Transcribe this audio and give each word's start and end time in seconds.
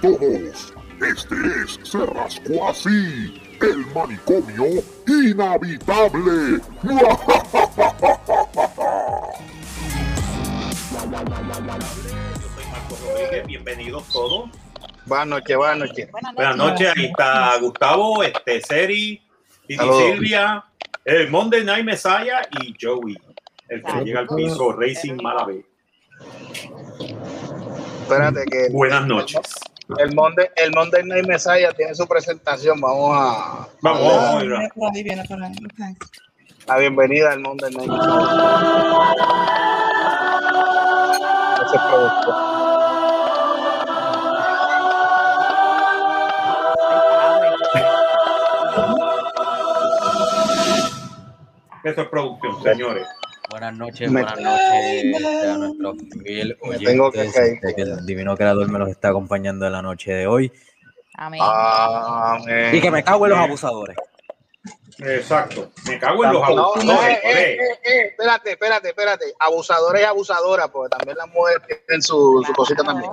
todos. 0.00 0.74
Este 1.00 1.34
es 1.62 1.78
Se 1.82 2.04
Rascó 2.06 2.68
Así, 2.68 3.40
el 3.60 3.86
manicomio 3.94 4.82
inhabitable. 5.06 6.60
bienvenidos 13.46 14.08
todos. 14.12 14.50
Buenas 15.06 15.26
noches, 15.28 15.56
buenas 15.56 15.78
noches. 15.78 16.08
Buenas 16.34 16.56
noches, 16.56 16.92
ahí 16.96 17.04
está 17.06 17.56
Gustavo, 17.60 18.22
este, 18.22 18.60
Seri, 18.60 19.22
Titi 19.66 19.84
Silvia, 19.96 20.64
el 21.04 21.30
Monday 21.30 21.64
Night 21.64 21.84
Messiah 21.84 22.42
y 22.60 22.74
Joey, 22.80 23.16
el 23.68 23.82
que 23.82 24.04
llega 24.04 24.20
al 24.20 24.28
piso 24.28 24.72
Racing 24.72 25.16
Malavé. 25.22 25.64
Espérate 28.02 28.44
que. 28.50 28.68
Buenas 28.70 29.06
noches. 29.06 29.40
El 29.96 30.14
Monday, 30.14 30.46
el 30.56 30.70
Monday 30.72 31.02
Night 31.02 31.26
Messiah 31.26 31.72
tiene 31.72 31.94
su 31.94 32.06
presentación. 32.06 32.78
Vamos 32.78 33.10
a. 33.14 33.68
Vamos, 33.80 34.12
a 34.12 34.44
La 36.66 36.76
bienvenida 36.76 37.32
al 37.32 37.40
Monday 37.40 37.70
Night 37.72 37.88
Messiah. 37.88 39.14
Ese 41.64 41.78
producto. 41.88 42.58
Eso 51.84 52.02
es 52.02 52.08
producción, 52.08 52.62
señores. 52.62 53.08
Buenas 53.50 53.78
noches, 53.78 54.12
buenas 54.12 54.38
noches 54.38 55.48
a 55.48 55.56
nuestros 55.56 55.96
oyentes. 56.60 57.32
Que, 57.34 57.74
que 57.74 57.82
el 57.82 58.04
divino 58.04 58.36
creador 58.36 58.68
me 58.70 58.78
los 58.78 58.90
está 58.90 59.08
acompañando 59.08 59.66
en 59.66 59.72
la 59.72 59.80
noche 59.80 60.12
de 60.12 60.26
hoy. 60.26 60.52
Amén. 61.14 61.40
Amén. 61.42 62.74
Y 62.74 62.80
que 62.80 62.90
me 62.90 63.02
cago 63.02 63.24
en 63.24 63.30
los 63.30 63.38
abusadores. 63.38 63.96
Exacto. 64.98 65.70
Me 65.86 65.98
cago 65.98 66.24
en 66.24 66.32
los 66.32 66.42
abusadores. 66.42 66.84
No, 66.84 67.02
eh, 67.02 67.20
eh, 67.24 67.58
eh, 67.84 68.02
espérate, 68.10 68.50
espérate, 68.50 68.88
espérate. 68.88 69.24
Abusadores 69.38 70.02
y 70.02 70.04
abusadoras, 70.04 70.68
porque 70.68 70.96
también 70.96 71.16
las 71.16 71.28
mujeres 71.28 71.62
tienen 71.66 72.02
su, 72.02 72.44
su 72.46 72.52
cosita 72.52 72.84
también. 72.84 73.12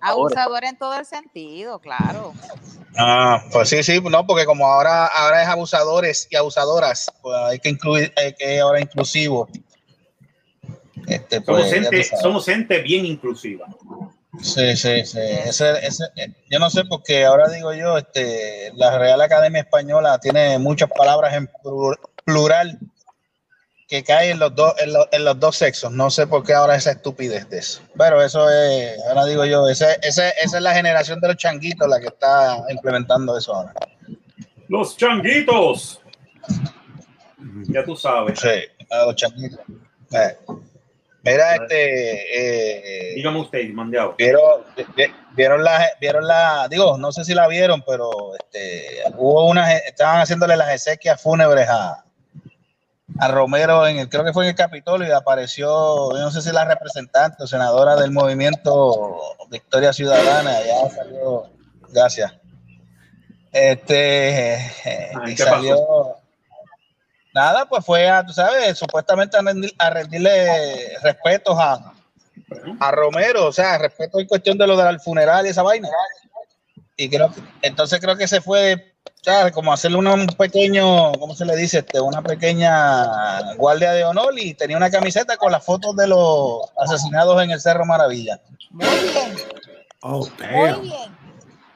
Abusador 0.00 0.64
en 0.64 0.76
todo 0.76 0.98
el 0.98 1.06
sentido, 1.06 1.78
claro. 1.78 2.32
Ah, 2.96 3.42
pues 3.52 3.68
sí, 3.68 3.82
sí, 3.82 4.00
no, 4.00 4.26
porque 4.26 4.44
como 4.44 4.66
ahora, 4.66 5.06
ahora 5.06 5.42
es 5.42 5.48
abusadores 5.48 6.26
y 6.30 6.36
abusadoras, 6.36 7.12
pues 7.22 7.36
hay 7.36 7.58
que 7.58 7.68
incluir, 7.68 8.12
hay 8.16 8.34
que 8.34 8.60
ahora 8.60 8.80
inclusivo. 8.80 9.48
Este, 11.06 11.40
pues, 11.40 11.70
somos, 11.70 11.70
gente, 11.70 12.04
somos 12.20 12.44
gente 12.44 12.82
bien 12.82 13.06
inclusiva. 13.06 13.66
Sí, 14.42 14.76
sí, 14.76 15.04
sí. 15.04 15.18
Ese, 15.18 15.86
ese, 15.86 16.04
yo 16.50 16.58
no 16.58 16.70
sé 16.70 16.84
porque 16.84 17.24
ahora 17.24 17.48
digo 17.48 17.72
yo, 17.72 17.98
este, 17.98 18.72
la 18.74 18.98
Real 18.98 19.20
Academia 19.20 19.62
Española 19.62 20.18
tiene 20.18 20.58
muchas 20.58 20.90
palabras 20.90 21.34
en 21.34 21.50
plural 22.24 22.78
que 23.88 24.04
cae 24.04 24.30
en 24.30 24.38
los 24.38 24.54
dos 24.54 24.74
en, 24.78 25.24
los 25.24 25.40
dos 25.40 25.56
sexos. 25.56 25.90
No 25.90 26.10
sé 26.10 26.26
por 26.26 26.44
qué 26.44 26.52
ahora 26.52 26.76
esa 26.76 26.92
estupidez 26.92 27.48
de 27.48 27.58
eso. 27.58 27.80
Pero 27.96 28.22
eso 28.22 28.48
es, 28.50 28.98
ahora 29.08 29.24
digo 29.24 29.46
yo, 29.46 29.66
ese, 29.66 29.98
esa 30.02 30.28
es 30.28 30.52
la 30.52 30.74
generación 30.74 31.20
de 31.20 31.28
los 31.28 31.36
changuitos 31.36 31.88
la 31.88 31.98
que 31.98 32.08
está 32.08 32.58
implementando 32.70 33.36
eso 33.36 33.54
ahora. 33.54 33.72
Los 34.68 34.96
changuitos. 34.96 36.00
Ya 37.68 37.82
tú 37.82 37.96
sabes. 37.96 38.38
Sí, 38.38 38.86
los 38.90 39.16
changuitos. 39.16 39.60
Eh. 40.12 40.36
Mira, 41.22 41.56
este. 41.56 43.10
Eh, 43.10 43.14
Dígame 43.14 43.40
usted, 43.40 43.70
mandeado. 43.70 44.14
Vieron, 44.18 44.62
vieron 45.34 45.64
la, 45.64 45.86
vieron 45.98 46.26
la, 46.26 46.68
digo, 46.68 46.98
no 46.98 47.10
sé 47.10 47.24
si 47.24 47.34
la 47.34 47.48
vieron, 47.48 47.82
pero 47.86 48.10
este, 48.36 49.02
hubo 49.16 49.46
unas, 49.46 49.82
estaban 49.86 50.20
haciéndole 50.20 50.56
las 50.56 50.72
exequias 50.72 51.20
fúnebres 51.20 51.68
a, 51.68 52.04
a 53.18 53.28
Romero 53.28 53.86
en 53.86 53.98
el, 53.98 54.08
creo 54.08 54.24
que 54.24 54.32
fue 54.32 54.44
en 54.44 54.50
el 54.50 54.56
Capitolio 54.56 55.08
y 55.08 55.12
apareció, 55.12 56.10
no 56.12 56.30
sé 56.30 56.42
si 56.42 56.52
la 56.52 56.64
representante 56.64 57.42
o 57.42 57.46
senadora 57.46 57.96
del 57.96 58.12
movimiento 58.12 59.18
Victoria 59.50 59.92
Ciudadana, 59.92 60.52
ya 60.64 60.90
salió, 60.90 61.50
gracias. 61.90 62.32
Este 63.52 64.58
y 65.26 65.36
salió 65.36 66.18
nada, 67.38 67.66
pues 67.66 67.84
fue 67.84 68.08
a, 68.08 68.24
tú 68.24 68.32
sabes, 68.32 68.76
supuestamente 68.76 69.36
a, 69.78 69.90
rendirle 69.90 70.98
respetos 71.02 71.56
a, 71.58 71.92
a 72.80 72.90
Romero, 72.90 73.46
o 73.46 73.52
sea, 73.52 73.78
respeto 73.78 74.18
en 74.18 74.26
cuestión 74.26 74.58
de 74.58 74.66
lo 74.66 74.76
del 74.76 75.00
funeral 75.00 75.46
y 75.46 75.50
esa 75.50 75.62
vaina. 75.62 75.88
Y 76.96 77.08
creo 77.08 77.30
entonces 77.62 78.00
creo 78.00 78.16
que 78.16 78.26
se 78.26 78.40
fue 78.40 78.96
como 79.52 79.72
hacerle 79.72 79.98
un 79.98 80.26
pequeño, 80.26 81.12
¿cómo 81.12 81.34
se 81.34 81.44
le 81.44 81.56
dice? 81.56 81.78
Este, 81.78 82.00
una 82.00 82.22
pequeña 82.22 83.54
guardia 83.54 83.92
de 83.92 84.04
honor 84.04 84.34
y 84.36 84.54
tenía 84.54 84.76
una 84.76 84.90
camiseta 84.90 85.36
con 85.36 85.52
las 85.52 85.64
fotos 85.64 85.96
de 85.96 86.06
los 86.06 86.62
asesinados 86.76 87.42
en 87.42 87.50
el 87.50 87.60
Cerro 87.60 87.84
Maravilla. 87.84 88.40
Muy 88.70 88.86
bien. 88.86 89.36
Oh, 90.00 90.28
Muy 90.52 90.80
bien. 90.80 91.16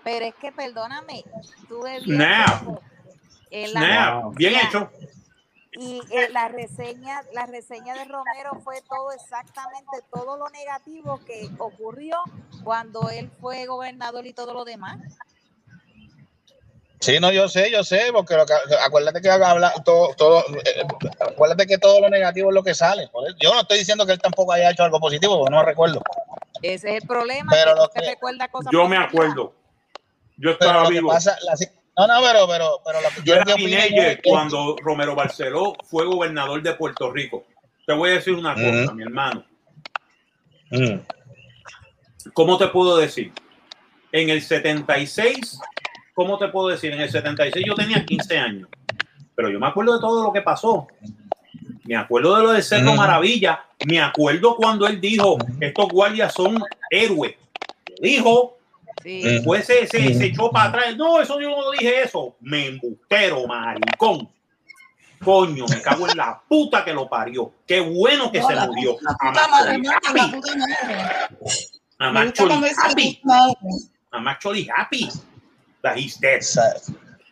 Pero 0.04 0.24
es 0.26 0.34
que 0.34 0.52
perdóname, 0.52 1.24
tuve 1.68 2.00
bien. 2.00 2.18
Bien 4.34 4.54
hecho. 4.56 4.90
Y 5.72 6.00
eh, 6.10 6.28
la 6.30 6.48
reseña, 6.48 7.22
la 7.32 7.46
reseña 7.46 7.94
de 7.94 8.04
Romero 8.04 8.60
fue 8.62 8.82
todo 8.88 9.10
exactamente 9.12 10.04
todo 10.12 10.36
lo 10.36 10.48
negativo 10.50 11.20
que 11.24 11.48
ocurrió 11.58 12.16
cuando 12.62 13.08
él 13.08 13.30
fue 13.40 13.64
gobernador 13.66 14.26
y 14.26 14.34
todo 14.34 14.52
lo 14.52 14.64
demás. 14.64 14.98
Sí, 17.02 17.18
no, 17.18 17.32
yo 17.32 17.48
sé, 17.48 17.68
yo 17.68 17.82
sé, 17.82 18.10
porque 18.12 18.36
acuérdate 18.80 19.20
que 19.20 19.28
habla 19.28 19.74
todo, 19.84 20.14
todo 20.14 20.44
eh, 20.64 20.84
acuérdate 21.18 21.66
que 21.66 21.76
todo 21.76 22.00
lo 22.00 22.08
negativo 22.08 22.50
es 22.50 22.54
lo 22.54 22.62
que 22.62 22.74
sale. 22.74 23.10
Yo 23.40 23.52
no 23.52 23.62
estoy 23.62 23.78
diciendo 23.78 24.06
que 24.06 24.12
él 24.12 24.20
tampoco 24.20 24.52
haya 24.52 24.70
hecho 24.70 24.84
algo 24.84 25.00
positivo, 25.00 25.36
porque 25.36 25.50
no 25.50 25.58
me 25.58 25.64
recuerdo. 25.64 26.00
Ese 26.62 26.90
es 26.90 27.02
el 27.02 27.08
problema. 27.08 27.50
Pero 27.50 27.90
que 27.92 28.02
recuerda 28.02 28.46
cosas 28.46 28.70
yo 28.72 28.86
me 28.86 28.96
acuerdo. 28.98 29.52
Yo 30.36 30.52
estaba 30.52 30.88
vivo. 30.88 31.12
no, 31.12 32.06
no, 32.06 32.22
pero, 32.22 32.46
pero, 32.46 32.80
pero 32.84 32.98
yo 33.24 33.34
era 33.34 33.46
teenager 33.46 34.22
cuando 34.22 34.76
Romero 34.80 35.16
Barceló 35.16 35.74
fue 35.82 36.06
gobernador 36.06 36.62
de 36.62 36.72
Puerto 36.74 37.10
Rico. 37.10 37.44
Te 37.84 37.94
voy 37.94 38.10
a 38.10 38.14
decir 38.14 38.34
una 38.34 38.54
cosa, 38.54 38.94
mi 38.94 39.02
hermano. 39.02 39.44
¿Cómo 42.32 42.58
te 42.58 42.68
puedo 42.68 42.96
decir? 42.96 43.32
En 44.12 44.30
el 44.30 44.40
76 44.40 45.58
¿cómo 46.14 46.38
te 46.38 46.48
puedo 46.48 46.68
decir? 46.68 46.92
En 46.92 47.00
el 47.00 47.10
76 47.10 47.64
yo 47.66 47.74
tenía 47.74 48.04
15 48.04 48.38
años, 48.38 48.68
pero 49.34 49.50
yo 49.50 49.58
me 49.58 49.66
acuerdo 49.66 49.94
de 49.94 50.00
todo 50.00 50.24
lo 50.24 50.32
que 50.32 50.42
pasó. 50.42 50.86
Me 51.84 51.96
acuerdo 51.96 52.36
de 52.36 52.42
lo 52.42 52.52
de 52.52 52.62
Cerro 52.62 52.94
Maravilla. 52.94 53.64
Me 53.86 54.00
acuerdo 54.00 54.56
cuando 54.56 54.86
él 54.86 55.00
dijo, 55.00 55.36
estos 55.60 55.88
guardias 55.88 56.32
son 56.32 56.62
héroes. 56.90 57.34
dijo, 58.00 58.56
después 59.02 59.66
se, 59.66 59.86
se, 59.88 60.24
echó 60.24 60.50
para 60.50 60.68
atrás. 60.68 60.96
No, 60.96 61.20
eso 61.20 61.40
yo 61.40 61.50
no 61.50 61.70
dije 61.72 62.02
eso. 62.02 62.36
Me 62.40 62.66
embustero, 62.66 63.46
maricón. 63.46 64.28
Coño, 65.24 65.66
me 65.68 65.80
cago 65.82 66.08
en 66.08 66.16
la 66.16 66.40
puta 66.48 66.84
que 66.84 66.92
lo 66.92 67.08
parió. 67.08 67.52
Qué 67.66 67.80
bueno 67.80 68.30
que 68.30 68.42
se 68.42 68.54
murió. 68.54 68.96
A 71.98 72.10
Macho 72.10 72.48
Happy. 72.84 73.20
A 74.10 74.20
Macho 74.20 74.52
Happy 74.76 75.08
that 75.82 75.96
he's 75.96 76.18
dead. 76.18 76.40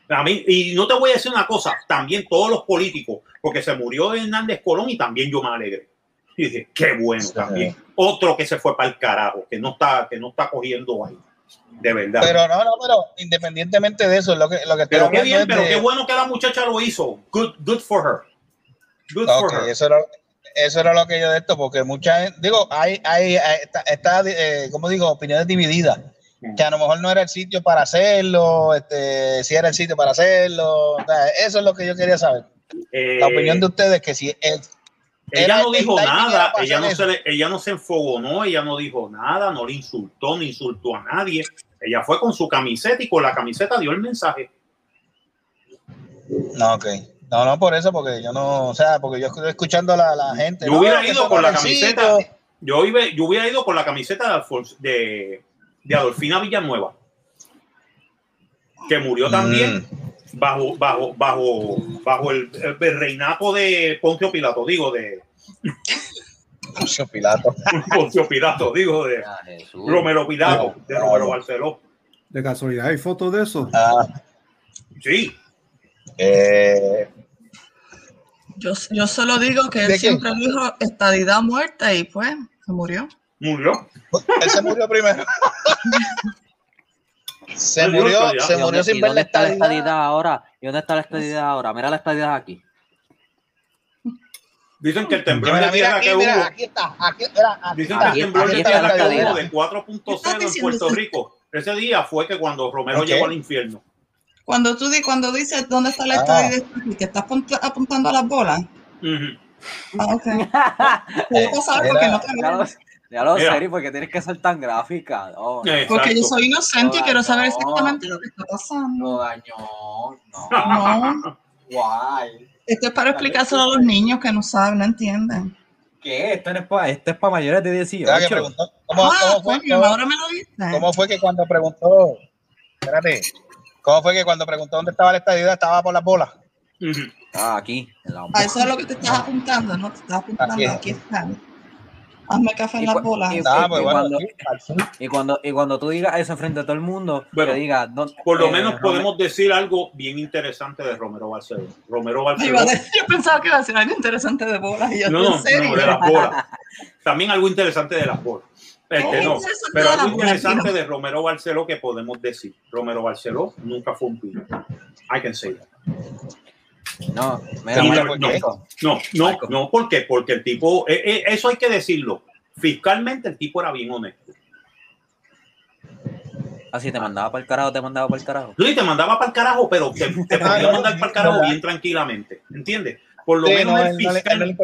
A 0.09 0.25
mí, 0.25 0.45
y 0.47 0.75
no 0.75 0.87
te 0.87 0.95
voy 0.95 1.11
a 1.11 1.15
decir 1.15 1.31
una 1.33 1.47
cosa, 1.47 1.79
también 1.87 2.27
todos 2.29 2.51
los 2.51 2.63
políticos, 2.65 3.21
porque 3.41 3.63
se 3.63 3.75
murió 3.75 4.13
Hernández 4.13 4.61
Colón 4.65 4.91
y 4.91 4.99
también 4.99 5.31
yo 5.31 5.41
me 5.43 5.51
alegré. 5.51 5.89
Y 6.37 6.45
dije, 6.45 6.69
qué 6.75 6.95
bueno 6.95 7.29
también. 7.31 7.77
Otro 7.95 8.37
que 8.37 8.47
se 8.47 8.59
fue 8.59 8.77
para 8.77 8.89
el 8.89 8.99
carajo, 8.99 9.47
que 9.49 9.59
no 9.59 9.71
está, 9.71 10.09
que 10.11 10.19
no 10.19 10.31
está 10.31 10.51
cogiendo 10.51 11.05
ahí. 11.05 11.17
De 11.81 11.93
verdad. 11.93 12.23
Pero 12.25 12.49
no, 12.49 12.65
no, 12.65 12.73
pero 12.81 13.05
independientemente 13.19 14.09
de 14.09 14.19
eso, 14.19 14.35
lo 14.35 14.49
que, 14.49 14.59
lo 14.67 14.77
que 14.77 14.87
Pero 14.87 15.11
qué 15.11 15.23
bien, 15.23 15.47
pero 15.47 15.63
qué 15.63 15.77
bueno 15.77 16.07
que 16.07 16.13
la 16.13 16.27
muchacha 16.27 16.67
lo 16.67 16.81
hizo. 16.81 17.21
Good, 17.31 17.57
good 17.65 17.81
for 17.81 18.05
her. 18.05 19.15
Good 19.15 19.27
for 19.27 19.53
her. 19.53 19.69
Eso 19.69 19.87
era, 19.87 19.99
eso 20.55 20.81
era 20.81 20.93
lo 20.93 21.07
que 21.07 21.21
yo 21.21 21.31
de 21.31 21.39
esto, 21.39 21.57
porque 21.57 21.85
mucha 21.85 22.31
digo, 22.39 22.67
hay, 22.71 23.01
hay, 23.05 23.37
está, 23.37 23.81
está 23.83 24.23
eh, 24.27 24.69
como 24.73 24.89
digo, 24.89 25.09
opiniones 25.09 25.47
divididas 25.47 26.01
que 26.57 26.63
a 26.63 26.71
lo 26.71 26.79
mejor 26.79 27.01
no 27.01 27.11
era 27.11 27.23
el 27.23 27.29
sitio 27.29 27.63
para 27.63 27.83
hacerlo, 27.83 28.75
este, 28.75 29.45
si 29.45 29.55
era 29.55 29.69
el 29.69 29.75
sitio 29.75 29.97
para 29.97 30.13
hacerlo. 30.13 30.97
eso 31.45 31.59
es 31.59 31.65
lo 31.65 31.75
que 31.75 31.87
yo 31.87 31.95
quería 31.95 32.19
saber. 32.19 32.45
la 32.93 33.27
opinión 33.27 33.61
de 33.61 33.67
ustedes, 33.67 34.01
que 34.01 34.15
si 34.15 34.35
ella 35.33 35.63
no 35.63 35.71
dijo 35.71 35.97
nada, 35.97 36.53
ella 36.61 36.81
no, 36.81 36.91
se 36.91 37.07
le, 37.07 37.21
ella 37.25 37.49
no 37.49 37.59
se 37.59 37.73
enfogonó, 37.73 38.45
ella 38.45 38.63
no 38.63 38.77
dijo 38.77 39.09
nada, 39.11 39.53
no 39.53 39.67
le 39.67 39.75
insultó, 39.75 40.37
ni 40.39 40.49
insultó 40.49 40.97
a 40.97 41.05
nadie. 41.05 41.45
Ella 41.81 42.03
fue 42.03 42.19
con 42.19 42.33
su 42.33 42.49
camiseta 42.49 43.03
y 43.03 43.09
con 43.09 43.23
la 43.23 43.35
camiseta 43.35 43.79
dio 43.79 43.91
el 43.93 44.01
mensaje. 44.01 44.51
No, 46.55 46.75
ok. 46.75 46.87
No, 47.31 47.45
no 47.45 47.59
por 47.59 47.75
eso, 47.75 47.93
porque 47.93 48.23
yo 48.23 48.33
no, 48.33 48.69
o 48.69 48.75
sea, 48.75 48.99
porque 48.99 49.21
yo 49.21 49.29
estoy 49.29 49.49
escuchando 49.49 49.93
a 49.93 49.97
la, 49.97 50.35
gente. 50.37 50.67
Yo 50.67 50.79
hubiera 50.79 51.07
ido 51.07 51.29
con 51.29 51.43
la 51.43 51.53
camiseta. 51.53 52.19
Yo, 52.61 52.85
iba, 52.85 53.01
yo 53.15 53.25
hubiera 53.25 53.49
ido 53.49 53.65
con 53.65 53.77
la 53.77 53.85
camiseta 53.85 54.45
de, 54.81 55.43
de, 55.91 55.97
Adolfina 55.97 56.41
Villanueva, 56.41 56.95
que 58.89 58.99
murió 58.99 59.31
también 59.31 59.87
mm. 60.33 60.39
bajo, 60.39 60.77
bajo, 60.77 61.15
bajo, 61.15 61.77
bajo 62.05 62.31
el, 62.31 62.51
reinato 62.79 63.53
de 63.53 63.99
Poncio 64.01 64.31
Pilato, 64.31 64.65
digo, 64.65 64.93
de. 64.93 65.23
Poncio 66.75 67.07
Pilato. 67.07 67.55
Poncio 67.95 68.29
Pilato, 68.29 68.73
digo, 68.73 69.07
de 69.07 69.23
Romero 69.75 70.27
Pilato, 70.27 70.77
de 70.87 70.99
Romero 70.99 71.29
Barceló. 71.29 71.81
De 72.29 72.43
casualidad, 72.43 72.87
¿hay 72.87 72.99
fotos 72.99 73.33
de 73.33 73.43
eso? 73.43 73.69
Ah. 73.73 74.07
Sí. 75.03 75.35
Eh, 76.17 77.09
yo, 78.57 78.73
yo 78.91 79.07
solo 79.07 79.39
digo 79.39 79.71
que 79.71 79.87
él 79.87 79.99
siempre 79.99 80.31
dijo 80.37 80.75
estadidad 80.81 81.43
muerta 81.43 81.95
y 81.95 82.05
pues 82.05 82.37
se 82.65 82.73
murió. 82.73 83.09
¿Murió? 83.41 83.89
Él 84.43 84.51
se 84.51 84.63
murió 84.63 84.87
primero. 84.87 85.25
se 87.57 87.89
murió, 87.89 88.31
se 88.39 88.57
murió 88.59 88.85
sin 88.85 89.01
ver 89.01 89.13
la 89.13 89.23
estadidad. 89.23 90.05
ahora? 90.05 90.45
¿Y 90.61 90.67
dónde 90.67 90.81
está 90.81 90.95
la 90.95 91.01
estadidad 91.01 91.49
ahora? 91.49 91.73
Mira 91.73 91.89
la 91.89 91.97
estadidad 91.97 92.35
aquí. 92.35 92.63
Dicen 94.79 95.07
que 95.07 95.17
el 95.17 95.25
temblor 95.25 95.61
de 95.61 95.71
tierra 95.71 96.01
que 96.01 96.15
hubo. 96.15 96.23
Aquí 96.23 96.65
está, 96.65 96.95
aquí, 96.99 97.25
Dicen 97.77 97.99
que 97.99 98.07
el 98.07 98.13
temblor 98.13 98.51
de 98.51 98.63
tierra 98.63 98.95
que 98.95 99.03
hubo 99.03 99.35
de 99.35 99.51
4.0 99.51 100.57
en 100.57 100.63
Puerto 100.63 100.89
Rico. 100.91 101.37
Ese 101.53 101.75
día 101.75 102.05
fue 102.05 102.29
que 102.29 102.39
cuando 102.39 102.71
Romero 102.71 103.05
llegó 103.05 103.25
al 103.25 103.33
infierno. 103.33 103.83
Cuando 104.45 104.77
tú 104.77 104.89
di, 104.89 105.01
cuando 105.01 105.33
dices 105.33 105.69
dónde 105.69 105.91
está 105.91 106.07
la 106.07 106.15
ah. 106.15 106.17
estadía 106.17 106.97
que 106.99 107.05
estás 107.05 107.25
apuntando 107.63 108.09
a 108.09 108.13
las 108.13 108.27
bolas. 108.27 108.61
ah, 109.99 110.15
ok. 110.15 110.25
porque 111.29 112.09
no 112.09 112.21
te 112.21 112.27
ya 113.11 113.25
lo 113.25 113.37
sé, 113.37 113.69
porque 113.69 113.91
tienes 113.91 114.09
que 114.09 114.23
ser 114.23 114.41
tan 114.41 114.61
gráfica. 114.61 115.33
porque 115.89 116.15
yo 116.15 116.23
soy 116.23 116.47
inocente 116.47 116.99
y 116.99 117.03
quiero 117.03 117.23
saber 117.23 117.47
exactamente 117.47 118.07
lo 118.07 118.21
que 118.21 118.29
está 118.29 118.45
pasando. 118.45 119.05
No 119.05 119.19
dañó. 119.19 119.57
No. 120.51 121.13
no. 121.15 121.39
Guay. 121.71 122.49
Esto 122.67 122.87
es 122.87 122.93
para 122.93 123.11
explicárselo 123.11 123.63
a 123.63 123.67
los 123.67 123.81
niños 123.81 124.21
que 124.21 124.33
no 124.33 124.43
saben, 124.43 124.79
no 124.79 124.85
entienden. 124.85 125.57
¿Qué? 126.01 126.35
Esto, 126.35 126.51
es 126.51 126.67
para, 126.67 126.89
esto 126.89 127.11
es 127.11 127.17
para 127.17 127.33
mayores 127.33 127.65
de 127.65 127.73
18. 127.73 128.55
¿Cómo, 128.87 129.05
ah, 129.05 129.17
cómo 129.21 129.43
fue, 129.43 129.59
coño, 129.59 129.85
ahora 129.85 130.07
me 130.07 130.17
lo 130.17 130.29
viste. 130.29 130.71
¿Cómo 130.71 130.93
fue 130.93 131.09
que 131.09 131.19
cuando 131.19 131.45
preguntó? 131.47 132.17
Espérate. 132.81 133.21
¿Cómo 133.83 134.03
fue 134.03 134.15
que 134.15 134.25
cuando 134.25 134.47
preguntó 134.47 134.77
dónde 134.77 134.93
estaba 134.93 135.13
la 135.13 135.19
estadía 135.19 135.53
estaba 135.53 135.83
por 135.83 135.93
las 135.93 136.05
bolas? 136.05 136.31
Ah, 137.35 137.57
aquí. 137.57 137.89
a 138.35 138.45
eso 138.45 138.61
es 138.61 138.67
lo 138.67 138.77
que 138.77 138.87
te 138.87 138.93
estás 138.95 139.19
apuntando, 139.19 139.77
¿no? 139.77 139.91
Te 139.91 139.99
estás 139.99 140.19
apuntando, 140.19 140.55
aquí, 140.55 140.67
aquí 140.67 140.91
están. 140.91 141.50
Hazme 142.31 142.53
café 142.57 142.79
en 142.79 142.87
las 142.87 143.03
bolas. 143.03 143.35
Y, 143.35 143.41
ah, 143.45 143.67
pues 143.69 143.83
cuando, 143.83 144.19
y, 144.99 145.09
cuando, 145.09 145.41
y 145.43 145.51
cuando 145.51 145.79
tú 145.81 145.89
digas 145.89 146.19
eso 146.19 146.37
frente 146.37 146.61
a 146.61 146.63
todo 146.63 146.75
el 146.75 146.81
mundo, 146.81 147.27
bueno, 147.33 147.53
que 147.53 147.59
diga, 147.59 147.93
por 148.25 148.39
lo 148.39 148.47
eh, 148.47 148.53
menos 148.53 148.81
podemos 148.81 149.19
decir 149.19 149.53
algo 149.53 149.91
bien 149.95 150.19
interesante 150.19 150.85
de 150.85 150.95
Romero 150.97 151.31
Barceló. 151.31 151.67
Romero 151.89 152.23
Barceló. 152.23 152.61
Yo 152.65 153.07
pensaba 153.09 153.41
que 153.41 153.49
iba 153.49 153.57
a 153.57 153.61
decir 153.61 153.77
algo 153.77 153.95
interesante 153.95 154.45
de 154.45 154.59
bolas. 154.59 154.93
Y 154.93 155.01
no, 155.11 155.23
no, 155.23 155.31
no, 155.31 155.43
de 155.43 155.87
las 155.87 155.99
bolas. 155.99 156.47
También 157.03 157.31
algo 157.31 157.49
interesante 157.49 157.97
de 157.97 158.07
las 158.07 158.23
bolas. 158.23 158.49
Este, 158.89 159.25
no, 159.25 159.39
pero 159.73 159.91
algo 159.91 160.09
interesante 160.09 160.73
de 160.73 160.85
Romero 160.85 161.23
Barceló 161.23 161.67
que 161.67 161.77
podemos 161.77 162.21
decir. 162.23 162.55
Romero 162.71 163.03
Barceló 163.03 163.55
nunca 163.65 163.95
fue 163.95 164.09
un 164.09 164.21
pino. 164.21 164.43
I 165.13 165.21
can 165.21 165.35
say 165.35 165.55
that. 165.55 165.69
No, 167.15 167.41
no, 168.83 169.01
no, 169.13 169.39
no, 169.49 169.71
¿por 169.71 169.89
qué? 169.89 170.03
Porque 170.03 170.33
el 170.35 170.45
tipo, 170.45 170.87
eh, 170.89 171.03
eh, 171.05 171.25
eso 171.27 171.49
hay 171.49 171.57
que 171.57 171.69
decirlo. 171.69 172.25
Fiscalmente 172.59 173.29
el 173.29 173.39
tipo 173.39 173.61
era 173.61 173.73
bien 173.73 173.91
honesto. 173.91 174.33
Así 176.73 176.89
ah, 176.89 176.93
te 176.93 177.01
mandaba 177.01 177.33
para 177.33 177.43
el 177.43 177.49
carajo, 177.49 177.73
te 177.73 177.81
mandaba 177.81 178.09
para 178.09 178.21
el 178.21 178.27
carajo. 178.27 178.55
Sí, 178.59 178.75
te 178.75 178.83
mandaba 178.83 179.19
para 179.19 179.29
el 179.29 179.35
carajo, 179.35 179.69
pero 179.69 179.93
te, 179.93 180.07
te 180.09 180.13
podía 180.39 180.73
mandar 180.73 180.95
para 180.99 181.07
el 181.07 181.13
carajo 181.13 181.41
bien 181.43 181.61
tranquilamente. 181.61 182.43
¿Entiendes? 182.55 183.01
Por 183.25 183.41
lo 183.41 183.49
menos 183.49 183.81
el 183.81 183.97
fiscal, 183.97 184.57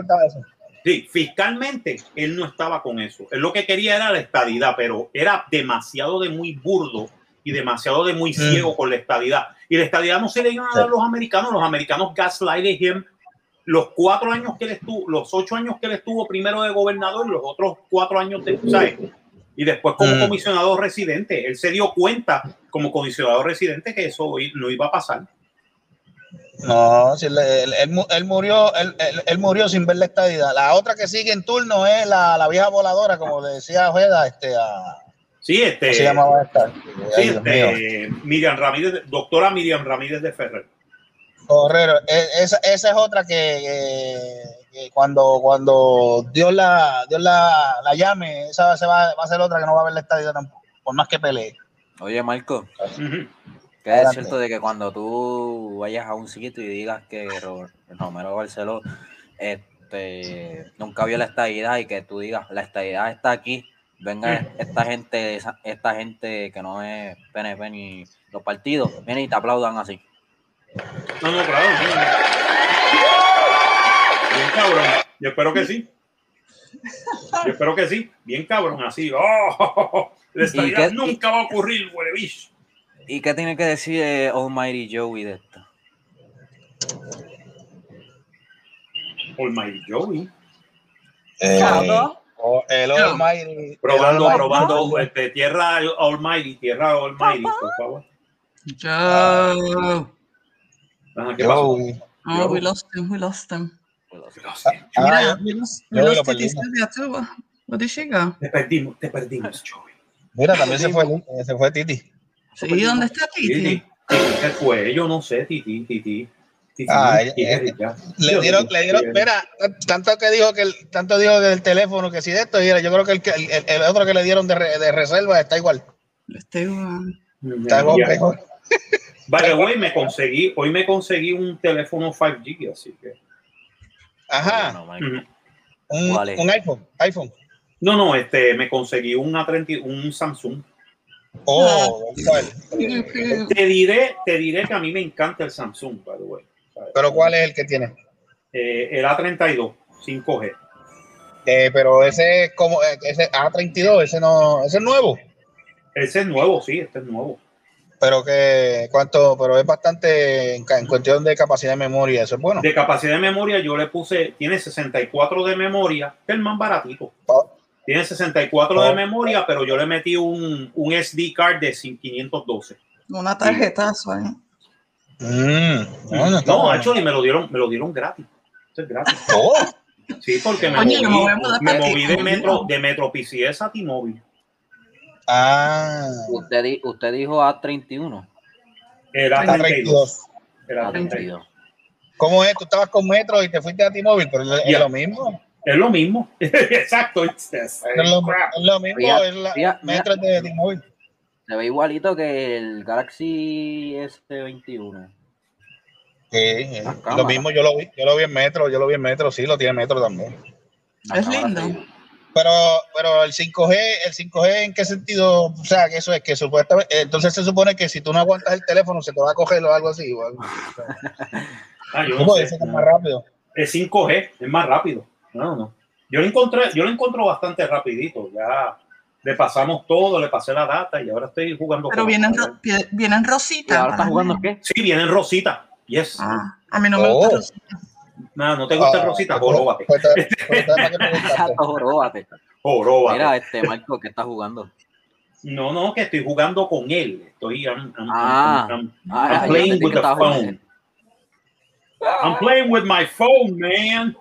Sí, 0.85 1.09
fiscalmente 1.11 1.97
él 2.15 2.37
no 2.37 2.47
estaba 2.47 2.81
con 2.81 3.01
eso. 3.01 3.27
Él 3.33 3.41
lo 3.41 3.53
que 3.53 3.67
quería 3.67 3.97
era 3.97 4.12
la 4.12 4.21
estadidad, 4.21 4.75
pero 4.77 5.11
era 5.12 5.45
demasiado 5.51 6.21
de 6.21 6.29
muy 6.29 6.53
burdo 6.53 7.11
y 7.43 7.51
demasiado 7.51 8.05
de 8.05 8.12
muy 8.12 8.33
ciego 8.33 8.73
mm. 8.73 8.77
con 8.77 8.91
la 8.91 8.97
estadidad. 8.97 9.49
Y 9.69 9.77
la 9.77 9.85
estadidad 9.85 10.21
no 10.21 10.29
se 10.29 10.43
le 10.43 10.51
iban 10.51 10.67
a 10.73 10.79
dar 10.79 10.87
a 10.87 10.91
los 10.91 11.01
americanos. 11.01 11.53
Los 11.53 11.63
americanos 11.63 12.13
gaslighted 12.15 12.81
him 12.81 13.05
los 13.67 13.89
cuatro 13.95 14.33
años 14.33 14.53
que 14.59 14.65
él 14.65 14.71
estuvo, 14.73 15.11
los 15.11 15.29
ocho 15.35 15.57
años 15.57 15.77
que 15.81 15.89
él 15.89 15.93
estuvo 15.95 16.27
primero 16.27 16.63
de 16.63 16.71
gobernador 16.71 17.27
y 17.27 17.31
los 17.31 17.43
otros 17.43 17.79
cuatro 17.91 18.19
años 18.19 18.45
de, 18.45 18.61
¿sabes? 18.71 18.97
Y 19.57 19.65
después 19.65 19.97
como 19.97 20.15
mm. 20.15 20.21
comisionado 20.21 20.77
residente. 20.77 21.47
Él 21.47 21.57
se 21.57 21.71
dio 21.73 21.93
cuenta 21.93 22.43
como 22.71 22.93
comisionado 22.93 23.43
residente 23.43 23.95
que 23.95 24.07
eso 24.07 24.33
no 24.55 24.71
iba 24.71 24.87
a 24.87 24.93
pasar. 24.93 25.27
No, 26.61 27.15
él, 27.21 28.25
murió, 28.25 28.73
él, 29.27 29.39
murió 29.39 29.69
sin 29.69 29.85
ver 29.85 29.97
la 29.97 30.07
estadidad. 30.07 30.55
La 30.55 30.75
otra 30.75 30.95
que 30.95 31.09
sigue 31.09 31.33
en 31.33 31.43
turno 31.43 31.87
es 31.87 32.07
la, 32.07 32.47
vieja 32.49 32.69
voladora, 32.69 33.19
como 33.19 33.41
le 33.41 33.55
decía 33.55 33.91
Ojeda, 33.91 34.27
este, 34.27 34.55
a, 34.55 35.06
Sí, 35.47 35.63
este. 35.63 35.95
se 35.95 36.03
llamaba 36.03 36.43
esta? 36.43 36.73
Sí, 37.15 37.29
este, 37.29 38.11
Miriam 38.25 38.57
Ramírez, 38.57 39.05
doctora 39.07 39.49
Miriam 39.51 39.85
Ramírez 39.85 40.21
de 40.21 40.33
Ferrer. 40.33 40.67
Correro, 41.47 42.01
e, 42.09 42.43
esa, 42.43 42.57
esa 42.65 42.91
es 42.91 42.97
otra 42.97 43.23
que, 43.25 44.43
cuando, 44.93 45.39
cuando 45.41 46.27
Dios 46.33 46.53
la, 46.53 47.07
Dios 47.09 47.21
la, 47.21 47.77
la 47.85 47.95
llame, 47.95 48.49
esa 48.49 48.77
se 48.77 48.87
va, 48.87 49.15
va, 49.15 49.23
a 49.23 49.27
ser 49.29 49.41
otra 49.41 49.61
que 49.61 49.67
no 49.67 49.77
va 49.77 49.83
a 49.83 49.85
ver 49.85 49.93
la 49.93 50.01
estadía 50.01 50.33
tampoco, 50.33 50.65
por 50.83 50.97
más 50.97 51.07
que 51.07 51.21
pelee. 51.21 51.57
Oye, 52.01 52.21
Marco, 52.25 52.67
que 53.85 54.03
es 54.03 54.11
cierto 54.11 54.39
de 54.39 54.49
que 54.49 54.59
cuando 54.59 54.91
tú 54.91 55.79
vayas 55.79 56.07
a 56.07 56.15
un 56.15 56.27
sitio 56.27 56.65
y 56.65 56.67
digas 56.67 57.05
que 57.09 57.29
Romero 57.91 58.35
Barceló 58.35 58.83
este, 59.39 60.73
nunca 60.77 61.05
vio 61.05 61.19
la 61.19 61.27
estadidad 61.27 61.77
y 61.77 61.87
que 61.87 62.03
tú 62.03 62.19
digas 62.19 62.51
la 62.51 62.63
estadidad 62.63 63.13
está 63.13 63.31
aquí, 63.31 63.65
venga 63.99 64.47
esta 64.59 64.85
gente, 64.85 65.41
esta 65.65 65.95
gente 65.95 66.51
que 66.53 66.63
no 66.63 66.83
es 66.83 67.17
PNP 67.33 67.71
ni 67.71 68.05
los 68.31 68.43
partidos, 68.43 69.05
vienen 69.05 69.25
y 69.25 69.29
te 69.29 69.37
aplaudan 69.37 69.79
así. 69.79 70.01
No, 71.23 71.33
no, 71.33 71.45
claro. 71.45 71.69
Bien 74.35 74.50
cabrón. 74.55 74.85
Yo 75.19 75.29
espero 75.31 75.55
que 75.55 75.65
sí. 75.65 75.88
Yo 77.45 77.53
espero 77.53 77.75
que 77.75 77.88
sí. 77.88 78.11
Bien 78.25 78.45
cabrón, 78.45 78.83
así. 78.85 79.11
Oh, 79.15 80.12
la 80.35 80.91
nunca 80.91 81.31
va 81.31 81.41
a 81.41 81.45
ocurrir, 81.45 81.91
huele 81.95 82.29
¿Y 83.09 83.21
qué 83.21 83.35
tiene 83.35 83.57
que 83.57 83.65
decir 83.65 84.03
eh, 84.03 84.29
Almighty 84.29 84.95
Joey 84.95 85.25
de 85.25 85.33
esto? 85.35 85.67
Almighty 89.38 89.81
Joey. 89.88 90.29
Eh, 91.41 91.61
el 92.69 92.90
Almighty. 92.90 93.76
Probando, 93.81 94.31
probando. 94.35 94.99
Este, 94.99 95.31
tierra 95.31 95.78
Almighty, 95.99 96.57
tierra 96.57 96.93
Almighty, 96.93 97.43
por 97.43 97.71
favor. 97.78 98.05
Joe. 98.81 100.07
¿Qué 101.37 101.45
pasó? 101.45 101.78
Oh, 102.28 102.49
we 102.49 102.61
lost 102.61 102.87
him, 102.95 103.11
we 103.11 103.19
lost 103.19 103.50
him. 103.52 103.71
Mira, 104.97 105.38
we 105.43 105.52
lost, 105.52 105.85
we 105.90 106.02
lost 106.02 106.25
Titi 106.25 106.49
Silvia 106.49 106.88
too. 106.95 107.26
Where 107.66 107.78
did 107.78 107.88
she 107.88 108.07
go? 108.07 108.37
Te 108.40 108.49
perdimos, 108.49 108.99
te 108.99 109.11
perdimos, 109.11 109.62
Joey. 109.62 109.95
Mira, 110.35 110.55
también 110.57 110.81
se 110.81 110.88
fue, 110.88 111.05
se 111.45 111.57
fue 111.57 111.71
Titi. 111.71 112.12
Sí, 112.55 112.83
¿dónde 112.83 113.07
está 113.07 113.26
Titi? 113.35 113.83
¿Qué 114.09 114.49
fue? 114.59 114.93
Yo 114.95 115.07
no 115.09 115.23
sé, 115.23 115.45
Titi, 115.47 115.85
Titi. 115.85 116.28
Ah, 116.88 117.21
le 117.23 117.33
dieron, 118.40 118.66
le 118.71 118.83
dieron, 118.83 119.02
mira, 119.14 119.49
tanto 119.87 120.16
que 120.18 120.30
dijo 120.30 120.52
que 120.52 120.62
el, 120.62 120.75
tanto 120.90 121.18
dijo 121.18 121.40
del 121.40 121.62
teléfono 121.62 122.11
que 122.11 122.21
si 122.21 122.33
de 122.33 122.40
esto, 122.40 122.61
yo 122.61 122.92
creo 122.92 123.04
que 123.04 123.12
el, 123.12 123.23
el, 123.50 123.64
el 123.66 123.83
otro 123.83 124.04
que 124.04 124.12
le 124.12 124.23
dieron 124.23 124.47
de, 124.47 124.54
de, 124.54 124.92
reserva 124.92 125.40
está 125.40 125.56
igual. 125.56 125.83
Está 126.28 126.61
igual. 126.61 127.18
Está 127.62 128.14
igual. 128.14 128.40
Vale, 129.28 129.52
hoy 129.54 129.78
me 129.78 129.95
conseguí, 129.95 130.52
hoy 130.54 130.71
me 130.71 130.85
conseguí 130.85 131.33
un 131.33 131.59
teléfono 131.59 132.12
5G, 132.12 132.73
así 132.73 132.95
que. 133.00 133.14
Ajá. 134.28 134.78
un, 134.83 135.26
un, 135.88 136.50
iPhone, 136.50 136.87
iPhone. 136.99 137.33
No, 137.80 137.97
no, 137.97 138.14
este, 138.14 138.52
me 138.54 138.68
conseguí 138.68 139.14
un 139.14 139.33
A30, 139.33 139.80
un 139.83 140.12
Samsung. 140.12 140.62
Oh, 141.45 142.14
te 143.49 143.66
diré, 143.66 144.16
te 144.25 144.38
diré 144.38 144.64
que 144.64 144.75
a 144.75 144.78
mí 144.78 144.92
me 144.92 145.00
encanta 145.00 145.45
el 145.45 145.50
Samsung, 145.50 146.04
by 146.04 146.18
the 146.18 146.25
way. 146.25 146.45
Pero 146.97 147.12
¿cuál 147.12 147.35
es 147.35 147.43
el 147.43 147.53
que 147.55 147.65
tiene? 147.65 147.95
Eh, 148.50 148.88
el 148.91 149.05
A32, 149.05 149.75
5G. 150.07 150.53
Eh, 151.45 151.71
pero 151.71 152.03
ese 152.03 152.45
es 152.45 152.55
como 152.55 152.83
eh, 152.83 152.99
ese 153.03 153.31
A32, 153.31 154.05
ese 154.05 154.19
no, 154.19 154.65
ese 154.65 154.79
es 154.79 154.83
nuevo. 154.83 155.19
Ese 155.95 156.21
es 156.21 156.26
nuevo, 156.26 156.62
sí, 156.62 156.79
este 156.81 157.00
es 157.00 157.05
nuevo. 157.05 157.38
Pero 158.00 158.25
que 158.25 158.88
cuánto, 158.91 159.37
pero 159.37 159.59
es 159.59 159.67
bastante 159.67 160.57
en, 160.57 160.65
cuestión 160.87 161.23
de 161.23 161.37
capacidad 161.37 161.73
de 161.73 161.76
memoria, 161.76 162.23
eso 162.23 162.37
es 162.37 162.41
bueno. 162.41 162.62
De 162.62 162.73
capacidad 162.73 163.12
de 163.12 163.21
memoria 163.21 163.59
yo 163.59 163.76
le 163.76 163.88
puse, 163.88 164.35
tiene 164.38 164.59
64 164.59 165.45
de 165.45 165.55
memoria, 165.55 166.15
que 166.26 166.33
es 166.33 166.37
el 166.37 166.43
más 166.43 166.57
baratito. 166.57 167.12
Tiene 167.85 168.07
64 168.07 168.83
de 168.85 168.95
memoria, 168.95 169.45
pero 169.47 169.67
yo 169.67 169.76
le 169.76 169.85
metí 169.85 170.17
un, 170.17 170.73
un 170.75 170.93
SD 170.95 171.35
card 171.37 171.61
de 171.61 171.73
512. 171.73 172.79
Una 173.11 173.37
tarjetazo 173.37 174.12
ahí. 174.12 174.25
Mm, 175.18 176.11
no, 176.11 176.30
no, 176.30 176.40
No, 176.42 176.70
actually 176.70 177.02
me 177.02 177.11
lo 177.11 177.23
dieron, 177.23 177.50
me 177.50 177.58
lo 177.58 177.68
dieron 177.68 177.92
gratis. 177.92 178.26
Esto 178.68 178.82
es 178.82 178.88
gratis. 178.88 179.14
Oh, 179.35 179.54
Sí, 180.20 180.40
porque 180.42 180.70
me 180.70 180.78
Oye, 180.78 181.02
moví, 181.04 181.26
me 181.62 181.78
moví 181.80 182.06
de 182.06 182.23
metro, 182.23 182.64
de 182.68 182.78
metro 182.78 183.11
PCS 183.11 183.61
a 183.62 183.73
T-Mobile. 183.73 184.23
Ah, 185.26 186.08
Usted, 186.28 186.78
usted 186.85 187.12
dijo 187.12 187.40
A31. 187.42 188.25
Era 189.12 189.40
está 189.40 189.58
32. 189.58 190.20
32. 190.66 190.68
Era 190.68 190.92
32. 190.92 191.40
A32. 191.40 191.46
¿Cómo 192.16 192.44
es? 192.44 192.54
Tú 192.54 192.64
estabas 192.64 192.88
con 192.88 193.06
Metro 193.08 193.42
y 193.42 193.49
te 193.50 193.61
fuiste 193.61 193.82
a 193.85 193.90
T-Mobile, 193.90 194.28
pero 194.30 194.44
es, 194.44 194.62
Ya. 194.66 194.78
lo 194.78 194.88
mismo. 194.88 195.42
Es 195.64 195.76
lo 195.76 195.90
mismo. 195.90 196.28
Exacto. 196.40 197.25
Es 197.25 197.50
lo, 197.96 198.23
crap. 198.23 198.52
es 198.56 198.62
lo 198.64 198.78
mismo, 198.80 199.23
es 199.23 199.35
la 199.35 199.80
Metro 199.82 200.14
es 200.14 200.20
de 200.20 200.42
T-Mobile. 200.42 200.82
Se 201.47 201.55
ve 201.55 201.67
igualito 201.67 202.17
que 202.17 202.57
el 202.57 202.85
Galaxy 202.85 203.95
S21. 203.95 205.09
Sí, 206.33 206.38
es 206.38 206.85
La 206.85 207.17
lo 207.17 207.25
mismo 207.25 207.50
yo 207.53 207.62
lo 207.62 207.76
vi, 207.76 207.88
yo 207.97 208.05
lo 208.05 208.17
vi 208.17 208.25
en 208.25 208.33
Metro, 208.33 208.69
yo 208.69 208.81
lo 208.81 208.87
vi 208.88 208.95
en 208.95 209.00
Metro, 209.00 209.31
sí, 209.31 209.47
lo 209.47 209.57
tiene 209.57 209.73
Metro 209.73 210.03
también. 210.03 210.35
La 211.05 211.21
Es 211.21 211.29
lindo. 211.29 211.61
Pero, 212.35 212.50
pero 212.95 213.23
el 213.25 213.33
5G, 213.33 213.76
el 214.07 214.12
5G 214.12 214.65
en 214.65 214.75
qué 214.75 214.85
sentido, 214.85 215.45
o 215.47 215.65
sea, 215.65 215.88
que 215.88 215.97
eso 215.99 216.12
es 216.12 216.21
que 216.21 216.37
supuestamente, 216.37 216.95
eh, 216.95 217.03
entonces 217.03 217.33
se 217.33 217.45
supone 217.45 217.75
que 217.76 217.88
si 217.88 218.00
tú 218.00 218.12
no 218.12 218.19
aguantas 218.19 218.53
el 218.53 218.67
teléfono 218.67 219.00
se 219.00 219.12
te 219.12 219.21
va 219.23 219.31
a 219.31 219.35
coger 219.35 219.65
o 219.65 219.73
algo 219.73 219.88
así. 219.88 220.12
O 220.12 220.23
algo. 220.25 220.43
Ah, 221.95 222.03
yo 222.03 222.15
no 222.15 222.19
¿Cómo 222.19 222.35
sé. 222.35 222.43
dice 222.43 222.59
que 222.59 222.65
es 222.65 222.71
más 222.71 222.85
rápido? 222.85 223.25
Es 223.55 223.73
5G, 223.73 224.31
es 224.41 224.49
más 224.49 224.67
rápido. 224.67 225.07
No, 225.33 225.55
no. 225.55 225.73
Yo 226.11 226.21
lo 226.21 226.26
encontré, 226.26 226.62
yo 226.75 226.83
lo 226.83 226.91
encuentro 226.91 227.25
bastante 227.25 227.65
rapidito. 227.65 228.29
Ya 228.35 228.76
le 229.26 229.35
pasamos 229.35 229.85
todo, 229.88 230.21
le 230.21 230.28
pasé 230.28 230.52
la 230.52 230.66
data 230.66 231.02
y 231.02 231.11
ahora 231.11 231.26
estoy 231.26 231.56
jugando. 231.59 231.88
Pero 231.88 232.02
con- 232.02 232.06
vienen, 232.09 232.33
ro- 232.33 232.56
vienen 232.92 233.23
¿Y 233.25 233.26
rositas. 233.26 233.76
ahora 233.76 233.90
estás 233.95 234.06
jugando 234.09 234.38
qué? 234.40 234.61
Sí, 234.62 234.80
vienen 234.83 235.09
Rosita. 235.09 235.66
Yes. 235.88 236.18
Ah, 236.21 236.56
a 236.71 236.78
mí 236.78 236.88
no 236.88 236.99
me 237.00 237.09
Oh. 237.09 237.14
gusta 237.14 237.35
rosita. 237.37 237.78
No, 238.37 238.56
no 238.56 238.68
te 238.68 238.76
gusta 238.76 239.02
Ah, 239.02 239.04
Rosita, 239.04 239.38
joróbate. 239.40 239.85
pues, 239.85 240.00
pues, 240.14 240.28
pues, 240.47 240.64
joróbate. 241.56 242.28
Joróbate. 242.62 243.18
Mira, 243.18 243.37
este 243.37 243.62
Marco, 243.64 243.99
¿qué 243.99 244.09
estás 244.09 244.25
jugando? 244.26 244.71
No, 245.42 245.73
no, 245.73 245.92
que 245.92 246.02
estoy 246.02 246.23
jugando 246.25 246.68
con 246.68 246.88
él. 246.88 247.25
Estoy 247.26 247.64
I'm, 247.66 247.92
I'm- 247.99 248.11
Ah. 248.14 248.66
I'm- 248.71 248.80
I'm- 248.80 248.92
Ah, 249.11 249.45
playing 249.49 249.83
with 249.85 249.92
the 249.95 250.02
phone. 250.02 250.61
I'm 252.23 252.37
playing 252.38 252.71
with 252.71 252.85
my 252.85 253.04
phone, 253.06 253.59
man. 253.59 254.16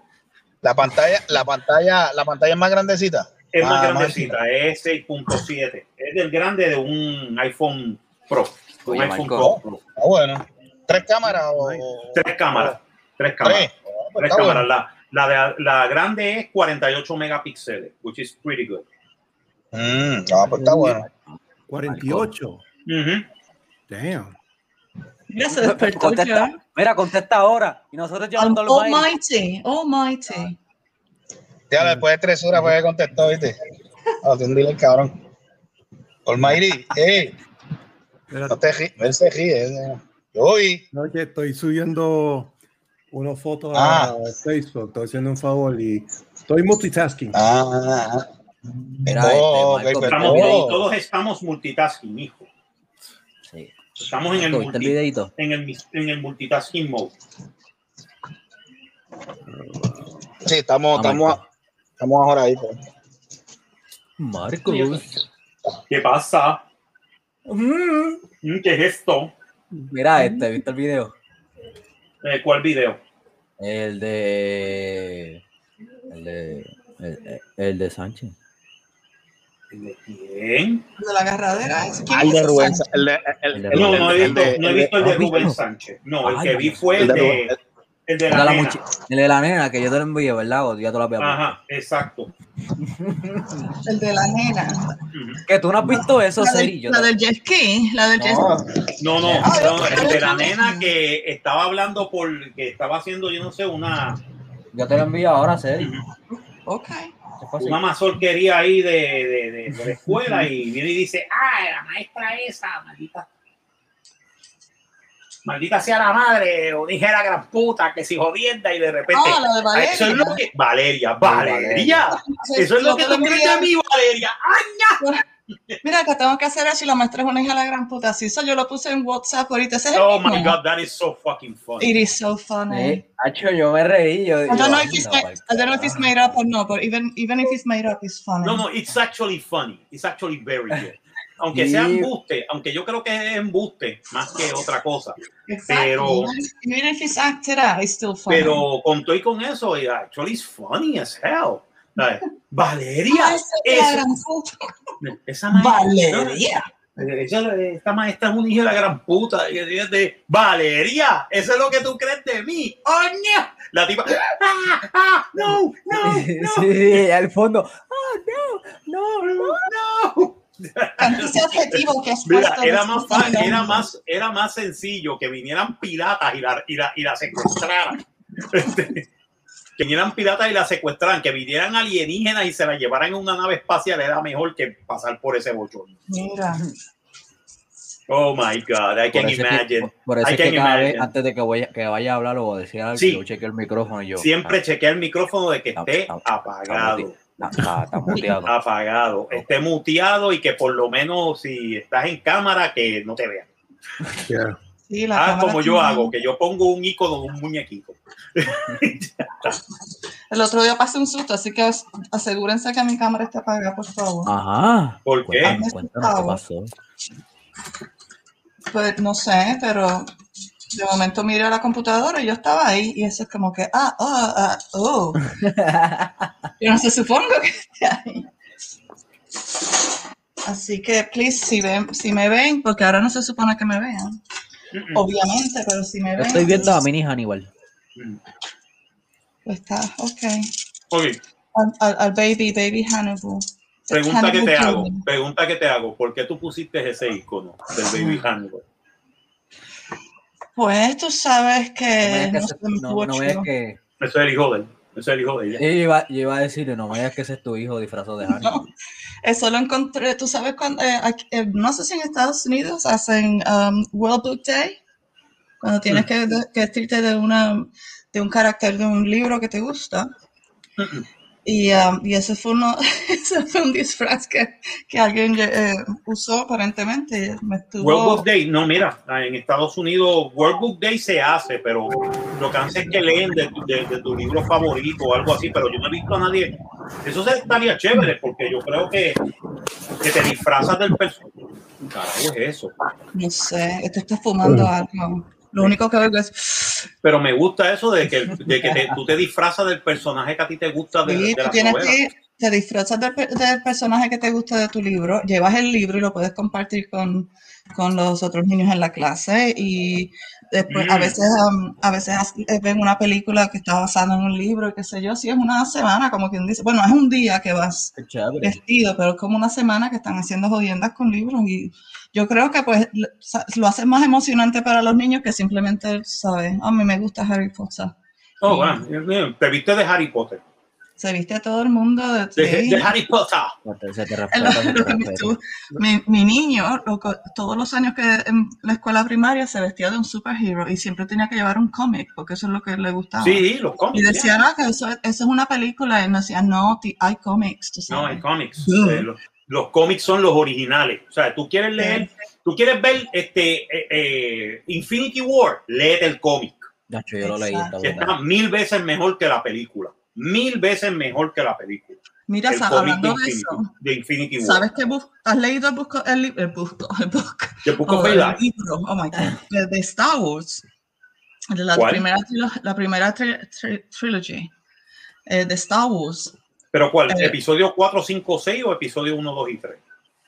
La 0.61 0.73
pantalla, 0.73 1.19
la 1.29 1.45
pantalla, 1.45 2.11
la 2.13 2.25
pantalla 2.25 2.53
es 2.53 2.57
más 2.59 2.71
grandecita. 2.71 3.27
Es 3.55 3.63
más 3.63 3.83
Ah, 3.85 3.87
grandecita, 3.91 4.49
es 4.49 4.85
6.7. 4.85 5.85
Es 5.95 6.13
del 6.15 6.29
grande 6.29 6.69
de 6.71 6.75
un 6.75 7.39
iPhone 7.39 7.97
Pro. 8.27 8.43
Un 8.85 8.91
Oye, 8.93 9.03
iPhone 9.03 9.27
Marco. 9.27 9.61
Pro. 9.61 9.79
Ah, 9.95 10.01
bueno. 10.05 10.45
¿Tres 10.85 11.03
cámaras 11.07 11.43
o 11.55 11.69
Tres 12.13 12.35
cámaras. 12.37 12.79
Tres 13.17 13.33
cámaras. 13.35 13.59
tres? 13.59 13.71
Ah, 13.71 14.09
pues 14.11 14.13
Tres 14.17 14.31
está 14.31 14.37
cámaras. 14.43 14.65
bueno. 14.67 14.67
La, 14.67 15.27
la, 15.27 15.27
de- 15.53 15.63
la 15.63 15.87
grande 15.87 16.39
es 16.39 16.49
48 16.51 17.15
megapíxeles, 17.15 17.91
which 18.03 18.19
is 18.19 18.37
pretty 18.43 18.67
good. 18.67 18.81
Mm, 19.71 20.25
ah, 20.33 20.45
pues 20.49 20.61
está 20.61 20.73
bueno. 20.75 21.05
48. 21.67 22.49
Ujú. 22.49 23.25
Damn. 23.89 24.35
Mira, 25.29 25.49
se 25.49 25.61
despertó 25.61 25.99
Contesta, 25.99 26.49
ya. 26.49 26.55
mira, 26.75 26.93
contesta 26.95 27.37
ahora. 27.37 27.83
Y 27.91 27.97
nosotros 27.97 28.29
al 28.37 28.53
baile. 28.53 28.95
Almighty, 28.95 29.61
Almighty. 29.65 30.57
Ya 31.71 31.85
después 31.85 32.13
de 32.13 32.17
tres 32.19 32.43
horas 32.43 32.61
fue 32.61 32.75
que 32.77 32.81
contestó, 32.83 33.29
¿viste? 33.29 33.55
Ah, 34.23 34.35
te 34.37 34.45
hundí 34.45 34.61
el 34.61 34.77
cabrón. 34.77 35.27
Almighty, 36.27 36.85
eh, 36.97 37.33
Espérate, 38.27 38.49
no 38.49 38.59
te 38.59 38.71
ríes, 38.71 38.93
él 38.99 39.13
se 39.13 39.29
ríe. 39.29 39.97
Yo 40.33 40.55
no, 40.91 41.11
que 41.11 41.21
estoy 41.23 41.53
subiendo 41.53 42.51
una 43.11 43.35
foto 43.35 43.71
Ah. 43.75 44.05
a 44.15 44.15
Facebook. 44.43 44.87
Estoy 44.89 45.05
haciendo 45.05 45.29
un 45.29 45.37
favor 45.37 45.79
y 45.79 46.03
estoy 46.35 46.63
multitasking. 46.63 47.31
Ah, 47.33 47.63
ah, 47.65 48.27
Mira, 48.63 49.23
Oh, 49.35 49.77
este, 49.77 49.93
Marco, 49.93 49.99
pues, 49.99 50.11
Estamos, 50.11 50.33
Oh. 50.43 50.67
todos, 50.67 50.93
estamos 50.95 51.43
multitasking, 51.43 52.17
hijo. 52.19 52.47
Sí. 53.51 53.69
Estamos 53.99 54.35
en 54.37 54.43
el, 54.43 54.51
Marco, 54.51 54.71
¿viste 54.79 55.07
el 55.07 55.13
multi- 55.13 55.33
en 55.37 55.51
el, 55.51 55.77
en 55.93 56.09
el 56.09 56.21
multitasking 56.21 56.89
mode. 56.89 57.11
sí, 60.45 60.55
estamos, 60.55 60.97
Ah, 60.97 61.01
estamos, 61.01 61.29
Marco. 61.37 61.47
Estamos 61.95 62.27
ahora 62.27 62.43
ahí. 62.43 62.55
pues. 62.55 62.77
Marco. 64.17 64.73
¿Qué 65.89 65.99
pasa? 66.01 66.63
Mm, 67.45 68.59
¿Qué 68.61 68.73
es 68.75 68.95
esto? 68.95 69.33
Mira, 69.69 70.25
este, 70.25 70.51
¿viste 70.51 70.69
el 70.69 70.75
video? 70.75 71.13
Eh, 72.23 72.41
¿Cuál 72.43 72.61
video? 72.61 72.99
El 73.59 73.99
de. 73.99 75.43
El 76.11 76.23
de. 76.23 76.75
El, 76.99 77.41
el 77.57 77.77
de 77.77 77.89
Sánchez. 77.89 78.31
¿De 79.71 79.95
quién? 80.05 80.85
De 80.99 81.13
la 81.13 81.19
agarradera. 81.21 81.87
¿es? 81.87 82.01
¿Quién 82.05 82.19
Ah, 82.19 82.21
el 82.23 82.31
de 82.31 82.43
Rubén, 82.43 82.75
Sánchez? 82.75 82.93
No, 83.75 83.97
no 83.97 84.11
he 84.11 84.23
visto, 84.73 84.97
el 84.97 85.05
de-. 85.05 85.13
Rubén 85.15 85.51
Sánchez. 85.51 85.99
No, 86.03 86.29
el 86.29 86.37
Ay, 86.37 86.47
que 86.49 86.55
vi 86.57 86.69
fue 86.71 86.99
el 86.99 87.07
de. 87.07 87.57
El 88.07 88.17
de 88.17 88.29
la 88.29 88.43
la 88.45 88.51
nena. 88.53 88.69
el 89.09 89.17
de 89.17 89.27
la 89.27 89.41
nena 89.41 89.71
que 89.71 89.81
yo 89.81 89.89
te 89.89 89.97
lo 89.97 90.03
envié, 90.03 90.31
¿verdad? 90.33 90.67
O 90.67 90.79
ya 90.79 90.91
te 90.91 90.97
lo 90.97 91.03
había 91.05 91.17
puesto. 91.17 91.33
Ajá, 91.33 91.63
exacto. 91.67 92.31
El 93.87 93.99
de 93.99 94.13
la 94.13 94.27
nena. 94.27 94.97
Que 95.47 95.59
tú 95.59 95.71
no 95.71 95.79
has 95.79 95.87
visto 95.87 96.21
eso, 96.21 96.43
La, 96.43 96.51
Seri. 96.51 96.71
del, 96.73 96.81
Yo 96.81 96.89
la 96.91 97.01
te- 97.01 97.07
del 97.07 97.17
jet 97.17 97.35
ski. 97.37 97.91
La 97.93 98.07
del 98.09 98.19
jet 98.21 98.35
No, 99.01 99.19
No, 99.19 99.19
no, 99.21 99.41
Ah, 99.43 99.59
no, 99.63 99.85
el 99.87 100.07
de 100.07 100.19
la 100.19 100.35
nena 100.35 100.77
que 100.79 101.23
estaba 101.27 101.63
hablando 101.65 102.09
por, 102.09 102.53
que 102.55 102.69
estaba 102.69 102.97
haciendo, 102.97 103.31
yo 103.31 103.43
no 103.43 103.51
sé, 103.51 103.65
una, 103.65 104.15
Yo 104.73 104.87
te 104.87 104.97
lo 104.97 105.03
envío 105.03 105.29
ahora, 105.29 105.57
Seri. 105.57 105.91
Ok. 106.65 106.89
Una 107.61 107.79
mazorquería 107.79 108.57
ahí 108.59 108.81
de, 108.81 108.91
de, 108.91 109.51
de, 109.51 109.71
de 109.71 109.85
la 109.85 109.91
escuela 109.91 110.47
y 110.47 110.71
viene 110.71 110.89
y 110.89 110.95
dice, 110.95 111.27
ah, 111.29 111.63
la 111.69 111.83
maestra 111.83 112.35
esa, 112.47 112.67
maldita. 112.85 113.27
Maldita 115.45 115.79
sea 115.79 115.99
la 115.99 116.11
madre, 116.11 116.73
o 116.73 116.85
dije 116.85 117.05
la 117.05 117.23
gran 117.23 117.47
puta, 117.49 117.93
que 117.93 118.03
si 118.03 118.15
jodienda 118.17 118.73
y 118.73 118.79
de 118.79 118.91
repente. 118.91 119.21
Ah, 119.25 119.39
la 119.39 119.53
de 119.55 119.61
Valeria. 119.63 119.91
Eso 119.93 120.05
es 120.07 120.13
lo 120.17 120.35
que. 120.35 120.51
Valeria, 120.55 121.13
Valeria. 121.13 122.09
Eso 122.57 122.77
es 122.77 122.83
lo 122.83 122.95
que 122.97 123.03
te 123.05 123.15
tú 123.15 123.23
crees 123.23 123.43
de 123.43 123.61
mí, 123.61 123.73
Valeria. 123.75 124.31
¡Aña! 124.43 125.21
Mira, 125.83 126.03
que 126.03 126.15
tengo 126.15 126.35
que 126.39 126.45
hacer 126.45 126.65
eso 126.65 126.83
y 126.85 126.87
la 126.87 126.95
maestra 126.95 127.21
es 127.21 127.29
una 127.29 127.39
hija 127.39 127.53
de 127.53 127.59
la 127.59 127.65
gran 127.67 127.87
puta. 127.87 128.11
Sí, 128.13 128.25
eso 128.25 128.41
yo 128.43 128.55
lo 128.55 128.67
puse 128.67 128.91
en 128.91 129.05
WhatsApp 129.05 129.51
ahorita. 129.51 129.75
Ese 129.75 129.89
es 129.89 129.95
el 129.95 130.01
Oh 130.01 130.19
mismo. 130.19 130.35
my 130.35 130.43
god, 130.43 130.63
that 130.63 130.79
is 130.79 130.91
so 130.91 131.15
fucking 131.23 131.55
funny. 131.55 131.87
It 131.91 131.95
is 131.95 132.17
so 132.17 132.35
funny. 132.35 132.95
Sí, 132.95 133.05
Hacho, 133.23 133.51
yo 133.51 133.71
me 133.71 133.83
reí. 133.83 134.25
Yo, 134.25 134.41
I 134.43 134.47
don't 134.47 134.71
know 134.71 134.81
yo, 134.81 134.89
if 134.89 134.93
it's 134.95 135.07
I 135.07 135.55
don't 135.55 135.67
know 135.67 135.75
if 135.75 135.83
it's 135.83 135.99
made 135.99 136.17
up 136.19 136.35
or 136.35 136.45
not, 136.47 136.67
but 136.67 136.81
even 136.83 137.11
even 137.15 137.39
if 137.39 137.47
it's 137.51 137.67
made 137.67 137.85
up, 137.85 137.99
it's 138.01 138.23
funny. 138.23 138.43
No, 138.43 138.55
no, 138.57 138.69
it's 138.69 138.97
actually 138.97 139.37
funny. 139.37 139.79
It's 139.91 140.03
actually 140.03 140.37
very 140.37 140.67
good. 140.69 140.97
Aunque 141.37 141.67
sea 141.67 141.85
embuste, 141.85 142.45
aunque 142.49 142.71
yo 142.73 142.85
creo 142.85 143.03
que 143.03 143.13
es 143.13 143.35
embuste 143.35 144.01
más 144.13 144.33
que 144.33 144.53
otra 144.53 144.81
cosa. 144.81 145.13
Pero- 145.67 146.23
even, 146.63 146.87
if 146.87 147.01
it's 147.01 147.17
acted 147.17 147.57
out, 147.59 147.81
it's 147.81 147.93
still 147.93 148.15
funny. 148.15 148.37
Pero 148.37 148.81
con 148.83 149.03
todo 149.03 149.15
y 149.15 149.21
con 149.21 149.41
eso, 149.41 149.75
it 149.77 149.89
actually 149.89 150.33
it's 150.33 150.45
funny 150.45 150.97
as 150.97 151.19
hell. 151.21 151.59
Valeria, 152.49 153.13
Ah, 153.27 153.35
esa 153.35 154.05
esa, 155.25 155.49
maestra, 155.51 156.19
Valeria. 156.23 156.63
esa- 156.95 157.55
esta 157.55 157.93
maestra 157.93 158.29
es 158.29 158.35
una 158.35 158.49
hija 158.49 158.61
de 158.61 158.65
la 158.65 158.73
gran 158.73 159.05
puta. 159.05 159.49
Y 159.49 159.59
fíjate, 159.59 160.23
Valeria, 160.27 161.27
eso 161.29 161.53
es 161.53 161.59
lo 161.59 161.69
que 161.69 161.81
tú 161.81 161.97
crees 161.97 162.23
de 162.23 162.43
mí. 162.43 162.77
¡Oña! 162.85 163.55
La 163.71 163.85
tipa, 163.87 164.05
¡ah, 164.41 164.89
ah, 164.93 165.27
no, 165.33 165.73
no, 165.85 166.13
no, 166.13 166.49
Sí, 166.61 167.11
al 167.11 167.29
fondo. 167.31 167.61
Oh, 167.89 168.61
no, 168.87 169.23
no, 169.23 169.33
no. 169.33 169.53
no! 170.15 170.34
Tanto 170.97 171.25
ese 171.25 171.39
adjetivo 171.45 172.01
que 172.03 172.11
has 172.11 172.25
Mira, 172.27 172.41
puesto 172.49 172.63
era 172.63 172.83
más, 172.85 173.07
fa- 173.07 173.27
era, 173.43 173.63
más, 173.63 174.01
era 174.05 174.31
más 174.31 174.53
sencillo 174.53 175.17
que 175.19 175.27
vinieran 175.29 175.79
piratas 175.79 176.33
y 176.35 176.39
la, 176.41 176.63
y 176.67 176.75
la, 176.75 176.93
y 176.95 177.01
la 177.03 177.15
secuestraran. 177.15 178.05
Este, 178.51 179.09
que 179.77 179.83
vinieran 179.83 180.13
piratas 180.13 180.49
y 180.49 180.53
la 180.53 180.65
secuestraran, 180.65 181.21
que 181.21 181.31
vinieran 181.31 181.75
alienígenas 181.75 182.45
y 182.45 182.53
se 182.53 182.65
la 182.65 182.77
llevaran 182.77 183.09
en 183.09 183.15
una 183.15 183.35
nave 183.37 183.55
espacial 183.55 184.01
era 184.01 184.21
mejor 184.21 184.55
que 184.55 184.67
pasar 184.85 185.19
por 185.21 185.35
ese 185.37 185.51
bochón. 185.53 185.97
Mira. 186.07 186.55
Oh 188.07 188.35
my 188.35 188.61
God, 188.61 188.97
I 189.03 189.11
can 189.11 189.25
que- 189.25 189.33
imagine. 189.35 189.81
por- 189.81 189.93
por 190.05 190.19
eso 190.19 190.29
I 190.29 190.33
es 190.33 190.37
que 190.37 190.43
can 190.43 190.55
cada 190.55 190.75
vez, 190.75 190.83
imagine. 190.95 191.03
antes 191.03 191.23
de 191.23 191.33
que 191.35 191.41
vaya, 191.41 191.67
que 191.73 191.85
vaya 191.85 192.13
a 192.13 192.15
hablar 192.17 192.37
o 192.37 192.55
decir 192.55 192.81
algo, 192.81 192.97
Sí. 192.97 193.19
yo 193.25 193.35
el 193.35 193.53
micrófono 193.53 194.01
y 194.03 194.07
yo. 194.07 194.17
Siempre 194.17 194.61
chequea 194.61 194.91
el 194.91 194.97
micrófono 194.97 195.49
de 195.49 195.61
que 195.63 195.69
Está- 195.69 195.81
esté 195.81 196.01
está- 196.01 196.21
apagado. 196.25 197.13
Está, 197.37 197.49
está- 197.49 197.83
está 197.83 197.99
muteado. 198.05 198.47
Apagado, 198.47 199.27
esté 199.31 199.59
muteado 199.59 200.31
y 200.33 200.39
que 200.41 200.53
por 200.53 200.73
lo 200.73 200.89
menos 200.89 201.41
si 201.41 201.75
estás 201.77 202.05
en 202.05 202.19
cámara 202.21 202.73
que 202.73 203.03
no 203.05 203.13
te 203.15 203.27
vean. 203.27 203.47
Yeah. 204.27 204.57
Sí, 204.87 205.07
la 205.07 205.33
Ah, 205.33 205.39
como 205.39 205.61
yo 205.61 205.73
tiene- 205.73 205.87
hago, 205.87 206.11
que 206.11 206.21
yo 206.21 206.37
pongo 206.37 206.71
un 206.73 206.85
icono 206.85 207.21
de 207.23 207.27
un 207.29 207.39
muñequito. 207.41 207.93
El 210.29 210.41
otro 210.41 210.61
día 210.63 210.77
pasé 210.77 210.97
un 210.97 211.07
susto, 211.07 211.33
así 211.33 211.51
que 211.51 211.69
asegúrense 212.11 212.71
que 212.73 212.83
mi 212.83 212.97
cámara 212.97 213.23
esté 213.25 213.37
apagada, 213.39 213.75
por 213.75 213.85
favor. 213.85 214.25
Ajá. 214.27 214.99
¿Por 215.03 215.25
qué? 215.27 215.57
Cuéntanos 215.71 216.19
qué 216.19 216.25
pasó. 216.25 216.63
Pues 218.71 218.99
no 218.99 219.13
sé, 219.13 219.57
pero 219.61 220.05
de 220.73 220.85
momento 220.85 221.23
miré 221.23 221.43
a 221.43 221.49
la 221.49 221.61
computadora 221.61 222.21
y 222.21 222.25
yo 222.25 222.33
estaba 222.33 222.67
ahí 222.67 222.93
y 222.95 223.03
eso 223.03 223.23
es 223.23 223.29
como 223.29 223.53
que, 223.53 223.67
ah, 223.73 223.95
oh, 223.99 224.33
ah, 224.37 224.57
oh. 224.73 225.13
yo 226.61 226.71
no 226.71 226.77
sé, 226.77 226.91
supongo 226.91 227.27
que 227.41 227.49
esté 227.49 227.85
ahí. 227.85 228.25
Así 230.47 230.81
que, 230.81 231.03
please, 231.11 231.45
si, 231.45 231.61
ven, 231.61 231.93
si 231.93 232.13
me 232.13 232.29
ven, 232.29 232.61
porque 232.61 232.83
ahora 232.83 233.01
no 233.01 233.09
se 233.09 233.21
supone 233.21 233.57
que 233.57 233.65
me 233.65 233.79
vean, 233.79 234.21
obviamente, 234.95 235.63
pero 235.67 235.83
si 235.83 235.99
me 236.01 236.15
ven. 236.15 236.25
Estoy 236.25 236.45
viendo 236.45 236.73
a 236.73 236.81
Mini 236.81 237.03
Hannibal. 237.03 237.51
Pues 239.43 239.59
está, 239.59 239.81
ok. 239.97 240.21
Ok. 240.89 241.03
Al, 241.79 241.95
al, 241.99 242.11
baby, 242.13 242.51
baby 242.51 242.83
Hannibal. 242.83 243.39
Pregunta 243.87 244.31
que 244.31 244.41
te 244.41 244.57
hago, 244.57 244.85
pregunta 245.03 245.47
que 245.47 245.55
te 245.55 245.67
hago, 245.67 245.95
¿por 245.95 246.13
qué 246.13 246.23
tú 246.25 246.39
pusiste 246.39 246.89
ese 246.89 247.09
icono 247.11 247.55
del 247.75 247.85
baby 247.85 248.19
Hannibal? 248.23 248.61
Pues 250.55 250.97
tú 250.97 251.11
sabes 251.11 251.71
que. 251.71 252.31
No, 252.81 253.05
no, 253.05 253.05
no 253.05 253.43
que... 253.43 253.77
Eso 253.99 254.19
es 254.19 254.25
el 254.25 254.33
hijo 254.33 254.53
de 254.53 254.59
él. 254.59 254.67
Eso 254.95 254.99
es 254.99 255.07
el 255.09 255.21
hijo 255.21 255.39
de 255.39 255.47
ella. 255.49 255.59
Yo 255.59 255.67
iba, 255.67 256.07
yo 256.07 256.21
iba 256.21 256.37
a 256.37 256.39
decir, 256.39 256.67
no 256.77 256.87
me 256.87 256.99
digas 256.99 257.13
que 257.13 257.23
ese 257.23 257.33
es 257.33 257.43
tu 257.43 257.57
hijo 257.57 257.79
disfrazado 257.79 258.17
de 258.17 258.25
Hannibal. 258.27 258.53
No, 258.53 258.65
eso 259.23 259.49
lo 259.49 259.57
encontré, 259.57 260.15
tú 260.15 260.27
sabes, 260.27 260.55
cuando, 260.55 260.81
eh, 260.81 260.99
eh, 261.31 261.45
no 261.53 261.73
sé 261.73 261.83
si 261.83 261.93
en 261.95 262.01
Estados 262.01 262.45
Unidos 262.45 262.85
hacen 262.85 263.43
um, 263.45 263.85
World 263.91 264.23
Book 264.23 264.41
Day, 264.45 264.77
cuando 265.59 265.81
tienes 265.81 266.03
mm. 266.03 266.07
que, 266.07 266.27
que 266.53 266.59
vestirte 266.61 267.01
de, 267.01 267.15
una, 267.15 267.65
de 268.13 268.21
un 268.21 268.29
carácter 268.29 268.77
de 268.77 268.85
un 268.85 269.09
libro 269.09 269.39
que 269.41 269.49
te 269.49 269.59
gusta. 269.59 270.07
Y, 271.47 271.71
um, 271.71 272.03
y 272.03 272.15
ese, 272.15 272.35
fue 272.35 272.53
uno, 272.53 272.75
ese 273.09 273.45
fue 273.45 273.61
un 273.61 273.71
disfraz 273.71 274.27
que, 274.27 274.59
que 274.87 274.97
alguien 274.97 275.37
eh, 275.39 275.75
usó 276.07 276.39
aparentemente. 276.39 277.35
World 277.73 278.05
Book 278.05 278.25
Day, 278.25 278.47
no, 278.49 278.65
mira, 278.65 278.97
en 279.07 279.35
Estados 279.35 279.77
Unidos 279.77 280.31
World 280.33 280.59
Book 280.59 280.79
Day 280.79 280.97
se 280.97 281.21
hace, 281.21 281.59
pero 281.59 281.87
lo 282.41 282.51
que 282.51 282.57
hace 282.57 282.79
es 282.79 282.89
que 282.89 282.99
leen 282.99 283.29
de, 283.29 283.47
de, 283.67 284.01
tu 284.01 284.15
libro 284.15 284.43
favorito 284.45 285.05
o 285.05 285.13
algo 285.13 285.35
así, 285.35 285.51
pero 285.51 285.71
yo 285.71 285.77
no 285.77 285.87
he 285.87 285.91
visto 285.91 286.15
a 286.15 286.19
nadie. 286.19 286.57
Eso 287.05 287.27
estaría 287.27 287.77
chévere 287.77 288.15
porque 288.15 288.49
yo 288.51 288.57
creo 288.59 288.89
que, 288.89 289.13
que 290.01 290.09
te 290.09 290.23
disfrazas 290.23 290.79
del 290.79 290.95
personaje. 290.95 291.31
Carajo, 291.89 292.33
es 292.35 292.55
eso. 292.55 292.71
No 293.13 293.29
sé, 293.29 293.87
te 293.93 293.99
estás 293.99 294.19
fumando 294.23 294.65
algo. 294.67 295.23
Lo 295.55 295.63
único 295.63 295.89
que 295.89 295.97
veo 295.97 296.11
es. 296.19 296.89
Pero 297.01 297.17
me 297.17 297.31
gusta 297.31 297.73
eso 297.73 297.89
de 297.89 298.09
que, 298.09 298.25
de 298.25 298.61
que 298.61 298.87
tú 298.95 299.05
te 299.05 299.15
disfrazas 299.15 299.65
del 299.67 299.81
personaje 299.81 300.35
que 300.35 300.43
a 300.43 300.47
ti 300.47 300.57
te 300.57 300.71
gusta 300.71 301.05
de, 301.05 301.17
sí, 301.17 301.35
tú 301.35 301.49
tienes 301.49 301.73
que 301.75 302.09
te 302.37 302.49
disfrazas 302.49 302.99
del, 302.99 303.15
del, 303.15 303.63
personaje 303.63 304.09
que 304.09 304.17
te 304.17 304.29
gusta 304.31 304.57
de 304.57 304.67
tu 304.67 304.81
libro, 304.81 305.21
llevas 305.23 305.55
el 305.55 305.71
libro 305.71 305.97
y 305.97 306.01
lo 306.01 306.11
puedes 306.11 306.33
compartir 306.33 306.89
con, 306.89 307.29
con 307.73 307.95
los 307.95 308.23
otros 308.23 308.45
niños 308.45 308.73
en 308.73 308.81
la 308.81 308.91
clase 308.91 309.53
y 309.55 310.11
después 310.51 310.89
a 310.89 310.97
mm. 310.97 310.99
veces 310.99 311.29
um, 311.49 311.75
a 311.81 311.91
veces 311.91 312.33
eh, 312.47 312.59
ven 312.61 312.81
una 312.81 312.99
película 312.99 313.47
que 313.47 313.59
está 313.59 313.79
basada 313.79 314.15
en 314.15 314.23
un 314.23 314.37
libro, 314.37 314.75
qué 314.75 314.83
sé 314.83 315.01
yo, 315.01 315.15
si 315.15 315.29
es 315.29 315.35
una 315.37 315.65
semana, 315.65 316.11
como 316.11 316.29
quien 316.29 316.45
dice, 316.45 316.61
bueno, 316.63 316.81
es 316.85 316.91
un 316.91 317.09
día 317.09 317.39
que 317.39 317.53
vas 317.53 317.93
vestido, 318.41 318.97
pero 318.97 319.11
es 319.11 319.17
como 319.17 319.37
una 319.37 319.49
semana 319.49 319.89
que 319.89 319.95
están 319.95 320.17
haciendo 320.17 320.49
jodiendas 320.49 320.91
con 320.91 321.11
libros 321.11 321.41
y 321.47 321.71
yo 322.15 322.27
creo 322.27 322.49
que 322.49 322.63
pues 322.63 322.87
lo 323.57 323.67
hace 323.67 323.85
más 323.85 324.03
emocionante 324.03 324.61
para 324.61 324.81
los 324.81 324.95
niños 324.95 325.21
que 325.21 325.33
simplemente, 325.33 326.01
¿sabes? 326.05 326.57
A 326.61 326.71
mí 326.71 326.83
me 326.85 326.97
gusta 326.97 327.23
Harry 327.23 327.49
Potter. 327.49 327.87
Oh, 328.41 328.55
bueno, 328.55 329.35
te 329.37 329.49
viste 329.49 329.75
de 329.75 329.83
Harry 329.83 330.07
Potter 330.07 330.41
se 330.95 331.11
viste 331.11 331.33
a 331.33 331.41
todo 331.41 331.61
el 331.61 331.69
mundo 331.69 332.01
de, 332.13 332.27
de, 332.27 332.81
Harry 332.81 333.05
Potter. 333.05 333.37
mi, 335.71 336.01
mi, 336.07 336.23
niño, 336.23 336.83
todos 337.35 337.57
los 337.57 337.73
años 337.73 337.93
que 337.93 338.01
en 338.25 338.49
la 338.63 338.73
escuela 338.73 339.03
primaria 339.03 339.45
se 339.45 339.59
vestía 339.59 339.91
de 339.91 339.97
un 339.97 340.05
superhéroe 340.05 340.71
y 340.71 340.77
siempre 340.77 341.05
tenía 341.05 341.27
que 341.27 341.35
llevar 341.35 341.57
un 341.57 341.67
cómic 341.67 342.09
porque 342.15 342.35
eso 342.35 342.47
es 342.47 342.53
lo 342.53 342.61
que 342.61 342.77
le 342.77 342.91
gustaba. 342.91 343.25
Sí, 343.25 343.57
los 343.59 343.75
cómics. 343.75 343.99
Y 343.99 344.03
decía, 344.03 344.37
ah, 344.39 344.53
que 344.55 344.63
eso, 344.63 344.87
eso, 344.87 344.99
es 345.03 345.21
una 345.21 345.47
película 345.47 346.03
y 346.03 346.09
me 346.09 346.19
decía, 346.19 346.41
no, 346.41 346.79
hay 346.99 347.15
cómics. 347.17 347.89
No, 347.89 348.05
hay 348.05 348.19
cómics. 348.21 348.65
Eh, 348.69 349.01
los, 349.01 349.19
cómics 349.71 350.03
son 350.03 350.21
los 350.21 350.33
originales. 350.33 351.01
O 351.09 351.11
sea, 351.11 351.33
tú 351.33 351.47
quieres 351.49 351.73
leer, 351.73 352.09
tú 352.43 352.55
quieres 352.55 352.81
ver 352.81 353.07
este 353.13 353.63
eh, 353.63 353.87
eh, 353.89 354.63
Infinity 354.67 355.21
War, 355.21 355.63
léete 355.67 356.05
el 356.05 356.19
cómic. 356.19 356.55
Yo 356.87 357.27
lo 357.27 357.37
leí. 357.37 357.55
Está 357.83 358.19
mil 358.19 358.49
veces 358.49 358.83
mejor 358.83 359.17
que 359.17 359.27
la 359.27 359.41
película 359.41 359.91
mil 360.15 360.59
veces 360.59 360.91
mejor 360.91 361.33
que 361.33 361.43
la 361.43 361.57
película. 361.57 361.99
Mira, 362.27 362.49
el 362.49 362.63
hablando 362.63 363.13
de, 363.13 363.29
eso, 363.29 363.75
de 363.81 363.93
Infinity 363.93 364.39
War. 364.39 364.47
¿Sabes 364.47 364.71
que 364.71 364.83
has 365.25 365.37
leído 365.37 365.69
el, 365.69 365.75
busco, 365.75 366.03
el, 366.05 366.33
el, 366.35 366.47
busco, 366.47 366.87
el, 366.99 367.09
book, 367.09 367.37
el, 367.65 367.75
book 367.75 367.91
oh, 367.91 368.07
el 368.07 368.35
libro? 368.39 368.77
Oh 368.87 368.95
my 368.95 369.09
God. 369.09 369.67
De, 369.69 369.79
Star 369.79 370.17
Wars. 370.19 370.63
De 371.49 371.63
la 371.63 371.75
¿Cuál? 371.75 371.91
primera, 371.91 372.17
la 372.63 372.75
primera 372.75 373.13
tri, 373.13 373.35
tri, 373.49 373.83
trilogy 373.89 374.49
eh, 375.25 375.45
de 375.45 375.53
Star 375.53 375.87
Wars. 375.87 376.35
¿Pero 376.75 376.91
cuál? 376.91 377.09
Eh, 377.11 377.25
¿Episodio 377.27 377.73
4, 377.73 378.03
5, 378.03 378.37
6 378.37 378.63
o 378.65 378.73
episodio 378.73 379.15
1, 379.15 379.33
2 379.33 379.49
y 379.49 379.57
3? 379.59 379.75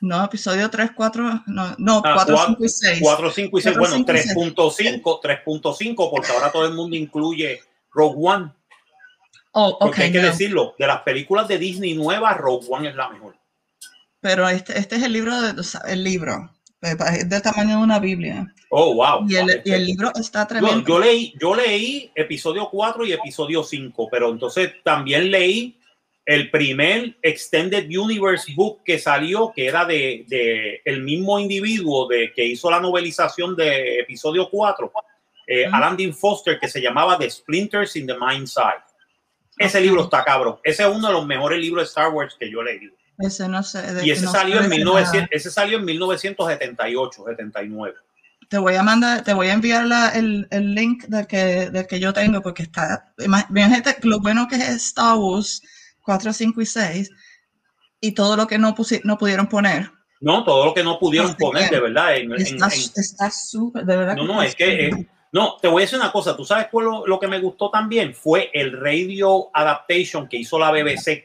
No, 0.00 0.24
episodio 0.24 0.70
3, 0.70 0.92
4, 0.96 1.42
no, 1.46 1.74
no 1.76 2.00
ah, 2.02 2.12
4, 2.14 2.38
5 2.46 2.64
y 2.64 2.68
6. 2.70 2.98
4, 3.02 3.30
5 3.30 3.58
y 3.58 3.60
6, 3.60 3.76
bueno, 3.76 3.96
3.5, 3.96 5.20
3.5, 5.44 6.10
porque 6.10 6.32
ahora 6.32 6.50
todo 6.50 6.64
el 6.64 6.72
mundo 6.72 6.96
incluye 6.96 7.60
Rogue 7.92 8.16
One. 8.18 8.50
Oh, 9.52 9.72
okay, 9.72 9.78
Porque 9.78 10.02
hay 10.04 10.12
que 10.12 10.22
no. 10.22 10.26
decirlo, 10.26 10.74
de 10.78 10.86
las 10.86 11.02
películas 11.02 11.48
de 11.48 11.58
Disney 11.58 11.92
nuevas, 11.92 12.38
Rogue 12.38 12.66
One 12.66 12.88
es 12.88 12.94
la 12.94 13.10
mejor. 13.10 13.36
Pero 14.22 14.48
este, 14.48 14.78
este 14.78 14.96
es 14.96 15.02
el 15.02 15.12
libro, 15.12 15.38
de, 15.42 15.54
el 15.86 16.02
libro, 16.02 16.50
es 16.80 17.28
del 17.28 17.42
tamaño 17.42 17.76
de 17.76 17.82
una 17.82 17.98
Biblia. 17.98 18.54
Oh, 18.70 18.94
wow. 18.94 19.28
Y 19.28 19.36
el, 19.36 19.60
y 19.66 19.72
el 19.72 19.84
libro 19.84 20.12
está 20.14 20.46
tremendo. 20.46 20.78
No, 20.78 20.86
yo, 20.86 20.98
leí, 20.98 21.34
yo 21.38 21.54
leí 21.54 22.10
episodio 22.14 22.70
4 22.70 23.04
y 23.04 23.12
episodio 23.12 23.62
5, 23.62 24.08
pero 24.10 24.30
entonces 24.30 24.72
también 24.82 25.30
leí 25.30 25.77
el 26.28 26.50
primer 26.50 27.16
Extended 27.22 27.86
Universe 27.86 28.52
Book 28.54 28.82
que 28.84 28.98
salió, 28.98 29.50
que 29.50 29.66
era 29.66 29.86
de, 29.86 30.26
de 30.28 30.82
el 30.84 31.02
mismo 31.02 31.38
individuo 31.38 32.06
de, 32.06 32.34
que 32.34 32.44
hizo 32.44 32.70
la 32.70 32.80
novelización 32.80 33.56
de 33.56 34.00
episodio 34.00 34.50
4, 34.50 34.92
eh, 35.46 35.64
-huh. 35.64 35.70
Alan 35.72 35.96
Dean 35.96 36.12
Foster, 36.12 36.58
que 36.60 36.68
se 36.68 36.82
llamaba 36.82 37.16
The 37.16 37.30
Splinters 37.30 37.96
in 37.96 38.06
the 38.06 38.12
Mind 38.12 38.46
Side. 38.46 38.84
Ese 39.56 39.80
libro 39.80 40.02
está 40.02 40.22
cabrón. 40.22 40.58
Ese 40.62 40.82
es 40.82 40.88
uno 40.90 41.08
de 41.08 41.14
los 41.14 41.26
mejores 41.26 41.58
libros 41.60 41.84
de 41.84 41.88
Star 41.88 42.12
Wars 42.12 42.36
que 42.38 42.50
yo 42.50 42.60
he 42.60 42.74
leído. 42.74 42.94
Ese 43.18 43.48
no 43.48 43.62
sé. 43.62 43.82
y 44.04 44.10
ese, 44.10 44.26
no 44.26 44.30
salió 44.30 44.60
en 44.60 44.68
1900, 44.68 45.30
ese 45.32 45.50
salió 45.50 45.78
en 45.78 45.86
1978, 45.86 47.24
79. 47.24 47.94
Te 48.50 48.58
voy 48.58 48.74
a 48.74 48.82
mandar, 48.82 49.24
te 49.24 49.32
voy 49.32 49.46
a 49.46 49.54
enviar 49.54 49.86
la, 49.86 50.10
el, 50.10 50.46
el, 50.50 50.74
link 50.74 51.04
del 51.06 51.26
que, 51.26 51.70
del 51.70 51.86
que 51.86 51.98
yo 51.98 52.12
tengo, 52.12 52.42
porque 52.42 52.64
está, 52.64 53.14
gente, 53.16 53.96
lo 54.02 54.20
bueno 54.20 54.46
que 54.46 54.56
es 54.56 54.68
Star 54.68 55.16
Wars 55.16 55.62
4, 56.08 56.32
5 56.32 56.62
y 56.62 56.64
6, 56.64 57.10
y 58.00 58.12
todo 58.12 58.34
lo 58.34 58.46
que 58.46 58.56
no, 58.56 58.74
no 59.04 59.18
pudieron 59.18 59.46
poner. 59.46 59.90
No, 60.22 60.42
todo 60.42 60.64
lo 60.64 60.72
que 60.72 60.82
no 60.82 60.98
pudieron 60.98 61.32
Así 61.32 61.36
poner, 61.38 61.68
de 61.68 61.80
verdad. 61.80 62.16
En, 62.16 62.32
está 62.32 63.30
súper, 63.30 63.84
de 63.84 63.94
verdad. 63.94 64.16
No, 64.16 64.24
no, 64.24 64.42
es 64.42 64.54
que... 64.54 64.86
Eh, 64.86 65.08
no, 65.32 65.58
te 65.60 65.68
voy 65.68 65.82
a 65.82 65.84
decir 65.84 65.98
una 65.98 66.10
cosa. 66.10 66.34
¿Tú 66.34 66.46
sabes 66.46 66.68
cuál 66.70 66.86
lo, 66.86 67.06
lo, 67.06 67.20
que 67.20 67.28
me 67.28 67.38
gustó 67.38 67.70
también? 67.70 68.14
Fue 68.14 68.50
el 68.54 68.72
radio 68.72 69.50
adaptation 69.52 70.26
que 70.26 70.38
hizo 70.38 70.58
la 70.58 70.70
BBC 70.70 71.24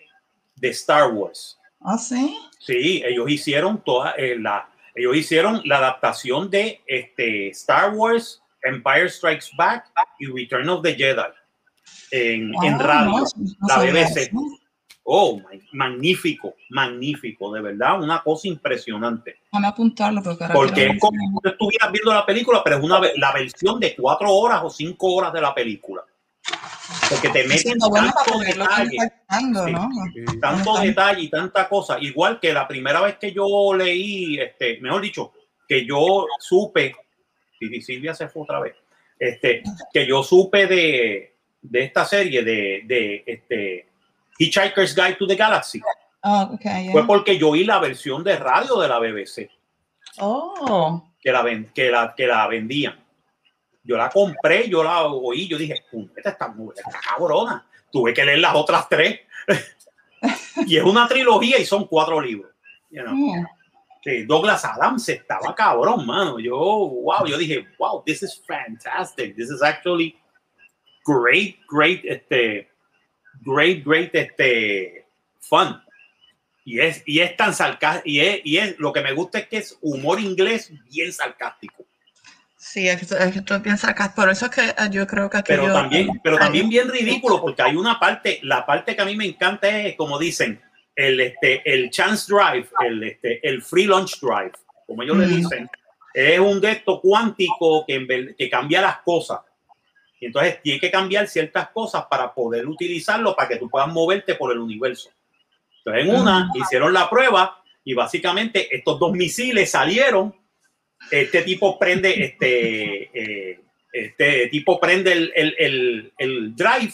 de 0.58 0.70
Star 0.72 1.14
Wars. 1.14 1.58
¿Ah, 1.80 1.98
sí? 1.98 2.38
Sí, 2.60 3.02
ellos 3.06 3.30
hicieron 3.30 3.82
toda 3.86 4.16
eh, 4.18 4.36
la, 4.38 4.70
ellos 4.96 5.16
hicieron 5.16 5.62
la 5.64 5.78
adaptación 5.78 6.50
de 6.50 6.82
este 6.86 7.48
Star 7.52 7.94
Wars, 7.94 8.42
Empire 8.62 9.08
Strikes 9.08 9.48
Back 9.56 9.90
y 10.20 10.26
Return 10.26 10.68
of 10.68 10.84
the 10.84 10.94
Jedi 10.94 11.24
en, 12.12 12.52
ah, 12.60 12.68
en 12.68 12.80
radio, 12.80 13.12
no, 13.12 13.24
no 13.24 13.68
la 13.68 13.80
BBC. 13.80 14.18
Eso. 14.18 14.63
Oh, 15.06 15.42
magnífico, 15.74 16.56
magnífico, 16.70 17.54
de 17.54 17.62
verdad, 17.62 18.02
una 18.02 18.24
cosa 18.24 18.48
impresionante. 18.48 19.36
Van 19.52 19.66
a 19.66 19.70
apuntarlo 19.70 20.24
porque, 20.24 20.46
porque 20.54 20.86
es 20.88 21.00
como 21.00 21.42
si 21.44 21.50
estuvieras 21.50 21.92
viendo 21.92 22.14
la 22.14 22.26
película, 22.26 22.62
pero 22.64 22.78
es 22.78 22.84
una 22.84 23.02
la 23.18 23.34
versión 23.34 23.82
de 23.82 23.96
cuatro 23.96 24.32
horas 24.32 24.62
o 24.64 24.70
cinco 24.70 25.14
horas 25.14 25.34
de 25.34 25.42
la 25.42 25.54
película. 25.54 26.04
Porque 27.10 27.30
te 27.30 27.46
meten 27.46 27.78
tanto 27.80 28.40
detalle, 28.40 28.98
¿no? 29.72 29.90
sí, 30.14 30.40
tanto 30.40 30.80
detalle 30.80 31.22
y 31.24 31.30
tanta 31.30 31.68
cosa. 31.68 31.98
Igual 32.00 32.40
que 32.40 32.54
la 32.54 32.66
primera 32.66 33.02
vez 33.02 33.18
que 33.18 33.34
yo 33.34 33.74
leí, 33.74 34.40
este, 34.40 34.80
mejor 34.80 35.02
dicho, 35.02 35.34
que 35.68 35.86
yo 35.86 36.28
supe, 36.40 36.96
y 37.60 37.82
Silvia 37.82 38.14
se 38.14 38.30
fue 38.30 38.44
otra 38.44 38.62
vez, 38.62 38.76
este, 39.20 39.64
que 39.94 40.08
yo 40.08 40.24
supe 40.24 40.66
de, 40.68 41.36
de 41.62 41.84
esta 41.84 42.06
serie 42.06 42.44
de, 42.44 42.84
de 42.86 43.24
este 43.26 43.93
Hitchhiker's 44.40 44.96
Guide 44.96 45.18
to 45.18 45.28
the 45.28 45.36
Galaxy. 45.36 45.82
Oh, 46.24 46.54
okay, 46.54 46.86
yeah. 46.86 46.92
Fue 46.92 47.06
porque 47.06 47.38
yo 47.38 47.50
oí 47.50 47.66
la 47.66 47.80
versión 47.80 48.24
de 48.24 48.38
radio 48.38 48.80
de 48.80 48.88
la 48.88 49.00
BBC. 49.00 49.50
Oh. 50.20 51.10
Que 51.22 51.32
la, 51.32 51.44
que 51.74 51.92
la, 51.92 52.14
que 52.16 52.28
la 52.28 52.48
vendían. 52.48 52.96
Yo 53.84 53.98
la 53.98 54.10
compré, 54.10 54.70
yo 54.70 54.84
la 54.84 55.04
oí, 55.04 55.48
yo 55.48 55.58
dije, 55.58 55.84
esta 56.16 56.30
está, 56.30 56.54
está 56.76 57.00
cabrona. 57.02 57.66
tuve 57.92 58.14
que 58.14 58.26
leer 58.26 58.40
las 58.40 58.56
otras 58.56 58.90
tres. 58.90 59.20
y 60.66 60.78
es 60.78 60.84
una 60.84 61.08
trilogía 61.08 61.60
y 61.60 61.66
son 61.66 61.86
cuatro 61.86 62.20
libros. 62.20 62.52
You 62.90 63.04
know? 63.04 63.14
Mm. 63.14 63.46
Sí, 64.04 64.26
Douglas 64.26 64.66
Adams 64.66 65.08
estaba 65.08 65.56
cabrón, 65.56 66.06
mano. 66.06 66.38
Yo, 66.38 66.58
wow, 66.58 67.26
yo 67.26 67.38
dije, 67.38 67.66
wow, 67.80 68.04
this 68.06 68.22
is 68.22 68.42
fantastic. 68.46 69.36
This 69.36 69.50
is 69.50 69.62
actually 69.62 70.18
great, 71.06 71.58
great, 71.70 72.04
este, 72.04 72.70
great, 73.46 73.84
great, 73.86 74.14
este, 74.16 75.06
fun. 75.40 75.82
Y 76.66 76.80
es, 76.80 77.04
y 77.06 77.20
es 77.20 77.36
tan 77.36 77.54
sarcástico, 77.54 78.08
y 78.10 78.20
es, 78.22 78.42
y 78.44 78.58
es, 78.58 78.80
lo 78.80 78.94
que 78.94 79.02
me 79.02 79.12
gusta 79.14 79.40
es 79.40 79.48
que 79.48 79.58
es 79.58 79.78
humor 79.82 80.20
inglés 80.20 80.72
bien 80.90 81.12
sarcástico. 81.12 81.86
Sí, 82.58 82.88
es 82.88 83.06
que, 83.06 83.16
es 83.16 83.62
piensas 83.62 83.90
acá. 83.90 84.14
Por 84.16 84.30
eso 84.30 84.46
es 84.46 84.52
que 84.52 84.62
eh, 84.62 84.90
yo 84.90 85.06
creo 85.06 85.30
que 85.30 85.38
aquí 85.38 85.48
Pero 85.52 85.68
yo- 85.68 85.74
también, 85.74 86.08
pero 86.24 86.38
también 86.38 86.70
bien 86.70 86.90
ridículo, 86.90 87.42
porque 87.42 87.62
hay 87.62 87.76
una 87.76 88.00
parte, 88.00 88.40
la 88.44 88.66
parte 88.66 88.96
que 88.96 89.02
a 89.02 89.06
mí 89.06 89.18
me 89.18 89.26
encanta 89.26 89.68
es, 89.68 89.98
como 89.98 90.18
dicen, 90.18 90.62
el, 90.96 91.20
este, 91.20 91.62
el 91.72 91.90
chance 91.90 92.32
drive, 92.34 92.70
el, 92.86 93.04
este, 93.04 93.46
el 93.46 93.62
free 93.62 93.86
lunch 93.86 94.20
drive, 94.22 94.54
como 94.88 95.04
ellos 95.04 95.18
le 95.18 95.26
Ujú. 95.26 95.36
dicen, 95.36 95.70
es 96.14 96.40
un 96.40 96.62
de 96.62 96.72
estos 96.72 97.02
cuántico 97.02 97.86
que, 97.86 98.34
que 98.38 98.50
cambia 98.50 98.80
las 98.82 99.00
cosas. 99.00 99.40
Y 100.24 100.28
entonces 100.28 100.62
tiene 100.62 100.80
que 100.80 100.90
cambiar 100.90 101.28
ciertas 101.28 101.68
cosas 101.72 102.06
para 102.10 102.34
poder 102.34 102.66
utilizarlo 102.66 103.36
para 103.36 103.50
que 103.50 103.58
tú 103.58 103.70
puedas 103.70 103.90
moverte 103.90 104.36
por 104.36 104.54
el 104.54 104.60
universo. 104.60 105.10
Entonces, 105.80 106.06
en 106.06 106.16
una 106.16 106.50
hicieron 106.56 106.94
la 106.94 107.10
prueba 107.10 107.62
y 107.84 107.94
básicamente 107.94 108.74
estos 108.74 108.98
dos 109.00 109.12
misiles 109.12 109.70
salieron. 109.72 110.34
Este 111.12 111.42
tipo 111.42 111.78
prende, 111.78 112.24
este, 112.24 113.10
eh, 113.52 113.60
este 113.92 114.48
tipo 114.48 114.80
prende 114.80 115.12
el, 115.12 115.34
el- 115.36 115.56
el- 115.60 116.14
el 116.18 116.56
drive 116.56 116.94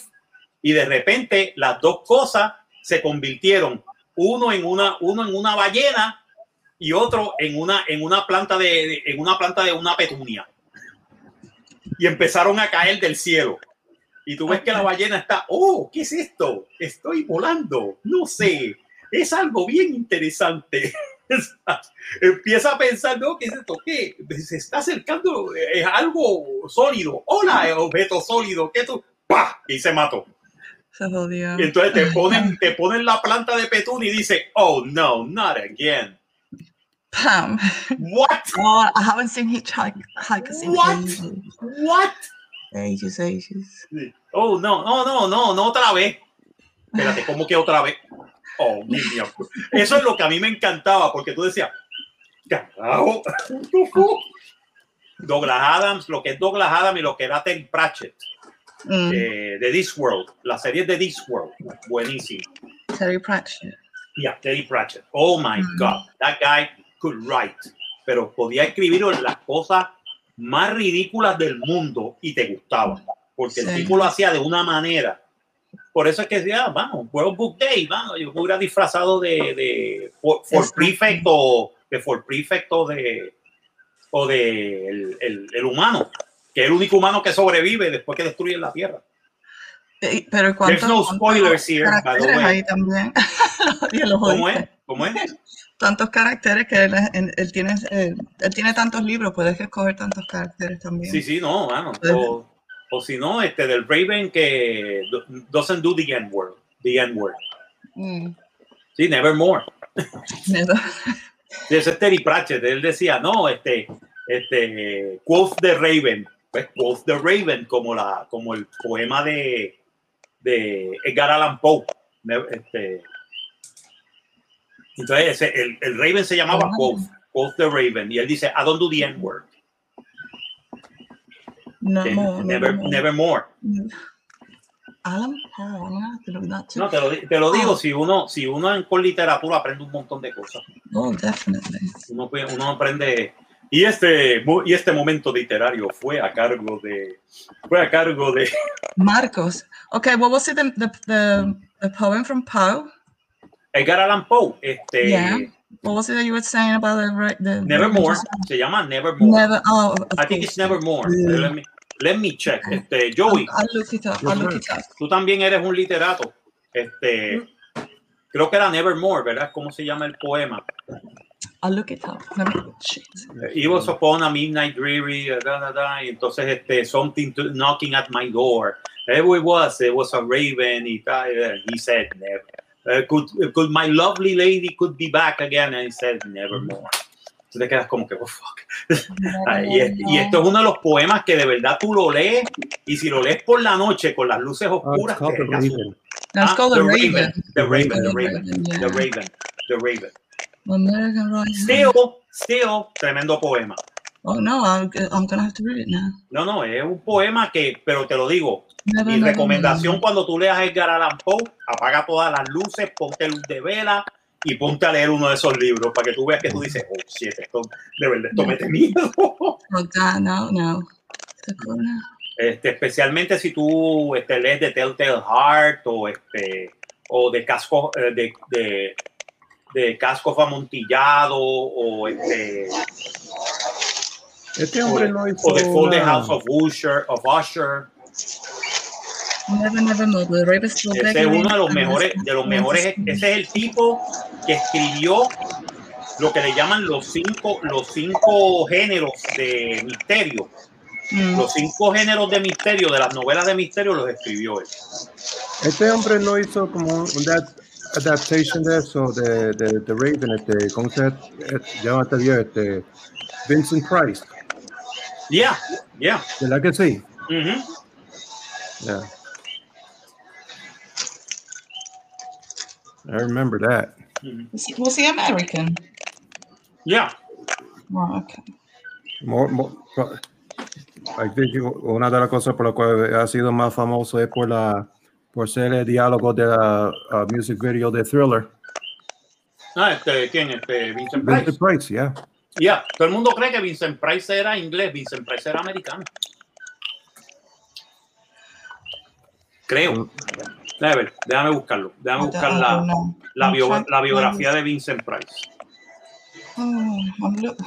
y 0.64 0.72
de 0.72 0.86
repente 0.86 1.54
las 1.56 1.80
dos 1.80 2.00
cosas 2.04 2.54
se 2.82 3.00
convirtieron 3.00 3.84
uno 4.16 4.52
en 4.52 4.66
una, 4.66 4.98
uno 5.02 5.28
en 5.30 5.36
una 5.36 5.56
ballena 5.56 6.26
y 6.80 6.94
otro 6.94 7.36
en 7.38 7.60
una, 7.60 7.84
en 7.88 8.02
una 8.02 8.26
planta 8.26 8.58
de, 8.58 8.66
de- 8.66 9.04
en 9.06 9.20
una 9.20 9.38
planta 9.38 9.64
de 9.64 9.72
una 9.74 9.96
petunia. 9.96 10.50
Y 12.00 12.08
empezaron 12.08 12.60
a 12.60 12.70
caer 12.72 13.00
del 13.00 13.16
cielo. 13.16 13.60
Y 14.26 14.36
tú 14.36 14.48
ves 14.48 14.62
que 14.62 14.72
la 14.72 14.82
ballena 14.82 15.18
está, 15.18 15.46
oh, 15.50 15.90
¿qué 15.92 16.02
es 16.02 16.12
esto? 16.12 16.68
Estoy 16.80 17.24
volando, 17.24 18.00
no 18.04 18.26
sé, 18.26 18.76
es 19.12 19.34
algo 19.34 19.66
bien 19.66 19.96
interesante. 19.96 20.94
Empieza 22.22 22.72
a 22.72 22.78
pensar, 22.78 23.20
¿no? 23.20 23.38
¿Qué 23.38 23.46
es 23.46 23.54
esto? 23.54 23.76
¿Qué? 23.86 24.16
Se 24.40 24.58
está 24.58 24.80
acercando, 24.80 25.54
es 25.56 25.86
algo 25.86 26.46
sólido. 26.68 27.24
Hola, 27.26 27.76
objeto 27.78 28.22
sólido, 28.22 28.72
¿qué 28.72 28.84
tú? 28.84 29.04
¡Pah! 29.28 29.62
Y 29.68 29.80
se 29.80 29.94
mató. 29.94 30.26
Se 30.92 31.10
jodió. 31.10 31.60
Y 31.60 31.64
entonces 31.64 31.94
te 31.94 32.06
ponen, 32.12 32.58
te 32.58 32.72
ponen 32.72 33.06
la 33.06 33.22
planta 33.22 33.56
de 33.56 33.68
petunia 33.68 34.12
y 34.12 34.18
dice, 34.18 34.52
oh 34.56 34.84
no, 34.86 35.26
not 35.26 35.58
again. 35.58 36.19
Pam. 37.12 37.58
What? 37.98 38.52
Oh, 38.58 38.90
I 38.96 39.02
haven't 39.02 39.30
seen 39.30 39.50
Hitchhikers 39.50 40.64
in 40.64 40.72
What? 40.74 41.00
ages. 41.04 41.22
What? 41.62 42.14
Ages, 42.76 43.20
ages. 43.20 43.88
Oh, 44.34 44.60
no, 44.60 44.84
no, 44.84 45.04
no, 45.04 45.28
no, 45.28 45.54
no 45.54 45.72
otra 45.72 45.92
vez. 45.94 46.18
Espérate, 46.94 47.26
¿cómo 47.26 47.48
que 47.48 47.56
otra 47.56 47.82
vez? 47.82 47.96
Oh, 48.60 48.84
mi 48.86 49.00
Dios. 49.00 49.30
Eso 49.72 49.98
es 49.98 50.04
lo 50.04 50.16
que 50.16 50.24
a 50.24 50.30
mí 50.30 50.40
me 50.40 50.48
encantaba, 50.50 51.12
porque 51.12 51.34
tú 51.34 51.44
decías, 51.44 51.70
carajo. 52.48 53.24
Douglas 55.20 55.60
Adams, 55.62 56.10
lo 56.10 56.24
que 56.24 56.32
es 56.32 56.40
Douglas 56.40 56.72
Adams 56.72 57.00
y 57.00 57.02
lo 57.02 57.18
que 57.18 57.26
era 57.26 57.44
Terry 57.44 57.66
Pratchett 57.66 58.16
Mm, 58.86 59.12
eh, 59.14 59.58
de 59.60 59.72
This 59.74 59.98
World, 59.98 60.30
la 60.44 60.58
serie 60.58 60.86
de 60.86 60.96
This 60.96 61.22
World, 61.28 61.52
buenísimo. 61.90 62.44
Terry 62.98 63.20
Pratchett. 63.20 63.76
Yeah, 64.16 64.40
Terry 64.40 64.64
Pratchett. 64.64 65.04
Oh 65.12 65.38
my 65.38 65.62
God, 65.78 66.06
that 66.22 66.40
guy 66.40 66.70
could 67.00 67.18
write, 67.26 67.56
pero 68.06 68.32
podía 68.32 68.64
escribir 68.64 69.02
las 69.02 69.38
cosas 69.38 69.86
más 70.38 70.74
ridículas 70.74 71.38
del 71.38 71.58
mundo 71.60 72.18
y 72.22 72.34
te 72.34 72.48
gustaba, 72.48 73.02
porque 73.36 73.62
el 73.62 73.68
Sí. 73.68 73.76
tipo 73.78 73.98
lo 73.98 74.04
hacía 74.04 74.32
de 74.32 74.40
una 74.40 74.64
manera. 74.64 75.22
Por 75.92 76.08
eso 76.08 76.22
es 76.22 76.28
que 76.28 76.38
decía, 76.40 76.66
ah, 76.66 76.70
vamos, 76.70 77.08
World 77.12 77.36
Book 77.36 77.58
Day, 77.58 77.86
vamos, 77.88 78.18
yo 78.20 78.32
me 78.32 78.40
hubiera 78.42 78.58
disfrazado 78.58 79.20
de, 79.20 79.54
de 79.56 80.12
for, 80.22 80.42
for 80.46 80.72
prefect 80.74 81.24
o 81.26 81.74
de 81.90 82.00
for 82.00 82.24
prefect 82.26 82.68
o 82.72 82.88
de 82.88 83.34
o 84.12 84.26
de 84.26 84.88
el, 84.88 85.18
el- 85.22 85.48
el 85.54 85.66
humano, 85.66 86.10
que 86.54 86.62
es 86.62 86.68
el 86.68 86.72
único 86.74 86.98
humano 86.98 87.22
que 87.22 87.32
sobrevive 87.34 87.92
después 87.92 88.16
que 88.16 88.24
destruyen 88.24 88.62
la 88.62 88.72
Tierra. 88.74 89.02
Eh, 90.02 90.26
Pero 90.32 90.56
There's 90.66 90.88
no 90.88 91.04
spoilers 91.04 91.68
here, 91.70 91.84
by 91.86 91.98
the 91.98 92.02
caracteres 92.04 92.38
way. 92.38 92.46
ahí 92.46 92.64
también. 92.64 93.14
¿Cómo 94.20 94.50
es? 94.50 94.68
¿Cómo 94.86 95.06
es? 95.06 95.14
Tantos 95.80 96.10
caracteres 96.10 96.68
que 96.68 96.76
él, 96.84 96.94
él- 97.14 97.34
él 97.38 97.52
tiene, 97.52 97.74
eh, 97.90 98.14
él 98.42 98.54
tiene 98.54 98.74
tantos 98.74 99.02
libros, 99.02 99.34
puedes 99.34 99.60
escoger 99.60 99.96
tantos 99.96 100.26
caracteres 100.28 100.80
también. 100.80 101.12
Sí, 101.12 101.22
sí, 101.24 101.40
no, 101.40 101.68
mano. 101.68 101.94
O, 102.14 102.46
o 102.92 103.02
si 103.02 103.18
no, 103.18 103.42
este 103.42 103.66
del 103.66 103.88
Raven 103.88 104.30
que 104.30 105.04
do- 105.12 105.24
doesn't 105.52 105.82
do 105.82 105.96
the 105.96 106.04
N 106.14 106.28
word. 106.32 106.56
The 106.84 106.98
N 106.98 107.14
word. 107.14 107.34
Mm, 107.96 108.34
Sí, 108.98 109.08
nevermore. 109.08 109.64
miedo. 110.48 110.74
Sí, 111.70 111.76
ese 111.78 111.92
es 111.92 112.00
Terry 112.00 112.20
Pratchett. 112.20 112.64
Él 112.66 112.82
decía, 112.82 113.20
no, 113.20 113.48
este, 113.48 113.88
este, 114.28 115.22
quote 115.24 115.56
the 115.62 115.76
Raven. 115.76 116.28
Pues 116.52 116.68
quote 116.76 117.04
the 117.06 117.18
Raven 117.18 117.64
como, 117.66 117.96
la, 117.96 118.28
como 118.30 118.54
el 118.54 118.68
poema 118.84 119.24
de, 119.24 119.80
de 120.42 120.92
Edgar 121.06 121.32
Allan 121.32 121.60
Poe. 121.60 121.86
Este, 122.52 123.02
entonces, 125.00 125.42
ese- 125.42 125.54
el, 125.62 125.78
el 125.82 125.98
Raven 125.98 126.26
se 126.26 126.36
llamaba 126.38 126.66
Ah. 126.68 126.72
quote, 126.76 127.02
quote 127.32 127.54
the 127.58 127.70
Raven. 127.70 128.12
Y 128.12 128.18
él 128.20 128.28
dice, 128.28 128.48
I 128.56 128.64
don't 128.66 128.80
do 128.80 128.90
the 128.90 129.04
N 129.04 129.18
word. 129.20 129.44
No, 131.82 132.06
Eh, 132.06 132.14
more, 132.14 132.44
no, 132.44 132.90
never, 132.90 133.14
more. 133.14 133.46
Alan 135.06 135.34
to 136.26 136.32
look 136.32 136.48
that 136.50 136.68
too. 136.68 136.80
No, 136.80 136.90
te 136.90 137.00
lo, 137.00 137.10
te 137.28 137.40
lo 137.40 137.52
digo, 137.52 137.76
si 137.78 137.94
uno, 137.94 138.28
si 138.28 138.46
uno 138.46 138.76
en- 138.76 138.84
con 138.84 139.02
literatura 139.02 139.58
aprende 139.58 139.84
un 139.86 139.92
montón 139.92 140.22
de 140.22 140.34
cosas. 140.34 140.62
Oh, 140.94 141.14
definitely. 141.14 141.80
Uno, 142.10 142.30
uno 142.54 142.70
aprende. 142.72 143.34
Y 143.72 143.86
este, 143.86 144.44
y 144.66 144.74
este 144.74 144.92
momento 144.92 145.32
literario 145.32 145.88
fue 145.94 146.20
a 146.20 146.34
cargo 146.34 146.80
de. 146.84 147.20
Fue 147.68 147.82
a 147.82 147.90
cargo 147.90 148.32
de 148.34 148.50
Marcos. 148.98 149.66
Okay, 149.92 150.16
what 150.16 150.32
was 150.32 150.48
it? 150.50 150.56
The, 150.58 150.72
the, 150.76 150.92
the, 151.08 151.56
the 151.82 151.90
poem 151.92 152.26
from 152.26 152.44
Poe? 152.44 152.92
Edgar 153.74 154.00
Allan 154.00 154.26
Poe. 154.26 154.58
Este, 154.62 155.10
Yeah. 155.10 155.38
What 155.82 155.94
was 155.94 156.10
it 156.10 156.16
that 156.16 156.26
you 156.26 156.34
were 156.34 156.42
saying 156.42 156.74
about 156.76 156.98
the, 156.98 157.36
the 157.40 157.62
Nevermore. 157.62 158.16
Se 158.48 158.58
llama 158.58 158.88
Nevermore. 158.88 159.40
Never. 159.40 159.62
Oh, 159.68 159.96
I 160.18 160.26
think 160.26 160.44
it's 160.44 160.58
Nevermore. 160.58 161.06
Yeah. 161.10 161.38
Let 161.38 161.54
me, 161.54 161.64
let 162.02 162.20
me 162.20 162.36
check. 162.36 162.62
Este, 162.72 163.12
Joey, 163.16 163.48
I'll, 163.52 163.60
I'll 163.60 163.68
look 163.74 163.94
it 163.94 164.06
up. 164.08 164.24
I'll 164.24 164.36
look 164.36 164.54
it 164.56 164.66
up. 164.72 164.82
tú 165.00 165.08
también 165.08 165.42
eres 165.42 165.64
un 165.64 165.76
literato. 165.76 166.34
Este, 166.74 167.48
creo 168.32 168.50
que 168.50 168.56
era 168.56 168.70
Nevermore, 168.72 169.24
¿verdad? 169.24 169.52
¿Cómo 169.54 169.72
se 169.72 169.86
llama 169.86 170.06
el 170.06 170.16
poema? 170.16 170.66
I'll 171.62 171.74
look 171.76 171.92
it 171.92 172.04
up. 172.06 172.20
Let 172.36 172.48
me. 172.48 172.74
Shit. 172.82 173.04
It 173.54 173.68
was 173.68 173.88
upon 173.88 174.24
a 174.24 174.30
midnight 174.32 174.76
dreary, 174.76 175.28
da, 175.44 175.60
da, 175.60 175.72
da, 175.72 176.04
y 176.04 176.10
entonces 176.10 176.48
este, 176.48 176.84
something 176.86 177.32
to- 177.34 177.54
knocking 177.54 177.94
at 177.94 178.10
my 178.12 178.30
door. 178.30 178.78
There 179.06 179.36
it 179.36 179.44
was, 179.44 179.82
it 179.82 179.94
was 179.94 180.14
a 180.14 180.24
raven, 180.24 180.86
y 180.86 181.02
tal, 181.06 181.28
he 181.72 181.78
said, 181.78 182.10
never. 182.20 182.44
Uh, 182.90 183.02
could, 183.08 183.30
could 183.54 183.70
my 183.70 183.86
lovely 183.88 184.34
lady 184.36 184.76
could 184.78 184.98
be 184.98 185.10
back 185.10 185.42
again? 185.42 185.74
And 185.76 185.86
he 185.86 185.92
said, 185.92 186.20
nevermore. 186.26 186.90
Tú 187.52 187.58
te 187.60 187.68
quedas 187.68 187.88
como 187.88 188.08
que, 188.08 188.16
oh, 188.20 188.26
fuck. 188.28 188.62
Y, 189.68 189.80
es- 189.80 189.94
y 189.98 190.18
esto 190.18 190.42
es 190.42 190.48
uno 190.48 190.60
de 190.60 190.64
los 190.66 190.78
poemas 190.80 191.24
que 191.26 191.36
de 191.36 191.46
verdad 191.46 191.78
tú 191.80 191.94
lo 191.94 192.12
lees, 192.12 192.46
y 192.86 192.96
si 192.98 193.10
lo 193.10 193.22
lees 193.24 193.42
por 193.44 193.62
la 193.62 193.76
noche 193.76 194.14
con 194.16 194.28
las 194.28 194.40
luces 194.40 194.68
Oh, 194.72 194.78
it's 194.78 194.86
oscuras, 195.14 195.18
called 195.18 195.36
te 195.36 195.44
the. 195.46 195.50
Raven. 195.52 195.96
Ah, 196.36 196.54
go 196.56 196.70
the, 196.70 196.84
Raven. 196.84 197.34
The 197.56 197.66
Raven, 197.66 198.04
the 198.04 198.10
The 198.10 198.14
Raven, 198.14 198.46
yeah. 198.66 198.78
the 198.80 198.90
Raven, 198.90 199.26
the 199.68 199.78
Raven. 199.78 200.12
American. 200.68 201.54
Still, 201.54 202.18
still, 202.32 202.88
tremendo 203.00 203.40
poema. 203.40 203.76
Oh 204.24 204.36
no, 204.40 204.64
I'm, 204.66 204.92
I'm 205.12 205.26
gonna 205.26 205.42
have 205.44 205.54
to 205.56 205.64
read 205.64 205.78
it 205.80 205.88
now. 205.88 206.12
No, 206.30 206.46
no, 206.46 206.64
es 206.64 206.84
un 206.84 207.00
poema 207.00 207.50
que, 207.52 207.82
pero 207.84 208.06
te 208.06 208.16
lo 208.16 208.28
digo, 208.28 208.66
Mi 208.86 209.20
recomendación 209.22 210.00
cuando 210.00 210.26
tú 210.26 210.40
leas 210.40 210.60
Edgar 210.62 210.90
Allan 210.90 211.18
Poe, 211.24 211.44
apaga 211.68 212.06
todas 212.06 212.32
las 212.32 212.48
luces, 212.50 212.92
ponte 212.96 213.28
luz 213.28 213.42
de 213.48 213.62
vela 213.62 214.04
y 214.44 214.56
ponte 214.56 214.86
a 214.86 214.92
leer 214.92 215.10
uno 215.10 215.28
de 215.28 215.36
esos 215.36 215.58
libros 215.58 215.92
para 215.94 216.06
que 216.06 216.14
tú 216.14 216.26
veas 216.26 216.42
que 216.42 216.50
tú 216.50 216.62
dices, 216.62 216.86
oh, 216.90 216.96
shit, 217.08 217.38
esto, 217.38 217.62
de 218.00 218.10
verdad, 218.10 218.32
esto 218.32 218.46
mete 218.46 218.70
miedo. 218.70 219.12
Oh 219.18 219.60
God, 219.72 220.20
no, 220.22 220.52
no. 220.52 220.82
The 221.46 221.56
corner. 221.56 222.02
Este, 222.38 222.70
especialmente 222.70 223.38
si 223.38 223.52
tú 223.52 224.16
este, 224.16 224.40
lees 224.40 224.62
de 224.62 224.72
Telltale 224.72 225.22
Heart 225.22 225.82
o, 225.84 226.08
este, 226.08 226.72
o 227.10 227.30
de 227.30 227.44
Casco, 227.44 227.92
eh, 227.98 228.14
de, 228.14 228.34
de, 228.50 228.96
de 229.74 229.98
Casco 229.98 230.42
Amontillado 230.42 231.36
o, 231.38 232.08
este, 232.08 232.70
Este 234.58 234.82
o, 234.82 234.88
hombre 234.88 235.10
no 235.10 235.28
hizo 235.28 235.50
o 235.50 235.54
de 235.54 235.66
Full 235.66 235.94
House 235.96 236.30
of 236.30 236.44
Usher, 236.48 237.04
of 237.10 237.20
Usher. 237.26 237.88
Never, 239.50 239.82
never 239.82 240.08
move. 240.08 240.28
The 240.30 240.46
Raven 240.46 240.70
still 240.70 240.92
Ese 240.96 241.22
es 241.22 241.26
uno 241.26 241.50
de 241.50 241.58
los 241.58 241.74
mejores, 241.74 242.14
de 242.24 242.34
los 242.34 242.46
mejores, 242.46 242.94
ese 243.06 243.32
es 243.32 243.38
el 243.38 243.48
tipo 243.48 244.00
que 244.46 244.54
escribió 244.54 245.28
lo 246.20 246.32
que 246.32 246.42
le 246.42 246.54
llaman 246.54 246.86
los 246.86 247.08
cinco, 247.12 247.60
los 247.64 247.88
cinco 247.88 248.66
géneros 248.68 249.12
de 249.36 249.82
misterio. 249.86 250.50
Mm. 251.12 251.38
Los 251.38 251.54
cinco 251.54 251.92
géneros 251.92 252.30
de 252.30 252.40
misterio 252.40 252.90
de 252.90 253.00
las 253.00 253.16
novelas 253.16 253.48
de 253.48 253.56
misterio 253.56 253.96
los 253.96 254.10
escribió 254.10 254.60
él. 254.60 254.68
Este 255.64 255.90
hombre 255.90 256.20
no 256.20 256.38
hizo 256.38 256.72
como 256.72 256.94
un 256.94 257.02
un 257.02 257.26
that- 257.26 257.50
adaptation 257.96 258.64
de 258.64 258.78
eso, 258.78 259.12
de, 259.14 259.52
de, 259.54 259.80
de 259.80 259.94
Raven, 259.94 260.30
este, 260.38 260.72
¿cómo 260.72 260.90
se 260.92 261.12
llama 261.84 262.08
este? 262.12 262.42
Este, 262.42 262.84
Vincent 263.48 263.88
Price. 263.90 264.24
Yeah, 265.30 265.58
yeah. 266.00 266.24
¿Verdad 266.40 266.62
que 266.62 266.74
sí? 266.74 267.04
Yeah. 268.82 269.04
I 273.08 273.16
remember 273.16 273.60
that. 273.60 273.96
Was 274.52 274.66
he, 274.66 274.74
was 274.78 274.96
he 274.96 275.08
American? 275.08 275.76
Yeah. 276.86 277.12
Oh, 277.96 278.18
okay. 278.18 278.44
More, 279.24 279.48
more, 279.50 279.72
I 281.18 281.28
think 281.28 281.56
una 281.84 282.10
de 282.10 282.20
las 282.20 282.30
cosas 282.30 282.56
por 282.56 282.66
las 282.66 282.76
cuales 282.76 283.14
ha 283.14 283.28
sido 283.28 283.52
más 283.52 283.74
famoso 283.74 284.20
es 284.20 284.28
por 284.28 284.48
la 284.48 284.88
por 285.32 285.48
ser 285.48 285.74
el 285.74 285.86
diálogo 285.86 286.34
de 286.34 286.46
la 286.46 286.92
uh, 287.12 287.26
music 287.34 287.60
video 287.60 287.92
de 287.92 288.04
Thriller. 288.04 288.48
Ah, 289.76 289.94
este, 289.94 290.30
¿quién? 290.30 290.52
Este, 290.52 290.94
Vincent 290.94 291.24
Price. 291.24 291.46
Vincent 291.46 291.60
Price, 291.60 291.94
yeah. 291.94 292.14
Ya, 292.60 292.84
todo 292.98 293.08
el 293.08 293.14
mundo 293.14 293.32
cree 293.32 293.52
que 293.52 293.62
Vincent 293.62 294.00
Price 294.00 294.38
era 294.38 294.58
inglés, 294.58 294.92
Vincent 294.92 295.28
Price 295.28 295.48
era 295.50 295.60
americano. 295.60 296.04
Creo. 299.70 300.10
Déjame 300.80 300.96
ver, 301.04 301.14
déjame 301.28 301.50
buscarlo. 301.52 301.94
Déjame 302.00 302.24
I 302.24 302.26
buscar 302.28 302.52
don't- 302.52 302.58
I 302.58 302.62
la, 303.36 303.48
la, 303.48 303.52
bio- 303.52 303.86
biografía 304.02 304.52
de 304.54 304.62
Vincent 304.64 305.04
Price. 305.04 305.28
this. 305.28 305.50
Oh, 306.58 306.98
I'm 307.22 307.36
look. 307.38 307.58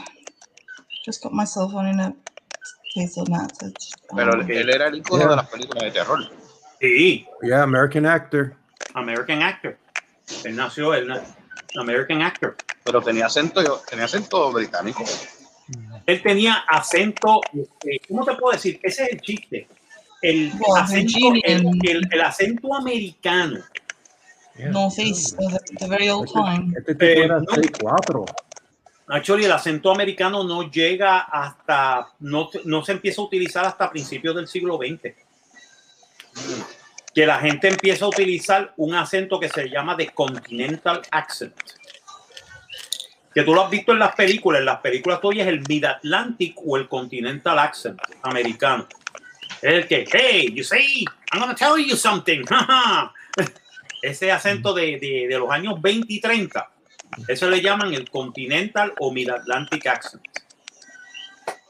Just 1.07 1.23
got 1.23 1.33
myself 1.33 1.73
on 1.75 1.87
in 1.88 2.01
a 2.01 2.12
case 2.95 3.19
of 3.21 3.29
message. 3.29 3.93
Pero 4.15 4.33
él, 4.41 4.69
era 4.71 4.88
el 4.88 4.97
icono 4.97 5.23
Yeah. 5.23 5.31
de 5.31 5.37
las 5.37 5.49
películas 5.49 5.85
de 5.85 5.91
terror. 5.93 6.21
Sí, 6.81 7.27
Yeah, 7.43 7.62
American 7.62 8.07
actor. 8.07 8.55
American 8.95 9.43
actor. 9.43 9.77
Él 10.45 10.57
nació, 10.57 10.95
él 10.95 11.07
na- 11.09 11.23
American 11.79 12.23
actor. 12.23 12.57
Pero 12.85 13.01
tenía 13.01 13.27
acento, 13.27 13.62
tenía 13.88 14.07
acento 14.07 14.51
británico. 14.53 15.05
Él 16.07 16.21
tenía 16.23 16.65
acento, 16.69 17.41
este, 17.55 18.01
¿cómo 18.09 18.25
te 18.25 18.35
puedo 18.35 18.53
decir? 18.53 18.81
Ese 18.83 19.05
es 19.05 19.12
el 19.12 19.21
chiste. 19.21 19.69
El, 20.23 20.53
acento, 20.77 21.19
el, 21.45 21.63
Virginian. 21.65 21.81
el- 21.83 22.09
el 22.13 22.21
acento 22.21 22.75
americano. 22.75 23.59
Yeah. 24.57 24.71
Uh, 24.77 24.91
the, 24.95 25.77
the 25.79 25.87
very 25.89 26.09
old 26.11 26.27
Este, 26.27 26.41
time. 26.41 26.75
este 26.87 27.13
Eh, 27.13 27.25
era 27.25 27.39
no. 27.41 27.47
6'4". 27.47 28.25
Actually, 29.09 29.45
el 29.47 29.53
acento 29.53 29.91
americano 29.91 30.45
no 30.45 30.71
llega 30.71 31.19
hasta, 31.21 32.09
no, 32.21 32.49
no 32.65 32.85
se 32.85 32.93
empieza 32.93 33.21
a 33.21 33.25
utilizar 33.25 33.65
hasta 33.65 33.91
principios 33.91 34.35
del 34.37 34.47
siglo 34.47 34.79
XX. 34.79 35.15
Que 37.15 37.27
la 37.27 37.39
gente 37.41 37.69
empieza 37.69 38.05
a 38.07 38.09
utilizar 38.09 38.73
un 38.77 38.95
acento 38.95 39.39
que 39.41 39.49
se 39.49 39.69
llama 39.69 39.97
de 39.97 40.09
continental 40.11 41.03
accent. 41.11 41.55
Que 43.35 43.43
tú 43.43 43.55
lo 43.55 43.65
has 43.65 43.71
visto 43.71 43.93
en 43.93 43.99
las 43.99 44.15
películas. 44.15 44.61
En 44.61 44.67
las 44.67 44.81
películas 44.81 45.21
tú 45.21 45.29
oyes 45.29 45.47
el 45.47 45.63
mid-Atlantic 45.67 46.57
o 46.65 46.77
el 46.77 46.89
continental 46.89 47.59
accent 47.59 48.01
americano. 48.23 48.87
El 49.62 49.87
que, 49.87 50.05
hey, 50.12 50.53
you 50.53 50.64
see, 50.64 51.05
I'm 51.33 51.40
gonna 51.40 51.55
tell 51.55 51.79
you 51.79 51.96
something. 51.96 52.44
Ese 54.03 54.33
acento 54.33 54.75
de, 54.75 54.98
de, 54.98 55.29
de 55.29 55.38
los 55.38 55.48
años 55.51 55.81
20 55.81 56.12
y 56.12 56.20
30. 56.20 56.68
Eso 57.29 57.48
le 57.48 57.61
llaman 57.61 57.94
el 57.94 58.11
Continental 58.11 58.92
o 58.98 59.12
Mid-Atlantic 59.12 59.87
Accent. 59.87 60.22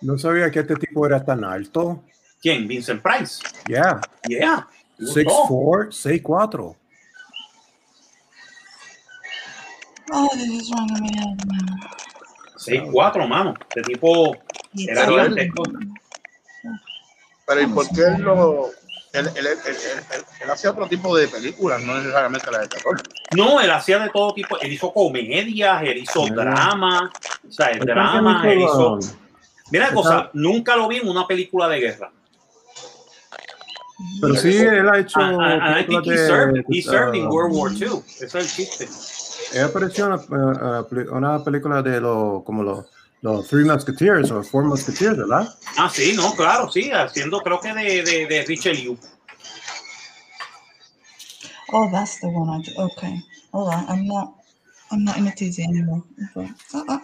No 0.01 0.17
sabía 0.17 0.51
que 0.51 0.61
este 0.61 0.77
tipo 0.77 1.07
era 1.07 1.23
tan 1.25 1.45
alto. 1.45 2.03
¿Quién? 2.41 2.67
Vincent 2.67 3.03
Price. 3.03 3.41
Yeah, 3.69 4.01
Yeah. 4.29 4.67
he 4.99 5.05
was 5.05 5.15
tall. 5.15 5.89
6'4", 5.91 6.23
6'4". 6.23 6.77
Oh, 10.15 10.29
this 10.35 10.63
is 10.63 10.71
wrong 10.71 10.89
oh, 10.91 11.01
man. 11.01 11.73
6'4", 12.57 13.29
mano. 13.29 13.55
Este 13.69 13.83
tipo 13.83 14.37
era 14.77 15.07
gigantesco. 15.07 15.63
Pero 17.55 17.69
¿y 17.69 17.73
por 17.73 17.89
qué 17.89 18.03
él 18.03 18.23
lo.? 18.23 18.71
Él, 19.13 19.27
él, 19.37 19.47
él, 19.47 19.59
él- 19.67 19.77
él- 20.15 20.25
él 20.41 20.51
hacía 20.51 20.71
otro 20.71 20.87
tipo 20.87 21.15
de 21.15 21.29
películas, 21.29 21.83
no 21.83 21.99
necesariamente 21.99 22.51
la 22.51 22.61
de 22.61 22.69
terror. 22.69 22.97
No, 23.37 23.61
él 23.61 23.71
hacía 23.71 23.99
de 23.99 24.09
todo 24.09 24.33
tipo. 24.33 24.59
Él 24.59 24.73
hizo 24.73 24.91
comedias, 24.93 25.83
él 25.83 25.99
hizo 25.99 26.25
Ah. 26.25 26.31
drama. 26.35 27.13
O 27.47 27.53
sea, 27.53 27.67
el 27.69 27.81
drama, 27.81 28.43
él 28.51 28.63
hizo... 28.63 28.99
Mira 29.71 29.89
la 29.89 29.95
cosa, 29.95 30.31
nunca 30.33 30.77
lo 30.77 30.89
vi 30.89 30.97
en 30.99 31.09
una 31.09 31.27
película 31.27 31.69
de 31.69 31.79
guerra. 31.81 32.11
Pero 34.21 34.35
sí, 34.37 34.57
él 34.57 34.89
ha 34.89 34.99
hecho. 34.99 35.21
And, 35.21 35.79
I 35.79 35.85
think 35.87 36.05
he 36.07 36.17
served, 36.17 36.65
he 36.69 36.83
served 36.83 37.15
in 37.15 37.27
World 37.29 37.55
War 37.55 37.71
II. 37.73 38.03
Ese 38.21 38.25
es 38.27 38.35
el 38.35 38.47
chiste. 38.49 38.89
Él 39.55 39.65
apareció 39.65 40.07
en 40.07 40.13
una, 40.13 40.81
uh, 40.81 40.89
peli- 40.89 41.09
una 41.09 41.45
película 41.45 41.83
de 41.83 42.01
los 42.01 42.43
como 42.45 42.63
los, 42.63 42.87
los 43.23 43.49
Three 43.49 43.65
Musketeers 43.65 44.31
o 44.31 44.43
Four 44.43 44.65
Musketeers, 44.65 45.17
¿verdad? 45.17 45.49
Ah, 45.79 45.89
sí, 45.89 46.13
no, 46.15 46.35
claro, 46.35 46.71
sí, 46.71 46.91
haciendo 46.93 47.41
creo 47.41 47.61
que 47.61 47.73
de, 47.73 48.03
de, 48.03 48.27
de 48.27 48.45
Richelieu. 48.47 48.99
Oh, 51.73 51.89
that's 51.91 52.21
the 52.21 52.29
one 52.29 52.51
I 52.51 52.61
do. 52.61 52.73
Okay. 52.77 53.19
Hold 53.53 53.73
on. 53.73 53.87
I'm 53.89 54.07
not. 54.07 54.35
I'm 54.91 55.05
not 55.05 55.17
in 55.17 55.27
a 55.27 55.33
TZ 55.33 55.61
anymore. 55.61 56.03
Okay. 56.37 56.51
Uh, 56.75 56.85
uh, 56.87 56.99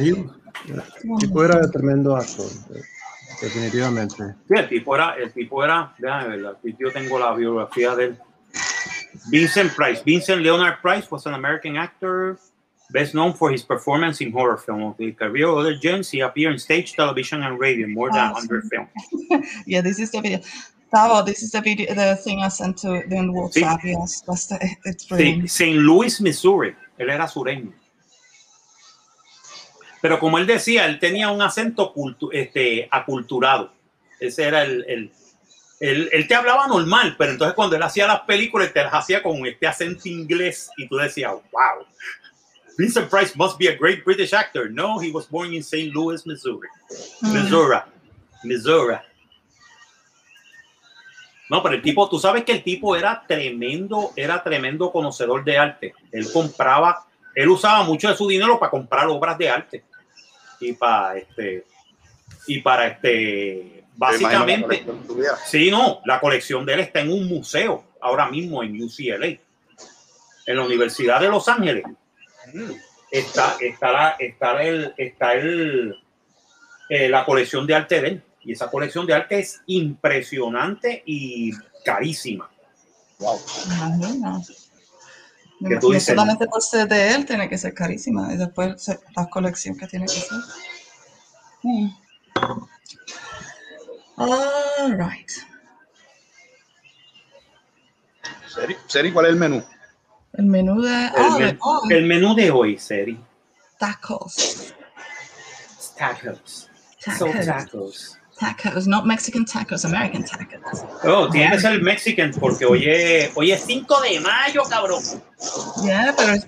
Y 0.00 0.10
el 0.10 1.18
tipo 1.18 1.44
era 1.44 1.68
tremendo 1.70 2.16
actor, 2.16 2.46
definitivamente. 3.42 4.34
Sí, 4.48 4.54
el 4.54 4.68
tipo 4.68 4.94
era, 4.94 5.16
el 5.16 5.32
tipo 5.32 5.64
era, 5.64 5.92
déjame 5.98 6.36
ver, 6.36 6.46
aquí 6.46 6.76
yo 6.78 6.92
tengo 6.92 7.18
la 7.18 7.34
biografía 7.34 7.96
de 7.96 8.04
él. 8.04 8.18
Vincent 9.28 9.74
Price. 9.74 10.02
Vincent 10.04 10.40
Leonard 10.42 10.80
Price 10.80 11.08
was 11.10 11.26
an 11.26 11.34
American 11.34 11.76
actor 11.76 12.38
best 12.90 13.14
known 13.14 13.32
for 13.32 13.50
his 13.50 13.62
performance 13.62 14.20
in 14.20 14.32
horror 14.32 14.56
film. 14.56 14.82
Of 14.82 14.96
his 14.98 15.14
career, 15.16 15.48
other 15.48 15.74
gems, 15.76 16.10
he 16.10 16.20
appeared 16.20 16.52
in 16.54 16.58
stage, 16.58 16.92
television, 16.94 17.42
and 17.42 17.58
radio, 17.58 17.86
more 17.88 18.10
than 18.10 18.20
Awesome. 18.32 18.48
100 18.48 18.70
films. 18.70 19.46
yeah, 19.66 19.80
this 19.80 19.98
is 19.98 20.10
the 20.10 20.20
video. 20.20 20.40
Tavo, 20.94 21.24
this 21.26 21.42
is 21.42 21.50
the 21.50 21.60
video, 21.60 21.92
the 21.94 22.16
thing 22.16 22.40
I 22.42 22.48
sent 22.48 22.78
to 22.78 22.88
the 23.08 23.16
WhatsApp. 23.16 23.82
Yes, 23.82 24.20
that's 24.26 24.46
the. 24.46 24.58
It's 24.84 25.04
Sí. 25.06 25.42
St. 25.48 25.76
Louis, 25.78 26.20
Missouri. 26.20 26.74
Él 26.98 27.10
era 27.10 27.26
sureño. 27.28 27.72
Pero 30.00 30.18
como 30.20 30.38
él 30.38 30.46
decía, 30.46 30.86
él 30.86 30.98
tenía 30.98 31.30
un 31.30 31.42
acento 31.42 31.92
cultu- 31.92 32.30
este, 32.32 32.88
aculturado. 32.90 33.72
Ese 34.20 34.44
era 34.44 34.62
el, 34.62 34.84
el- 34.88 35.12
él, 35.80 36.08
él 36.12 36.26
te 36.28 36.34
hablaba 36.34 36.66
normal, 36.68 37.16
pero 37.18 37.32
entonces 37.32 37.54
cuando 37.54 37.76
él 37.76 37.82
hacía 37.82 38.06
las 38.06 38.20
películas, 38.20 38.72
te 38.72 38.82
las 38.82 38.92
hacía 38.94 39.22
con 39.22 39.44
este 39.46 39.66
acento 39.66 40.08
inglés 40.08 40.70
y 40.78 40.88
tú 40.88 40.96
decías, 40.96 41.32
wow, 41.32 41.84
Vincent 42.78 43.08
Price 43.08 43.34
must 43.36 43.58
be 43.58 43.68
a 43.68 43.76
great 43.76 44.04
British 44.04 44.32
actor. 44.32 44.68
No, 44.68 44.98
he 44.98 45.10
was 45.10 45.26
born 45.26 45.54
in 45.54 45.62
St. 45.62 45.94
Louis, 45.94 46.24
Missouri. 46.26 46.68
Mm. 47.22 47.32
Missouri. 47.32 47.78
Missouri. 48.44 48.96
No, 51.48 51.62
pero 51.62 51.76
el 51.76 51.82
tipo, 51.82 52.08
tú 52.08 52.18
sabes 52.18 52.44
que 52.44 52.52
el 52.52 52.62
tipo 52.62 52.96
era 52.96 53.24
tremendo, 53.26 54.12
era 54.16 54.42
tremendo 54.42 54.90
conocedor 54.90 55.44
de 55.44 55.56
arte. 55.56 55.94
Él 56.10 56.30
compraba, 56.32 57.06
él 57.34 57.48
usaba 57.48 57.84
mucho 57.84 58.08
de 58.08 58.16
su 58.16 58.26
dinero 58.26 58.58
para 58.58 58.70
comprar 58.70 59.06
obras 59.06 59.38
de 59.38 59.48
arte. 59.48 59.84
Y 60.58 60.72
para 60.72 61.16
este, 61.16 61.64
y 62.48 62.60
para 62.60 62.88
este, 62.88 63.84
básicamente. 63.94 64.84
Sí, 65.46 65.70
no, 65.70 66.00
la 66.04 66.20
colección 66.20 66.66
de 66.66 66.74
él 66.74 66.80
está 66.80 67.00
en 67.00 67.12
un 67.12 67.26
museo 67.28 67.84
ahora 68.00 68.28
mismo 68.28 68.62
en 68.62 68.82
UCLA, 68.82 69.26
en 70.46 70.56
la 70.56 70.64
Universidad 70.64 71.20
de 71.20 71.28
Los 71.28 71.48
Ángeles. 71.48 71.84
Está, 73.10 73.56
está, 73.60 73.92
la, 73.92 74.16
está, 74.18 74.62
el, 74.62 74.94
está 74.96 75.34
el, 75.34 75.94
eh, 76.88 77.08
la 77.08 77.24
colección 77.24 77.66
de 77.66 77.74
arte 77.74 78.00
de 78.00 78.08
él. 78.08 78.22
Y 78.42 78.52
esa 78.52 78.68
colección 78.70 79.06
de 79.06 79.14
arte 79.14 79.38
es 79.40 79.60
impresionante 79.66 81.02
y 81.06 81.52
carísima. 81.84 82.50
Imagina. 83.18 84.40
Que 85.66 85.76
tú 85.78 85.88
No 85.88 85.94
dices- 85.94 86.04
solamente 86.14 86.46
por 86.46 86.60
ser 86.62 86.86
de 86.86 87.14
él, 87.14 87.24
tiene 87.26 87.48
que 87.48 87.56
ser 87.58 87.72
carísima. 87.74 88.32
Y 88.32 88.36
después 88.36 88.88
la 89.16 89.26
colección 89.30 89.76
que 89.76 89.86
tiene 89.86 90.06
que 90.06 90.12
ser. 90.12 90.38
Hmm. 91.62 91.88
All 94.16 94.92
right. 94.98 95.30
Seri, 98.54 98.76
Seri, 98.86 99.12
¿cuál 99.12 99.26
es 99.26 99.32
el 99.32 99.38
menú? 99.38 99.64
El 100.36 100.46
menú 100.46 100.82
de, 100.82 101.10
oh, 101.16 101.38
men- 101.38 101.58
el 101.90 102.06
menú 102.06 102.34
de 102.34 102.50
hoy, 102.50 102.78
Seri. 102.78 103.18
tacos. 103.78 104.74
Tacos. 105.96 106.70
Tacos. 107.04 107.46
tacos. 107.46 108.18
Tacos, 108.38 108.86
not 108.86 109.06
Mexican 109.06 109.44
tacos, 109.44 109.84
American 109.84 110.22
tacos. 110.24 110.84
Oh, 111.04 111.28
tiene 111.30 111.50
que 111.52 111.60
ser 111.60 111.82
Mexican 111.82 112.32
porque 112.38 112.64
hoy 112.64 112.84
es, 112.88 113.30
hoy 113.34 113.52
es 113.52 113.62
5 113.64 114.00
de 114.02 114.20
mayo, 114.20 114.62
cabrón. 114.68 115.02
Yeah, 115.84 116.12
but 116.16 116.28
it's, 116.28 116.44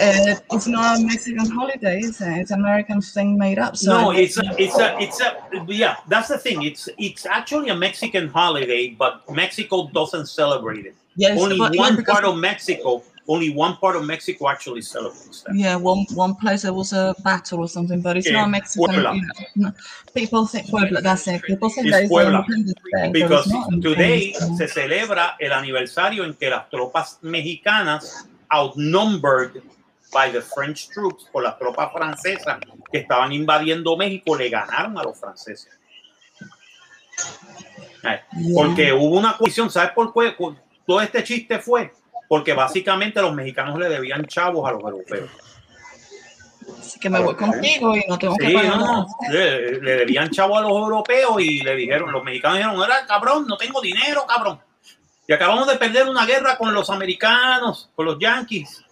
uh, 0.00 0.40
it's 0.54 0.66
not 0.66 0.98
a 0.98 1.02
Mexican 1.02 1.50
holiday, 1.50 2.00
is 2.00 2.20
it? 2.20 2.28
It's 2.38 2.50
an 2.50 2.60
American 2.60 3.00
thing 3.00 3.38
made 3.38 3.58
up. 3.58 3.76
So 3.76 3.90
no, 3.90 4.10
it's 4.10 4.36
a, 4.38 4.42
it's 4.58 4.78
a, 4.78 4.96
it's 5.00 5.20
a, 5.20 5.36
yeah, 5.68 5.96
that's 6.08 6.28
the 6.28 6.38
thing. 6.38 6.62
It's, 6.62 6.88
it's 6.98 7.26
actually 7.26 7.70
a 7.70 7.74
Mexican 7.76 8.28
holiday, 8.28 8.94
but 8.98 9.22
Mexico 9.30 9.88
doesn't 9.92 10.26
celebrate 10.26 10.86
it. 10.86 10.94
Yes, 11.16 11.40
Only 11.40 11.58
but- 11.58 11.76
one 11.76 11.96
because- 11.96 12.12
part 12.12 12.24
of 12.24 12.36
Mexico, 12.38 13.02
only 13.26 13.50
one 13.50 13.76
part 13.76 13.96
of 13.96 14.04
Mexico 14.04 14.48
actually 14.48 14.82
celebrates 14.82 15.42
that. 15.42 15.54
Yeah, 15.54 15.76
one 15.76 16.06
one 16.14 16.34
place 16.34 16.62
there 16.62 16.72
was 16.72 16.92
a 16.92 17.14
battle 17.22 17.60
or 17.60 17.68
something, 17.68 18.00
but 18.00 18.16
it's 18.16 18.30
not 18.30 18.50
Mexican. 18.50 18.94
You 18.94 19.02
know, 19.02 19.20
no, 19.56 19.72
people 20.14 20.46
think 20.46 20.68
Puebla. 20.68 21.00
That's 21.00 21.26
it. 21.28 21.42
People 21.42 21.70
think 21.70 21.86
It's 21.86 21.96
that 21.96 22.02
it's 22.02 22.10
Puebla. 22.10 22.44
Day, 22.92 23.10
Because 23.12 23.50
today 23.80 24.34
se 24.56 24.68
celebra 24.68 25.36
el 25.40 25.52
aniversario 25.52 26.24
en 26.24 26.34
que 26.34 26.50
las 26.50 26.68
tropas 26.70 27.18
mexicanas 27.22 28.26
outnumbered 28.50 29.62
by 30.12 30.30
the 30.30 30.40
French 30.40 30.88
troops 30.90 31.24
por 31.32 31.42
las 31.42 31.58
tropas 31.58 31.92
francesas 31.92 32.58
que 32.92 32.98
estaban 32.98 33.32
invadiendo 33.32 33.96
México 33.96 34.36
le 34.36 34.48
ganaron 34.48 34.96
a 34.98 35.02
los 35.02 35.18
franceses. 35.18 35.70
Porque 38.54 38.92
hubo 38.92 39.18
una 39.18 39.36
cuestión, 39.36 39.70
¿sabes 39.70 39.92
por 39.92 40.12
qué? 40.12 40.36
Todo 40.86 41.00
este 41.00 41.24
chiste 41.24 41.58
fue 41.58 41.90
porque 42.28 42.52
básicamente 42.54 43.20
los 43.20 43.34
mexicanos 43.34 43.78
le 43.78 43.88
debían 43.88 44.24
chavos 44.26 44.68
a 44.68 44.72
los 44.72 44.82
europeos. 44.82 45.30
Así 46.78 46.98
que 46.98 47.10
me 47.10 47.20
voy 47.20 47.34
contigo 47.34 47.94
y 47.96 48.04
no 48.08 48.18
tengo 48.18 48.36
que 48.36 48.46
Sí, 48.46 48.54
pagar 48.54 48.76
no, 48.78 48.86
nada. 48.86 49.06
no, 49.28 49.32
le, 49.32 49.80
le 49.80 49.96
debían 49.96 50.30
chavo 50.30 50.56
a 50.56 50.62
los 50.62 50.70
europeos 50.70 51.40
y 51.40 51.60
le 51.60 51.76
dijeron, 51.76 52.10
los 52.10 52.24
mexicanos 52.24 52.58
dijeron, 52.58 52.82
era 52.82 53.06
cabrón, 53.06 53.46
no 53.46 53.56
tengo 53.56 53.80
dinero, 53.80 54.24
cabrón. 54.26 54.60
Y 55.26 55.32
acabamos 55.32 55.66
de 55.66 55.76
perder 55.76 56.08
una 56.08 56.24
guerra 56.26 56.56
con 56.56 56.72
los 56.74 56.88
americanos, 56.90 57.90
con 57.94 58.06
los 58.06 58.18
yankees. 58.18 58.82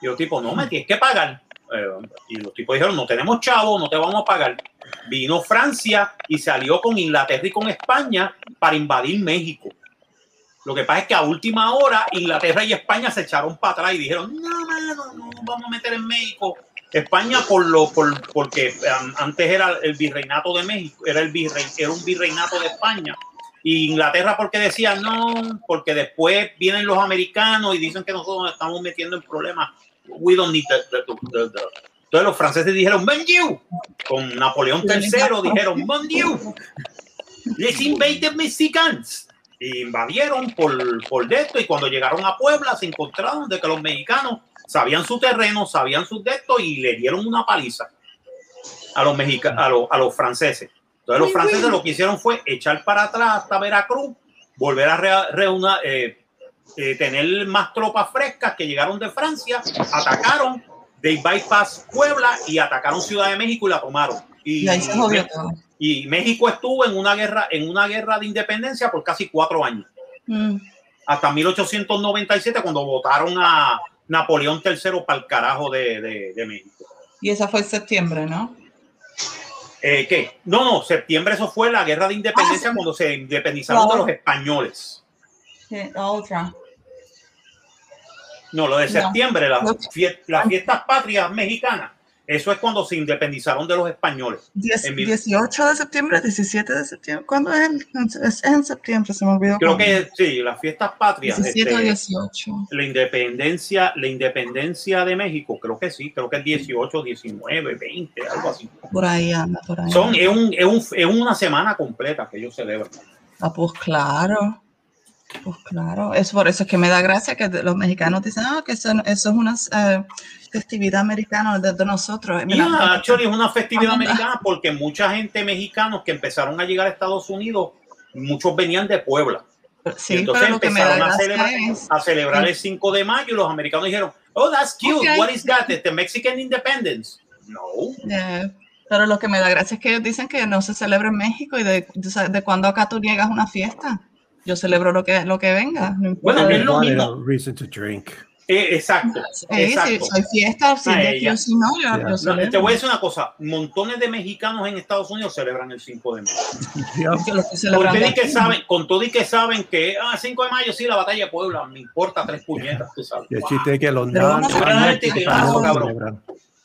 Y 0.00 0.06
los 0.06 0.16
tipos, 0.16 0.42
no, 0.42 0.54
me 0.54 0.66
tienes 0.68 0.86
que 0.86 0.96
pagar. 0.96 1.40
Eh, 1.72 2.06
y 2.28 2.36
los 2.36 2.54
tipos 2.54 2.74
dijeron, 2.74 2.96
no 2.96 3.06
tenemos 3.06 3.40
chavo, 3.40 3.78
no 3.78 3.88
te 3.88 3.96
vamos 3.96 4.22
a 4.22 4.24
pagar. 4.24 4.56
Vino 5.08 5.40
Francia 5.42 6.14
y 6.28 6.38
salió 6.38 6.80
con 6.80 6.96
Inglaterra 6.98 7.46
y 7.46 7.50
con 7.50 7.68
España 7.68 8.34
para 8.58 8.76
invadir 8.76 9.20
México. 9.22 9.68
Lo 10.68 10.74
que 10.74 10.84
pasa 10.84 11.00
es 11.00 11.06
que 11.06 11.14
a 11.14 11.22
última 11.22 11.72
hora 11.72 12.04
Inglaterra 12.12 12.62
y 12.62 12.74
España 12.74 13.10
se 13.10 13.22
echaron 13.22 13.56
para 13.56 13.72
atrás 13.72 13.94
y 13.94 13.98
dijeron, 13.98 14.36
no, 14.36 14.50
no 14.94 15.14
nos 15.14 15.34
vamos 15.42 15.64
a 15.66 15.70
meter 15.70 15.94
en 15.94 16.06
México. 16.06 16.58
España 16.92 17.40
por 17.48 17.64
lo 17.64 17.90
por, 17.90 18.20
porque 18.32 18.74
antes 19.16 19.50
era 19.50 19.78
el 19.82 19.94
virreinato 19.94 20.52
de 20.52 20.64
México, 20.64 21.06
era 21.06 21.20
el 21.20 21.32
virrey, 21.32 21.64
era 21.78 21.90
un 21.90 22.04
virreinato 22.04 22.60
de 22.60 22.66
España. 22.66 23.16
Y 23.62 23.90
Inglaterra 23.90 24.36
porque 24.36 24.58
decía 24.58 24.94
no, 24.96 25.58
porque 25.66 25.94
después 25.94 26.50
vienen 26.58 26.84
los 26.84 26.98
americanos 26.98 27.74
y 27.74 27.78
dicen 27.78 28.04
que 28.04 28.12
nosotros 28.12 28.42
nos 28.42 28.52
estamos 28.52 28.82
metiendo 28.82 29.16
en 29.16 29.22
problemas. 29.22 29.70
We 30.06 30.36
don't 30.36 30.52
need 30.52 30.64
Entonces 31.08 31.48
los 32.12 32.36
franceses 32.36 32.74
dijeron, 32.74 33.06
"Mon 33.06 33.24
Dieu". 33.24 33.58
Con 34.06 34.36
Napoleón 34.36 34.82
III 34.86 35.50
dijeron, 35.50 35.86
"Mon 35.86 36.06
Dieu". 36.06 36.54
Les 37.56 37.80
invaded 37.80 38.34
Mexicans. 38.34 39.27
Invadieron 39.60 40.50
por, 40.52 40.76
por 41.08 41.26
de 41.26 41.36
esto 41.42 41.58
y 41.58 41.66
cuando 41.66 41.88
llegaron 41.88 42.24
a 42.24 42.36
Puebla 42.36 42.76
se 42.76 42.86
encontraron 42.86 43.48
de 43.48 43.60
que 43.60 43.66
los 43.66 43.80
mexicanos 43.82 44.40
sabían 44.66 45.04
su 45.04 45.18
terreno, 45.18 45.66
sabían 45.66 46.06
sus 46.06 46.22
de 46.22 46.30
esto 46.32 46.58
y 46.60 46.76
le 46.76 46.94
dieron 46.96 47.26
una 47.26 47.44
paliza 47.44 47.88
a 48.94 49.02
los, 49.04 49.16
mexica 49.16 49.54
a 49.56 49.68
los, 49.68 49.88
a 49.90 49.98
los 49.98 50.14
franceses. 50.14 50.70
Entonces 51.00 51.20
los 51.20 51.32
franceses 51.32 51.70
lo 51.70 51.82
que 51.82 51.90
hicieron 51.90 52.18
fue 52.20 52.42
echar 52.46 52.84
para 52.84 53.04
atrás 53.04 53.30
hasta 53.42 53.58
Veracruz, 53.58 54.14
volver 54.56 54.88
a 54.88 54.96
re- 54.96 55.30
reuna- 55.32 55.80
eh, 55.84 56.18
eh, 56.76 56.94
tener 56.96 57.46
más 57.46 57.72
tropas 57.72 58.10
frescas 58.12 58.54
que 58.56 58.66
llegaron 58.66 58.98
de 58.98 59.10
Francia, 59.10 59.62
atacaron, 59.92 60.62
de 61.00 61.16
bypass 61.16 61.86
Puebla 61.92 62.30
y 62.46 62.58
atacaron 62.58 63.00
Ciudad 63.00 63.30
de 63.30 63.36
México 63.36 63.66
y 63.68 63.70
la 63.70 63.80
tomaron. 63.80 64.18
Y, 64.44 64.64
Y 64.64 64.68
ahí 64.68 64.80
se 64.80 64.92
jodió 64.94 65.26
todo. 65.26 65.50
Y 65.78 66.06
México 66.06 66.48
estuvo 66.48 66.84
en 66.84 66.96
una 66.96 67.14
guerra, 67.14 67.48
en 67.50 67.68
una 67.68 67.86
guerra 67.86 68.18
de 68.18 68.26
independencia 68.26 68.90
por 68.90 69.02
casi 69.04 69.28
cuatro 69.28 69.64
años, 69.64 69.86
Mm. 70.26 70.56
hasta 71.06 71.32
1897 71.32 72.60
cuando 72.62 72.84
votaron 72.84 73.34
a 73.38 73.80
Napoleón 74.08 74.60
III 74.64 75.00
para 75.06 75.20
el 75.20 75.26
carajo 75.26 75.70
de, 75.70 76.00
de- 76.00 76.32
de 76.34 76.46
México. 76.46 76.84
Y 77.20 77.30
esa 77.30 77.48
fue 77.48 77.60
en 77.60 77.66
septiembre, 77.66 78.26
¿no? 78.26 78.54
Eh, 79.80 80.06
¿Qué? 80.08 80.38
No, 80.44 80.64
no, 80.64 80.82
septiembre 80.82 81.34
eso 81.34 81.48
fue 81.50 81.70
la 81.70 81.84
guerra 81.84 82.08
de 82.08 82.14
independencia 82.14 82.68
Ah, 82.68 82.72
sí. 82.72 82.74
cuando 82.76 82.92
se 82.94 83.14
independizaron 83.14 83.88
de 83.88 83.96
los 83.96 84.08
españoles. 84.08 85.04
Sí, 85.68 85.76
la 85.94 86.06
otra. 86.08 86.52
No, 88.52 88.66
lo 88.66 88.78
de 88.78 88.86
No. 88.86 88.92
septiembre, 88.92 89.48
las 89.48 89.88
fiestas 90.48 90.82
patrias 90.86 91.30
mexicanas, 91.30 91.92
eso 92.28 92.52
es 92.52 92.58
cuando 92.58 92.84
se 92.84 92.94
independizaron 92.94 93.66
de 93.66 93.74
los 93.76 93.88
españoles. 93.88 94.52
Diez- 94.54 94.84
En 94.84 94.94
mi- 94.94 95.04
18 95.06 95.66
de 95.66 95.74
septiembre, 95.76 96.20
17 96.20 96.72
de 96.74 96.84
septiembre. 96.84 97.26
¿Cuándo 97.26 97.52
es? 97.52 97.68
el- 97.70 97.86
Es 98.22 98.44
en 98.44 98.62
septiembre, 98.64 99.12
se 99.14 99.24
me 99.24 99.32
olvidó. 99.32 99.56
Creo 99.58 99.76
que 99.76 100.08
sí, 100.14 100.42
las 100.42 100.60
fiestas 100.60 100.92
patrias. 100.98 101.36
17 101.42 101.74
o 101.74 101.78
este, 101.78 101.84
18. 101.84 102.52
la 102.70 102.84
independencia, 102.84 103.92
la 103.96 104.06
independencia 104.06 105.04
de 105.04 105.16
México, 105.16 105.58
creo 105.58 105.78
que 105.78 105.90
sí, 105.90 106.12
creo 106.12 106.28
que 106.30 106.36
es 106.36 106.44
18, 106.44 107.02
19, 107.02 107.74
20, 107.74 108.22
algo 108.28 108.50
así. 108.50 108.68
Por 108.92 109.04
ahí 109.04 109.32
anda, 109.32 109.60
por 109.66 109.80
ahí. 109.80 109.90
Son, 109.90 110.14
es, 110.14 110.28
un, 110.28 110.52
es, 110.52 110.64
un- 110.64 110.86
es 110.96 111.06
una 111.06 111.34
semana 111.34 111.74
completa 111.76 112.28
que 112.30 112.38
ellos 112.38 112.54
celebran. 112.54 112.90
Ah, 113.40 113.52
pues 113.52 113.72
claro. 113.72 114.62
Pues 115.44 115.56
claro. 115.64 116.14
Es 116.14 116.32
por 116.32 116.48
eso 116.48 116.66
que 116.66 116.78
me 116.78 116.88
da 116.88 117.02
gracia 117.02 117.36
que 117.36 117.48
los 117.48 117.76
mexicanos 117.76 118.22
dicen, 118.22 118.44
ah, 118.46 118.62
que 118.64 118.72
eso, 118.72 118.92
eso 119.04 119.28
es 119.30 119.34
una 119.34 119.54
eh, 119.72 120.02
festividad 120.50 121.02
americana 121.02 121.58
de, 121.58 121.74
de 121.74 121.84
nosotros. 121.84 122.42
Y 122.46 122.58
actually 122.60 123.24
es 123.24 123.30
una 123.30 123.50
festividad 123.50 123.94
americana 123.94 124.40
porque 124.42 124.72
mucha 124.72 125.10
gente 125.14 125.44
mexicanos 125.44 126.02
que 126.04 126.12
empezaron 126.12 126.58
a 126.60 126.64
llegar 126.64 126.86
a 126.86 126.90
Estados 126.90 127.28
Unidos, 127.28 127.72
muchos 128.14 128.56
venían 128.56 128.88
de 128.88 128.98
Puebla. 129.00 129.44
sí, 129.96 130.14
y 130.14 130.16
entonces 130.18 130.44
pero 130.44 130.54
empezaron 130.54 131.02
a 131.02 131.16
celebrar, 131.16 131.50
es 131.52 131.86
a 131.90 132.00
celebrar 132.00 132.48
el 132.48 132.54
5 132.54 132.92
de 132.92 133.04
mayo 133.04 133.34
y 133.34 133.36
los 133.36 133.50
americanos 133.50 133.84
dijeron, 133.84 134.12
oh, 134.32 134.50
that's 134.50 134.76
cute, 134.80 135.10
Ok. 135.10 135.18
what 135.18 135.28
is 135.28 135.44
that? 135.44 135.66
The 135.66 135.92
Mexican 135.92 136.40
Independence. 136.40 137.18
No. 137.46 137.60
Eh, 138.10 138.50
pero 138.88 139.04
lo 139.04 139.18
que 139.18 139.28
me 139.28 139.38
da 139.38 139.50
gracia 139.50 139.74
es 139.74 139.80
que 139.80 139.90
ellos 139.90 140.02
dicen 140.02 140.26
que 140.28 140.46
no 140.46 140.62
se 140.62 140.72
celebra 140.72 141.08
en 141.08 141.16
México 141.16 141.58
y 141.58 141.62
de, 141.62 141.86
de, 141.94 142.28
de 142.30 142.42
cuando 142.42 142.66
acá 142.66 142.88
tú 142.88 142.98
niegas 142.98 143.28
una 143.28 143.46
fiesta. 143.46 144.00
Yo 144.48 144.56
celebro 144.56 144.92
lo 144.92 145.04
que, 145.04 145.26
lo 145.26 145.38
que 145.38 145.52
venga. 145.52 145.94
No. 146.00 146.14
Bueno, 146.22 146.48
es 146.48 146.64
lo 146.64 146.80
mismo. 146.80 147.22
reason 147.22 147.54
to 147.54 147.66
drink. 147.66 148.08
Eh, 148.46 148.76
exacto. 148.76 149.20
Eh, 149.50 149.66
si 149.66 149.72
exacto. 149.74 150.06
soy 150.06 150.24
fiesta, 150.32 150.74
si 150.78 150.88
Ah, 150.88 151.36
si 151.36 151.54
no, 151.54 151.66
yo, 151.76 151.82
Yeah. 151.82 152.16
yo 152.16 152.34
No, 152.34 152.48
te 152.48 152.56
voy 152.56 152.70
a 152.70 152.74
decir 152.76 152.88
una 152.88 152.98
cosa, 152.98 153.34
montones 153.40 154.00
de 154.00 154.08
mexicanos 154.08 154.66
en 154.66 154.78
Estados 154.78 155.10
Unidos 155.10 155.34
celebran 155.34 155.70
el 155.70 155.78
5 155.78 156.16
de 156.16 156.22
mayo. 156.22 158.14
Que 158.14 158.26
saben, 158.26 158.62
con 158.66 158.88
todo 158.88 159.02
y 159.02 159.10
que 159.10 159.26
saben 159.26 159.64
que 159.64 159.96
ah, 160.02 160.16
5 160.16 160.44
de 160.44 160.50
mayo 160.50 160.72
sí 160.72 160.86
la 160.86 160.96
batalla 160.96 161.26
de 161.26 161.30
Puebla, 161.30 161.66
me 161.66 161.80
importa 161.80 162.24
tres 162.24 162.42
puñetas, 162.44 162.88
tú 162.94 163.04
sabes. 163.04 163.26
Y 163.30 163.34
el 163.34 163.42
chiste 163.42 163.74
es 163.74 163.80
que 163.80 163.92
los 163.92 164.10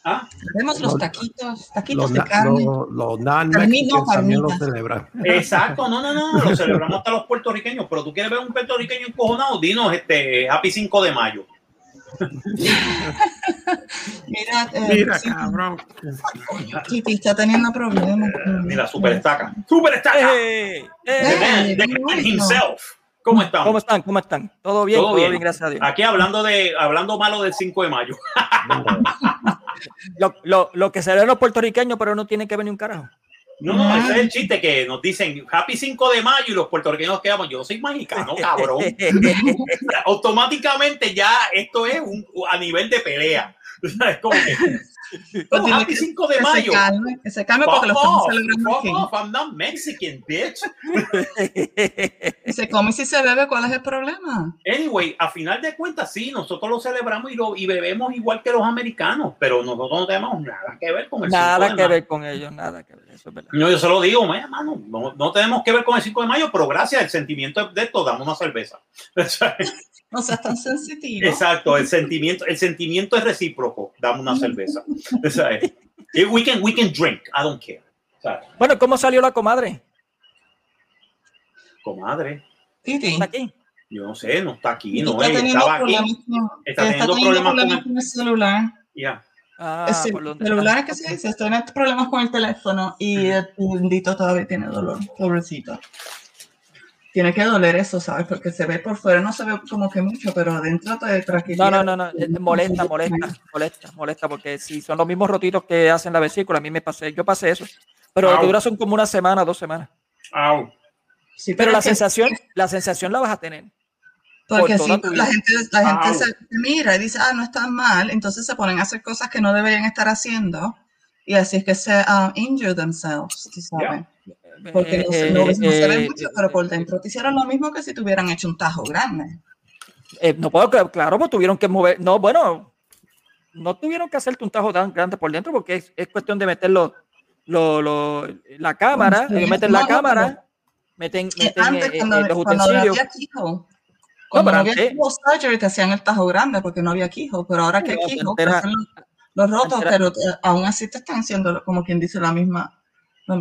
Ah, 0.05 0.27
Tenemos 0.53 0.79
los 0.81 0.91
Los- 0.93 0.99
taquitos, 0.99 1.69
taquitos 1.73 2.11
Los, 2.11 2.13
de 2.13 2.29
carne. 2.29 2.65
los, 2.65 2.89
los 2.91 3.19
también 3.23 3.87
lo 3.89 4.47
carnita. 4.49 4.65
celebran. 4.65 5.07
Exacto, 5.23 5.87
no, 5.87 6.01
no, 6.01 6.13
no, 6.13 6.43
lo 6.43 6.55
celebramos 6.57 6.97
hasta 6.97 7.11
los 7.11 7.23
puertorriqueños, 7.25 7.85
pero 7.89 8.03
tú 8.03 8.13
quieres 8.13 8.29
ver 8.29 8.39
un 8.41 8.47
puertorriqueño 8.51 9.07
encojonado, 9.07 9.59
dinos 9.61 9.93
este 9.93 10.49
Happy 10.49 10.71
5 10.71 11.03
de 11.03 11.11
mayo. 11.13 11.45
Mira, 14.27 14.69
eh, 14.73 14.87
Mira, 14.93 15.17
sí, 15.19 15.29
cabrón. 15.29 15.77
Titi 16.87 17.13
está 17.13 17.33
teniendo 17.35 17.71
problemas. 17.71 18.29
Mira, 18.63 18.87
super 18.87 19.13
estaca. 19.13 19.53
Super 19.67 19.95
estaca. 19.95 20.17
The 20.19 20.77
¡Ey! 20.77 20.83
man, 21.39 21.77
the 21.77 21.87
man 21.99 22.19
himself. 22.25 22.81
¿Cómo 23.23 23.41
estamos? 23.41 23.65
¿Cómo 23.67 23.77
están? 23.77 24.01
¿Cómo 24.01 24.19
están? 24.19 24.51
¿Todo 24.61 24.83
bien? 24.85 24.99
Todo 24.99 25.07
Todo, 25.09 25.15
bien. 25.17 25.29
bien. 25.31 25.41
gracias 25.41 25.61
a 25.67 25.69
Dios. 25.69 25.81
Aquí 25.83 26.01
hablando 26.03 26.43
de 26.43 26.73
hablando 26.77 27.17
malo 27.17 27.41
del 27.41 27.53
5 27.53 27.83
de 27.83 27.89
mayo. 27.89 28.15
Lo, 30.17 30.35
lo, 30.43 30.69
lo 30.73 30.91
que 30.91 31.01
se 31.01 31.13
ve 31.13 31.25
los 31.25 31.37
puertorriqueños, 31.37 31.97
pero 31.97 32.15
no 32.15 32.27
tienen 32.27 32.47
que 32.47 32.57
venir 32.57 32.71
un 32.71 32.77
carajo. 32.77 33.09
No, 33.59 33.73
no, 33.73 33.97
ese 33.97 34.11
es 34.11 34.17
el 34.17 34.29
chiste 34.29 34.59
que 34.59 34.85
nos 34.85 35.01
dicen 35.01 35.45
Happy 35.49 35.77
5 35.77 36.11
de 36.11 36.21
mayo 36.21 36.45
y 36.47 36.51
los 36.51 36.67
puertorriqueños 36.67 37.21
quedamos, 37.21 37.47
yo 37.49 37.63
soy 37.63 37.79
mexicano, 37.81 38.35
cabrón. 38.39 38.83
Automáticamente 40.05 41.13
ya 41.13 41.31
esto 41.53 41.85
es 41.85 42.01
un, 42.01 42.25
a 42.49 42.57
nivel 42.57 42.89
de 42.89 42.99
pelea. 42.99 43.55
Es 43.83 44.19
como 44.19 44.31
que 44.31 44.55
Happy 45.51 45.85
que- 45.85 45.95
5 45.95 46.27
de 46.27 46.33
que 46.37 46.43
se 46.43 46.49
mayo. 46.51 46.71
calme, 46.71 47.19
que 47.23 47.31
se 47.31 47.45
calme 47.45 47.65
porque 47.65 47.87
lo 47.87 47.93
estamos 47.93 48.21
off, 48.23 48.31
celebrando 48.33 48.69
fuck 48.69 48.79
aquí. 48.79 48.89
off, 48.93 49.13
I'm 49.13 49.31
not 49.31 49.53
Mexican, 49.53 50.23
bitch. 50.27 50.59
Y 52.45 52.53
se 52.53 52.69
come 52.69 52.89
y 52.89 52.93
si 52.93 53.05
se 53.05 53.21
bebe, 53.23 53.47
¿cuál 53.47 53.65
es 53.65 53.71
el 53.71 53.81
problema? 53.81 54.55
Anyway, 54.67 55.15
a 55.17 55.29
final 55.29 55.61
de 55.61 55.75
cuentas, 55.75 56.11
sí, 56.11 56.31
nosotros 56.31 56.69
lo 56.69 56.79
celebramos 56.79 57.31
y, 57.31 57.35
lo, 57.35 57.55
y 57.55 57.65
bebemos 57.65 58.13
igual 58.13 58.41
que 58.43 58.51
los 58.51 58.61
americanos, 58.63 59.33
pero 59.39 59.63
nosotros 59.63 60.01
no 60.01 60.05
tenemos 60.07 60.41
nada 60.41 60.77
que 60.79 60.91
ver 60.91 61.09
con 61.09 61.23
el 61.23 61.31
5 61.31 61.41
Nada 61.41 61.59
de 61.59 61.67
que 61.69 61.75
mayo. 61.75 61.89
ver 61.89 62.07
con 62.07 62.25
ellos, 62.25 62.51
nada 62.51 62.83
que 62.83 62.95
ver. 62.95 63.09
Eso 63.11 63.29
es 63.29 63.35
verdad. 63.35 63.49
No, 63.53 63.69
yo 63.69 63.77
se 63.79 63.87
lo 63.87 64.01
digo, 64.01 64.27
"Mira, 64.27 64.47
mano, 64.47 64.81
no, 64.87 65.13
no 65.13 65.31
tenemos 65.31 65.63
que 65.63 65.71
ver 65.71 65.83
con 65.83 65.95
el 65.97 66.03
5 66.03 66.21
de 66.21 66.27
mayo, 66.27 66.49
pero 66.51 66.67
gracias 66.67 67.01
al 67.01 67.09
sentimiento 67.09 67.69
de 67.69 67.83
esto, 67.83 68.03
damos 68.03 68.27
una 68.27 68.35
cerveza. 68.35 68.79
No 70.13 70.21
seas 70.21 70.41
tan 70.41 70.55
sensitivo. 70.55 71.27
Exacto, 71.27 71.75
el 71.75 71.87
sentimiento, 71.87 72.45
el 72.45 72.57
sentimiento 72.57 73.17
es 73.17 73.23
recíproco, 73.23 73.93
damos 73.99 74.21
una 74.21 74.35
cerveza. 74.37 74.83
Eh, 76.13 76.25
We 76.25 76.43
can, 76.43 76.61
we 76.61 76.73
can 76.75 76.91
drink, 76.93 77.21
I 77.35 77.41
don't 77.43 77.59
care. 77.59 77.81
¿Sabes? 78.21 78.47
Bueno, 78.59 78.77
¿cómo 78.77 78.95
salió 78.97 79.19
la 79.19 79.31
comadre? 79.31 79.81
Comadre, 81.83 82.43
Titi, 82.81 83.07
¿Está 83.07 83.25
aquí? 83.25 83.51
yo 83.89 84.03
no 84.03 84.15
sé, 84.15 84.41
no 84.41 84.53
está 84.53 84.71
aquí, 84.71 85.01
no, 85.03 85.11
está 85.11 85.25
ella 85.25 85.35
teniendo 85.39 85.59
estaba 85.59 85.75
aquí. 85.75 85.83
problemas 85.83 86.11
con- 86.27 86.49
Está 86.65 86.81
teniendo 86.83 87.13
problemas 87.15 87.53
con 87.53 87.59
el- 87.71 87.83
con 87.83 87.97
el 87.97 88.01
celular. 88.03 88.63
Ya. 88.95 89.23
Ah, 89.59 89.85
Es 89.89 90.05
el 90.05 90.11
por 90.13 90.23
donde 90.23 90.45
celular 90.45 90.77
es 90.79 90.85
que 90.85 90.95
se 90.95 91.11
dice, 91.13 91.27
estoy 91.29 91.47
en 91.53 91.63
problemas 91.73 92.07
con 92.07 92.21
el 92.21 92.31
teléfono 92.31 92.95
y 92.99 93.27
el 93.27 93.47
bendito 93.57 94.15
todavía 94.15 94.47
tiene 94.47 94.67
dolor, 94.67 94.99
pobrecito. 95.17 95.79
Tiene 97.13 97.31
que 97.31 97.43
doler 97.43 97.75
eso, 97.75 97.99
¿sabes? 97.99 98.25
Porque 98.25 98.51
se 98.51 98.65
ve 98.65 98.79
por 98.79 98.97
fuera, 98.97 99.21
no 99.21 99.31
se 99.31 99.45
ve 99.45 99.59
como 99.69 99.87
que 99.87 100.01
mucho, 100.01 100.33
pero 100.33 100.51
adentro 100.53 100.97
te 100.97 101.21
tranquiliza. 101.21 101.69
No, 101.69 101.83
no, 101.83 101.83
no, 101.83 101.95
no, 101.95 102.09
eh, 102.19 102.27
molesta, 102.39 102.85
molesta, 102.85 103.15
molesta, 103.53 103.91
molesta, 103.91 104.27
porque 104.27 104.57
si 104.57 104.81
son 104.81 104.97
los 104.97 105.05
mismos 105.05 105.29
rotitos 105.29 105.63
que 105.65 105.91
hacen 105.91 106.11
la 106.11 106.19
vesícula, 106.19 106.57
a 106.57 106.61
mí 106.61 106.71
me 106.71 106.81
pasé, 106.81 107.13
yo 107.13 107.23
pasé 107.23 107.51
eso, 107.51 107.65
pero 108.13 108.31
lo 108.31 108.39
que 108.39 108.47
dura 108.47 108.59
son 108.59 108.75
como 108.77 108.95
una 108.95 109.05
semana, 109.05 109.45
dos 109.45 109.59
semanas. 109.59 109.89
Au. 110.31 110.73
Sí, 111.37 111.53
Pero 111.53 111.71
la 111.71 111.79
que- 111.79 111.89
sensación, 111.89 112.29
la 112.55 112.67
sensación 112.67 113.11
la 113.11 113.19
vas 113.19 113.31
a 113.31 113.37
tener. 113.37 113.65
Porque 114.47 114.75
por 114.75 114.85
si 114.85 115.15
la 115.15 115.25
gente, 115.27 115.53
la 115.71 115.87
gente 115.87 116.07
Au. 116.07 116.13
se 116.15 116.25
se 116.25 116.35
mira 116.49 116.95
y 116.95 116.99
dice, 116.99 117.19
ah, 117.21 117.33
no 117.35 117.43
está 117.43 117.67
mal, 117.67 118.09
entonces 118.09 118.43
se 118.45 118.55
ponen 118.55 118.79
a 118.79 118.83
hacer 118.83 119.03
cosas 119.03 119.29
que 119.29 119.39
no 119.39 119.53
deberían 119.53 119.85
estar 119.85 120.07
haciendo 120.07 120.75
y 121.27 121.35
así 121.35 121.57
es 121.57 121.63
que 121.63 121.75
se 121.75 121.93
ah, 121.93 122.31
injure 122.33 122.73
themselves, 122.73 123.47
sabes. 123.69 124.03
Porque 124.71 124.97
no, 125.05 125.11
se- 125.11 125.31
no, 125.31 125.39
Eh, 125.41 125.55
no 125.59 125.71
se 125.71 125.87
ve 125.87 125.95
eh, 125.95 126.07
mucho, 126.09 126.27
pero 126.35 126.51
por 126.51 126.67
dentro 126.69 126.99
te 127.01 127.07
hicieron 127.07 127.35
lo 127.35 127.43
mismo 127.45 127.71
que 127.71 127.81
si 127.83 127.93
te 127.93 128.01
hubieran 128.01 128.29
hecho 128.29 128.47
un 128.47 128.57
tajo 128.57 128.83
grande. 128.83 129.39
eh, 130.21 130.33
no 130.37 130.49
puedo, 130.51 130.91
claro, 130.91 131.17
pues 131.17 131.29
tuvieron 131.29 131.57
que 131.57 131.67
mover, 131.67 131.99
no, 131.99 132.19
bueno, 132.19 132.73
no 133.53 133.75
tuvieron 133.77 134.09
que 134.09 134.17
hacerte 134.17 134.43
un 134.43 134.49
tajo 134.51 134.71
tan 134.71 134.91
grande 134.93 135.17
por 135.17 135.31
dentro 135.31 135.51
porque 135.51 135.75
es, 135.75 135.93
es 135.95 136.07
cuestión 136.07 136.37
de 136.39 136.45
meterlo, 136.45 136.93
lo, 137.45 137.81
lo- 137.81 138.27
la 138.59 138.75
cámara, 138.75 139.27
ellos 139.29 139.49
meten 139.49 139.71
no, 139.71 139.79
la 139.79 139.87
cámara, 139.87 140.45
meten, 140.97 141.29
meten 141.37 141.63
antes, 141.63 141.83
eh, 141.83 141.91
eh, 141.93 141.97
cuando, 141.97 142.19
los 142.21 142.27
cuando 142.29 142.41
no 142.55 142.63
utensilios. 142.63 142.97
había 142.99 143.09
quijo, 143.09 143.67
cuando 144.29 144.51
no 144.51 144.57
había 144.59 144.73
quijo 144.75 145.09
surgery 145.09 145.57
te 145.57 145.65
hacían 145.65 145.91
el 145.91 146.01
tajo 146.01 146.25
grande 146.25 146.61
porque 146.61 146.81
no 146.81 146.91
había 146.91 147.09
quijo, 147.09 147.45
pero 147.47 147.63
ahora 147.63 147.83
que 147.83 147.91
hay 147.91 147.97
quijo, 147.97 148.35
los, 148.37 148.55
los 149.35 149.49
rotos, 149.51 149.83
pero 149.89 150.07
eh, 150.07 150.11
aún 150.43 150.65
así 150.65 150.89
te 150.89 150.99
están 150.99 151.19
haciendo, 151.19 151.63
como 151.63 151.83
quien 151.83 151.99
dice, 151.99 152.19
la 152.19 152.31
misma. 152.31 152.79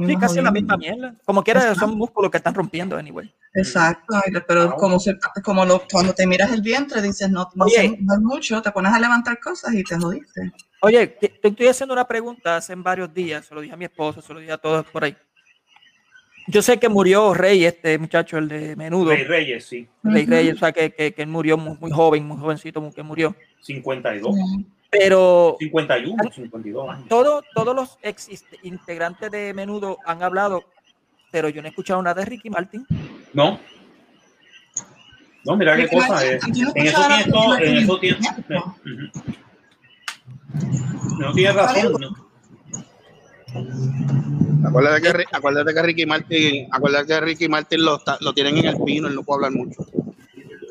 Sí, 0.07 0.17
casi 0.17 0.41
la 0.41 0.53
misma 0.53 0.77
mierda. 0.77 1.15
Como 1.25 1.43
quiera, 1.43 1.61
Exacto. 1.61 1.81
son 1.81 1.99
músculos 1.99 2.31
que 2.31 2.37
están 2.37 2.55
rompiendo, 2.55 2.97
anyway. 2.97 3.33
Exacto, 3.55 4.15
pero 4.47 4.69
Wow. 4.71 4.77
como, 4.77 5.01
se- 5.01 5.19
como 5.43 5.65
lo- 5.65 5.83
cuando 5.91 6.15
te 6.15 6.27
miras 6.27 6.53
el 6.53 6.63
vientre 6.63 7.03
dices 7.03 7.29
no, 7.31 7.49
no, 7.55 7.65
Oye. 7.65 7.99
no 8.01 8.15
es 8.15 8.21
mucho, 8.21 8.63
te 8.63 8.71
pones 8.71 8.93
a 8.93 9.01
levantar 9.01 9.39
cosas 9.41 9.75
y 9.75 9.83
te 9.83 9.99
jodiste. 9.99 10.53
Oye, 10.83 11.07
te 11.09 11.33
estoy 11.49 11.67
haciendo 11.67 11.93
una 11.95 12.07
pregunta 12.07 12.57
hace 12.57 12.75
varios 12.77 13.13
días, 13.13 13.45
se 13.45 13.55
lo 13.55 13.61
dije 13.61 13.75
a 13.75 13.77
mi 13.77 13.85
esposa, 13.85 14.23
se 14.23 14.33
lo 14.33 14.39
dije 14.41 14.53
a 14.53 14.59
todos 14.59 14.87
por 14.87 15.03
ahí. 15.05 15.17
Yo 16.49 16.61
sé 16.63 16.79
que 16.79 16.89
murió 16.89 17.35
Rey, 17.35 17.65
este 17.65 17.99
muchacho, 17.99 18.39
el 18.39 18.49
de 18.49 18.75
menudo, 18.77 19.11
Rey 19.11 19.25
Reyes, 19.25 19.65
sí. 19.67 19.89
Rey. 20.03 20.27
Reyes, 20.27 20.57
o 20.57 20.59
sea, 20.59 20.73
que, 20.73 20.93
que, 20.93 21.13
que 21.13 21.23
él 21.23 21.29
murió 21.29 21.57
muy, 21.57 21.77
muy 21.79 21.91
joven, 21.93 22.27
muy 22.27 22.37
jovencito, 22.37 22.91
que 22.93 23.03
murió. 23.03 23.35
52, 23.61 24.35
Sí. 24.35 24.67
Pero 24.93 25.57
51, 25.59 26.23
52 26.35 26.89
años. 26.91 27.09
todo, 27.09 27.43
todos 27.55 27.75
los 27.75 27.99
ex 28.03 28.29
integrantes 28.63 29.31
de 29.31 29.55
menudo 29.55 29.97
han 30.05 30.23
hablado, 30.23 30.65
pero 31.31 31.49
yo 31.49 31.63
no 31.63 31.69
he 31.69 31.71
escuchado 31.71 32.03
nada 32.03 32.21
de 32.21 32.27
Ricky 32.27 32.51
Martin. 32.51 32.87
No. 33.33 33.59
No, 35.45 35.57
mira 35.57 35.75
qué 35.77 35.89
cosa 35.89 36.09
Martin, 36.09 36.33
es. 36.35 36.47
no 36.47 36.55
En 36.75 36.87
eso 36.87 37.01
escuchaba 37.01 37.09
tienes 37.09 37.27
a 37.27 37.31
todo, 37.33 37.57
Ricky 37.57 37.67
en 37.67 37.75
Martin 37.75 37.83
eso 37.83 37.95
en 37.95 38.01
tienes. 38.01 38.21
tiempo. 38.47 38.77
Ujú. 38.85 39.11
No 41.21 41.33
tienes 41.33 41.55
razón. 41.55 41.93
no. 42.01 42.09
Acuérdate 44.69 45.03
que, 45.03 45.25
acuérdate 45.33 45.75
que 45.75 45.83
Ricky 45.83 46.07
Martin, 46.07 46.69
acuérdate 46.71 47.07
que 47.07 47.21
Ricky 47.21 47.49
Martin 47.49 47.83
lo, 47.85 48.01
lo 48.21 48.33
tienen 48.35 48.59
en 48.59 48.67
el 48.67 48.77
pino, 48.85 49.09
él 49.09 49.15
no 49.15 49.23
puede 49.23 49.47
hablar 49.47 49.53
mucho. 49.59 49.87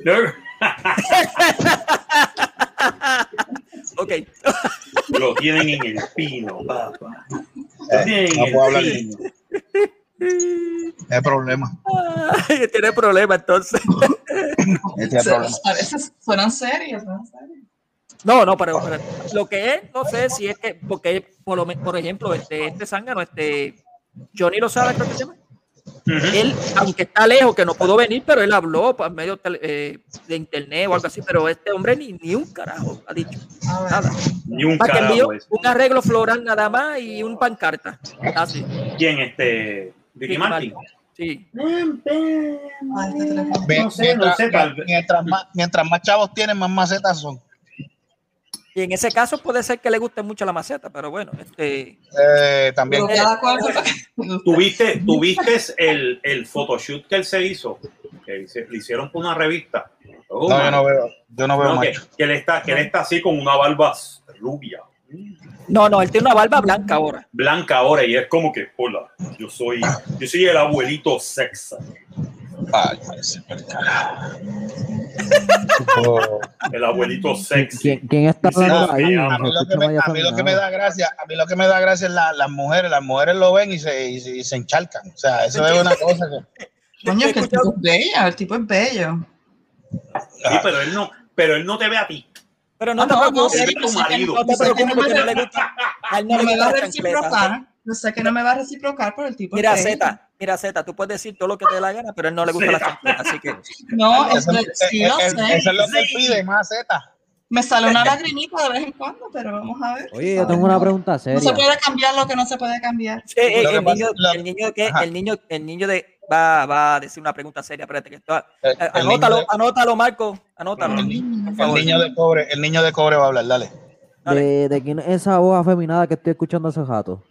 No. 0.05 0.13
Ok. 4.01 4.11
Lo 5.19 5.33
tienen 5.35 5.69
en 5.69 5.85
el 5.85 6.03
pino, 6.15 6.59
papá. 6.65 7.25
Lo 7.29 7.39
Eh, 7.99 8.03
tienen 8.03 8.37
no 8.37 8.45
en 8.47 8.53
puedo 8.53 8.69
el 8.69 8.75
hablar. 8.75 8.93
pino. 8.93 9.17
Es 11.09 11.21
problema. 11.21 11.71
Ay, 12.49 12.67
tiene 12.71 12.91
problema 12.93 13.35
entonces. 13.35 13.81
Ese 14.97 15.17
es 15.17 15.23
Se- 15.23 15.29
el 15.29 15.35
problema. 15.35 15.57
A 15.65 15.73
veces 15.73 16.13
fueron 16.19 16.51
serios, 16.51 17.03
fueron 17.03 17.25
serios. 17.25 17.57
No, 18.23 18.45
no, 18.45 18.55
pero, 18.55 18.79
pero 18.83 19.01
lo 19.33 19.47
que 19.47 19.73
es, 19.73 19.81
no 19.93 20.05
sé 20.05 20.29
si 20.29 20.47
es 20.47 20.57
que, 20.59 20.75
porque 20.75 21.33
por, 21.43 21.57
lo, 21.57 21.65
me- 21.65 21.75
por 21.77 21.97
ejemplo, 21.97 22.33
este, 22.35 22.67
este 22.67 22.85
zángano, 22.85 23.19
este 23.21 23.75
Johnny 24.37 24.59
Lozada, 24.59 24.93
creo 24.93 25.07
que 25.07 25.13
se 25.13 25.19
llama. 25.21 25.35
Él, 26.05 26.55
aunque 26.77 27.03
está 27.03 27.27
lejos, 27.27 27.55
que 27.55 27.65
no 27.65 27.73
pudo 27.73 27.95
venir, 27.95 28.23
pero 28.25 28.41
él 28.41 28.51
habló 28.53 28.95
por 28.95 29.09
medio 29.11 29.37
tele- 29.37 29.59
eh, 29.61 29.99
de 30.27 30.35
internet 30.35 30.87
o 30.89 30.93
algo 30.95 31.07
así, 31.07 31.21
pero 31.21 31.47
este 31.47 31.71
hombre 31.71 31.95
ni, 31.95 32.13
ni 32.13 32.35
un 32.35 32.45
carajo 32.51 33.01
ha 33.07 33.13
dicho. 33.13 33.39
Nada. 33.89 34.11
Ni 34.47 34.63
un 34.63 34.77
Más 34.77 34.89
que 34.89 34.97
envió 34.97 35.27
carajo. 35.29 35.45
un 35.49 35.67
arreglo 35.67 36.01
floral 36.01 36.43
nada 36.43 36.69
más 36.69 36.99
y 36.99 37.21
un 37.23 37.37
pancarta. 37.37 37.99
Así. 38.35 38.65
¿Quién? 38.97 39.19
Este. 39.19 39.93
Ricky 40.15 40.37
Martin. 40.37 40.73
Sí. 41.15 41.47
Ay, 42.97 43.19
teléfono. 43.19 43.65
Ve- 43.67 43.79
No 43.83 43.91
sé, 43.91 44.03
no 44.03 44.07
mientras, 44.25 44.37
sé, 44.37 44.49
tal 44.49 44.73
vez. 44.75 44.85
mientras 44.87 45.25
más, 45.25 45.47
mientras 45.53 45.89
más 45.89 46.01
chavos 46.01 46.33
tienen, 46.33 46.57
más 46.57 46.69
macetas 46.69 47.19
son. 47.19 47.39
Y 48.73 48.83
en 48.83 48.91
ese 48.93 49.11
caso 49.11 49.37
puede 49.37 49.63
ser 49.63 49.79
que 49.79 49.89
le 49.89 49.97
guste 49.97 50.21
mucho 50.21 50.45
la 50.45 50.53
maceta, 50.53 50.89
pero 50.89 51.11
bueno, 51.11 51.31
este. 51.39 51.99
Eh, 52.17 52.71
también. 52.73 53.03
¿Tuviste, 54.45 55.01
tuviste 55.05 55.57
el, 55.77 56.19
el 56.23 56.45
photoshoot 56.45 57.07
que 57.07 57.15
él 57.15 57.25
se 57.25 57.41
hizo? 57.45 57.79
Que 58.25 58.47
se- 58.47 58.67
le 58.67 58.77
hicieron 58.77 59.11
por 59.11 59.21
una 59.23 59.33
revista. 59.33 59.91
Oh, 60.29 60.47
No, 60.49 60.63
yo 60.63 60.71
no 60.71 60.83
veo, 60.85 61.09
yo 61.29 61.47
no 61.47 61.57
veo 61.59 61.75
No, 61.75 61.81
que 61.81 61.93
él 62.17 62.31
está, 62.31 62.61
que 62.61 62.71
él 62.71 62.77
está 62.79 63.01
así 63.01 63.21
con 63.21 63.37
una 63.37 63.55
barba 63.55 63.93
rubia, 64.39 64.81
No, 65.67 65.89
no, 65.89 66.01
él 66.01 66.11
tiene 66.11 66.25
una 66.27 66.35
barba 66.35 66.61
blanca 66.61 66.95
ahora. 66.95 67.27
blanca 67.31 67.77
ahora, 67.77 68.03
y 68.05 68.15
es 68.15 68.27
como 68.27 68.51
que, 68.51 68.67
hola, 68.77 69.07
yo 69.39 69.49
soy, 69.49 69.81
yo 70.19 70.27
soy 70.27 70.45
el 70.45 70.57
abuelito 70.57 71.19
sexa. 71.19 71.77
Ay. 72.73 72.99
El 76.71 76.83
abuelito 76.83 77.35
sexy. 77.35 77.77
¿Quién, 77.79 78.07
quién 78.07 78.25
está 78.27 78.49
hablando 78.49 78.87
no, 78.87 78.93
ahí? 78.93 79.15
a 79.15 79.37
mí, 79.39 79.51
lo 79.51 79.65
que 79.67 79.77
me, 79.77 79.85
a 79.97 80.07
mí 80.11 80.21
lo 80.21 80.35
que 80.35 80.43
me 80.43 80.53
da 80.53 80.69
gracia, 80.69 81.09
a 81.21 81.25
mí 81.25 81.35
lo 81.35 81.45
que 81.45 81.55
me 81.55 81.67
da 81.67 81.79
gracia 81.79 82.07
es 82.07 82.13
la- 82.13 82.33
las 82.33 82.49
mujeres, 82.49 82.91
las 82.91 83.03
mujeres 83.03 83.35
lo 83.35 83.53
ven 83.53 83.71
y 83.71 83.79
se, 83.79 84.09
y, 84.09 84.19
se- 84.19 84.37
y 84.37 84.43
se 84.43 84.55
encharcan. 84.55 85.09
O 85.13 85.17
sea, 85.17 85.45
eso 85.45 85.65
es 85.65 85.81
una 85.81 85.95
cosa 85.95 86.25
que. 86.57 86.69
Coño, 87.09 87.25
es 87.27 87.33
que 87.33 87.39
el 87.39 87.49
tipo 87.49 87.73
es 87.75 87.81
bello, 87.81 88.27
el 88.27 88.35
tipo 88.35 88.55
es 88.55 88.67
bello. 88.67 89.25
Sí, 90.29 90.55
pero 90.61 90.81
él 90.81 90.93
no, 90.93 91.09
pero 91.33 91.55
él 91.55 91.65
no 91.65 91.77
te 91.77 91.89
ve 91.89 91.97
a 91.97 92.07
ti. 92.07 92.25
Pero 92.81 92.95
no 92.95 93.05
no, 93.05 93.13
no, 93.13 93.19
preocupes, 93.31 93.59
no 93.59 94.43
te 94.43 94.57
preocupes 94.57 94.85
no 94.87 94.95
porque 94.95 95.13
no 95.13 95.23
le 95.25 95.33
gusta. 95.35 95.71
A 96.09 96.17
él 96.19 96.27
no 96.27 96.33
No 96.33 96.39
le 96.39 96.45
me 96.45 96.51
gusta 96.53 96.65
va 96.65 96.71
a 96.71 96.81
reciprocar. 96.81 97.61
Yo 97.85 97.93
sé 97.93 98.11
que 98.13 98.23
no 98.23 98.31
me 98.31 98.41
va 98.41 98.51
a 98.53 98.55
reciprocar, 98.55 99.13
pero 99.15 99.27
el 99.27 99.35
tipo 99.35 99.55
Mira. 99.55 99.77
Z, 99.77 100.29
mira, 100.39 100.57
Z, 100.57 100.83
tú 100.83 100.95
puedes 100.95 101.09
decir 101.09 101.37
todo 101.37 101.47
lo 101.47 101.59
que 101.59 101.67
te 101.67 101.75
dé 101.75 101.81
la 101.81 101.91
gana, 101.93 102.11
pero 102.13 102.27
a 102.27 102.29
él 102.29 102.35
no 102.35 102.43
le 102.43 102.51
gusta 102.53 102.71
la 102.71 102.79
chancleta, 102.79 103.21
así 103.21 103.39
que. 103.39 103.55
No, 103.89 104.29
es 104.29 104.37
Eso, 104.37 104.51
que 104.51 104.59
es- 104.61 104.79
sí, 104.89 105.03
lo 105.03 105.19
es- 105.19 105.31
sé. 105.33 105.57
eso 105.57 105.69
es 105.69 105.75
lo 105.77 105.87
que 105.91 105.99
él 105.99 106.05
Sí. 106.07 106.15
pide, 106.15 106.43
más 106.43 106.69
Z. 106.69 107.13
Me 107.49 107.61
sale 107.61 107.91
una 107.91 108.03
lagrimita 108.05 108.63
de 108.63 108.69
vez 108.69 108.83
en 108.87 108.91
cuando, 108.93 109.29
pero 109.31 109.51
vamos 109.51 109.79
a 109.83 109.93
ver. 109.93 110.09
Oye, 110.13 110.35
yo 110.37 110.47
tengo 110.47 110.65
una 110.65 110.73
No- 110.75 110.79
pregunta 110.81 111.11
No 111.13 111.19
se 111.19 111.39
seria. 111.39 111.53
puede 111.53 111.77
cambiar 111.77 112.15
lo 112.15 112.25
que 112.27 112.35
no 112.35 112.45
se 112.47 112.57
puede 112.57 112.81
cambiar. 112.81 113.23
Eh, 113.35 113.59
el, 113.61 113.83
pasa- 113.83 113.93
niño, 113.95 114.07
el 114.33 114.43
niño 114.43 114.73
que, 114.73 114.91
el 115.03 115.13
niño, 115.13 115.35
el 115.49 115.65
niño 115.67 115.87
de 115.87 116.17
va, 116.31 116.65
va 116.65 116.95
a 116.95 116.99
decir 116.99 117.19
una 117.21 117.33
pregunta 117.33 117.61
seria, 117.63 117.83
espérate 117.83 118.09
que 118.09 118.15
esto, 118.17 118.35
El, 118.61 118.71
eh, 118.71 118.75
el 118.95 119.01
anótalo, 119.01 119.37
de- 119.37 119.45
anótalo, 119.49 119.95
Marco, 119.95 120.39
anótalo. 120.55 120.99
El 120.99 121.07
niño. 121.07 121.43
por 121.43 121.49
el 121.51 121.55
favor. 121.57 121.79
niño 121.79 121.99
de 121.99 122.15
cobre, 122.15 122.47
el 122.51 122.61
niño 122.61 122.81
de 122.83 122.91
cobre 122.91 123.15
va 123.17 123.23
a 123.25 123.27
hablar, 123.27 123.47
dale. 123.47 123.71
Dale. 124.23 124.41
¿De, 124.41 124.69
de 124.69 124.83
quién 124.83 124.99
es 124.99 125.07
esa 125.07 125.39
voz 125.39 125.59
afeminada 125.59 126.05
que 126.07 126.13
estoy 126.13 126.31
escuchando 126.31 126.69
hace 126.69 126.83
rato? 126.83 127.23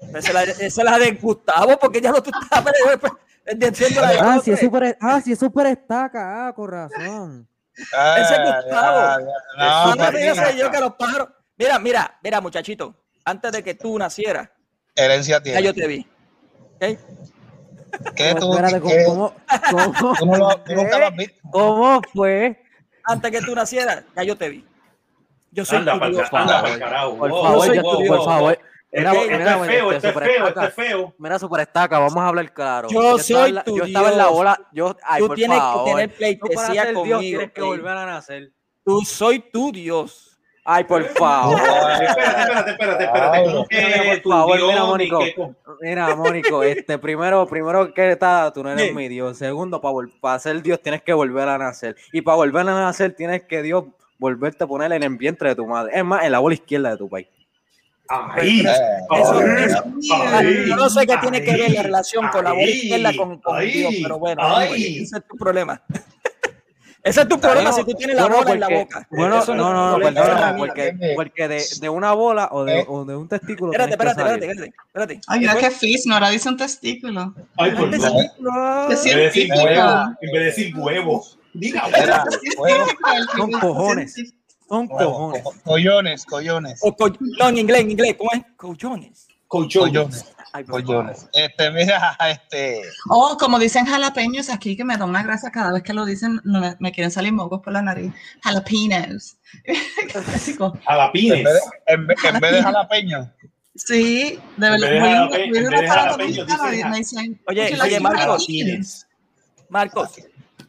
Esa 0.00 0.18
es 0.18 0.32
la, 0.34 0.42
esa 0.44 0.64
es 0.64 0.76
la 0.78 0.98
de 0.98 1.10
Gustavo, 1.12 1.76
porque 1.78 2.00
ya 2.00 2.10
no 2.12 2.22
tú 2.22 2.30
estás 2.30 2.64
pero- 2.64 3.18
diciendo 3.56 4.00
la 4.00 4.10
de 4.10 4.18
Ah, 4.18 4.28
otro. 4.30 4.42
si 4.42 4.50
es 4.52 4.60
super, 4.60 4.96
ah, 5.00 5.20
si 5.20 5.32
es 5.32 5.38
super 5.38 5.66
estaca, 5.66 6.48
ah, 6.48 6.52
con 6.54 6.70
razón. 6.70 7.48
Ese 7.76 7.84
es 8.34 8.38
Ah, 8.38 8.60
Gustavo. 8.62 8.98
ya, 8.98 9.20
ya. 9.20 9.32
Ah, 9.58 9.84
No, 9.88 9.92
mira, 9.94 10.34
papi. 10.34 10.50
soy 10.50 10.58
yo 10.60 10.70
que 10.70 10.80
los 10.80 10.94
pájaros. 10.94 11.28
Mira, 11.56 11.78
mira, 11.78 12.18
mira, 12.22 12.40
muchachito. 12.40 12.94
antes 13.24 13.52
de 13.52 13.62
que 13.62 13.74
tú 13.74 13.98
nacieras, 13.98 14.48
Herencia 14.96 15.36
ya 15.36 15.42
tiene. 15.42 15.62
yo 15.62 15.74
te 15.74 15.86
vi. 15.86 16.06
¿Ok? 16.76 16.98
¿Qué 18.16 18.34
tú, 18.34 18.52
Espérate, 18.52 18.80
qué- 18.82 19.04
¿cómo, 19.06 19.34
cómo, 19.70 19.92
cómo, 20.00 20.14
tú 20.18 20.26
no 20.26 20.36
lo- 20.36 20.56
tú 20.60 20.74
nunca 20.74 20.98
lo 20.98 21.06
has 21.06 21.16
visto? 21.16 21.40
cómo 21.50 22.00
fue? 22.12 22.62
Antes 23.04 23.30
que 23.30 23.40
tú 23.40 23.54
nacieras, 23.54 24.04
ya 24.14 24.22
yo 24.22 24.36
te 24.36 24.48
vi. 24.50 24.64
Yo 25.50 25.64
soy 25.64 25.78
Anda 25.78 25.98
tu 25.98 26.10
Dios. 26.10 26.28
Por 26.30 26.40
Wow, 26.40 26.48
favor, 26.48 27.66
wow, 27.66 27.74
yo- 27.74 27.82
wow, 27.82 28.06
por 28.06 28.16
wow. 28.18 28.24
favor. 28.24 28.58
Mira, 28.90 29.12
Este- 29.12 29.24
mira, 29.38 29.38
este 29.38 29.60
es 29.60 29.66
feo, 29.70 29.92
este 29.92 30.12
feo, 30.12 30.48
este 30.48 30.70
feo. 30.70 31.14
Mira, 31.18 31.38
super 31.38 31.60
estaca, 31.60 31.98
vamos 31.98 32.16
a 32.16 32.28
hablar 32.28 32.52
claro. 32.52 32.88
Yo 32.90 33.16
estaba 33.18 33.22
soy 33.42 33.48
en 33.50 33.54
la- 33.54 33.64
tu 33.64 33.76
Yo 33.78 33.84
estaba 33.84 34.10
en 34.10 34.18
la 34.18 34.28
bola. 34.28 34.60
Yo, 34.72 34.96
ay, 35.02 35.20
Tú 35.20 35.26
por 35.28 35.36
tienes 35.36 35.58
favor. 35.58 35.84
que 35.84 35.90
tener 35.90 36.14
pleitesía 36.16 36.84
conmigo. 36.94 37.04
Dios 37.04 37.20
tienes 37.20 37.52
que 37.52 37.60
volver 37.62 37.96
a 37.96 38.06
nacer. 38.06 38.50
Tú 38.84 39.00
soy 39.02 39.40
tu 39.40 39.72
Dios. 39.72 40.27
Ay, 40.70 40.84
por 40.84 41.02
favor. 41.04 41.58
Espérate, 41.58 42.40
espérate, 42.42 42.70
espérate, 42.72 43.04
espérate. 43.04 43.44
¿Cómo 43.44 43.66
que 43.66 43.76
Mira, 43.86 44.20
por 44.22 44.32
favor, 44.32 44.56
Dios, 44.58 44.68
mira, 44.68 44.80
ni 44.82 44.86
Mónico. 44.86 45.54
Mira, 45.80 46.14
Mónico, 46.14 46.62
este, 46.62 46.98
primero, 46.98 47.46
primero 47.46 47.94
que 47.94 48.12
está, 48.12 48.52
tú 48.52 48.62
no 48.62 48.70
eres 48.72 48.88
Sí. 48.88 48.94
mi 48.94 49.08
Dios. 49.08 49.38
Segundo, 49.38 49.80
para 50.20 50.38
ser 50.38 50.60
Dios 50.62 50.78
tienes 50.82 51.00
que 51.02 51.14
volver 51.14 51.48
a 51.48 51.56
nacer. 51.56 51.96
Y 52.12 52.20
para 52.20 52.36
volver 52.36 52.68
a 52.68 52.74
nacer 52.74 53.14
tienes 53.14 53.44
que 53.44 53.62
Dios 53.62 53.84
volverte 54.18 54.64
a 54.64 54.66
poner 54.66 54.92
en 54.92 55.02
el 55.04 55.16
vientre 55.16 55.48
de 55.48 55.54
tu 55.54 55.66
madre. 55.66 55.92
Es 55.96 56.04
más, 56.04 56.22
en 56.24 56.32
la 56.32 56.38
bola 56.38 56.54
izquierda 56.54 56.90
de 56.90 56.96
tu 56.98 57.08
país. 57.08 57.28
Ahí, 58.10 58.60
Eso- 58.60 59.38
ahí, 59.38 60.22
ahí, 60.32 60.68
yo 60.68 60.76
no 60.76 60.90
sé 60.90 61.06
qué 61.06 61.16
tiene 61.18 61.42
que 61.42 61.52
ver 61.52 61.70
la 61.70 61.80
ahí, 61.80 61.82
relación 61.86 62.28
con 62.28 62.44
la 62.44 62.50
bola 62.52 62.62
ahí, 62.64 62.70
izquierda 62.72 63.12
con, 63.16 63.38
con 63.38 63.56
ahí, 63.56 63.70
Dios, 63.70 63.94
pero 64.02 64.18
bueno, 64.18 64.42
ahí. 64.56 65.02
ese 65.02 65.16
es 65.18 65.26
tu 65.28 65.36
problema. 65.36 65.82
Ese 67.08 67.20
es 67.22 67.28
tu 67.28 67.40
problema 67.40 67.72
si 67.72 67.84
tú 67.84 67.92
tienes 67.94 68.16
la 68.16 68.22
Bueno, 68.22 68.36
bola 68.38 68.52
en 68.54 68.60
la 68.60 68.68
boca. 68.68 69.06
Bueno, 69.10 69.38
Eso 69.38 69.54
no, 69.54 69.72
no, 69.72 69.98
no, 69.98 70.08
es 70.08 70.14
Mira, 70.14 70.56
porque, 71.16 71.48
de, 71.48 71.64
de 71.80 71.88
una 71.88 72.12
bola 72.12 72.48
o 72.52 72.64
de, 72.64 72.80
Eh. 72.80 72.84
o 72.88 73.04
de 73.04 73.16
un 73.16 73.28
testículo. 73.28 73.72
Espérate, 73.72 73.92
espérate, 73.92 74.16
que 74.16 74.22
espérate, 74.22 74.46
espérate, 74.46 74.74
espérate. 74.86 75.20
Ay, 75.26 75.40
mira 75.40 75.54
fis, 75.70 76.06
no 76.06 76.14
ahora 76.14 76.30
dice 76.30 76.48
un 76.48 76.56
testículo. 76.56 77.34
Ay, 77.56 77.70
por 77.72 77.94
favor. 77.96 78.24
Qué 78.88 78.88
En 78.88 78.88
vez 78.88 79.02
de 79.04 79.16
decir 79.20 79.32
científico. 79.46 79.68
en 80.20 80.30
vez 80.32 80.32
de 80.32 80.40
decir 80.44 80.76
huevo. 80.76 81.24
Diga 81.54 81.88
Era, 81.96 82.24
Científico, 82.28 82.62
huevo, 82.62 82.84
el 83.16 83.26
Son 83.36 83.46
tipo 83.50 83.60
cojones. 83.60 84.14
Son 84.68 84.86
cojones. 84.86 85.42
co- 85.42 85.54
collones, 85.64 86.24
collones, 86.26 86.78
o 86.82 86.94
co- 86.94 87.10
no, 87.38 87.48
en 87.48 87.58
inglés, 87.58 87.80
en 87.80 87.90
inglés, 87.92 88.16
¿cómo 88.18 88.30
es? 88.34 88.42
Collones. 88.56 89.27
Colchones. 89.48 90.24
collones. 90.68 91.26
Este, 91.32 91.70
mira, 91.70 92.16
este, 92.30 92.82
Oh, 93.10 93.36
como 93.38 93.58
dicen 93.58 93.84
jalapeños 93.86 94.48
aquí, 94.50 94.76
que 94.76 94.84
me 94.84 94.96
da 94.96 95.04
una 95.04 95.22
grasa 95.22 95.50
cada 95.50 95.72
vez 95.72 95.82
que 95.82 95.92
lo 95.94 96.04
dicen, 96.04 96.40
no 96.44 96.60
me, 96.60 96.76
me 96.78 96.92
quieren 96.92 97.10
salir 97.10 97.32
mocos 97.32 97.60
por 97.60 97.72
la 97.72 97.82
nariz. 97.82 98.12
Jalapenos. 98.42 99.36
Clásico. 100.12 100.72
en 100.74 100.80
Jalapines. 100.82 101.44
vez 101.44 101.54
de, 101.54 101.60
en 101.94 102.06
vez- 102.06 102.24
en 102.24 102.40
vez 102.40 102.52
de 102.52 102.62
jalapeño, 102.62 103.32
sí, 103.74 104.38
de 104.56 104.70
verdad. 104.70 105.28
jalapeños, 105.88 106.46
Oye, 106.48 107.62
"Would 107.62 107.70
you 107.70 107.76
like 107.76 107.94
oye, 107.94 108.00
Marcos. 108.00 108.20
jalapenos?" 108.20 108.46
Jalapines. 108.46 109.06
Marcos, 109.70 110.10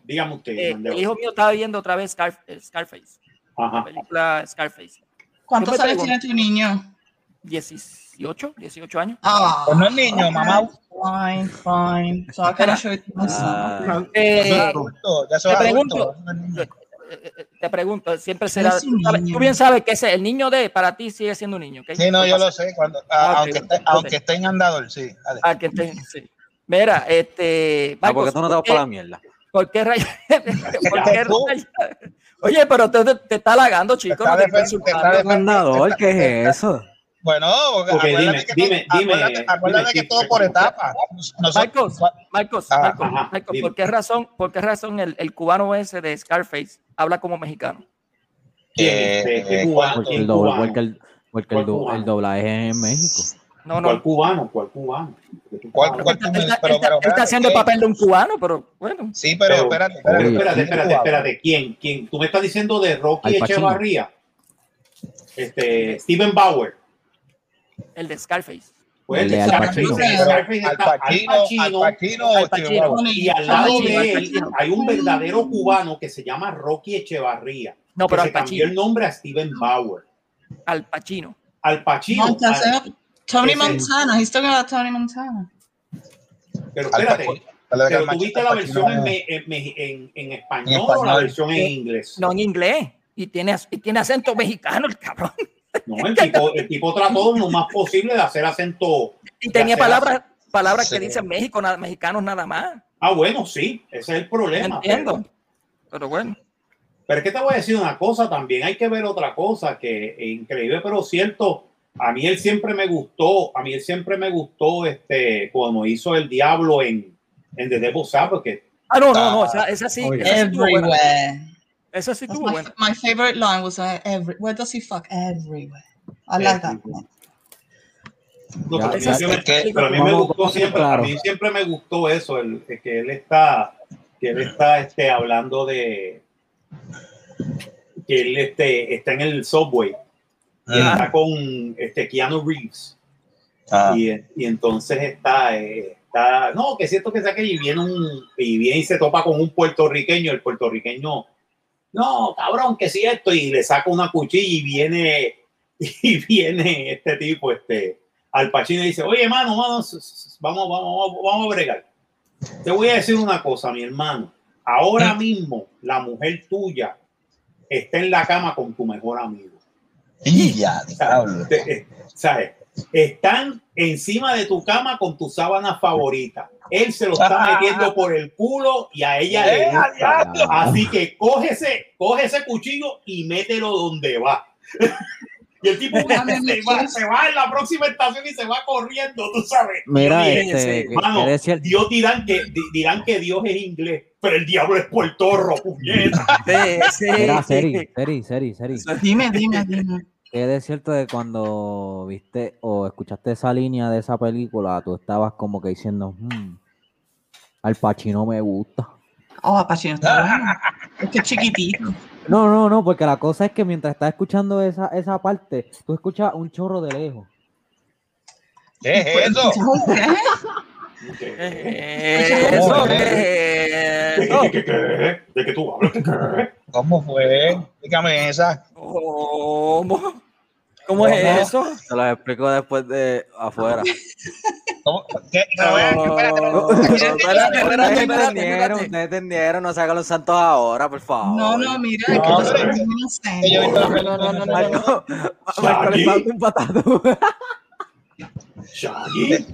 Dígame 0.03 0.36
usted. 0.36 0.51
eh, 0.53 0.71
el 0.71 0.99
hijo 0.99 1.15
mío 1.15 1.30
estaba 1.30 1.51
viendo 1.51 1.80
otra 1.80 1.95
vez 1.95 2.11
Scar- 2.15 2.38
eh, 2.47 2.59
Scarface, 2.61 3.19
la 3.57 3.65
Ajá. 3.65 3.84
película 3.84 4.43
Scarface. 4.47 5.01
¿Cuántos 5.45 5.80
años 5.80 6.03
tiene 6.03 6.19
tu 6.19 6.34
niño? 6.34 6.95
18, 7.43 8.53
18 8.57 8.99
años. 8.99 9.17
Ah, 9.23 9.65
no 9.75 9.87
es 9.87 9.93
niño, 9.93 10.31
mamá. 10.31 10.67
Fine, 10.89 11.47
fine. 11.49 12.33
So 12.33 12.43
I 12.49 12.53
show 12.75 12.91
son. 12.95 13.27
Ah, 13.29 14.03
Eh, 14.13 14.59
adulto, 14.59 15.27
ya 15.29 15.39
te 15.39 15.47
adulto, 15.49 15.59
pregunto, 15.59 16.15
no 16.25 16.61
eh, 16.63 16.69
eh, 17.37 17.47
te 17.59 17.69
pregunto, 17.69 18.17
siempre 18.17 18.49
será. 18.49 18.71
Tú, 18.79 18.91
sabes- 19.03 19.21
niño. 19.21 19.33
tú 19.33 19.39
bien 19.39 19.55
sabes 19.55 19.83
que 19.83 19.91
ese, 19.93 20.13
el 20.13 20.21
niño 20.21 20.49
de 20.49 20.69
para 20.69 20.95
ti 20.95 21.09
sigue 21.09 21.33
siendo 21.33 21.55
un 21.57 21.61
niño. 21.61 21.81
¿ok? 21.81 21.95
Sí, 21.95 22.11
no, 22.11 22.25
yo 22.25 22.37
lo 22.37 22.51
sé, 22.51 22.73
cuando, 22.75 22.99
Ah, 23.09 23.35
aunque, 23.39 23.59
esté, 23.59 23.75
ok. 23.77 23.81
aunque 23.85 24.15
esté 24.17 24.33
en 24.35 24.45
andador, 24.45 24.91
sí. 24.91 25.09
dale. 25.23 25.39
Ah, 25.43 25.57
que 25.57 25.67
esté- 25.67 25.93
sí. 26.11 26.29
Mira, 26.67 27.05
este. 27.07 27.97
Ah, 28.01 28.13
porque 28.13 28.31
Marcos, 28.31 28.33
tú 28.33 28.41
no 28.41 28.47
te 28.49 28.53
vas 28.55 28.57
¿por 28.57 28.63
qué- 28.65 28.69
para 28.71 28.79
la 28.81 28.85
mierda. 28.87 29.21
¿Por 29.51 29.71
qué 29.71 29.83
rayos? 29.83 30.07
¿Por 30.89 31.03
qué 31.03 31.25
Tú. 31.25 31.45
rayos? 31.47 31.67
Oye, 32.41 32.65
pero 32.67 32.91
te, 32.91 33.03
te, 33.03 33.15
te 33.15 33.35
está 33.35 33.53
halagando, 33.53 33.95
chico. 33.97 34.13
Está 34.13 34.31
No 34.31 34.37
te 34.37 34.43
está 34.45 34.59
defen- 34.59 34.83
te 34.83 34.91
está 34.91 35.23
Mandador, 35.23 35.95
¿qué 35.95 36.43
es 36.43 36.57
eso? 36.57 36.83
Bueno, 37.30 37.47
acuérdate 37.47 38.21
dime, 38.21 38.45
que 38.45 38.53
dime, 38.55 38.86
todo, 38.89 38.99
dime, 38.99 39.13
acuérdate, 39.13 39.45
acuérdate 39.47 39.84
dime, 39.89 39.93
que 39.93 39.99
sí, 40.01 40.07
todo 40.07 40.27
por 40.27 40.43
etapas. 40.43 40.95
Marcos, 41.53 41.99
Marcos, 42.32 42.67
Ah, 42.71 42.82
Marcos, 42.82 43.07
ajá, 43.11 43.30
Marcos, 43.32 43.53
dime. 43.53 43.61
¿por 43.67 43.75
qué 43.75 43.86
razón, 43.86 44.30
por 44.38 44.51
qué 44.51 44.61
razón 44.61 44.99
el, 44.99 45.15
el 45.19 45.34
cubano 45.34 45.75
ese 45.75 46.01
de 46.01 46.17
Scarface 46.17 46.80
habla 46.97 47.19
como 47.19 47.38
mexicano? 47.38 47.86
Eh, 48.77 49.19
Este, 49.19 49.43
¿qué 49.47 49.61
eh, 49.61 49.65
cubano? 49.65 49.93
Porque 49.95 50.09
¿Quién 50.09 50.21
el, 50.21 50.27
doble, 50.27 50.51
cubano? 50.51 50.65
porque 50.65 50.80
el, 50.80 50.99
porque 51.32 51.47
el, 51.49 51.55
¿Cuál 51.55 51.65
do- 51.65 51.77
cubano? 51.80 51.97
el 51.99 52.05
doblaje 52.05 52.39
es 52.69 52.75
en 52.75 52.82
México. 52.82 53.43
No, 53.65 53.82
¿Cuál 53.82 53.95
no. 53.97 54.01
cubano? 54.03 54.49
¿Cuál 54.51 54.67
cubano? 54.69 55.15
¿De 55.51 55.59
qué 55.59 55.69
¿Cuál- 55.71 55.89
cubano? 55.91 56.03
cuál- 56.05 56.17
Él 56.17 56.25
está, 56.25 56.38
él 56.39 56.43
está- 56.45 56.59
pero- 56.61 56.73
él 56.75 56.80
pero 56.82 56.95
él 57.01 57.07
está 57.09 57.23
haciendo 57.23 57.47
el 57.49 57.53
papel 57.53 57.80
de 57.80 57.86
un 57.86 57.93
cubano, 57.95 58.34
pero 58.39 58.71
bueno. 58.80 59.09
Sí, 59.13 59.36
pero, 59.36 59.53
Pero- 59.53 59.63
espérate, 59.65 59.93
espérate. 59.97 60.23
Oye, 60.25 60.34
Espérate, 60.38 60.55
¿quién 60.55 60.63
espérate, 60.65 60.93
espérate. 60.95 61.39
¿Quién? 61.41 61.73
¿Quién? 61.80 62.07
Tú 62.07 62.17
me 62.17 62.25
estás 62.25 62.41
diciendo 62.41 62.80
de 62.80 62.95
Rocky. 62.95 63.36
Echevarría. 63.36 64.09
Este, 65.36 65.99
Steven 65.99 66.34
Bauer. 66.34 66.75
El 67.95 68.07
de 68.07 68.17
Scarface. 68.17 68.61
Pues 69.05 69.23
El 69.23 69.32
de 69.32 69.45
Scarface- 69.45 70.63
Al 70.65 70.77
Pacino. 70.77 71.84
Al 72.36 72.49
Pacino, 72.49 73.01
y 73.11 73.30
al 73.30 73.47
lado 73.47 73.82
de 73.82 74.11
él 74.13 74.41
hay 74.57 74.69
un 74.69 74.86
verdadero 74.86 75.47
cubano 75.49 75.97
que 75.99 76.09
se 76.09 76.23
llama 76.23 76.51
Rocky 76.51 76.95
Echevarría. 76.95 77.75
No, 77.95 78.07
que 78.07 78.11
pero 78.11 78.21
se 78.23 78.27
Al 78.30 78.34
cambió 78.34 78.65
el 78.65 78.73
nombre 78.75 79.05
a 79.07 79.11
Steven 79.11 79.51
Bauer. 79.59 80.03
Al 80.65 80.86
Pacino. 80.86 81.36
Al 81.61 81.84
Pacino. 81.84 82.25
Al- 82.25 82.95
Tony 83.25 83.55
Montana, 83.55 84.19
he's 84.19 84.32
talking 84.32 84.49
about 84.49 84.67
Tony 84.67 84.89
Montana. 84.89 85.51
pero 86.73 86.89
espérate, 86.89 87.25
pero 87.69 87.84
al 87.84 87.99
tú 87.99 88.05
Pacino, 88.05 88.23
viste 88.23 88.39
al 88.39 88.45
la 88.45 88.53
versión 88.55 88.91
en, 88.91 89.03
me- 89.03 89.25
en, 89.27 89.43
me- 89.47 89.73
en- 89.77 90.11
en 90.15 90.32
español, 90.32 90.73
En 90.73 90.80
o 90.82 90.88
la 90.88 90.93
español. 90.95 91.21
versión 91.23 91.49
en 91.51 91.55
Eh, 91.57 91.69
inglés. 91.69 92.15
No 92.19 92.32
en 92.32 92.39
inglés. 92.39 92.88
Y 93.15 93.27
tiene, 93.27 93.55
y 93.69 93.77
tiene 93.77 93.99
acento 93.99 94.34
mexicano, 94.36 94.88
el 94.88 94.97
cabrón. 94.97 95.32
No, 95.86 96.05
el 96.05 96.15
tipo, 96.15 96.53
el 96.53 96.67
tipo 96.67 96.93
trató 96.93 97.38
lo 97.38 97.49
más 97.49 97.67
posible 97.72 98.13
de 98.13 98.22
hacer 98.22 98.45
acento. 98.45 99.15
Y 99.39 99.49
tenía 99.49 99.78
palabras, 99.78 100.24
palabras 100.51 100.89
que 100.89 100.99
dicen 100.99 101.28
México, 101.28 101.61
nada, 101.61 101.78
mexicanos 101.78 102.24
nada 102.24 102.45
más. 102.45 102.76
Ah, 102.99 103.11
bueno, 103.13 103.45
sí, 103.45 103.86
ese 103.91 104.13
es 104.13 104.22
el 104.24 104.30
problema. 104.30 104.76
Entiendo. 104.76 105.17
Pero, 105.17 105.30
Pero 105.91 106.09
bueno. 106.09 106.36
pero 107.07 107.20
es 107.20 107.24
que 107.24 107.32
te 107.32 107.39
voy 107.39 107.53
a 107.53 107.57
decir 107.57 107.76
una 107.76 107.97
cosa 107.97 108.30
también, 108.30 108.63
hay 108.63 108.76
que 108.76 108.89
ver 108.89 109.05
otra 109.05 109.34
cosa 109.36 109.78
que 109.78 110.15
es 110.17 110.28
increíble, 110.28 110.82
pero 110.82 111.03
cierto. 111.03 111.65
A 111.97 112.11
mí 112.11 112.26
él 112.26 112.38
siempre 112.38 112.74
me 112.74 112.88
gustó, 112.88 113.55
a 113.57 113.63
mí 113.63 113.74
él 113.74 113.82
siempre 113.82 114.15
me 114.15 114.30
gustó 114.30 114.86
este, 114.86 115.49
cuando 115.51 115.86
hizo 115.86 116.15
el 116.15 116.30
diablo 116.30 116.82
en, 116.82 117.17
en 117.57 117.70
The 117.70 117.80
Devil's 117.80 118.13
Advocate. 118.15 118.63
Ah, 118.89 118.99
no, 118.99 119.11
no, 119.11 119.32
no. 119.32 119.45
Esa, 119.45 119.65
esa 119.65 119.89
sí. 119.89 120.03
Everywhere. 120.03 121.49
Esa 121.91 122.13
sí 122.13 122.27
That's 122.27 122.33
estuvo 122.39 122.47
my, 122.47 122.51
buena. 122.53 122.73
my 122.77 122.93
favorite 122.93 123.35
line 123.37 123.63
was 123.63 123.79
uh, 123.79 123.99
every, 124.05 124.35
where 124.39 124.53
does 124.55 124.71
he 124.73 124.79
fuck? 124.81 125.05
Everywhere. 125.09 125.83
I 126.27 126.37
like 126.37 126.61
that. 126.61 126.77
sí, 126.83 126.89
No, 128.69 128.79
Ya, 128.79 128.89
pero, 128.89 128.91
a 128.91 128.95
mí 128.95 129.01
ya, 129.01 129.13
siempre- 129.15 129.43
que- 129.43 129.71
pero 129.73 129.87
a 129.87 129.89
mí 129.91 130.01
me 130.01 130.13
gustó 130.13 130.49
siempre, 130.49 130.79
claro. 130.79 131.03
a 131.03 131.05
mí 131.07 131.17
siempre 131.19 131.51
me 131.51 131.63
gustó 131.65 132.09
eso, 132.09 132.39
el, 132.39 132.63
el 132.67 132.81
que 132.81 132.99
él 132.99 133.09
está, 133.11 133.75
que 134.19 134.29
él 134.29 134.41
está 134.41 134.79
este, 134.79 135.09
hablando 135.09 135.65
de 135.65 136.21
que 138.07 138.21
él 138.21 138.37
este, 138.37 138.95
está 138.95 139.13
en 139.13 139.21
el 139.21 139.45
subway 139.45 139.89
y 140.67 140.79
Ah. 140.79 140.93
está 140.93 141.11
con 141.11 141.75
este 141.77 142.07
Keanu 142.07 142.43
Reeves 142.47 142.97
Ah. 143.71 143.93
y, 143.95 144.09
y 144.35 144.45
entonces 144.45 144.97
está, 145.01 145.55
eh, 145.57 145.97
está 146.07 146.51
no 146.53 146.75
que 146.77 146.85
es 146.85 146.89
cierto 146.89 147.11
que 147.13 147.21
saque 147.21 147.43
y 147.43 147.57
viene 147.59 147.81
un 147.81 148.23
y 148.35 148.57
viene 148.57 148.79
y 148.79 148.83
se 148.83 148.97
topa 148.97 149.23
con 149.23 149.39
un 149.39 149.49
puertorriqueño 149.51 150.31
el 150.31 150.41
puertorriqueño 150.41 151.25
no 151.91 152.33
cabrón 152.37 152.77
que 152.77 152.89
si 152.89 153.03
esto 153.03 153.33
y 153.33 153.49
le 153.51 153.63
saca 153.63 153.89
una 153.89 154.11
cuchilla 154.11 154.47
y 154.47 154.61
viene 154.61 155.35
y 155.79 156.17
viene 156.25 156.91
este 156.93 157.15
tipo 157.17 157.51
este 157.51 157.99
al 158.31 158.51
Pacino 158.51 158.83
y 158.83 158.87
dice 158.87 159.03
oye 159.03 159.27
mano 159.27 159.57
vamos 159.57 160.37
vamos 160.39 160.69
vamos 160.69 161.13
vamos 161.23 161.45
a 161.45 161.55
bregar 161.55 161.85
te 162.63 162.71
voy 162.71 162.87
a 162.89 162.93
decir 162.95 163.15
una 163.15 163.43
cosa 163.43 163.69
mi 163.71 163.83
hermano. 163.83 164.31
Ahora 164.63 165.13
mismo 165.15 165.65
la 165.81 165.99
mujer 165.99 166.45
tuya 166.49 166.95
está 167.69 167.97
en 167.97 168.11
la 168.11 168.25
cama 168.25 168.55
con 168.55 168.73
tu 168.73 168.85
mejor 168.85 169.19
amigo. 169.19 169.57
Y 170.23 170.53
ya, 170.53 170.81
te- 171.49 171.71
eh, 171.71 171.87
¿sabes? 172.13 172.51
Están 172.93 173.61
encima 173.75 174.35
de 174.35 174.45
tu 174.45 174.63
cama 174.63 174.97
con 174.97 175.17
tu 175.17 175.29
sábana 175.29 175.79
favorita. 175.79 176.49
Él 176.72 176.93
se 176.93 177.07
lo 177.07 177.13
está 177.13 177.45
metiendo 177.59 177.93
por 177.95 178.15
el 178.15 178.34
culo 178.34 178.89
y 178.93 179.03
a 179.03 179.20
ella 179.20 179.45
le 179.45 179.63
Eh, 179.63 179.72
gusta. 179.72 180.32
Así 180.49 180.88
que 180.89 181.17
cógese, 181.17 181.93
coge 181.97 182.26
ese 182.26 182.43
cuchillo 182.45 183.01
y 183.05 183.26
mételo 183.26 183.70
donde 183.72 184.17
va. 184.20 184.45
y 185.61 185.67
el 185.70 185.78
tipo 185.80 185.97
se 185.99 186.05
va, 186.07 186.88
se 186.88 187.05
va 187.05 187.28
en 187.30 187.36
la 187.36 187.49
próxima 187.51 187.88
estación 187.88 188.26
y 188.26 188.30
se 188.34 188.45
va 188.45 188.59
corriendo, 188.65 189.30
tú 189.34 189.41
sabes. 189.41 189.84
Mira, 189.88 190.28
este, 190.30 190.86
Mano, 190.93 191.28
el- 191.28 191.61
Dios 191.61 191.89
dirán 191.89 192.26
que, 192.26 192.45
di- 192.45 192.61
dirán 192.72 193.03
que 193.03 193.20
Dios 193.20 193.41
es 193.45 193.55
inglés, 193.57 194.03
pero 194.22 194.36
el 194.38 194.45
diablo 194.45 194.78
es 194.78 194.86
puertorro, 194.86 195.55
puñeta. 195.55 196.26
Sí, 196.45 197.05
sí, 197.05 197.11
Mira, 197.11 197.41
sí. 197.43 197.53
Seri, 197.53 197.74
Seri, 197.95 198.24
Seri, 198.24 198.53
Seri. 198.53 198.76
Dime, 199.01 199.30
dime, 199.32 199.65
dime. 199.67 200.05
¿Qué 200.32 200.45
de 200.45 200.61
cierto 200.61 200.91
de 200.91 201.07
cuando 201.07 202.05
viste 202.07 202.57
o 202.61 202.86
escuchaste 202.86 203.32
esa 203.32 203.51
línea 203.53 203.89
de 203.89 203.99
esa 203.99 204.17
película, 204.17 204.80
tú 204.84 204.95
estabas 204.95 205.34
como 205.34 205.59
que 205.59 205.69
diciendo, 205.69 206.15
"Hmm, 206.19 206.55
al 207.63 207.75
Pacino 207.75 208.25
me 208.25 208.39
gusta? 208.39 208.88
Oh, 209.41 209.57
Apachino 209.57 209.95
está 209.95 210.21
bueno. 210.21 210.45
Es 210.99 211.09
que 211.09 211.19
es 211.19 211.23
chiquitito. 211.23 211.93
No, 212.27 212.47
no, 212.47 212.69
no, 212.69 212.84
porque 212.84 213.05
la 213.05 213.15
cosa 213.17 213.45
es 213.45 213.51
que 213.53 213.63
mientras 213.63 213.93
estás 213.93 214.09
escuchando 214.09 214.61
esa, 214.61 214.88
esa 214.88 215.17
parte, 215.21 215.71
tú 215.86 215.93
escuchas 215.93 216.34
un 216.34 216.51
chorro 216.51 216.82
de 216.82 216.91
lejos. 216.91 217.25
¿Qué 218.82 218.99
es 218.99 219.30
eso? 219.30 219.51
¿Qué? 221.18 222.56
Eso, 222.58 222.86
¿De 222.86 222.97
qué, 222.97 224.16
eso. 224.24 224.41
qué, 224.41 224.52
qué, 224.52 224.66
qué? 224.66 225.22
¿De 225.34 225.45
qué 225.45 225.54
tú 225.54 225.74
hablas? 225.74 225.91
¿Qué, 225.93 226.04
qué? 226.04 226.50
¿Cómo 226.72 227.02
fue? 227.04 227.58
Dígame 227.82 228.30
esa. 228.30 228.66
¿Cómo? 228.74 230.22
¿Cómo 230.88 231.08
es 231.08 231.41
eso? 231.47 231.66
Te 231.88 231.95
lo 231.95 232.10
explico 232.10 232.50
después 232.50 232.88
de 232.88 233.26
afuera. 233.38 233.84
¿Cómo? 234.84 235.06
¿Qué? 235.32 235.45
No, 235.58 235.78
espérate. 235.78 237.60
espérate, 237.60 237.60
espérate, 237.60 238.02
entendieron, 238.02 238.80
ustedes 238.80 239.04
entendieron, 239.06 239.64
no 239.64 239.74
se 239.74 239.82
hagan 239.82 239.95
los 239.95 240.08
santos 240.08 240.36
ahora, 240.36 240.89
por 240.89 241.00
favor. 241.00 241.38
No, 241.38 241.58
no, 241.58 241.80
mira, 241.80 242.06
No, 242.08 242.41
es 242.41 242.52
que 242.52 242.86
no 242.86 243.10
sé. 243.10 243.52
Yo 243.54 243.72
No, 243.72 243.89
no, 243.89 244.18
no, 244.18 244.18
no, 244.18 244.34
no, 244.34 244.45
Marco, 244.47 245.06
Marco 245.62 245.89
le 245.91 246.06
dando 246.06 246.32
un 246.34 246.39
patado. 246.39 247.02
Shaggy. 248.74 249.45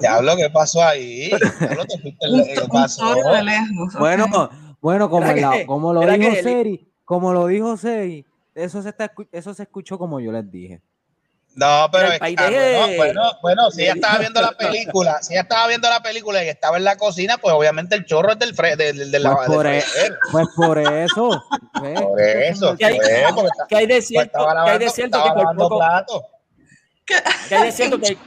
Diablo, 0.00 0.36
¿qué 0.36 0.50
pasó 0.50 0.82
ahí? 0.82 1.28
Diablo, 1.60 1.84
te 1.86 1.98
fuiste 1.98 2.26
¿Qué 2.54 2.68
pasó? 2.70 3.14
de 3.14 3.42
lejos. 3.42 3.94
Bueno, 3.98 4.50
bueno, 4.80 5.10
como, 5.10 5.26
la- 5.26 5.50
que- 5.52 5.66
como 5.66 5.92
lo 5.92 6.00
dijo 6.00 6.16
que 6.32 6.38
el- 6.38 6.44
Seri, 6.44 6.92
como 7.04 7.32
lo 7.32 7.46
dijo 7.46 7.76
Seri, 7.76 8.24
eso 8.54 8.82
se, 8.82 8.88
está, 8.90 9.12
eso 9.32 9.54
se 9.54 9.62
escuchó 9.62 9.98
como 9.98 10.20
yo 10.20 10.32
les 10.32 10.50
dije. 10.50 10.80
No, 11.54 11.88
pero 11.90 12.12
es- 12.12 12.20
ah, 12.20 12.26
de- 12.26 12.36
bueno, 12.36 12.96
bueno, 12.96 13.22
bueno, 13.42 13.70
si 13.72 13.82
ella 13.82 13.94
estaba 13.94 14.18
viendo 14.18 14.40
la 14.40 14.52
película, 14.52 15.20
si 15.22 15.32
ella 15.32 15.42
estaba 15.42 15.66
viendo 15.66 15.88
la 15.88 16.00
película 16.00 16.44
y 16.44 16.48
estaba 16.48 16.76
en 16.76 16.84
la 16.84 16.96
cocina, 16.96 17.36
pues 17.38 17.52
obviamente 17.52 17.96
el 17.96 18.04
chorro 18.04 18.32
es 18.32 18.38
del 18.38 18.54
fre 18.54 18.76
del, 18.76 18.96
del, 18.96 19.10
del, 19.10 19.22
Pues 19.22 19.38
del 19.48 19.56
por, 19.56 19.66
e- 19.66 19.80
fregadero. 19.80 20.16
pues 20.30 20.46
por 20.54 20.78
eso. 20.78 21.44
¿ves? 21.82 22.00
Por 22.02 22.20
eso, 22.20 22.76
¿Qué 22.76 22.84
hay- 22.84 22.96
pues, 22.96 23.32
porque 23.34 23.48
está- 23.48 23.66
¿Qué 23.68 23.76
hay 23.76 23.86
de 23.86 23.94
pues 23.94 24.06
cierto? 24.06 24.26
estaba 24.38 24.52
¿Qué 24.52 24.70
hay 24.70 24.78
de 24.78 24.84
lavando, 24.84 24.94
cierto 24.94 25.22
que 25.24 25.28
por 25.30 25.38
lavando 25.38 25.62
poco? 25.68 25.78
platos. 25.78 26.22
¿Qué 27.48 27.54
hay 27.56 27.62
de 27.64 27.72
cierto 27.72 27.98
que, 27.98 28.18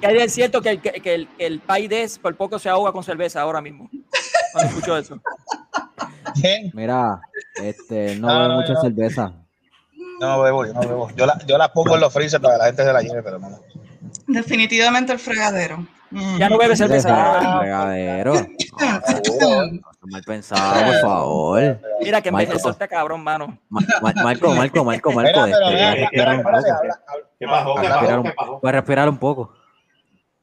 que 0.00 0.06
hay 0.06 0.14
de 0.14 0.28
cierto 0.28 0.60
que, 0.62 0.78
que, 0.80 0.92
que 0.92 1.14
el, 1.14 1.28
que 1.36 1.46
el 1.46 1.60
Paides 1.60 2.18
por 2.18 2.34
poco 2.36 2.58
se 2.58 2.68
ahoga 2.68 2.92
con 2.92 3.02
cerveza 3.04 3.40
ahora 3.40 3.60
mismo? 3.60 3.88
Cuando 4.52 4.70
escucho 4.70 4.96
eso. 4.96 5.20
¿Quién? 6.40 6.70
Mira, 6.74 7.20
este, 7.62 8.16
no 8.16 8.28
No, 8.28 8.34
bebe 8.38 8.48
no, 8.48 8.54
mucha 8.60 8.72
no. 8.74 8.80
cerveza. 8.82 9.32
No, 10.20 10.28
no 10.36 10.42
bebo, 10.42 10.66
yo 10.66 10.72
no 10.72 10.80
bebo. 10.80 11.10
Yo 11.16 11.26
la, 11.26 11.38
yo 11.46 11.58
la 11.58 11.72
pongo 11.72 11.94
en 11.94 12.00
los 12.00 12.12
freezer 12.12 12.40
para 12.40 12.54
que 12.54 12.58
la 12.58 12.64
gente 12.66 12.84
se 12.84 12.92
la 12.92 13.02
lleve, 13.02 13.22
pero 13.22 13.38
no. 13.38 13.60
Definitivamente 14.26 15.12
el 15.12 15.18
fregadero. 15.18 15.86
Mm. 16.10 16.38
Ya 16.38 16.48
no 16.48 16.56
bebe 16.58 16.76
cerveza. 16.76 17.08
Deja, 17.08 17.58
fregadero. 17.60 18.34
Mal 20.08 20.22
pensado, 20.24 20.86
por 20.86 21.00
favor. 21.00 21.80
Mira 22.00 22.22
que 22.22 22.30
Michael. 22.30 22.46
envejeció 22.48 22.70
este 22.70 22.86
cabrón, 22.88 23.24
mano. 23.24 23.58
Ma- 23.68 23.80
ma- 24.00 24.12
Marco, 24.22 24.54
Marco, 24.54 24.84
Marco, 24.84 25.12
Marco, 25.12 25.32
pero 25.34 25.46
este. 25.46 26.08
Puedes 28.60 28.74
respirar 28.74 29.08
un 29.08 29.18
poco. 29.18 29.52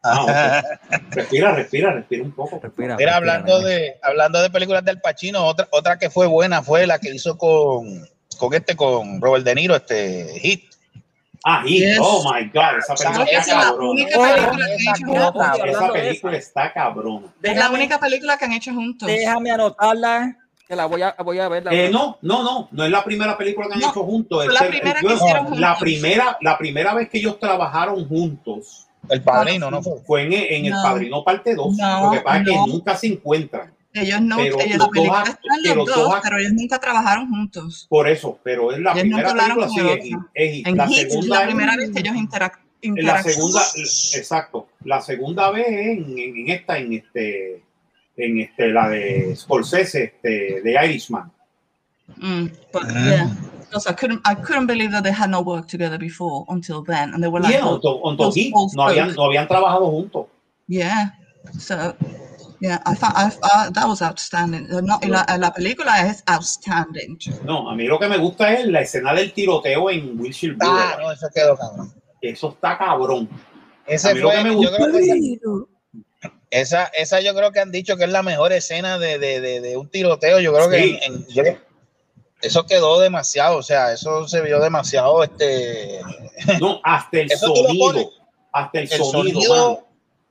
Ah. 0.04 0.62
Respira, 1.12 1.54
respira, 1.56 1.94
respira 1.94 2.24
un 2.24 2.32
poco. 2.34 2.60
Respira. 2.62 2.98
Mira, 2.98 3.16
hablando 3.16 3.62
de, 3.62 3.96
hablando 4.02 4.42
de 4.42 4.50
películas 4.50 4.84
del 4.84 5.00
Pacino, 5.00 5.46
otra, 5.46 5.68
otra 5.72 5.98
que 5.98 6.10
fue 6.10 6.28
buena 6.28 6.62
fue 6.62 6.86
la 6.88 7.00
que 7.00 7.14
hizo 7.14 7.38
con, 7.38 8.06
con 8.38 8.54
este, 8.54 8.76
con 8.76 9.22
Robert 9.22 9.46
De 9.46 9.56
Niro, 9.56 9.76
este 9.76 10.40
Hit. 10.40 10.66
Ah, 11.46 11.62
y, 11.66 11.80
Yes. 11.80 11.98
oh 12.02 12.24
my 12.34 12.50
God, 12.54 12.80
esa 12.80 12.96
película 12.96 13.26
está 13.26 13.40
es 13.40 13.48
la 13.48 13.64
cabrona. 13.64 14.06
Oh, 14.16 15.66
esa 15.66 15.92
película 15.94 16.38
está 16.38 16.74
cabrona. 16.74 17.28
Es 17.42 17.58
la 17.58 17.70
única 17.70 18.00
película 18.00 18.38
que 18.38 18.46
han 18.46 18.54
hecho 18.54 18.74
juntos. 18.74 19.08
déjame 19.08 19.52
anotarla, 19.52 20.38
que 20.68 20.76
la 20.76 20.86
voy 20.86 21.02
a, 21.02 21.16
voy 21.24 21.40
a 21.40 21.50
ver. 21.50 21.64
Eh, 21.72 21.90
no, 21.92 22.18
no, 22.22 22.44
no, 22.44 22.70
no 22.72 22.84
es 22.86 22.92
la 22.92 23.04
primera 23.04 23.38
película 23.38 23.68
que 23.68 23.74
han 23.74 23.80
No, 23.82 23.90
hecho 23.90 24.04
juntos. 24.04 24.46
la 24.48 24.60
el- 24.66 24.70
primera 24.70 25.02
yo- 25.02 25.08
que 25.10 25.14
hicieron 25.16 25.60
La 25.60 25.76
juntos. 25.76 25.80
primera, 25.80 26.38
la 26.42 26.58
primera 26.58 26.94
vez 26.94 27.10
que 27.10 27.18
ellos 27.18 27.40
trabajaron 27.40 28.08
juntos 28.08 28.88
El 29.10 29.22
padrino, 29.22 29.70
¿no 29.70 29.82
fue? 29.84 29.94
fue 30.06 30.22
en, 30.24 30.34
en 30.34 30.66
El 30.66 30.72
No. 30.72 30.82
Padrino 30.84 31.24
parte 31.24 31.56
2. 31.56 31.78
No, 31.78 32.06
Lo 32.06 32.12
que 32.12 32.22
pasa 32.22 32.40
es 32.42 32.48
que 32.48 32.56
nunca 32.56 32.96
se 32.98 33.08
encuentran. 33.08 33.74
Ellos 33.96 34.22
no, 34.22 34.38
Pero 34.38 34.60
ellos 34.60 34.78
los 34.78 34.90
la 34.96 35.20
dos 35.20 35.30
están 35.30 35.64
los 35.66 35.76
los 35.76 35.96
dos, 35.96 36.16
pero 36.24 36.38
ellos 36.40 36.54
nunca 36.54 36.80
trabajaron 36.80 37.30
juntos. 37.30 37.86
Por 37.90 38.08
eso, 38.08 38.40
pero 38.44 38.72
es 38.72 38.80
la 38.80 38.92
Ellos 38.94 39.02
primera 39.04 39.34
película, 39.36 39.70
sí, 39.70 40.20
es. 40.34 40.66
En 40.66 40.78
La 40.78 40.88
Hit 40.88 40.98
es 40.98 41.12
segunda 41.14 41.36
la 41.36 41.42
es- 41.42 41.48
primera 41.48 41.76
vez 41.78 41.92
que 41.92 42.00
ellos 42.00 42.16
interac 42.16 42.60
En 42.82 42.96
la 42.96 43.02
interactúan. 43.02 43.34
segunda, 43.36 43.62
exacto. 44.16 44.68
La 44.84 45.00
segunda 45.02 45.52
vez 45.52 45.68
en, 45.68 46.18
en, 46.18 46.38
en 46.38 46.50
esta, 46.50 46.78
en 46.80 46.94
este, 46.94 47.62
en 48.18 48.40
este, 48.40 48.70
la 48.70 48.90
de 48.90 49.36
Scorsese, 49.36 50.04
este, 50.06 50.62
de 50.64 50.86
Irishman. 50.86 51.32
Mm, 52.18 52.46
but 52.72 52.84
Ah. 52.86 53.06
yeah, 53.06 53.38
because 53.74 53.88
I 53.88 53.94
couldn't, 53.94 54.22
I 54.24 54.36
couldn't 54.36 54.68
believe 54.68 54.92
that 54.92 55.04
they 55.04 55.12
had 55.12 55.30
not 55.32 55.46
worked 55.46 55.70
together 55.70 55.98
before 55.98 56.46
until 56.50 56.84
then, 56.84 57.14
and 57.14 57.24
they 57.24 57.28
were 57.28 57.40
like, 57.42 57.62
old 57.64 57.84
no 57.84 58.30
habían, 58.30 58.52
folk. 58.52 58.72
no 59.18 59.24
habían 59.24 59.48
trabajado 59.48 59.90
juntos. 59.90 60.28
yeah. 60.68 61.10
So, 61.60 61.94
yeah, 62.62 62.80
I 62.86 62.94
thought 62.94 63.14
I, 63.18 63.32
uh, 63.44 63.70
that 63.72 63.86
was 63.88 64.02
outstanding. 64.02 64.68
No, 64.70 64.98
la, 65.04 65.26
la 65.38 65.52
película 65.52 66.08
es 66.08 66.24
outstanding. 66.30 67.20
No, 67.44 67.68
a 67.70 67.76
mí 67.76 67.86
lo 67.88 68.00
que 68.00 68.08
me 68.08 68.18
gusta 68.18 68.54
es 68.54 68.68
la 68.68 68.82
escena 68.82 69.14
del 69.14 69.34
tiroteo 69.34 69.90
en 69.90 70.18
Wilshire 70.20 70.56
Ah, 70.62 70.96
no, 71.02 71.12
eso 71.12 71.28
quedó 71.34 71.58
cabrón. 71.58 71.92
Eso 72.22 72.50
está 72.50 72.78
cabrón. 72.78 73.28
A 73.32 73.92
Ese 73.92 74.14
lo 74.16 74.30
fue, 74.30 74.38
que 74.38 74.44
me 74.46 74.50
yo 74.52 74.58
gusta- 74.58 74.78
esa, 74.90 76.32
esa, 76.52 76.84
esa 76.98 77.20
yo 77.22 77.34
creo 77.36 77.52
que 77.52 77.60
han 77.60 77.72
dicho 77.72 77.98
que 77.98 78.06
es 78.06 78.12
la 78.12 78.24
mejor 78.24 78.54
escena 78.54 78.98
de, 78.98 79.18
de, 79.20 79.42
de, 79.42 79.60
de 79.60 79.76
un 79.76 79.90
tiroteo. 79.90 80.40
Yo 80.40 80.54
creo 80.54 80.70
Sí. 80.72 80.78
que 80.78 81.06
en- 81.06 81.14
en- 81.16 81.28
yo- 81.28 81.44
eso 82.44 82.66
quedó 82.66 83.00
demasiado, 83.00 83.58
o 83.58 83.64
sea, 83.64 83.92
eso 83.94 84.28
se 84.28 84.42
vio 84.42 84.60
demasiado, 84.60 85.24
este, 85.24 86.00
No, 86.62 86.80
hasta 86.84 87.20
el 87.20 87.32
Eso 87.32 87.48
sonido. 87.56 88.12
Hasta 88.52 88.80
el, 88.80 88.92
el 88.92 89.00
sonido. 89.00 89.42
sonido, 89.42 89.50
mano, 89.56 89.88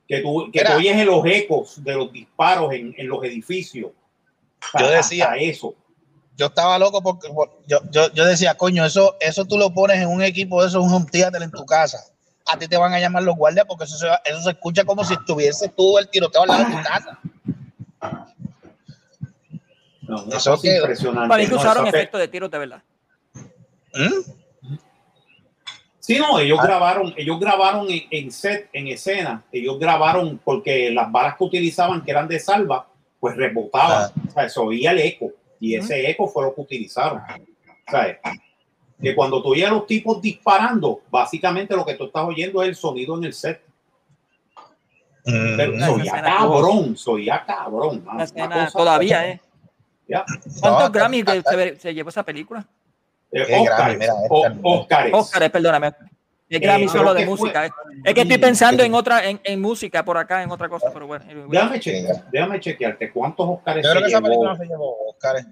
que 0.07 0.19
tú, 0.19 0.49
que 0.51 0.63
tú 0.63 0.73
oyes 0.73 0.95
en 0.97 1.05
los 1.05 1.25
ecos 1.25 1.83
de 1.83 1.93
los 1.93 2.11
disparos 2.11 2.71
en, 2.73 2.93
en 2.97 3.07
los 3.07 3.23
edificios. 3.23 3.91
Yo 3.91 4.85
Hasta 4.85 4.89
decía- 4.91 5.33
eso. 5.37 5.73
yo 6.37 6.45
estaba 6.47 6.79
loco 6.79 7.01
porque 7.01 7.27
yo, 7.67 7.81
yo, 7.91 8.11
yo 8.13 8.25
decía, 8.25 8.55
coño, 8.55 8.85
eso, 8.85 9.15
eso 9.19 9.45
tú 9.45 9.57
lo 9.57 9.73
pones 9.73 9.97
en 10.01 10.07
un 10.09 10.21
equipo 10.23 10.61
de 10.61 10.69
esos, 10.69 10.83
un 10.83 10.93
home 10.93 11.07
theater 11.11 11.41
en 11.41 11.51
tu 11.51 11.65
casa. 11.65 12.05
A 12.45 12.57
ti 12.57 12.67
te 12.67 12.75
van 12.77 12.93
a 12.93 12.99
llamar 12.99 13.23
los 13.23 13.35
guardias 13.37 13.65
porque 13.67 13.85
eso 13.85 13.97
se, 13.97 14.07
eso 14.25 14.41
se 14.41 14.49
escucha 14.51 14.83
como 14.83 15.03
si 15.03 15.13
estuviese 15.13 15.69
tú 15.69 15.97
el 15.97 16.09
tiroteo 16.09 16.43
al 16.43 16.47
lado 16.49 16.65
de 16.65 16.71
tu 16.75 16.83
casa. 16.83 17.19
No, 20.07 20.23
una 20.23 20.37
Eso 20.37 20.51
cosa 20.51 20.61
quedó. 20.61 20.81
impresionante. 20.81 21.29
Para 21.29 21.43
mí 21.43 21.49
que 21.49 21.55
usaron 21.55 21.87
efectos 21.87 22.19
de 22.19 22.27
tiros 22.27 22.51
de 22.51 22.57
verdad. 22.59 22.83
¿Mm? 23.93 24.31
Sí, 25.99 26.17
no, 26.19 26.37
ellos 26.39 26.59
Ah. 26.61 26.65
grabaron, 26.67 27.13
ellos 27.15 27.39
grabaron 27.39 27.89
en, 27.89 28.01
en 28.11 28.31
set, 28.31 28.69
en 28.73 28.87
escena, 28.89 29.43
ellos 29.51 29.79
grabaron 29.79 30.37
porque 30.43 30.91
las 30.91 31.09
balas 31.11 31.37
que 31.37 31.43
utilizaban, 31.45 32.03
que 32.03 32.11
eran 32.11 32.27
de 32.27 32.39
salva, 32.39 32.87
pues 33.21 33.37
rebotaban, 33.37 34.11
Ah. 34.13 34.21
o 34.27 34.31
sea, 34.31 34.49
se 34.49 34.59
oía 34.59 34.91
el 34.91 34.99
eco, 34.99 35.31
y 35.61 35.75
ese 35.75 36.09
eco 36.09 36.27
fue 36.27 36.43
lo 36.43 36.53
que 36.53 36.59
utilizaron. 36.61 37.19
O 37.19 37.91
sea, 37.91 38.19
que 39.01 39.15
cuando 39.15 39.41
tú 39.41 39.49
oyes 39.51 39.65
a 39.67 39.71
los 39.71 39.87
tipos 39.87 40.21
disparando, 40.21 41.01
básicamente 41.09 41.73
lo 41.75 41.85
que 41.85 41.93
tú 41.95 42.05
estás 42.05 42.23
oyendo 42.25 42.61
es 42.61 42.69
el 42.69 42.75
sonido 42.75 43.17
en 43.17 43.23
el 43.23 43.33
set. 43.33 43.61
Mm. 45.25 45.55
Pero 45.55 45.79
soy 45.79 46.01
escena 46.01 46.21
cabrón, 46.37 46.97
soy 46.97 47.25
cabrón. 47.47 48.03
mano, 48.03 48.25
La 48.35 48.45
una 48.45 48.65
cosa- 48.65 48.77
todavía, 48.77 49.29
¿eh? 49.29 49.41
¿Cuántos 50.59 50.83
No, 50.83 50.91
Grammys 50.91 51.25
está- 51.27 51.51
se, 51.51 51.75
se- 51.79 51.93
llevó 51.93 52.09
esa 52.09 52.23
película? 52.23 52.65
Eh, 53.31 53.43
Qué 53.47 53.55
Óscares, 53.59 53.67
grande, 53.67 53.97
mira, 53.97 54.13
o- 54.29 54.45
esta- 54.45 54.59
Óscares. 54.63 55.13
Óscar, 55.13 55.51
perdóname. 55.51 55.91
El 56.49 56.59
Grammy 56.59 56.83
Eh, 56.83 56.89
solo 56.89 57.13
de 57.15 57.21
que 57.21 57.25
fue- 57.25 57.37
música. 57.39 57.65
eh. 57.65 57.71
Es 58.03 58.13
que 58.13 58.21
estoy 58.21 58.37
pensando 58.37 58.83
en 58.83 58.93
otra, 58.93 59.25
en, 59.27 59.41
en 59.43 59.59
música 59.59 60.05
por 60.05 60.17
acá, 60.19 60.43
en 60.43 60.51
otra 60.51 60.69
cosa, 60.69 60.91
pero 60.93 61.07
bueno. 61.07 61.25
Déjame 61.49 61.79
chequear, 61.79 62.29
déjame 62.31 62.59
chequearte 62.59 63.11
cuántos 63.11 63.47
Óscares 63.49 63.83
Yo 63.83 63.89
creo 63.89 64.01
se 64.01 64.05
que 64.05 64.09
esa 64.09 64.17
llevó. 64.19 64.25
película 64.27 64.51
no 64.51 64.57
se 64.57 64.65
llevó 64.65 65.09
Oscar. 65.09 65.45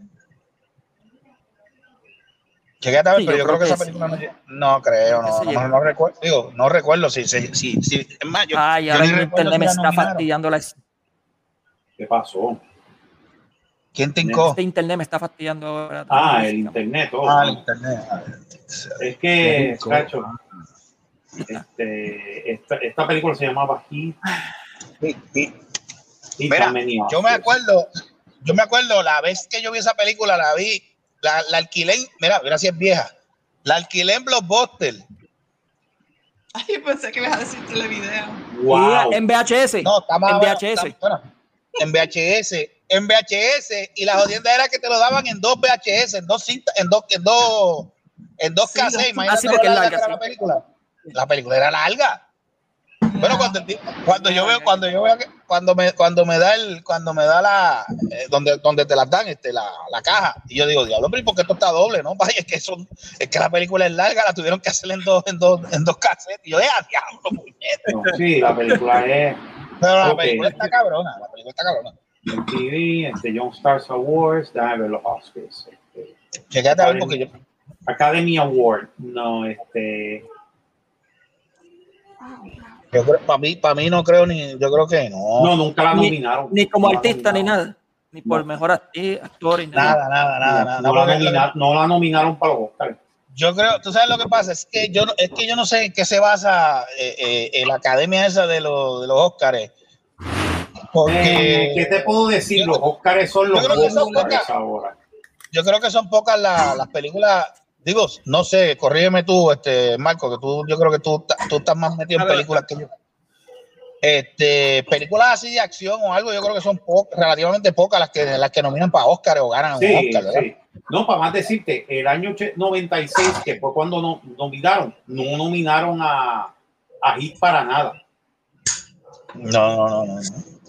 Chequéate 2.80 3.10
a 3.10 3.12
ver, 3.14 3.22
Sí, 3.22 3.26
pero 3.28 3.38
yo 3.38 3.44
yo 3.44 3.48
creo 3.48 3.58
creo 3.58 3.60
que 3.60 3.66
esa 3.74 3.76
que 3.76 3.80
película 3.92 4.08
no 4.08 4.16
lle- 4.18 4.32
No 4.48 4.82
creo, 4.82 5.22
que 5.22 5.28
no, 5.28 5.38
se 5.40 5.46
no, 5.46 5.52
llevó. 5.52 5.68
no 5.68 5.80
recuerdo. 5.82 6.20
Digo, 6.22 6.52
no 6.56 6.70
recuerdo 6.70 7.10
si 7.12 7.26
se. 7.26 7.54
Si, 7.54 7.82
si, 7.82 8.00
es 8.00 8.26
más, 8.26 8.48
yo, 8.48 8.58
Ay, 8.60 8.86
yo 8.86 8.94
ahora 8.94 9.06
internet 9.06 9.54
si 9.54 9.60
me 9.60 9.66
está 9.66 9.92
fastidiando 9.92 10.50
la. 10.50 10.60
¿Qué 11.98 12.08
pasó? 12.08 12.60
¿Quién 13.94 14.14
tincó? 14.14 14.50
Este 14.52 14.62
internet 14.62 14.98
me 14.98 15.04
está 15.04 15.20
fastidiando 15.20 15.68
ahora. 15.68 16.06
Ah, 16.10 16.46
el 16.48 16.60
internet. 16.60 17.10
oh, 17.14 17.30
Ah, 17.30 17.44
el 17.44 17.50
internet. 17.52 18.00
Ah, 18.10 18.24
Es 19.02 19.18
que, 19.18 19.78
cacho, 19.90 20.24
este, 21.38 22.52
esta, 22.54 22.76
esta 22.78 23.08
película 23.08 23.36
se 23.36 23.46
llamaba 23.48 23.84
Hit. 23.90 24.16
sí, 25.02 25.16
sí. 25.34 25.54
Hit 26.38 26.52
Mira, 26.52 26.74
Yo 27.12 27.22
me 27.22 27.30
acuerdo, 27.30 27.88
yo 28.44 28.54
me 28.54 28.64
acuerdo 28.64 29.04
la 29.04 29.22
vez 29.22 29.48
que 29.50 29.62
yo 29.62 29.72
vi 29.72 29.80
esa 29.80 29.94
película, 29.94 30.38
la 30.38 30.56
vi, 30.56 30.82
la, 31.22 31.42
la 31.50 31.58
alquilé, 31.58 31.94
en- 31.96 32.08
mira, 32.20 32.40
mira 32.44 32.58
si 32.58 32.68
es 32.68 32.78
vieja. 32.78 33.10
La 33.64 33.76
alquilé 33.76 34.16
en 34.16 34.24
Blockbuster. 34.26 34.96
Ay, 36.54 36.80
pensé 36.84 37.12
que 37.12 37.20
ibas 37.20 37.34
a 37.36 37.40
decir 37.40 37.66
televideo. 37.68 38.26
Wow. 38.64 39.12
En 39.14 39.28
VHS. 39.28 39.84
No, 39.84 40.00
está 40.00 40.18
más 40.20 40.32
en 40.32 40.40
VHS. 40.40 40.84
está- 40.88 40.98
bueno, 41.00 41.22
en 41.80 41.92
VHS. 41.92 42.70
En 42.92 43.08
VHS. 43.08 43.92
Y 43.96 44.06
la 44.06 44.16
jodienda 44.20 44.54
era 44.54 44.68
que 44.68 44.80
te 44.80 44.88
lo 44.90 45.00
daban 45.00 45.26
en 45.28 45.40
dos 45.42 45.56
VHS, 45.60 46.16
en 46.16 46.28
dos 46.28 46.44
cintas, 46.44 46.74
en 46.78 46.90
dos, 46.90 47.04
en 47.10 47.24
dos, 47.24 47.88
en 48.38 48.54
dos 48.54 48.70
Sí, 48.72 48.80
cassettes. 48.80 49.10
Imagínate 49.12 49.68
Ah, 49.68 49.74
larga 49.74 50.00
sí. 50.04 50.12
la 50.12 50.20
película. 50.20 50.66
La 51.06 51.26
película 51.28 51.58
era 51.58 51.72
larga. 51.72 52.28
Bueno, 53.14 53.38
cuando, 53.38 53.62
cuando 54.06 54.30
yo 54.30 54.46
veo, 54.46 54.64
cuando 54.64 54.90
yo 54.90 55.02
veo 55.04 55.18
que, 55.18 55.26
cuando 55.48 55.76
me, 55.76 55.92
cuando 55.94 56.26
me 56.26 56.38
da 56.40 56.56
el, 56.56 56.84
cuando 56.84 57.14
me 57.14 57.24
da 57.24 57.42
la, 57.42 57.86
eh, 58.12 58.26
donde, 58.30 58.58
donde 58.58 58.86
te 58.86 58.96
las 58.96 59.10
dan, 59.10 59.28
este, 59.28 59.52
la, 59.52 59.70
la 59.92 60.02
caja, 60.02 60.36
y 60.48 60.58
yo 60.58 60.66
digo, 60.68 60.86
diablo, 60.86 61.08
pero 61.10 61.22
¿y 61.22 61.24
por 61.24 61.36
qué 61.36 61.42
esto 61.42 61.54
está 61.54 61.72
doble? 61.72 62.02
No, 62.04 62.16
vaya, 62.18 62.34
es 62.38 62.46
que 62.46 62.60
son, 62.60 62.88
es 63.20 63.28
que 63.28 63.40
la 63.40 63.50
película 63.50 63.86
es 63.86 63.92
larga, 63.92 64.24
la 64.26 64.34
tuvieron 64.34 64.60
que 64.60 64.70
hacer 64.70 64.92
en 64.92 65.04
dos, 65.04 65.24
en 65.28 65.38
dos, 65.40 65.62
en 65.72 65.84
dos 65.84 65.98
cassettes. 65.98 66.42
Y 66.46 66.52
yo, 66.52 66.60
eh, 66.60 66.66
a 66.66 66.82
diablo, 66.88 67.22
puñeta. 67.30 67.92
No, 67.92 68.18
sí, 68.18 68.40
la 68.40 68.56
película 68.56 69.06
es 69.06 69.36
Pero 69.80 70.08
la 70.08 70.16
película 70.16 70.50
está 70.50 70.70
cabrona, 70.70 71.18
la 71.20 71.28
película 71.32 71.50
está 71.52 71.64
cabrona. 71.64 71.94
MTV, 72.24 73.10
este, 73.14 73.34
Young 73.34 73.54
Stars 73.54 73.90
Awards, 73.90 74.54
déjame 74.54 74.80
ver 74.84 74.90
los 74.92 75.02
Oscars. 75.04 75.68
Este, 75.72 76.16
Chequete 76.50 76.82
a 76.82 76.88
ver 76.88 77.00
porque 77.00 77.18
yo, 77.20 77.26
Academy 77.88 78.38
Award, 78.38 78.90
no, 78.98 79.46
este, 79.46 80.24
yo 82.94 83.04
creo, 83.04 83.20
para 83.26 83.40
mí, 83.40 83.56
para 83.56 83.76
mí 83.76 83.90
no 83.90 84.04
creo 84.04 84.26
ni, 84.26 84.52
yo 84.60 84.72
creo 84.72 84.88
que 84.88 85.10
no. 85.10 85.44
no, 85.44 85.56
nunca 85.56 85.84
la 85.84 85.94
nominaron. 85.96 86.50
Ni 86.52 86.68
como 86.68 86.92
No 86.92 86.98
artista 86.98 87.32
ni 87.32 87.42
nada. 87.44 87.76
Ni 88.12 88.22
por 88.22 88.42
No. 88.42 88.46
mejor 88.46 88.72
actor 88.72 89.60
ni 89.60 89.68
nada. 89.68 90.08
Nada, 90.08 90.10
nada, 90.10 90.40
nada, 90.40 90.66
nada. 90.66 90.82
No, 90.82 90.94
la 90.94 91.06
nomina- 91.18 91.52
no 91.56 91.74
la 91.74 91.88
nominaron 91.88 92.38
para 92.38 92.54
los 92.54 92.64
Oscars. 92.72 92.98
Yo 93.34 93.56
creo, 93.56 93.80
tú 93.82 93.94
sabes 93.94 94.10
lo 94.10 94.18
que 94.18 94.28
pasa, 94.28 94.52
es 94.52 94.68
que 94.70 94.90
yo, 94.90 95.06
no- 95.06 95.14
es 95.18 95.30
que 95.32 95.48
yo 95.48 95.56
no 95.56 95.66
sé 95.66 95.86
en 95.86 95.94
qué 95.94 96.04
se 96.04 96.20
basa 96.20 96.86
eh, 97.00 97.50
eh, 97.54 97.66
la 97.66 97.76
academia 97.76 98.26
esa 98.26 98.46
de, 98.46 98.60
los 98.60 99.02
de 99.02 99.08
los 99.08 99.18
Óscares. 99.18 99.72
Porque 100.94 101.66
Eh, 101.66 101.72
¿Qué 101.76 101.86
te 101.86 102.00
puedo 102.02 102.28
decir? 102.28 102.66
Los 102.66 102.78
Oscars 102.82 103.30
son 103.32 103.50
los 103.50 103.64
pocas. 104.14 104.50
ahora. 104.50 104.98
yo 105.52 105.64
creo 105.64 105.80
que 105.80 105.92
son 105.92 106.10
pocas 106.10 106.40
la- 106.40 106.76
las 106.76 106.88
películas. 106.90 107.46
Digo, 107.84 108.08
no 108.26 108.44
sé, 108.44 108.78
corrígeme 108.78 109.24
tú, 109.24 109.52
este, 109.52 109.98
Marco, 109.98 110.30
que 110.30 110.38
tú, 110.40 110.64
yo 110.68 110.78
creo 110.78 110.92
que 110.92 111.00
tú, 111.00 111.26
tú 111.50 111.58
estás 111.58 111.76
más 111.76 111.96
metido 111.98 112.22
en 112.22 112.28
películas 112.28 112.64
que 112.68 112.76
yo. 112.76 112.88
Este, 114.02 114.84
películas 114.90 115.34
así 115.34 115.54
de 115.54 115.60
acción 115.60 116.00
o 116.02 116.12
algo, 116.14 116.34
yo 116.34 116.42
creo 116.42 116.56
que 116.56 116.62
son 116.62 116.78
po- 116.80 117.08
relativamente 117.16 117.72
pocas 117.72 118.00
las 118.00 118.10
que, 118.10 118.26
las 118.38 118.50
que 118.50 118.64
nominan 118.64 118.90
para 118.90 119.06
Oscar 119.06 119.38
o 119.40 119.50
ganan 119.50 119.78
Sí, 119.80 119.86
un 119.86 119.96
Oscar, 120.08 120.24
¿verdad? 120.26 120.42
sí. 120.42 120.56
No, 120.90 121.06
para 121.06 121.20
más 121.20 121.34
decirte, 121.34 121.86
el 121.88 122.08
año 122.08 122.34
che- 122.36 122.54
96, 122.56 123.30
que 123.46 123.60
fue 123.60 123.74
cuando 123.74 124.02
no, 124.02 124.22
nominaron, 124.38 124.96
no 125.08 125.38
nominaron 125.38 126.00
a, 126.02 126.54
a 127.02 127.16
Hit 127.20 127.38
para 127.38 127.64
nada. 127.64 127.94
No, 129.36 129.76
no, 129.76 130.06
no, 130.06 130.16
no. 130.16 130.22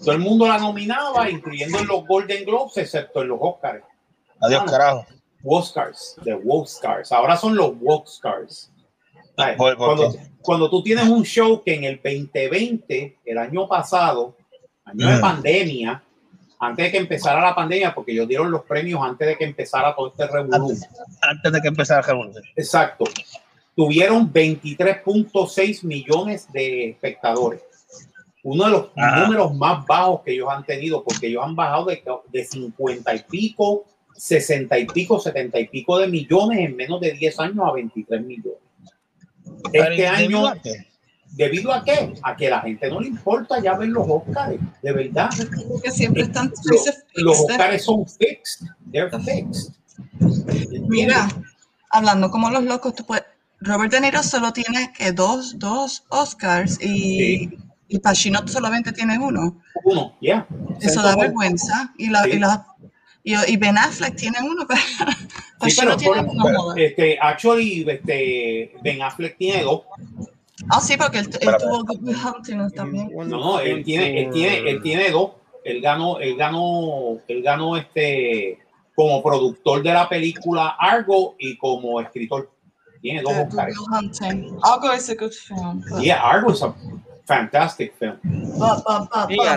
Todo 0.03 0.11
el 0.15 0.19
mundo 0.19 0.47
la 0.47 0.57
nominaba, 0.57 1.29
incluyendo 1.29 1.79
en 1.79 1.87
los 1.87 2.05
Golden 2.05 2.45
Globes, 2.45 2.77
excepto 2.77 3.21
en 3.21 3.29
los 3.29 3.37
Oscars. 3.41 3.83
Adiós, 4.41 4.63
Ah. 4.65 4.71
carajo. 4.71 5.05
Oscars, 5.45 6.15
de 6.23 6.39
Oscars. 6.47 7.11
Ahora 7.11 7.35
son 7.37 7.55
los 7.55 7.73
Oscars. 7.85 8.71
¿Sabes? 9.35 9.57
¿Por- 9.57 9.77
por 9.77 9.95
Cuando, 9.97 10.15
cuando 10.41 10.69
tú 10.69 10.83
tienes 10.83 11.07
un 11.07 11.23
show 11.23 11.61
que 11.63 11.73
en 11.73 11.83
el 11.85 11.95
2020, 12.03 13.17
el 13.25 13.37
año 13.37 13.67
pasado, 13.67 14.35
año 14.85 15.07
de 15.07 15.17
Mm. 15.17 15.21
pandemia, 15.21 16.03
antes 16.59 16.85
de 16.85 16.91
que 16.91 16.97
empezara 16.97 17.41
la 17.41 17.55
pandemia, 17.55 17.93
porque 17.93 18.11
ellos 18.13 18.27
dieron 18.27 18.49
los 18.51 18.63
premios 18.63 19.01
antes 19.01 19.27
de 19.27 19.37
que 19.37 19.43
empezara 19.43 19.93
todo 19.95 20.07
este 20.09 20.27
revolú. 20.27 20.69
Antes, 20.69 20.87
antes 21.21 21.51
de 21.51 21.61
que 21.61 21.67
empezara 21.67 21.99
el 22.01 22.05
revolución. 22.07 22.43
Exacto. 22.55 23.05
Tuvieron 23.75 24.31
23.6 24.31 25.83
millones 25.83 26.51
de 26.53 26.89
espectadores. 26.91 27.61
Uno 28.43 28.65
de 28.65 28.71
los 28.71 28.89
Ajá. 28.95 29.21
números 29.21 29.55
más 29.55 29.85
bajos 29.85 30.21
que 30.23 30.33
ellos 30.33 30.49
han 30.51 30.65
tenido, 30.65 31.03
porque 31.03 31.27
ellos 31.27 31.43
han 31.45 31.55
bajado 31.55 31.85
de, 31.85 32.03
de 32.31 32.43
50 32.43 33.15
y 33.15 33.19
pico, 33.23 33.85
60 34.15 34.77
y 34.79 34.85
pico, 34.85 35.19
70 35.19 35.59
y 35.59 35.67
pico 35.69 35.97
de 35.97 36.07
millones 36.07 36.59
en 36.59 36.75
menos 36.75 36.99
de 36.99 37.13
10 37.13 37.39
años 37.39 37.59
a 37.65 37.71
23 37.71 38.21
millones. 38.21 38.59
Este 39.71 40.01
¿y 40.01 40.05
año, 40.05 40.19
debido 40.27 40.47
a 40.47 40.55
qué? 40.61 40.87
¿debido 41.35 41.73
a 41.73 41.83
que 41.83 42.47
a 42.47 42.49
la 42.49 42.61
gente 42.61 42.89
no 42.89 42.99
le 42.99 43.07
importa 43.07 43.59
ya 43.59 43.75
ver 43.77 43.89
los 43.89 44.05
Oscars, 44.07 44.57
de 44.81 44.91
verdad. 44.93 45.29
Porque 45.67 45.89
siempre 45.89 46.23
están 46.23 46.53
Los, 47.15 47.39
Oscars 47.39 47.83
son 47.83 48.05
fixed, 48.07 48.67
they're 48.91 49.09
fixed. 49.19 49.73
Mira, 50.87 51.27
hablando 51.89 52.29
como 52.29 52.49
los 52.49 52.63
locos, 52.63 52.93
tú 52.93 53.05
puedes- 53.05 53.25
Robert 53.61 53.91
De 53.91 54.01
Niro 54.01 54.21
solo 54.21 54.51
tiene 54.51 54.91
que 54.97 55.11
dos, 55.11 55.57
dos 55.57 56.03
Oscars 56.09 56.77
y, 56.81 57.47
Sí. 57.49 57.57
Y 57.93 57.99
Pacino 57.99 58.39
solamente 58.47 58.91
tiene 58.91 59.19
uno. 59.19 59.61
Uno, 59.83 60.15
ya. 60.19 60.47
Eso 60.81 61.01
da 61.03 61.15
vergüenza. 61.15 61.93
Y, 61.97 62.09
la, 62.09 62.23
Sí. 62.23 62.31
y, 62.31 62.39
la- 62.39 62.65
y- 63.23 63.51
y 63.53 63.57
Ben 63.57 63.77
Affleck 63.77 64.15
tiene 64.15 64.37
uno, 64.41 64.65
pero 64.67 64.79
Sí, 64.81 64.87
Pacino 65.59 65.85
pero, 65.91 65.97
tiene 65.97 66.23
por- 66.23 66.27
uno. 66.33 66.43
pero, 66.43 66.75
este, 66.75 67.17
actually, 67.21 67.85
este, 67.87 68.73
Ben 68.83 69.01
Affleck 69.03 69.37
tiene 69.37 69.61
dos. 69.63 69.81
Ah, 70.69 70.81
sí, 70.81 70.95
porque 70.97 71.19
él, 71.19 71.29
él 71.39 71.55
tuvo 71.59 71.83
Good 71.83 72.01
Will 72.01 72.17
Hunting 72.17 72.71
también. 72.71 73.11
No, 73.15 73.25
no, 73.25 73.59
él 73.59 73.83
tiene, 73.83 74.23
él 74.23 74.31
tiene, 74.31 74.69
él 74.71 74.81
tiene 74.81 75.09
dos. 75.11 75.31
Él 75.63 75.79
ganó, 75.81 76.19
él 76.19 76.35
ganó, 76.35 77.19
él 77.27 77.41
ganó 77.43 77.77
este 77.77 78.57
como 78.95 79.21
productor 79.23 79.81
de 79.83 79.93
la 79.93 80.07
película 80.09 80.75
Argo 80.79 81.35
y 81.39 81.57
como 81.57 82.01
escritor. 82.01 82.49
Tiene 83.01 83.21
dos 83.21 83.33
Good 83.33 83.47
Oscars. 83.49 83.77
Will 83.77 83.87
Hunting. 83.97 84.57
Argo 84.63 84.93
is 84.93 85.09
a 85.09 85.15
good 85.15 85.31
film. 85.31 85.83
But, 85.89 86.01
Yeah, 86.01 86.21
Argo 86.23 86.51
is 86.53 86.61
a 86.63 86.73
fantastic 87.25 87.95
film. 87.97 88.17
but, 88.57 88.83
but, 88.85 89.09
but, 89.11 89.29
Sí, 89.29 89.37
but 89.37 89.55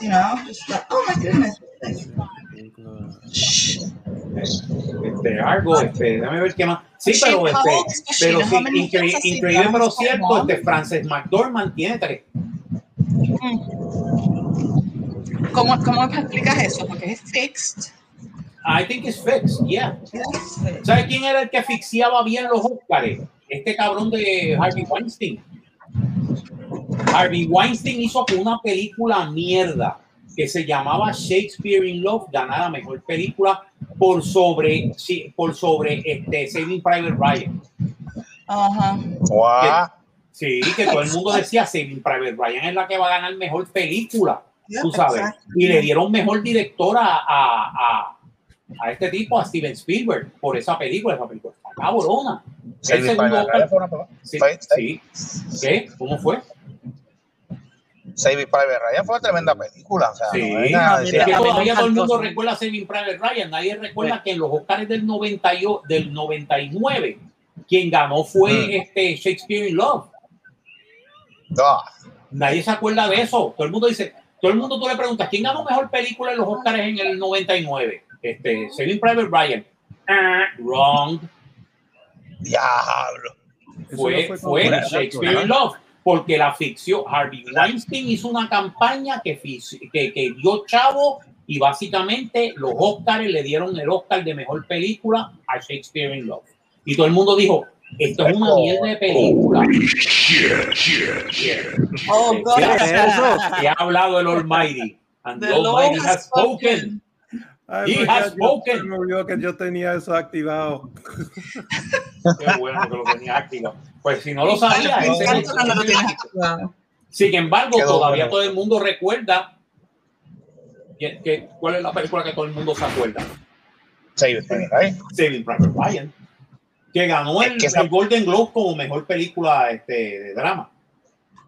you 0.00 0.08
know, 0.08 0.34
like, 0.68 0.84
oh 0.90 1.04
my 1.08 1.14
goodness. 1.22 1.60
Este, 5.04 5.40
Argo, 5.40 5.80
este, 5.80 6.20
déjame 6.20 6.40
ver 6.40 6.54
qué 6.54 6.66
más. 6.66 6.80
Sí, 6.98 7.12
pero 7.22 7.46
este, 7.46 7.60
pero 8.20 8.40
sí, 8.40 8.56
increíble 8.74 9.54
done? 9.54 9.72
pero 9.72 9.90
cierto, 9.90 10.40
este 10.40 10.56
Frances 10.62 11.06
McDormand 11.06 11.74
tiene 11.74 11.98
tres. 11.98 12.22
¿Cómo, 15.52 15.82
¿Cómo 15.84 16.06
me 16.08 16.18
explicas 16.18 16.62
eso? 16.62 16.86
Porque 16.86 17.12
es 17.12 17.20
fixed. 17.22 17.92
I 18.64 18.84
think 18.84 19.06
it's 19.06 19.22
fixed, 19.22 19.64
yeah. 19.66 19.98
¿Sabes 20.82 21.06
quién 21.06 21.24
era 21.24 21.42
el 21.42 21.50
que 21.50 21.58
asfixiaba 21.58 22.22
bien 22.22 22.48
los 22.48 22.64
Óscares? 22.64 23.20
Este 23.48 23.74
cabrón 23.76 24.10
de 24.10 24.58
Harvey 24.60 24.84
Weinstein. 24.88 25.42
Harvey 27.12 27.46
Weinstein 27.46 28.00
hizo 28.02 28.24
que 28.24 28.34
una 28.34 28.58
película 28.62 29.30
mierda 29.30 29.98
que 30.36 30.46
se 30.46 30.64
llamaba 30.64 31.12
Shakespeare 31.12 31.84
in 31.84 32.02
Love 32.02 32.30
ganara 32.30 32.70
mejor 32.70 33.02
película 33.02 33.66
por 33.98 34.22
sobre, 34.22 34.92
por 35.34 35.54
sobre 35.54 36.02
este, 36.04 36.48
Saving 36.48 36.82
Private 36.82 37.16
Ryan. 37.18 37.62
Ajá. 38.46 38.98
Guau. 39.20 39.88
Sí, 40.30 40.60
que 40.76 40.86
todo 40.86 41.02
el 41.02 41.10
mundo 41.10 41.32
decía 41.32 41.66
Saving 41.66 42.02
Private 42.02 42.36
Ryan 42.38 42.64
es 42.66 42.74
la 42.74 42.86
que 42.86 42.96
va 42.96 43.06
a 43.08 43.10
ganar 43.20 43.36
mejor 43.36 43.66
película, 43.68 44.42
Yeah, 44.68 44.82
tú 44.82 44.92
sabes. 44.92 45.22
Y 45.56 45.66
le 45.66 45.80
dieron 45.80 46.12
mejor 46.12 46.42
director 46.42 46.96
a, 46.96 47.16
a, 47.26 47.72
a, 47.72 48.18
a 48.82 48.92
este 48.92 49.08
tipo, 49.08 49.40
a 49.40 49.44
Steven 49.44 49.72
Spielberg, 49.72 50.30
por 50.40 50.56
esa 50.56 50.78
película. 50.78 51.14
Esa 51.14 51.26
película 51.26 51.54
está 51.56 51.67
cabrona. 51.78 52.42
Sí, 52.80 52.92
El 52.92 53.02
segundo 53.02 53.22
Private 53.22 53.40
Oscar- 53.44 53.56
Ryan 53.56 53.68
fue 53.68 53.98
una- 53.98 54.08
Sí, 54.22 55.00
sí. 55.12 55.60
¿Qué? 55.60 55.88
¿Cómo 55.98 56.18
fue? 56.18 56.40
Saving 58.14 58.46
Private 58.50 58.78
Ryan 58.90 59.04
fue 59.04 59.14
una 59.16 59.22
tremenda 59.22 59.54
película. 59.54 60.10
O 60.10 60.14
sea, 60.16 60.26
Sí. 60.32 60.50
no 60.52 60.60
nada 60.70 61.02
Es 61.04 61.10
que 61.12 61.32
todavía 61.32 61.74
todo 61.74 61.86
el 61.86 61.92
mundo 61.92 62.18
recuerda 62.18 62.56
Saving 62.56 62.86
Private 62.86 63.16
Ryan. 63.18 63.50
Nadie 63.50 63.76
recuerda 63.76 64.22
que 64.22 64.32
en 64.32 64.38
los 64.40 64.50
Oscars 64.52 64.88
del, 64.88 65.06
98 65.06 65.82
del 65.88 66.12
99, 66.12 67.18
quien 67.68 67.90
ganó 67.90 68.24
fue 68.24 68.52
Mm. 68.52 68.70
este 68.72 69.14
Shakespeare 69.16 69.68
in 69.68 69.76
Love. 69.76 70.06
ah, 71.62 71.82
Nadie 72.30 72.62
se 72.62 72.70
acuerda 72.70 73.08
de 73.08 73.22
eso. 73.22 73.54
Todo 73.56 73.66
el 73.66 73.72
mundo 73.72 73.86
dice, 73.86 74.14
todo 74.40 74.50
el 74.50 74.58
mundo 74.58 74.78
tú 74.78 74.86
le 74.88 74.96
preguntas, 74.96 75.28
¿quién 75.30 75.42
ganó 75.44 75.64
mejor 75.64 75.88
película 75.90 76.32
en 76.32 76.38
los 76.38 76.46
Oscars 76.48 76.78
en 76.78 76.98
el 76.98 77.18
99? 77.18 78.04
Este, 78.20 78.68
Saving 78.76 79.00
Private 79.00 79.28
Ryan. 79.30 79.64
Ah, 80.08 80.44
wrong. 80.58 81.20
Diablo. 82.40 83.36
Fue, 83.96 84.26
fue 84.26 84.38
con- 84.40 84.50
Shakespeare 84.88 85.32
in 85.42 85.48
Love. 85.48 85.74
Porque 86.04 86.38
la 86.38 86.54
ficción, 86.54 87.02
Harvey 87.06 87.44
Weinstein 87.54 88.08
hizo 88.08 88.28
una 88.28 88.48
campaña 88.48 89.20
que, 89.22 89.40
fic- 89.40 89.90
que, 89.92 90.12
que 90.12 90.32
dio 90.40 90.64
chavo 90.66 91.20
y 91.46 91.58
básicamente 91.58 92.54
los 92.56 92.72
Oscars 92.76 93.26
le 93.26 93.42
dieron 93.42 93.78
el 93.78 93.88
Oscar 93.90 94.24
de 94.24 94.34
mejor 94.34 94.66
película 94.66 95.32
a 95.46 95.58
Shakespeare 95.60 96.16
in 96.16 96.26
Love. 96.26 96.44
Y 96.86 96.96
todo 96.96 97.06
el 97.06 97.12
mundo 97.12 97.36
dijo, 97.36 97.66
esto 97.98 98.26
es 98.26 98.36
una 98.36 98.54
mierda 98.54 98.86
de 98.88 98.96
película. 98.96 99.62
Oh, 102.10 102.34
God. 102.42 102.56
¿Qué 102.56 102.64
es 102.64 102.82
eso? 102.82 103.36
Ha 103.68 103.72
hablado 103.78 104.20
el 104.20 104.26
Almighty. 104.26 104.98
And 105.24 105.40
the 105.42 105.48
Almighty 105.52 105.98
has 106.00 106.06
has 106.06 106.24
spoken. 106.26 107.02
Ay, 107.70 107.92
He 107.92 107.96
pues 107.96 108.08
has 108.08 108.30
spoken. 108.32 108.88
me 108.88 108.96
olvidó 108.96 109.26
que 109.26 109.38
yo 109.38 109.54
tenía 109.56 109.92
eso 109.94 110.14
activado. 110.14 110.90
Qué 112.38 112.46
bueno 112.58 112.80
que 112.88 112.96
lo 112.96 113.02
tenía 113.04 113.36
activado. 113.36 113.76
Pues 114.02 114.22
si 114.22 114.32
no 114.32 114.46
lo 114.46 114.56
sabía, 114.56 114.96
Me 115.00 115.08
ese- 115.08 115.24
encanta 115.24 115.52
cuando 115.52 115.74
lo 115.74 115.82
ese- 115.82 115.92
tienes 115.92 116.12
activado. 116.12 116.74
Sin 117.10 117.34
embargo, 117.34 117.76
Quedó 117.76 117.88
todavía 117.98 118.24
bueno. 118.24 118.30
todo 118.30 118.42
el 118.42 118.54
mundo 118.54 118.80
recuerda 118.80 119.58
que, 120.98 121.20
que- 121.22 121.48
cuál 121.60 121.76
es 121.76 121.82
la 121.82 121.92
película 121.92 122.24
que 122.24 122.32
todo 122.32 122.46
el 122.46 122.52
mundo 122.52 122.74
se 122.74 122.84
acuerda. 122.84 123.22
Saving 124.14 124.46
Private 124.46 124.68
Ryan. 124.72 124.98
Saving 125.12 125.44
Private 125.44 125.70
Ryan, 125.74 126.12
que 126.92 127.06
ganó 127.06 127.42
Es 127.42 127.50
el, 127.52 127.58
que 127.58 127.66
esa- 127.66 127.82
el 127.82 127.88
Golden 127.88 128.24
Globe 128.24 128.50
como 128.52 128.74
mejor 128.76 129.06
película 129.06 129.70
este, 129.70 129.92
de 129.92 130.34
drama. 130.34 130.70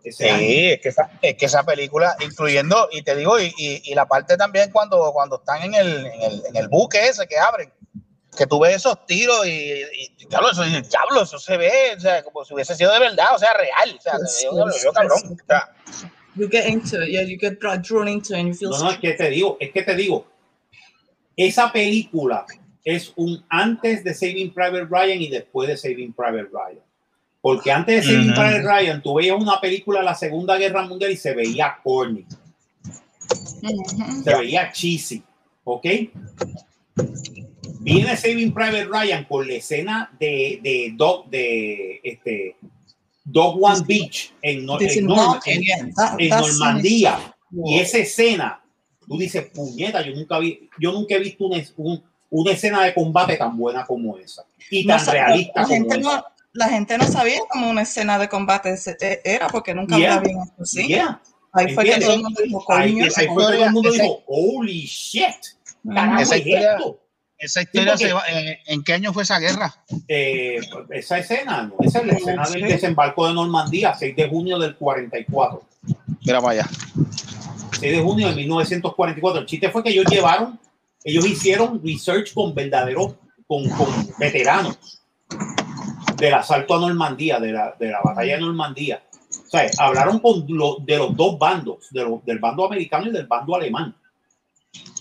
Sí, 0.02 0.70
es 0.70 0.80
que, 0.80 0.88
esa, 0.88 1.10
es 1.22 1.36
que 1.36 1.46
esa 1.46 1.62
película, 1.64 2.16
incluyendo, 2.20 2.88
y 2.92 3.02
te 3.02 3.14
digo, 3.16 3.38
y, 3.40 3.52
y- 3.58 3.82
y 3.84 3.94
la 3.94 4.06
parte 4.06 4.36
también 4.36 4.70
cuando, 4.70 5.12
cuando 5.12 5.36
están 5.36 5.62
en 5.62 5.74
el, 5.74 6.06
en, 6.06 6.22
el, 6.22 6.42
en 6.48 6.56
el 6.56 6.68
buque 6.68 7.06
ese 7.08 7.26
que 7.26 7.38
abren, 7.38 7.72
que 8.36 8.46
tú 8.46 8.60
ves 8.60 8.76
esos 8.76 9.04
tiros 9.06 9.46
y, 9.46 9.50
y, 9.50 10.14
y 10.18 10.26
diablo, 10.26 10.50
eso, 10.52 10.64
y, 10.64 10.80
diablo, 10.82 11.22
eso 11.22 11.38
se 11.38 11.56
ve, 11.56 11.70
o 11.96 12.00
sea, 12.00 12.22
como 12.22 12.44
si 12.44 12.54
hubiese 12.54 12.74
sido 12.76 12.92
de 12.92 13.00
verdad, 13.00 13.34
o 13.34 13.38
sea, 13.38 13.52
real, 13.54 13.96
o 13.98 14.00
sea, 14.00 14.18
se 14.26 14.46
ve, 14.48 14.72
se 14.72 14.86
ve 14.86 14.92
cabrón. 14.94 15.18
O 15.42 15.46
sea, 15.46 15.74
You 16.36 16.48
get 16.48 16.66
into 16.68 17.02
it, 17.02 17.08
yeah, 17.10 17.22
you 17.22 17.36
get 17.40 17.58
dra- 17.58 17.76
drawn 17.76 18.06
into 18.06 18.32
it 18.34 18.38
and 18.40 18.48
you 18.48 18.54
feel 18.54 18.70
No, 18.70 18.78
no, 18.84 18.90
es 18.92 18.98
que 18.98 19.14
te 19.14 19.28
digo, 19.30 19.56
es 19.60 19.72
que 19.72 19.82
te 19.82 19.96
digo, 19.96 20.26
esa 21.36 21.72
película 21.72 22.46
es 22.84 23.12
un 23.16 23.44
antes 23.48 24.04
de 24.04 24.14
Saving 24.14 24.54
Private 24.54 24.86
Ryan 24.88 25.20
y 25.20 25.28
después 25.28 25.68
de 25.68 25.76
Saving 25.76 26.12
Private 26.12 26.48
Ryan. 26.52 26.80
Porque 27.42 27.72
antes 27.72 27.96
de 28.06 28.12
Saving 28.12 28.30
Ujú. 28.32 28.40
Private 28.40 28.62
Ryan, 28.62 29.02
tú 29.02 29.14
veías 29.14 29.36
una 29.40 29.60
película 29.60 30.00
de 30.00 30.04
la 30.04 30.14
Segunda 30.14 30.56
Guerra 30.58 30.86
Mundial 30.86 31.10
y 31.10 31.16
se 31.16 31.34
veía 31.34 31.78
corny, 31.82 32.26
se 34.24 34.36
veía 34.36 34.70
cheesy, 34.72 35.22
¿ok? 35.64 35.86
Viene 37.80 38.16
Saving 38.16 38.52
Private 38.52 38.84
Ryan 38.84 39.24
con 39.24 39.46
la 39.48 39.54
escena 39.54 40.10
de, 40.18 40.60
de, 40.62 40.92
Dog, 40.94 41.30
de 41.30 42.00
este, 42.04 42.56
Dog 43.24 43.62
One 43.62 43.84
Beach 43.86 44.34
en, 44.42 44.66
Nor- 44.66 44.78
en, 44.98 45.06
Norm- 45.06 45.40
en- 45.46 46.28
Normandía. 46.28 47.34
Y 47.64 47.78
esa 47.78 47.98
escena, 47.98 48.60
tú 49.08 49.16
dices, 49.16 49.46
puñeta, 49.54 50.02
yo 50.06 50.14
nunca 50.14 50.38
vi, 50.38 50.68
yo 50.78 50.92
nunca 50.92 51.14
he 51.14 51.20
visto 51.20 51.44
un- 51.78 52.02
una 52.28 52.52
escena 52.52 52.84
de 52.84 52.92
combate 52.94 53.36
tan 53.36 53.56
buena 53.56 53.86
como 53.86 54.18
esa. 54.18 54.44
Y 54.70 54.84
No 54.84 54.94
tan 54.96 55.04
sa- 55.06 55.12
realista 55.12 55.62
la, 55.62 55.66
como 55.66 55.74
gente 55.88 56.00
esa. 56.00 56.24
La 56.52 56.68
gente 56.68 56.98
no 56.98 57.06
sabía 57.06 57.38
cómo 57.48 57.70
una 57.70 57.82
escena 57.82 58.18
de 58.18 58.28
combate 58.28 58.74
eh, 59.00 59.20
era 59.24 59.48
porque 59.48 59.74
nunca 59.74 59.96
Yeah. 59.96 60.14
habían 60.16 60.36
hecho 60.42 60.62
así. 60.62 60.86
Yeah. 60.86 61.20
Ahí 61.52 61.74
fue 61.74 61.84
que 61.84 62.00
todo 62.00 62.14
el 62.14 62.22
mundo 62.22 62.42
dijo, 62.44 62.64
Ahí, 62.72 62.92
coño. 62.92 63.04
ahí 63.04 63.10
fue 63.10 63.24
que 63.26 63.34
todo 63.34 63.52
el 63.64 63.70
mundo 63.72 63.90
dijo, 63.92 64.22
holy 64.26 64.80
shit, 64.86 65.34
carajo, 65.88 66.22
Esa 66.22 66.34
es 66.36 66.40
historia- 66.46 66.76
esto? 66.76 67.00
esa 67.38 67.62
historia 67.62 67.92
porque- 67.92 68.06
se 68.06 68.12
va, 68.12 68.22
¿en, 68.28 68.58
en 68.66 68.84
qué 68.84 68.92
año 68.92 69.12
fue 69.12 69.22
esa 69.24 69.38
guerra? 69.38 69.74
Eh, 70.06 70.58
esa 70.90 71.18
escena, 71.18 71.62
¿no? 71.64 71.74
esa 71.84 72.00
es 72.00 72.06
la 72.06 72.12
escena 72.14 72.48
del 72.48 72.62
desembarco 72.62 73.26
de 73.26 73.34
Normandía, 73.34 73.94
6 73.98 74.14
de 74.14 74.28
junio 74.28 74.58
del 74.58 74.76
44. 74.76 75.62
Mira 76.24 76.40
para 76.40 76.52
allá. 76.52 76.70
6 77.80 77.92
de 77.96 78.00
junio 78.02 78.28
de 78.28 78.34
1944. 78.36 79.40
El 79.40 79.46
chiste 79.46 79.70
fue 79.70 79.82
que 79.82 79.90
ellos 79.90 80.04
llevaron, 80.10 80.58
ellos 81.02 81.26
hicieron 81.26 81.80
research 81.84 82.32
con 82.34 82.54
verdaderos, 82.54 83.14
con, 83.46 83.68
con 83.70 83.88
veteranos 84.18 84.78
del 86.20 86.34
asalto 86.34 86.74
a 86.74 86.80
Normandía, 86.80 87.40
de 87.40 87.52
la, 87.52 87.74
de 87.78 87.88
la 87.88 88.00
batalla 88.02 88.34
de 88.36 88.40
Normandía. 88.42 89.02
O 89.30 89.48
sea, 89.50 89.68
hablaron 89.78 90.18
con 90.20 90.44
lo- 90.48 90.76
de 90.80 90.96
los 90.98 91.16
dos 91.16 91.38
bandos, 91.38 91.88
de 91.90 92.02
lo- 92.04 92.22
del 92.24 92.38
bando 92.38 92.64
americano 92.66 93.06
y 93.06 93.10
del 93.10 93.26
bando 93.26 93.56
alemán. 93.56 93.94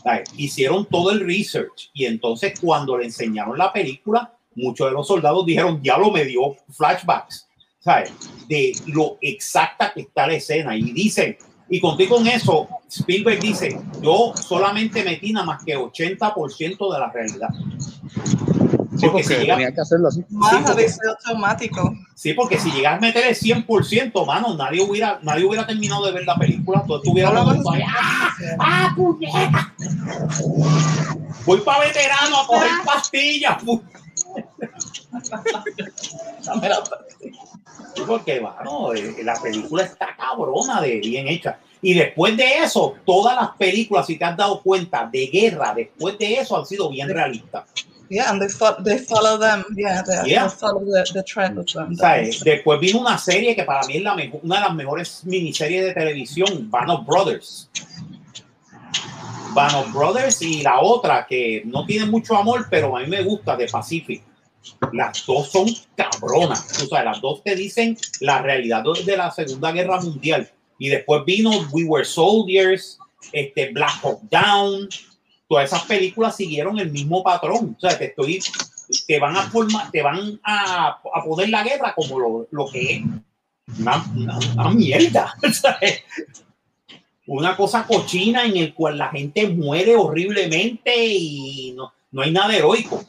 O 0.05 0.09
hicieron 0.37 0.85
todo 0.85 1.11
el 1.11 1.19
research 1.25 1.91
y 1.93 2.05
entonces 2.05 2.59
cuando 2.59 2.97
le 2.97 3.05
enseñaron 3.05 3.57
la 3.57 3.71
película, 3.71 4.33
muchos 4.55 4.87
de 4.87 4.93
los 4.93 5.07
soldados 5.07 5.45
dijeron, 5.45 5.81
ya 5.83 5.97
lo 5.97 6.09
me 6.11 6.25
dio 6.25 6.55
flashbacks, 6.69 7.47
¿sabes? 7.79 8.11
De 8.47 8.71
lo 8.87 9.17
exacta 9.21 9.91
que 9.93 10.01
está 10.01 10.25
la 10.27 10.33
escena. 10.35 10.75
Y 10.75 10.91
dicen, 10.91 11.37
y 11.69 11.79
contigo 11.79 12.17
con 12.17 12.27
eso, 12.27 12.67
Spielberg 12.89 13.39
dice, 13.39 13.79
yo 14.01 14.33
solamente 14.35 15.03
metí 15.03 15.31
nada 15.33 15.45
más 15.45 15.63
que 15.63 15.77
80% 15.77 16.93
de 16.93 16.99
la 16.99 17.11
realidad. 17.11 17.49
Sí, 18.97 19.05
Porque 19.07 19.23
si 19.23 19.33
llega- 19.35 19.55
tenía 19.55 19.73
que 19.73 19.79
hacerlo 19.81 20.07
así. 20.09 20.25
Más 20.29 20.51
Sí, 20.51 20.57
porque- 20.65 20.87
automático. 21.07 21.95
Sí, 22.15 22.33
porque 22.33 22.59
si 22.59 22.69
llegas 22.71 22.97
a 22.97 22.99
meter 22.99 23.27
el 23.27 23.35
100%, 23.35 24.25
mano, 24.25 24.55
nadie 24.55 24.81
hubiera, 24.81 25.19
nadie 25.21 25.45
hubiera 25.45 25.65
terminado 25.65 26.05
de 26.05 26.11
ver 26.11 26.25
la 26.25 26.35
película. 26.35 26.83
Todo 26.85 26.97
estuviera 26.97 27.31
No 27.31 27.49
ahí. 27.71 27.81
¡Ah! 27.87 28.29
¡Ah, 28.59 28.93
puñeta! 28.97 29.73
Voy 31.45 31.61
para 31.61 31.85
veterano 31.85 32.41
a 32.41 32.47
coger 32.47 32.69
pastillas. 32.85 33.63
pu- 33.63 33.81
Sí, 36.41 37.31
Porque, 38.07 38.39
mano, 38.41 38.93
eh, 38.93 39.15
la 39.23 39.35
película 39.41 39.83
está 39.83 40.15
cabrona 40.17 40.81
de 40.81 40.99
bien 40.99 41.27
hecha. 41.27 41.59
Y 41.81 41.93
después 41.93 42.35
de 42.35 42.59
eso, 42.63 42.95
todas 43.05 43.35
las 43.35 43.49
películas, 43.57 44.05
si 44.05 44.17
te 44.17 44.25
has 44.25 44.35
dado 44.35 44.61
cuenta, 44.61 45.07
de 45.11 45.27
guerra, 45.27 45.73
después 45.75 46.17
de 46.17 46.33
eso 46.35 46.57
han 46.57 46.65
sido 46.65 46.89
bien 46.89 47.07
realistas. 47.09 47.63
Yeah, 48.09 48.29
and 48.31 48.41
they, 48.41 48.49
fo- 48.49 48.83
they 48.83 48.97
follow 48.97 49.37
them. 49.37 49.63
Yeah, 49.77 50.01
they, 50.03 50.31
Yeah. 50.31 50.47
they 50.47 50.57
follow 50.57 50.83
the, 50.83 51.03
the 51.13 51.23
trend 51.23 51.59
of 51.59 51.65
them. 51.67 51.91
O 51.93 51.95
sea, 51.95 52.19
eh, 52.21 52.31
después 52.43 52.79
vino 52.79 52.99
una 52.99 53.17
serie 53.19 53.55
que 53.55 53.63
para 53.63 53.85
mí 53.85 53.97
es 53.97 54.01
la 54.03 54.15
mejor, 54.15 54.39
una 54.43 54.55
de 54.55 54.61
las 54.61 54.73
mejores 54.73 55.21
miniseries 55.25 55.85
de 55.85 55.93
televisión, 55.93 56.69
Band 56.71 56.89
of 56.89 57.05
Brothers. 57.05 57.69
Band 59.53 59.75
of 59.75 59.93
Brothers 59.93 60.41
y 60.41 60.61
la 60.63 60.79
otra 60.81 61.25
que 61.27 61.61
no 61.65 61.85
tiene 61.85 62.05
mucho 62.05 62.35
amor, 62.35 62.67
pero 62.69 62.95
a 62.97 63.01
mí 63.01 63.07
me 63.07 63.21
gusta, 63.23 63.55
de 63.55 63.67
Pacific. 63.67 64.23
Las 64.91 65.25
dos 65.25 65.51
son 65.51 65.67
cabronas. 65.95 66.81
O 66.83 66.87
sea, 66.87 67.03
las 67.03 67.21
dos 67.21 67.43
te 67.43 67.55
dicen 67.55 67.97
la 68.19 68.41
realidad 68.41 68.83
de 69.05 69.17
la 69.17 69.31
Segunda 69.31 69.71
Guerra 69.71 70.01
Mundial. 70.01 70.49
Y 70.77 70.89
después 70.89 71.25
vino 71.25 71.51
We 71.71 71.83
Were 71.83 72.05
Soldiers, 72.05 72.97
este, 73.33 73.71
Black 73.71 73.99
Hawk 74.01 74.21
Down. 74.29 74.89
Todas 75.47 75.65
esas 75.65 75.83
películas 75.83 76.35
siguieron 76.35 76.79
el 76.79 76.91
mismo 76.91 77.23
patrón. 77.23 77.75
O 77.77 77.79
sea, 77.79 77.97
te 77.97 78.05
estoy 78.05 78.39
te 79.07 79.19
van 79.19 79.35
a 79.35 79.43
formar, 79.43 79.91
te 79.91 80.01
van 80.01 80.39
a, 80.43 80.99
a 81.13 81.23
poner 81.23 81.49
la 81.49 81.63
guerra 81.63 81.93
como 81.95 82.19
lo, 82.19 82.47
lo 82.49 82.71
que 82.71 82.95
es 82.95 83.03
una, 83.77 84.71
mierda. 84.73 85.35
Una 87.27 87.55
cosa 87.55 87.85
cochina 87.85 88.43
en 88.45 88.57
el 88.57 88.73
cual 88.73 88.97
la 88.97 89.09
gente 89.09 89.47
muere 89.47 89.95
horriblemente 89.95 91.05
y 91.05 91.73
no, 91.77 91.93
no 92.11 92.23
hay 92.23 92.31
nada 92.31 92.55
heroico. 92.55 93.03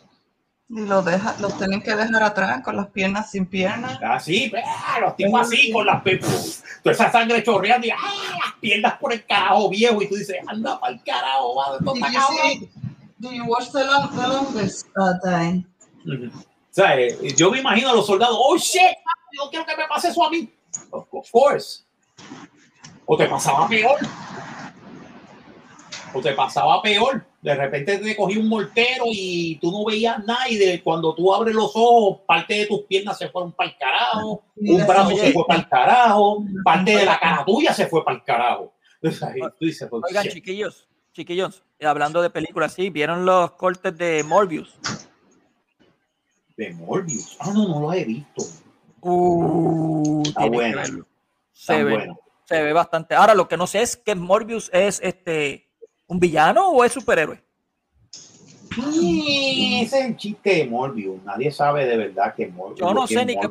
Y 0.72 0.86
los, 0.86 1.04
deja, 1.04 1.34
los 1.40 1.58
tienen 1.58 1.82
que 1.82 1.96
dejar 1.96 2.22
atrás 2.22 2.62
con 2.62 2.76
las 2.76 2.86
piernas 2.88 3.28
sin 3.32 3.44
piernas. 3.44 3.98
Así, 4.02 4.52
¡ah! 4.64 5.00
los 5.00 5.16
tipos 5.16 5.40
así 5.40 5.72
con 5.72 5.84
las 5.84 6.00
pe- 6.02 6.18
toda 6.18 6.92
esa 6.94 7.10
sangre 7.10 7.42
chorreando 7.42 7.88
y 7.88 7.90
¡ah! 7.90 7.96
las 8.44 8.54
piernas 8.60 8.94
por 9.00 9.12
el 9.12 9.26
carajo 9.26 9.68
viejo 9.68 10.00
y 10.00 10.08
tú 10.08 10.14
dices, 10.14 10.36
anda 10.46 10.78
para 10.78 10.92
el 10.94 11.02
carajo, 11.02 11.56
va, 11.56 11.78
Did 11.78 11.88
está 12.04 12.08
you 12.12 12.18
cabrón". 12.20 12.36
see, 12.52 12.70
do 13.18 13.32
you 13.32 13.44
watch 13.46 13.70
the, 13.72 13.84
long, 13.84 14.10
the 14.14 14.28
longest 14.28 14.86
uh, 14.96 15.12
day? 15.28 15.66
Ujú. 16.06 16.26
O 16.38 16.72
sea, 16.72 16.96
eh, 17.00 17.34
yo 17.36 17.50
me 17.50 17.58
imagino 17.58 17.90
a 17.90 17.94
los 17.94 18.06
soldados, 18.06 18.36
oh 18.38 18.56
shit, 18.56 18.80
yo 19.32 19.50
quiero 19.50 19.66
que 19.66 19.76
me 19.76 19.88
pase 19.88 20.08
eso 20.10 20.24
a 20.24 20.30
mí. 20.30 20.48
Of 20.92 21.06
of 21.10 21.28
course. 21.32 21.82
O 23.06 23.16
te 23.16 23.26
pasaba 23.26 23.66
peor. 23.66 23.98
O 26.14 26.20
te 26.20 26.32
pasaba 26.32 26.80
peor. 26.80 27.26
De 27.42 27.54
repente 27.54 27.96
te 27.98 28.16
cogí 28.16 28.36
un 28.36 28.48
mortero 28.48 29.04
y 29.10 29.56
tú 29.60 29.72
no 29.72 29.84
veías 29.86 30.22
nada 30.26 30.46
y 30.48 30.56
de 30.56 30.82
cuando 30.82 31.14
tú 31.14 31.32
abres 31.32 31.54
los 31.54 31.72
ojos, 31.74 32.18
parte 32.26 32.54
de 32.54 32.66
tus 32.66 32.82
piernas 32.82 33.16
se 33.16 33.30
fueron 33.30 33.52
para 33.52 33.70
el 33.70 33.76
carajo, 33.78 34.42
un 34.56 34.86
brazo 34.86 35.16
se 35.16 35.32
fue 35.32 35.46
para 35.46 35.60
el 35.60 35.68
carajo, 35.68 36.44
parte 36.62 36.96
de 36.96 37.04
la 37.06 37.18
cara 37.18 37.44
tuya 37.46 37.72
se 37.72 37.86
fue 37.86 38.04
para 38.04 38.16
el 38.18 38.24
carajo. 38.24 38.74
Tú 39.00 39.64
dices, 39.64 39.88
pues, 39.88 40.02
Oigan, 40.06 40.24
shit. 40.24 40.32
chiquillos, 40.34 40.86
chiquillos, 41.14 41.62
eh, 41.78 41.86
hablando 41.86 42.20
de 42.20 42.28
películas, 42.28 42.74
sí, 42.74 42.90
¿vieron 42.90 43.24
los 43.24 43.52
cortes 43.52 43.96
de 43.96 44.22
Morbius? 44.22 44.76
de 46.60 46.74
Morbius. 46.74 47.38
Ah, 47.40 47.52
no, 47.54 47.66
no 47.66 47.80
lo 47.80 47.92
he 47.94 48.04
visto. 48.04 48.42
Uh, 49.00 50.22
Está 50.26 50.44
bueno. 50.44 50.82
Está 50.82 51.04
Se 51.52 51.84
ve, 51.84 51.96
bueno. 51.96 52.20
se 52.44 52.62
ve 52.62 52.72
bastante. 52.74 53.14
Ahora, 53.14 53.34
lo 53.34 53.48
que 53.48 53.56
no 53.56 53.66
sé 53.66 53.80
es 53.80 53.96
que 53.96 54.14
Morbius 54.14 54.68
es 54.74 55.00
este 55.02 55.69
un 56.10 56.18
villano 56.18 56.70
o 56.70 56.84
es 56.84 56.92
superhéroe. 56.92 57.40
Sí, 58.74 59.80
ese 59.82 60.00
es 60.00 60.04
el 60.06 60.16
chiste 60.16 60.56
de 60.56 60.66
Morbius. 60.66 61.22
Nadie 61.24 61.52
sabe 61.52 61.86
de 61.86 61.96
verdad 61.96 62.34
que 62.34 62.48
Morbius. 62.48 62.80
Yo 62.80 62.92
no 62.92 63.06
que 63.06 63.14
sé 63.14 63.24
ni 63.24 63.34
qué 63.38 63.48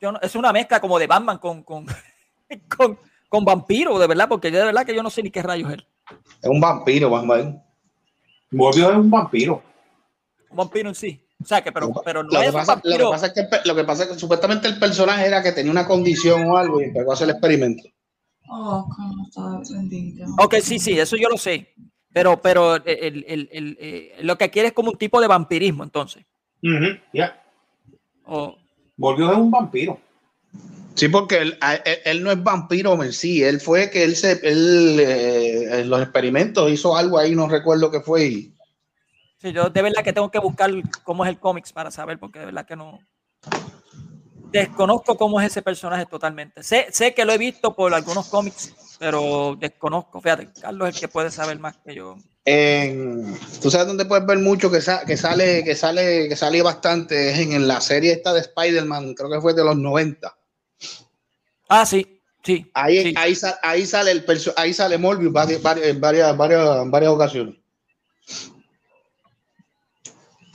no- 0.00 0.20
es 0.20 0.34
una 0.36 0.52
mezcla 0.52 0.80
como 0.80 0.98
de 0.98 1.06
Batman 1.06 1.38
con, 1.38 1.62
con, 1.62 1.86
con, 2.76 2.98
con 3.28 3.44
vampiro, 3.44 3.98
de 3.98 4.06
verdad, 4.06 4.28
porque 4.28 4.52
yo 4.52 4.58
de 4.58 4.66
verdad 4.66 4.86
que 4.86 4.94
yo 4.94 5.02
no 5.02 5.10
sé 5.10 5.22
ni 5.22 5.30
qué 5.30 5.42
rayos 5.42 5.68
es 5.68 5.74
él. 5.78 5.86
Es 6.42 6.48
un 6.50 6.60
vampiro, 6.60 7.10
ver. 7.26 7.54
Morbius 8.52 8.90
es 8.90 8.96
un 8.96 9.10
vampiro. 9.10 9.62
Un 10.50 10.56
vampiro 10.56 10.88
en 10.90 10.94
sí. 10.94 11.20
O 11.42 11.46
sea, 11.46 11.62
que 11.62 11.72
pero, 11.72 11.90
pero 12.04 12.22
no 12.22 12.30
Lo 12.30 12.38
que, 12.40 12.46
es 12.46 12.54
un 12.54 12.60
pasa, 12.60 12.80
lo, 12.84 12.96
que 12.96 13.04
pasa 13.04 13.26
es 13.26 13.32
que, 13.32 13.48
lo 13.64 13.74
que 13.74 13.84
pasa 13.84 14.02
es 14.04 14.10
que 14.10 14.18
supuestamente 14.18 14.68
el 14.68 14.78
personaje 14.78 15.26
era 15.26 15.42
que 15.42 15.50
tenía 15.50 15.72
una 15.72 15.86
condición 15.86 16.44
o 16.48 16.56
algo 16.56 16.80
y 16.80 16.84
empezó 16.84 17.10
a 17.10 17.14
hacer 17.14 17.28
el 17.28 17.34
experimento. 17.34 17.82
Oh, 18.48 18.88
cómo 18.94 19.26
está 19.26 19.74
bendito. 19.74 20.24
Ok, 20.38 20.56
sí, 20.62 20.78
sí, 20.78 20.98
eso 20.98 21.16
yo 21.16 21.28
lo 21.28 21.36
sé. 21.38 21.74
Pero, 22.12 22.40
pero 22.40 22.76
el, 22.76 22.82
el- 22.86 23.24
el- 23.26 23.48
el- 23.52 23.76
eh, 23.80 24.16
lo 24.22 24.36
que 24.38 24.50
quiere 24.50 24.68
es 24.68 24.74
como 24.74 24.90
un 24.92 24.98
tipo 24.98 25.20
de 25.20 25.26
vampirismo, 25.26 25.82
entonces. 25.82 26.24
Ujú, 26.62 26.96
ya. 27.12 27.42
O, 28.26 28.56
Volvió 28.96 29.26
a 29.26 29.30
ser 29.32 29.40
un 29.40 29.50
vampiro. 29.50 29.98
Sí, 30.94 31.08
porque 31.08 31.38
él, 31.38 31.58
él 32.04 32.22
no 32.22 32.30
es 32.30 32.40
vampiro 32.40 33.02
en 33.02 33.12
sí, 33.12 33.42
él 33.42 33.60
fue 33.60 33.90
que 33.90 34.04
él 34.04 34.14
se, 34.14 34.32
él 34.48 34.96
eh, 35.00 35.80
en 35.80 35.90
los 35.90 36.00
experimentos 36.00 36.70
hizo 36.70 36.96
algo 36.96 37.18
ahí, 37.18 37.34
no 37.34 37.48
recuerdo 37.48 37.90
qué 37.90 38.00
fue. 38.00 38.26
y- 38.26 38.54
sí, 39.38 39.52
yo 39.52 39.68
de 39.70 39.82
verdad 39.82 40.04
que 40.04 40.12
tengo 40.12 40.30
que 40.30 40.38
buscar 40.38 40.70
cómo 41.02 41.24
es 41.24 41.30
el 41.30 41.40
cómics 41.40 41.72
para 41.72 41.90
saber, 41.90 42.20
porque 42.20 42.38
de 42.38 42.44
verdad 42.46 42.64
que 42.64 42.76
no. 42.76 43.00
Desconozco 44.60 45.16
cómo 45.16 45.40
es 45.40 45.48
ese 45.50 45.62
personaje 45.62 46.06
totalmente. 46.06 46.62
Sé, 46.62 46.86
sé 46.92 47.12
que 47.12 47.24
lo 47.24 47.32
he 47.32 47.38
visto 47.38 47.74
por 47.74 47.92
algunos 47.92 48.28
cómics, 48.28 48.72
pero 49.00 49.56
desconozco. 49.58 50.20
Fíjate, 50.20 50.48
Carlos 50.60 50.88
es 50.88 50.94
el 50.94 51.00
que 51.00 51.08
puede 51.08 51.30
saber 51.32 51.58
más 51.58 51.76
que 51.84 51.94
yo. 51.96 52.16
En, 52.44 53.36
Tú 53.60 53.68
sabes 53.70 53.88
dónde 53.88 54.04
puedes 54.04 54.24
ver 54.26 54.38
mucho 54.38 54.70
que, 54.70 54.80
sa- 54.80 55.04
que 55.04 55.16
sale, 55.16 55.64
que 55.64 55.74
sale, 55.74 56.28
que 56.28 56.36
sale 56.36 56.62
bastante, 56.62 57.30
es 57.32 57.38
en, 57.40 57.52
en 57.52 57.66
la 57.66 57.80
serie 57.80 58.12
esta 58.12 58.32
de 58.32 58.40
Spider-Man, 58.42 59.14
creo 59.14 59.28
que 59.30 59.40
fue 59.40 59.54
de 59.54 59.64
los 59.64 59.76
90. 59.76 60.36
Ah, 61.68 61.84
sí, 61.84 62.20
sí. 62.44 62.70
Ahí, 62.74 63.02
sí. 63.02 63.14
ahí, 63.16 63.34
ahí 63.62 63.86
sale 63.86 64.12
el 64.12 64.24
ahí 64.56 64.72
sale 64.72 64.98
Morbius 64.98 65.28
en 65.50 65.62
varias, 65.62 66.36
varias, 66.36 66.82
en 66.82 66.90
varias 66.92 67.10
ocasiones. 67.12 67.56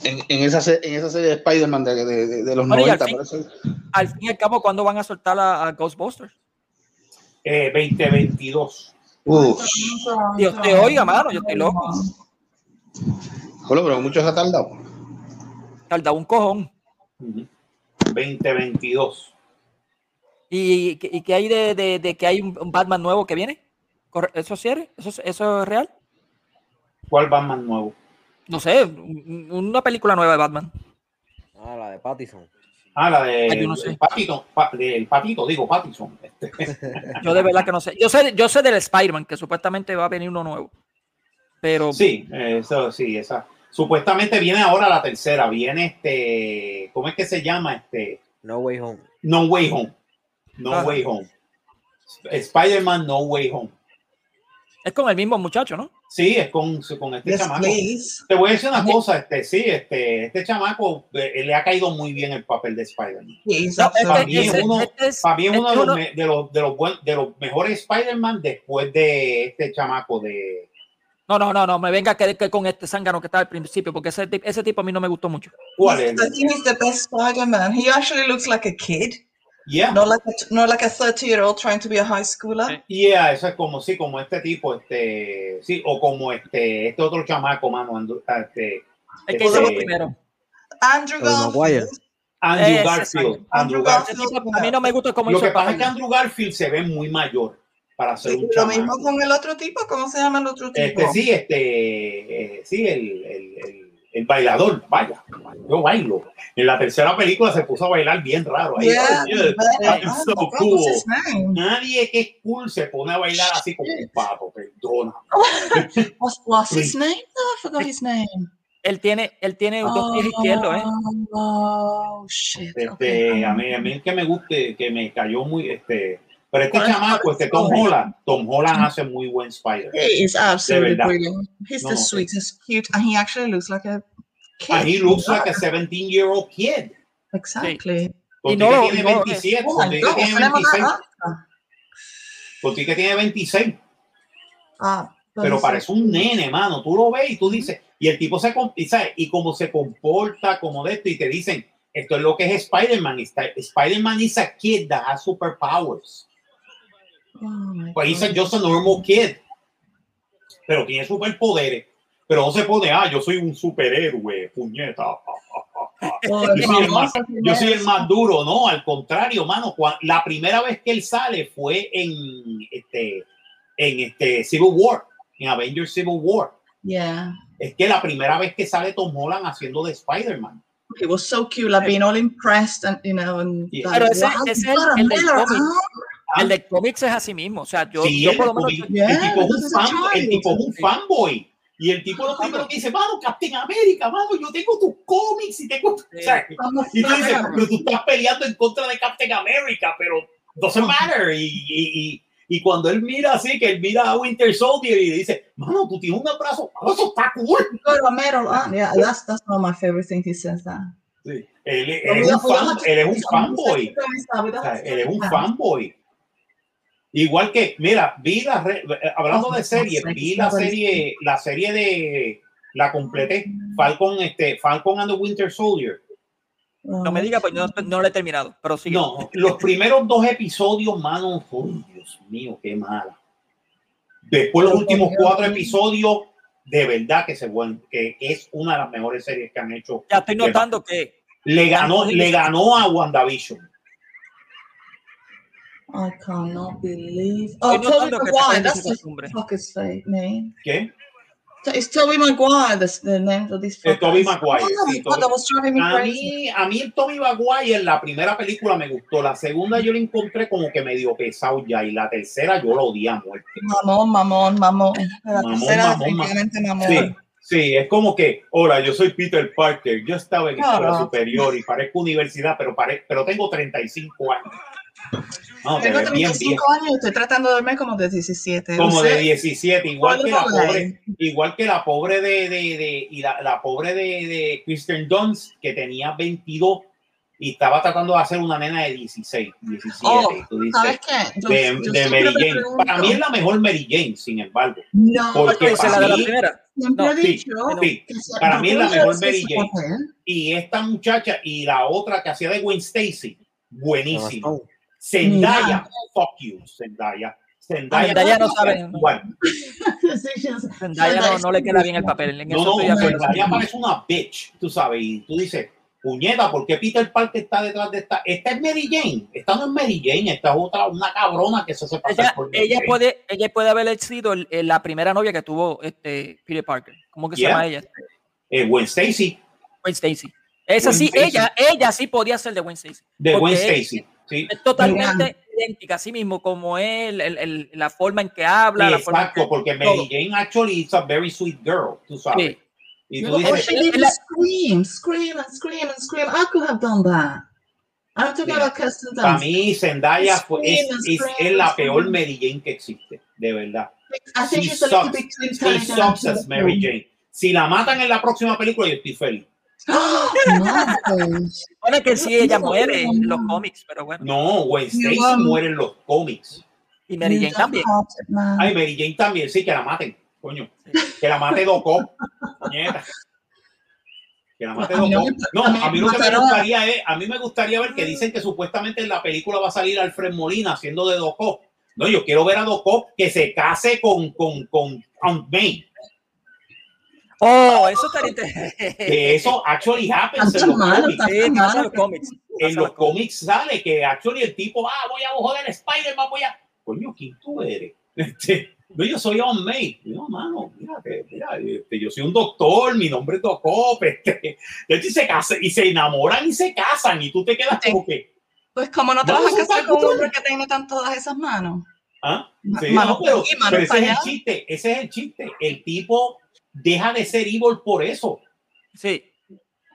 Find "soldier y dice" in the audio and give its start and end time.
204.54-205.52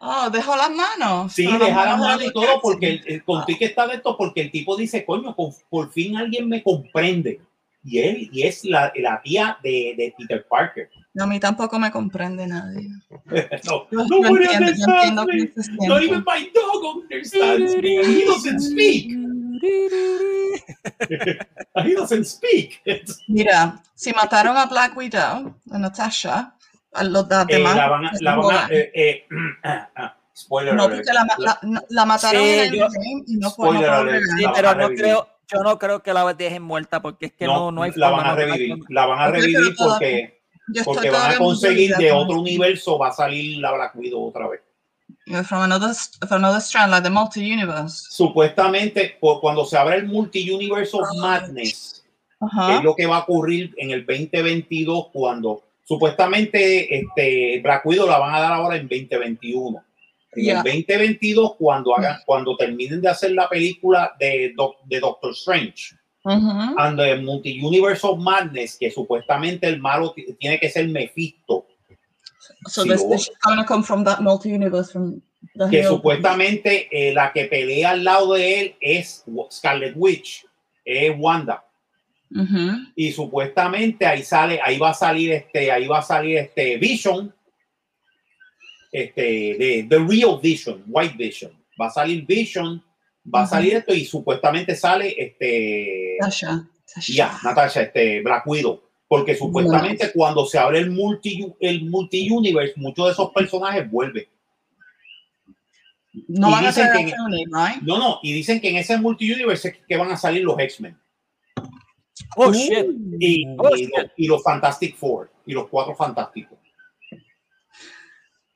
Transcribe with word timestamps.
Oh, 0.01 0.29
dejó 0.29 0.55
las 0.55 0.71
manos. 0.71 1.33
Sí, 1.33 1.43
deja 1.43 1.85
la 1.85 1.97
manos 1.97 1.99
mano 1.99 2.23
y 2.23 2.33
todo, 2.33 2.59
porque 2.61 2.89
el, 2.89 3.03
el 3.05 3.23
contigo 3.23 3.59
está 3.61 3.87
de 3.87 3.95
esto, 3.95 4.15
porque 4.17 4.41
el 4.41 4.51
tipo 4.51 4.75
dice, 4.75 5.05
coño, 5.05 5.35
por, 5.35 5.53
por 5.69 5.91
fin 5.91 6.17
alguien 6.17 6.47
me 6.47 6.61
comprende. 6.61 7.41
Y 7.83 7.99
él, 7.99 8.29
y 8.31 8.43
es 8.43 8.65
la, 8.65 8.91
la 8.95 9.21
tía 9.21 9.57
de, 9.63 9.93
de 9.95 10.13
Peter 10.17 10.45
Parker. 10.49 10.89
A 11.17 11.27
mí 11.27 11.39
tampoco 11.39 11.79
me 11.79 11.91
comprende 11.91 12.45
nadie. 12.47 12.89
No, 13.63 13.87
Yo, 13.91 13.91
yo 13.91 14.05
nobody 14.05 14.45
entiendo, 14.45 15.25
que 15.25 15.37
me. 15.37 15.87
Not 15.87 16.03
even 16.03 16.23
my 16.25 16.51
dog 16.53 17.03
understands 17.03 17.75
me. 17.77 18.03
He 18.03 18.25
doesn't 18.25 18.59
speak. 18.59 19.11
He 21.83 21.93
doesn't 21.95 22.25
speak. 22.25 22.81
Mira, 23.27 23.81
si 23.93 24.11
mataron 24.13 24.57
a 24.57 24.65
Black 24.65 24.95
Widow, 24.97 25.55
a 25.71 25.77
Natasha, 25.77 26.54
a 26.95 27.03
los 27.03 27.23
Eh, 27.25 27.45
demás. 27.49 27.75
la 27.75 27.87
van 27.89 28.05
a, 28.05 28.11
la 28.19 28.35
van 28.35 28.55
a, 28.57 28.67
eh, 28.71 28.91
eh, 28.93 29.25
ah, 29.63 29.89
ah, 29.95 30.15
spoiler 30.35 30.73
no, 30.75 30.83
alert. 30.83 30.97
porque 31.05 31.13
la, 31.13 31.27
la, 31.37 31.83
la- 31.89 32.05
mataron 32.05 32.41
Sí, 32.41 32.49
en 32.49 32.59
el 32.59 32.71
yo- 32.79 32.87
game 32.89 33.23
y 33.27 33.35
no 33.37 33.51
fue 33.51 33.67
no 33.67 33.71
Spoiler 33.73 33.89
alert. 33.89 34.23
Sí, 34.37 34.45
pero 34.53 34.75
no 34.75 34.87
creo, 34.89 35.27
yo 35.47 35.63
no 35.63 35.79
creo 35.79 36.01
que 36.03 36.13
la 36.13 36.33
dejen 36.33 36.63
muerta 36.63 37.01
porque 37.01 37.27
es 37.27 37.33
que 37.33 37.45
no, 37.45 37.71
no, 37.71 37.83
hay 37.83 37.91
la 37.95 38.09
forma. 38.09 38.23
van 38.23 38.31
a 38.31 38.35
no, 38.35 38.47
no 38.47 38.53
revivir. 38.53 38.83
La 38.89 39.05
van 39.05 39.19
a 39.19 39.27
revivir 39.27 39.75
porque, 39.77 40.41
porque 40.83 41.09
van 41.09 41.31
a 41.31 41.37
conseguir 41.37 41.95
de 41.95 42.11
otro 42.11 42.39
universo, 42.39 42.97
va 42.97 43.09
a 43.09 43.11
salir 43.11 43.59
la 43.59 43.71
Black 43.73 43.95
Widow 43.95 44.27
otra 44.29 44.47
vez. 44.47 44.61
From 45.47 45.61
another, 45.63 45.91
from 46.27 46.43
another 46.43 46.61
strand, 46.61 46.91
like 46.91 47.03
the 47.03 47.09
multi-universe. 47.09 48.07
Supuestamente, 48.11 49.17
por 49.19 49.39
cuando 49.41 49.65
se 49.65 49.75
abre 49.77 49.95
el 49.97 50.05
Multi-Universe 50.05 50.95
of 50.95 51.03
Ah. 51.03 51.21
Madness, 51.21 52.03
que 52.39 52.45
Ajá. 52.45 52.75
es 52.77 52.83
lo 52.83 52.95
que 52.95 53.07
va 53.07 53.17
a 53.17 53.19
ocurrir 53.21 53.73
en 53.77 53.89
el 53.89 54.05
2022 54.05 55.07
cuando 55.11 55.63
supuestamente 55.85 56.93
este 56.97 57.59
Black 57.61 57.85
Widow 57.85 58.07
la 58.07 58.17
van 58.19 58.35
a 58.35 58.39
dar 58.41 58.53
ahora 58.53 58.75
en 58.75 58.87
2021. 58.87 59.83
En 60.33 60.43
Ya. 60.43 60.57
el 60.57 60.63
2022 60.63 61.55
cuando 61.57 61.95
hagan 61.97 62.19
cuando 62.25 62.57
terminen 62.57 62.99
de 63.01 63.07
hacer 63.07 63.31
la 63.31 63.47
película 63.47 64.13
de, 64.19 64.51
Doc- 64.55 64.83
de 64.83 64.99
Doctor 64.99 65.31
Strange 65.31 65.95
Ujú. 66.25 66.75
and 66.77 66.99
the 66.99 67.15
Multi-Universe 67.17 68.05
of 68.05 68.19
Madness 68.19 68.75
que 68.77 68.91
supuestamente 68.91 69.67
el 69.67 69.79
malo 69.79 70.13
tiene 70.39 70.59
que 70.59 70.69
ser 70.69 70.89
Mephisto 70.89 71.65
So 72.67 72.83
Sí, 72.83 72.89
this, 72.89 73.01
lo- 73.01 73.55
to 73.55 73.65
come 73.65 73.83
from 73.83 74.03
that 74.03 74.19
multi-universe 74.19 74.91
from 74.91 75.21
the 75.55 75.69
que 75.69 75.79
Hill. 75.79 75.87
supuestamente 75.87 76.89
eh, 76.91 77.13
la 77.13 77.31
que 77.31 77.45
pelea 77.45 77.91
al 77.91 78.03
lado 78.03 78.33
de 78.33 78.59
él 78.59 78.75
es 78.81 79.23
Scarlet 79.51 79.93
Witch 79.95 80.45
es 80.83 81.13
Wanda 81.17 81.63
Ujú. 82.31 82.87
y 82.95 83.11
supuestamente 83.11 84.05
ahí 84.05 84.23
sale, 84.23 84.59
ahí 84.61 84.77
va 84.79 84.89
a 84.89 84.93
salir 84.93 85.31
este, 85.31 85.71
ahí 85.71 85.87
va 85.87 85.99
a 85.99 86.01
salir 86.01 86.37
este 86.37 86.77
Vision, 86.77 87.33
este, 88.91 89.21
de 89.21 89.85
The 89.89 89.99
Real 89.99 90.39
Vision, 90.41 90.83
White 90.87 91.15
Vision, 91.17 91.51
va 91.79 91.87
a 91.87 91.91
salir 91.91 92.25
Vision, 92.25 92.83
va 93.33 93.41
a 93.41 93.43
Ujú. 93.43 93.49
salir 93.51 93.73
esto 93.75 93.93
y 93.93 94.05
supuestamente 94.05 94.75
sale 94.75 95.13
este, 95.17 96.17
Tasha. 96.19 96.67
Tasha. 96.93 97.13
ya, 97.13 97.37
Natasha, 97.43 97.83
este 97.83 98.21
Black 98.21 98.45
Widow, 98.47 98.81
porque 99.07 99.35
supuestamente 99.35 100.11
cuando 100.13 100.45
se 100.45 100.57
abre 100.57 100.79
el 100.79 100.91
multi, 100.91 101.45
el 101.59 101.85
multi 101.85 102.29
universe, 102.29 102.73
muchos 102.77 103.05
de 103.05 103.11
esos 103.11 103.31
personajes 103.31 103.89
vuelven. 103.89 104.25
No 106.29 106.49
y 106.49 106.51
van 106.53 106.65
a 106.65 106.71
traer 106.71 107.05
que- 107.05 107.13
a 107.13 107.15
Tony, 107.17 107.45
right? 107.45 107.81
No, 107.81 107.97
no, 107.99 108.19
y 108.23 108.31
dicen 108.33 108.59
que 108.61 108.69
en 108.69 108.77
ese 108.77 108.97
multi 108.97 109.31
universe 109.31 109.67
es 109.69 109.77
que 109.87 109.97
van 109.97 110.11
a 110.11 110.17
salir 110.17 110.43
los 110.43 110.57
X-Men 110.57 110.97
Oh, 112.37 112.53
shit. 112.53 112.85
y, 113.19 113.45
Oh, 113.57 113.75
y 113.75 113.81
shit. 113.85 113.89
los, 113.95 114.05
y 114.17 114.27
los 114.27 114.43
Fantastic 114.43 114.95
Four 114.95 115.29
y 115.45 115.53
los 115.53 115.67
cuatro 115.67 115.95
fantásticos. 115.95 116.57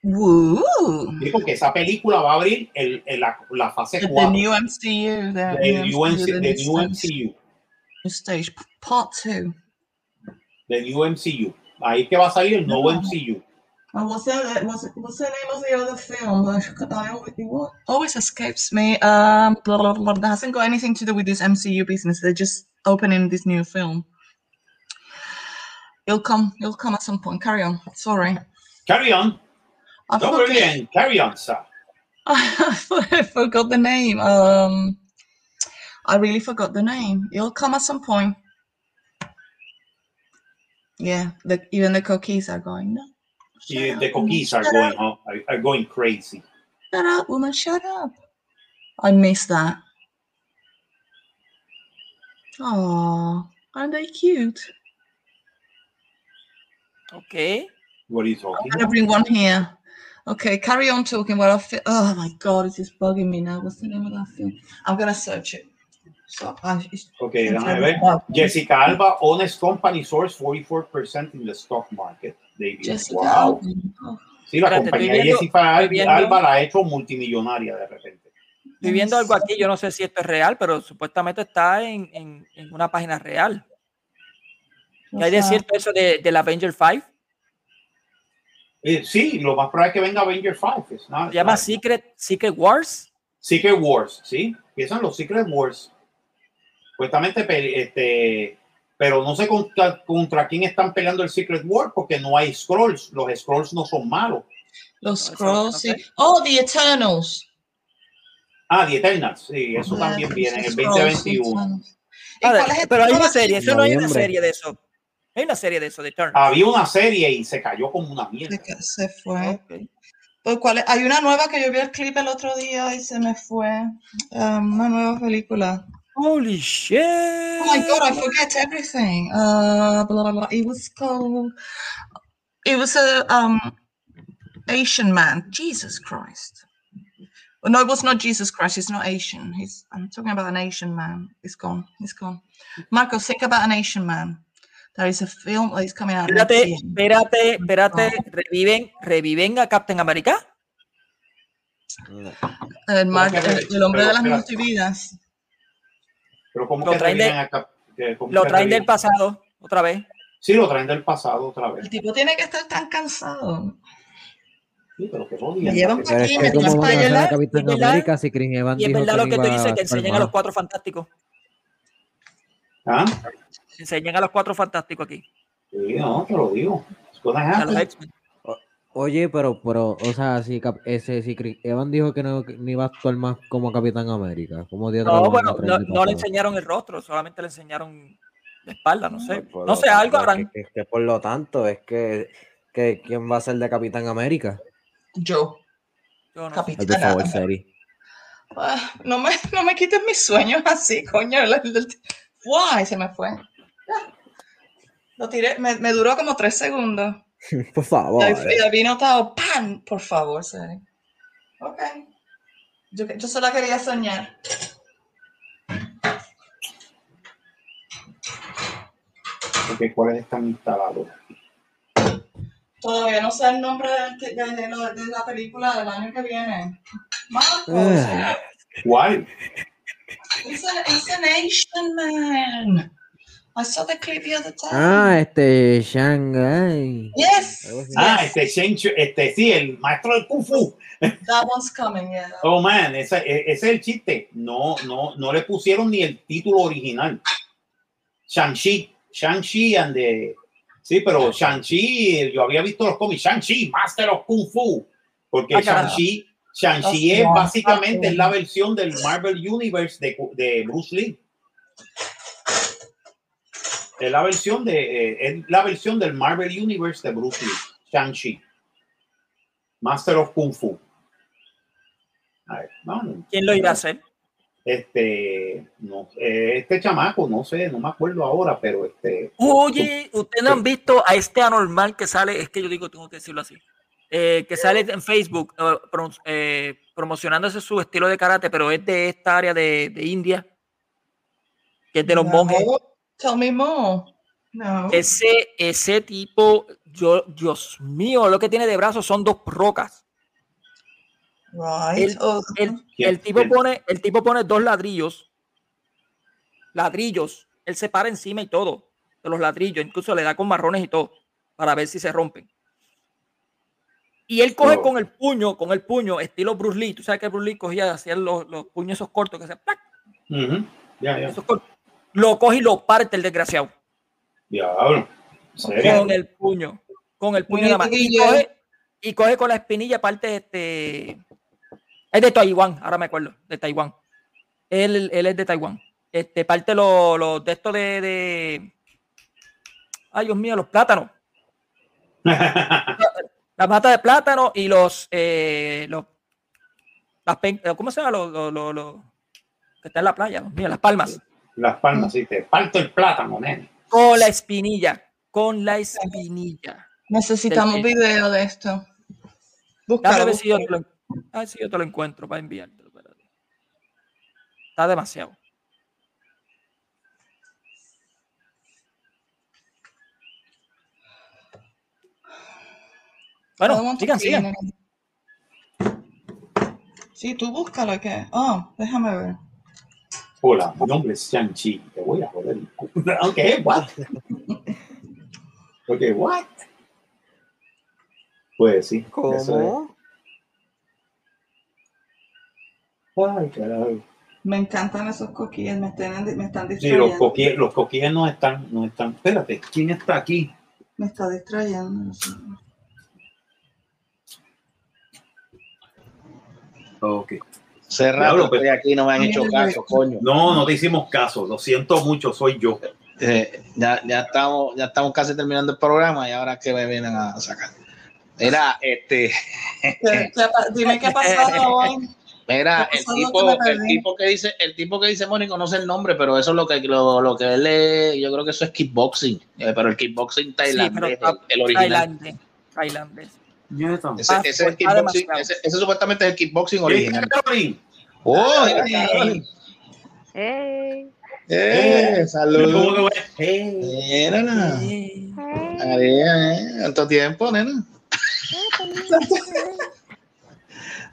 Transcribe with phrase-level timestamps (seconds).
[0.02, 0.64] Woo.
[1.22, 4.32] Sí, porque esa película va a abrir el, el- la, la fase The, the 4
[4.32, 5.34] new MCU.
[5.34, 6.90] The del MCU, the del stage.
[6.90, 7.36] MCU.
[8.06, 8.56] Stage.
[8.82, 9.54] Part two.
[10.70, 11.54] Del new MCU.
[11.82, 13.42] ahí que va a salir el nuevo MCU.
[13.94, 14.64] Oh, what's that?
[14.64, 16.48] What's, what's the name of the other film?
[16.48, 17.34] I always,
[17.88, 18.98] always escapes me.
[19.00, 22.22] Um, blah, blah, blah, that hasn't got anything to do with this MCU business.
[22.22, 24.06] They're just opening this new film.
[26.08, 26.54] You'll come.
[26.60, 27.42] You'll come at some point.
[27.42, 27.80] Carry on.
[27.94, 28.38] Sorry.
[28.88, 29.40] Carry on.
[30.10, 31.58] I forgot, worry, carry on, sir.
[32.26, 34.20] I forgot the name.
[34.20, 34.98] Um,
[36.08, 37.30] I really forgot the name.
[37.32, 38.36] It'll come at some point.
[40.98, 42.96] Yeah, the, even the cookies are going.
[42.96, 43.06] No,
[43.68, 46.44] Yeah, the cookies are going are, are going crazy.
[46.92, 47.52] Shut up, woman.
[47.54, 48.12] Shut up.
[49.02, 49.78] I missed that.
[52.62, 54.60] Oh, aren't they cute?
[57.14, 57.66] Ok.
[58.10, 58.90] What are you talking I'm talking gonna about?
[58.92, 59.70] bring one here.
[60.28, 63.42] Okay, carry on talking while I fi- Oh my god, it is just bugging me
[63.42, 63.62] now.
[63.62, 64.54] What's the name of that film?
[64.86, 65.66] I'm gonna search it.
[66.28, 67.96] So I, it's- Ok, déjame ver.
[67.96, 68.18] Eh?
[68.30, 72.38] Jessica Alba, Honest Company source 44% in the stock market.
[72.60, 72.84] David.
[72.84, 73.60] Jessica wow.
[73.60, 73.62] Alba.
[74.46, 78.29] Sí, la Espérate, compañía Jessica Alba, Alba la ha hecho multimillonaria de repente.
[78.80, 82.10] Estoy viendo algo aquí, yo no sé si esto es real, pero supuestamente está en,
[82.14, 83.66] en- en una página real.
[85.12, 87.06] ¿Y hay de cierto eso de, del Avenger 5?
[88.82, 90.88] Eh, sí, lo más probable es que venga Avenger 5.
[90.92, 91.58] es nada- Se llama.
[91.58, 93.12] Secret, Secret Wars.
[93.38, 94.56] Secret Wars, ¿sí?
[94.70, 95.92] Empiezan los Secret Wars.
[96.92, 97.46] Supuestamente,
[97.82, 98.58] este,
[98.98, 103.12] pero no sé contra, contra quién están peleando el Secret War porque no hay scrolls.
[103.12, 104.44] Los scrolls no son malos.
[105.02, 105.82] Los no Scrolls.
[105.82, 105.96] sé.
[105.96, 106.06] sí.
[106.16, 107.49] Oh, The Eternals.
[108.70, 111.50] Ah, The Eternals, sí, eso Yeah, también viene en el Scrolls, 2021.
[111.50, 111.98] Eternals.
[112.42, 114.80] ¿Y Ah, pero hay una serie, eso no hay una serie de eso.
[115.36, 116.32] Hay una serie de eso, de Turn.
[116.36, 118.58] Había una serie y se cayó como una mierda.
[118.80, 119.50] Se, fue.
[119.50, 119.74] Ok.
[120.44, 120.84] Pues, ¿cuál?
[120.88, 123.70] Hay una nueva que yo vi el clip el otro día y se me fue.
[124.32, 125.86] Um, una nueva película.
[126.16, 127.00] Holy shit.
[127.02, 129.32] Oh my god, I forget everything.
[129.32, 130.48] Uh, blah, blah, blah.
[130.52, 131.52] It was called.
[132.66, 133.60] It was a um
[134.68, 135.46] Asian man.
[135.50, 136.66] Jesus Christ.
[137.62, 138.76] Well, no, it was not Jesus Christ.
[138.78, 139.54] He's not Asian.
[139.54, 139.86] He's.
[139.92, 141.30] I'm talking about an Asian man.
[141.44, 141.86] He's gone.
[142.00, 142.42] He's gone.
[142.90, 144.40] Marco, think about an Asian man.
[144.96, 146.30] There is a film that is coming out.
[146.30, 148.12] Espérate, espérate, espérate.
[148.32, 150.36] Reviven, reviven a Captain America.
[152.88, 154.36] El, mar- ¿Cómo el- el hombre de pero, las espera.
[154.38, 155.20] multividas.
[156.54, 157.70] Pero como Lo que traen de- acá?
[157.96, 160.04] Que- ¿cómo Lo que traen del pasado, otra vez.
[160.40, 161.84] Sí, lo traen del pasado otra vez.
[161.84, 163.76] El tipo tiene que estar tan cansado.
[165.00, 165.76] Sí, pero que Me jodían.
[165.76, 167.30] llevan Pero para es aquí, que me ¿cómo llevan van a para hacer a allá.
[167.30, 167.90] Capitán ¿Y es verdad?
[167.90, 169.84] América si Chris Evans Y es dijo verdad que lo que tú dices, que a
[169.84, 171.08] enseñan a los cuatro fantásticos.
[172.86, 173.06] ¿Ah?
[173.78, 175.24] Enseñan a los cuatro fantásticos aquí.
[175.72, 176.86] Sí, no, te lo digo.
[178.92, 182.70] Oye, pero, pero, o sea, si, Cap- ese, si Chris Evans dijo que no, no
[182.70, 185.56] iba a actuar más como Capitán América, ¿cómo diablos lo No, bueno,
[185.88, 188.20] no, le enseñaron el rostro, solamente le enseñaron
[188.66, 189.44] la espalda, no sé.
[189.44, 190.42] Por No sé, algo habrán.
[190.42, 192.32] Es que, es que por lo tanto, es que,
[192.74, 194.60] que ¿quién va a ser de Capitán América?
[195.16, 195.60] Yo,
[196.36, 197.16] Yo no capitana.
[198.56, 201.40] Ah, no, me, no me quites mis sueños así, coño.
[202.44, 202.86] ¡Guay!
[202.86, 203.30] Se me fue.
[205.18, 207.16] Lo tiré, me, me duró como tres segundos.
[207.74, 208.24] Por favor.
[208.26, 209.82] Y vino todo, ¡pam!
[209.84, 210.80] Por favor, Sari.
[211.62, 211.82] Ok.
[212.92, 214.38] Yo, yo solo quería soñar.
[219.68, 221.08] Porque cuáles están instalados.
[222.82, 223.90] Todavía no sé el nombre
[224.22, 226.80] de, de- de lo- de la película del año que viene.
[227.30, 228.38] Marcos, Ah.
[228.84, 229.28] ¿Cuál?
[230.46, 232.92] it's, a- it's an Asian man.
[233.58, 234.72] I saw the clip the other time.
[234.72, 237.12] Ah, este, Shanghai.
[237.18, 237.68] Yes.
[237.98, 240.78] Ah, yes, este Shenchu, este sí, el maestro del Kung Fu.
[241.02, 242.30] that one's coming, yeah.
[242.44, 244.30] Oh man, ese, ese es el chiste.
[244.34, 247.22] No, no, no le pusieron ni el título original.
[248.30, 250.36] Shang-Chi, Shang-Chi and the...
[250.82, 254.88] Sí, pero Shang-Chi, yo había visto los cómics, Shang-Chi, Master of Kung Fu.
[255.30, 255.62] Porque Ah.
[255.62, 256.26] Shang-Chi,
[256.56, 258.14] Shang-Chi es Hostia, básicamente hostia.
[258.24, 261.20] la versión del Marvel Universe de, de Bruce Lee.
[264.00, 267.52] Es la versión de eh, es la versión del Marvel Universe de Bruce Lee,
[267.92, 268.42] Shang-Chi.
[269.82, 270.80] Master of Kung Fu.
[272.48, 272.70] A ver,
[273.30, 274.02] ¿Quién lo irá a hacer?
[274.74, 280.44] Este, no, eh, este chamaco, no sé, no me acuerdo ahora, pero este, Oye, ustedes
[280.44, 283.42] no han visto a este anormal que sale, es que yo digo, tengo que decirlo
[283.42, 283.56] así,
[284.12, 285.78] eh, que sale en Facebook eh,
[286.26, 290.48] eh, promocionándose su estilo de karate, pero es de esta área de, de India,
[291.92, 292.64] que es de los No, monjes.
[293.18, 294.04] Tell me more.
[294.54, 294.90] No.
[294.92, 300.06] Ese, ese tipo, yo, Dios mío, lo que tiene de brazos son dos rocas.
[301.54, 302.10] Right.
[302.10, 302.42] El, Oh,
[302.98, 305.32] el- tipo pone, el tipo pone dos ladrillos,
[306.74, 308.90] ladrillos, él se para encima y todo
[309.24, 311.12] de los ladrillos, incluso le da con marrones y todo.
[311.56, 312.50] para ver si se rompen.
[314.28, 314.82] Y él coge Oh.
[314.82, 316.94] con el puño, con el puño, estilo Bruce Lee.
[316.94, 319.48] Tú sabes que Bruce Lee cogía, hacía los, los puños esos cortos que
[321.02, 321.20] ya.
[321.28, 321.68] esos cortos.
[322.14, 323.70] Lo coge y lo parte el desgraciado.
[324.48, 325.06] Diablo.
[325.62, 326.82] Con el puño.
[327.18, 327.90] Con el puño nada más.
[327.92, 328.50] Y coge,
[329.02, 331.20] y coge con la espinilla parte este.
[332.12, 333.94] Es de Taiwán, ahora me acuerdo, de Taiwán.
[334.70, 335.82] Él, él es de Taiwán.
[336.12, 338.74] Este, parte los los de esto de, de.
[340.12, 341.10] Ay, Dios mío, los plátanos.
[342.24, 345.08] La mata de plátano y los.
[345.12, 346.06] Eh, los
[347.26, 348.12] las pen- ¿Cómo se llama?
[348.18, 348.96] Los, los, los- los-
[349.82, 351.22] que está en la playa, Dios mío, las palmas.
[351.56, 353.70] Las palmas, sí, te parto el plátano, nene.
[353.88, 355.06] Con la espinilla.
[355.30, 356.88] Con la espinilla.
[357.10, 358.86] Necesitamos video de esto.
[359.88, 360.32] Búscalo.
[361.10, 362.88] Ver si yo, te lo, a ver si yo te lo encuentro para enviártelo.
[362.90, 363.24] espérate.
[364.70, 365.36] Está demasiado.
[373.58, 374.54] Bueno, sigan, sigan.
[377.14, 378.00] Sí, tú búscalo.
[378.00, 378.26] ¿qué?
[378.32, 379.36] Oh, déjame ver.
[380.42, 381.80] Hola, mi nombre es Shang-Chi.
[381.94, 382.58] Te voy a joder.
[383.22, 383.90] Ok, what?
[385.88, 386.46] Ok, what?
[388.58, 389.00] Pues sí.
[389.00, 389.84] eso ¿Cómo?
[389.89, 389.89] es.
[393.16, 394.02] Ay, carajo.
[394.44, 395.78] Me encantan esos coquillas.
[395.80, 397.18] Me están, me están Sí, los distrayendo.
[397.18, 399.12] coquilles, los coquilles no están, no están.
[399.12, 400.52] Espérate, ¿quién está aquí?
[400.98, 402.14] Me está distrayendo.
[407.02, 407.34] Ok.
[407.98, 408.62] Diablo, pues.
[408.62, 410.20] estoy aquí, no me han hecho caso, coño.
[410.22, 411.48] No, no te hicimos caso.
[411.48, 412.80] Lo siento mucho, soy yo.
[413.20, 417.16] Eh, ya, ya, estamos, ya estamos casi terminando el programa y ahora que me vienen
[417.16, 417.70] a sacar.
[418.40, 419.32] Mira, este,
[419.82, 422.10] ¿Qué- qué pa- Dime qué ha pasado hoy.
[422.50, 425.78] Mira, ¿Qué el tipo, el tipo que dice, el tipo que dice Mónico no sé
[425.78, 428.52] el nombre, pero eso es lo que lo, lo que él es, yo creo que
[428.52, 431.90] eso es kickboxing, eh, pero el kickboxing Sí, tailandés, pero el, el original.
[431.90, 432.36] Tailandés.
[432.74, 433.28] Tailandés.
[434.18, 437.30] Ese, Ah, ese es está kickboxing, ese, ese supuestamente es el kickboxing original.
[438.24, 438.66] ¡Oh!
[438.86, 439.44] Hey.
[440.34, 441.12] Hey,
[441.48, 442.14] ¡Eh!
[442.16, 443.10] ¿Cómo ¡Salud!
[443.38, 445.34] Mira, Sí.
[445.36, 445.36] hey.
[445.38, 447.86] eh, ¿Cuánto tiempo, nena?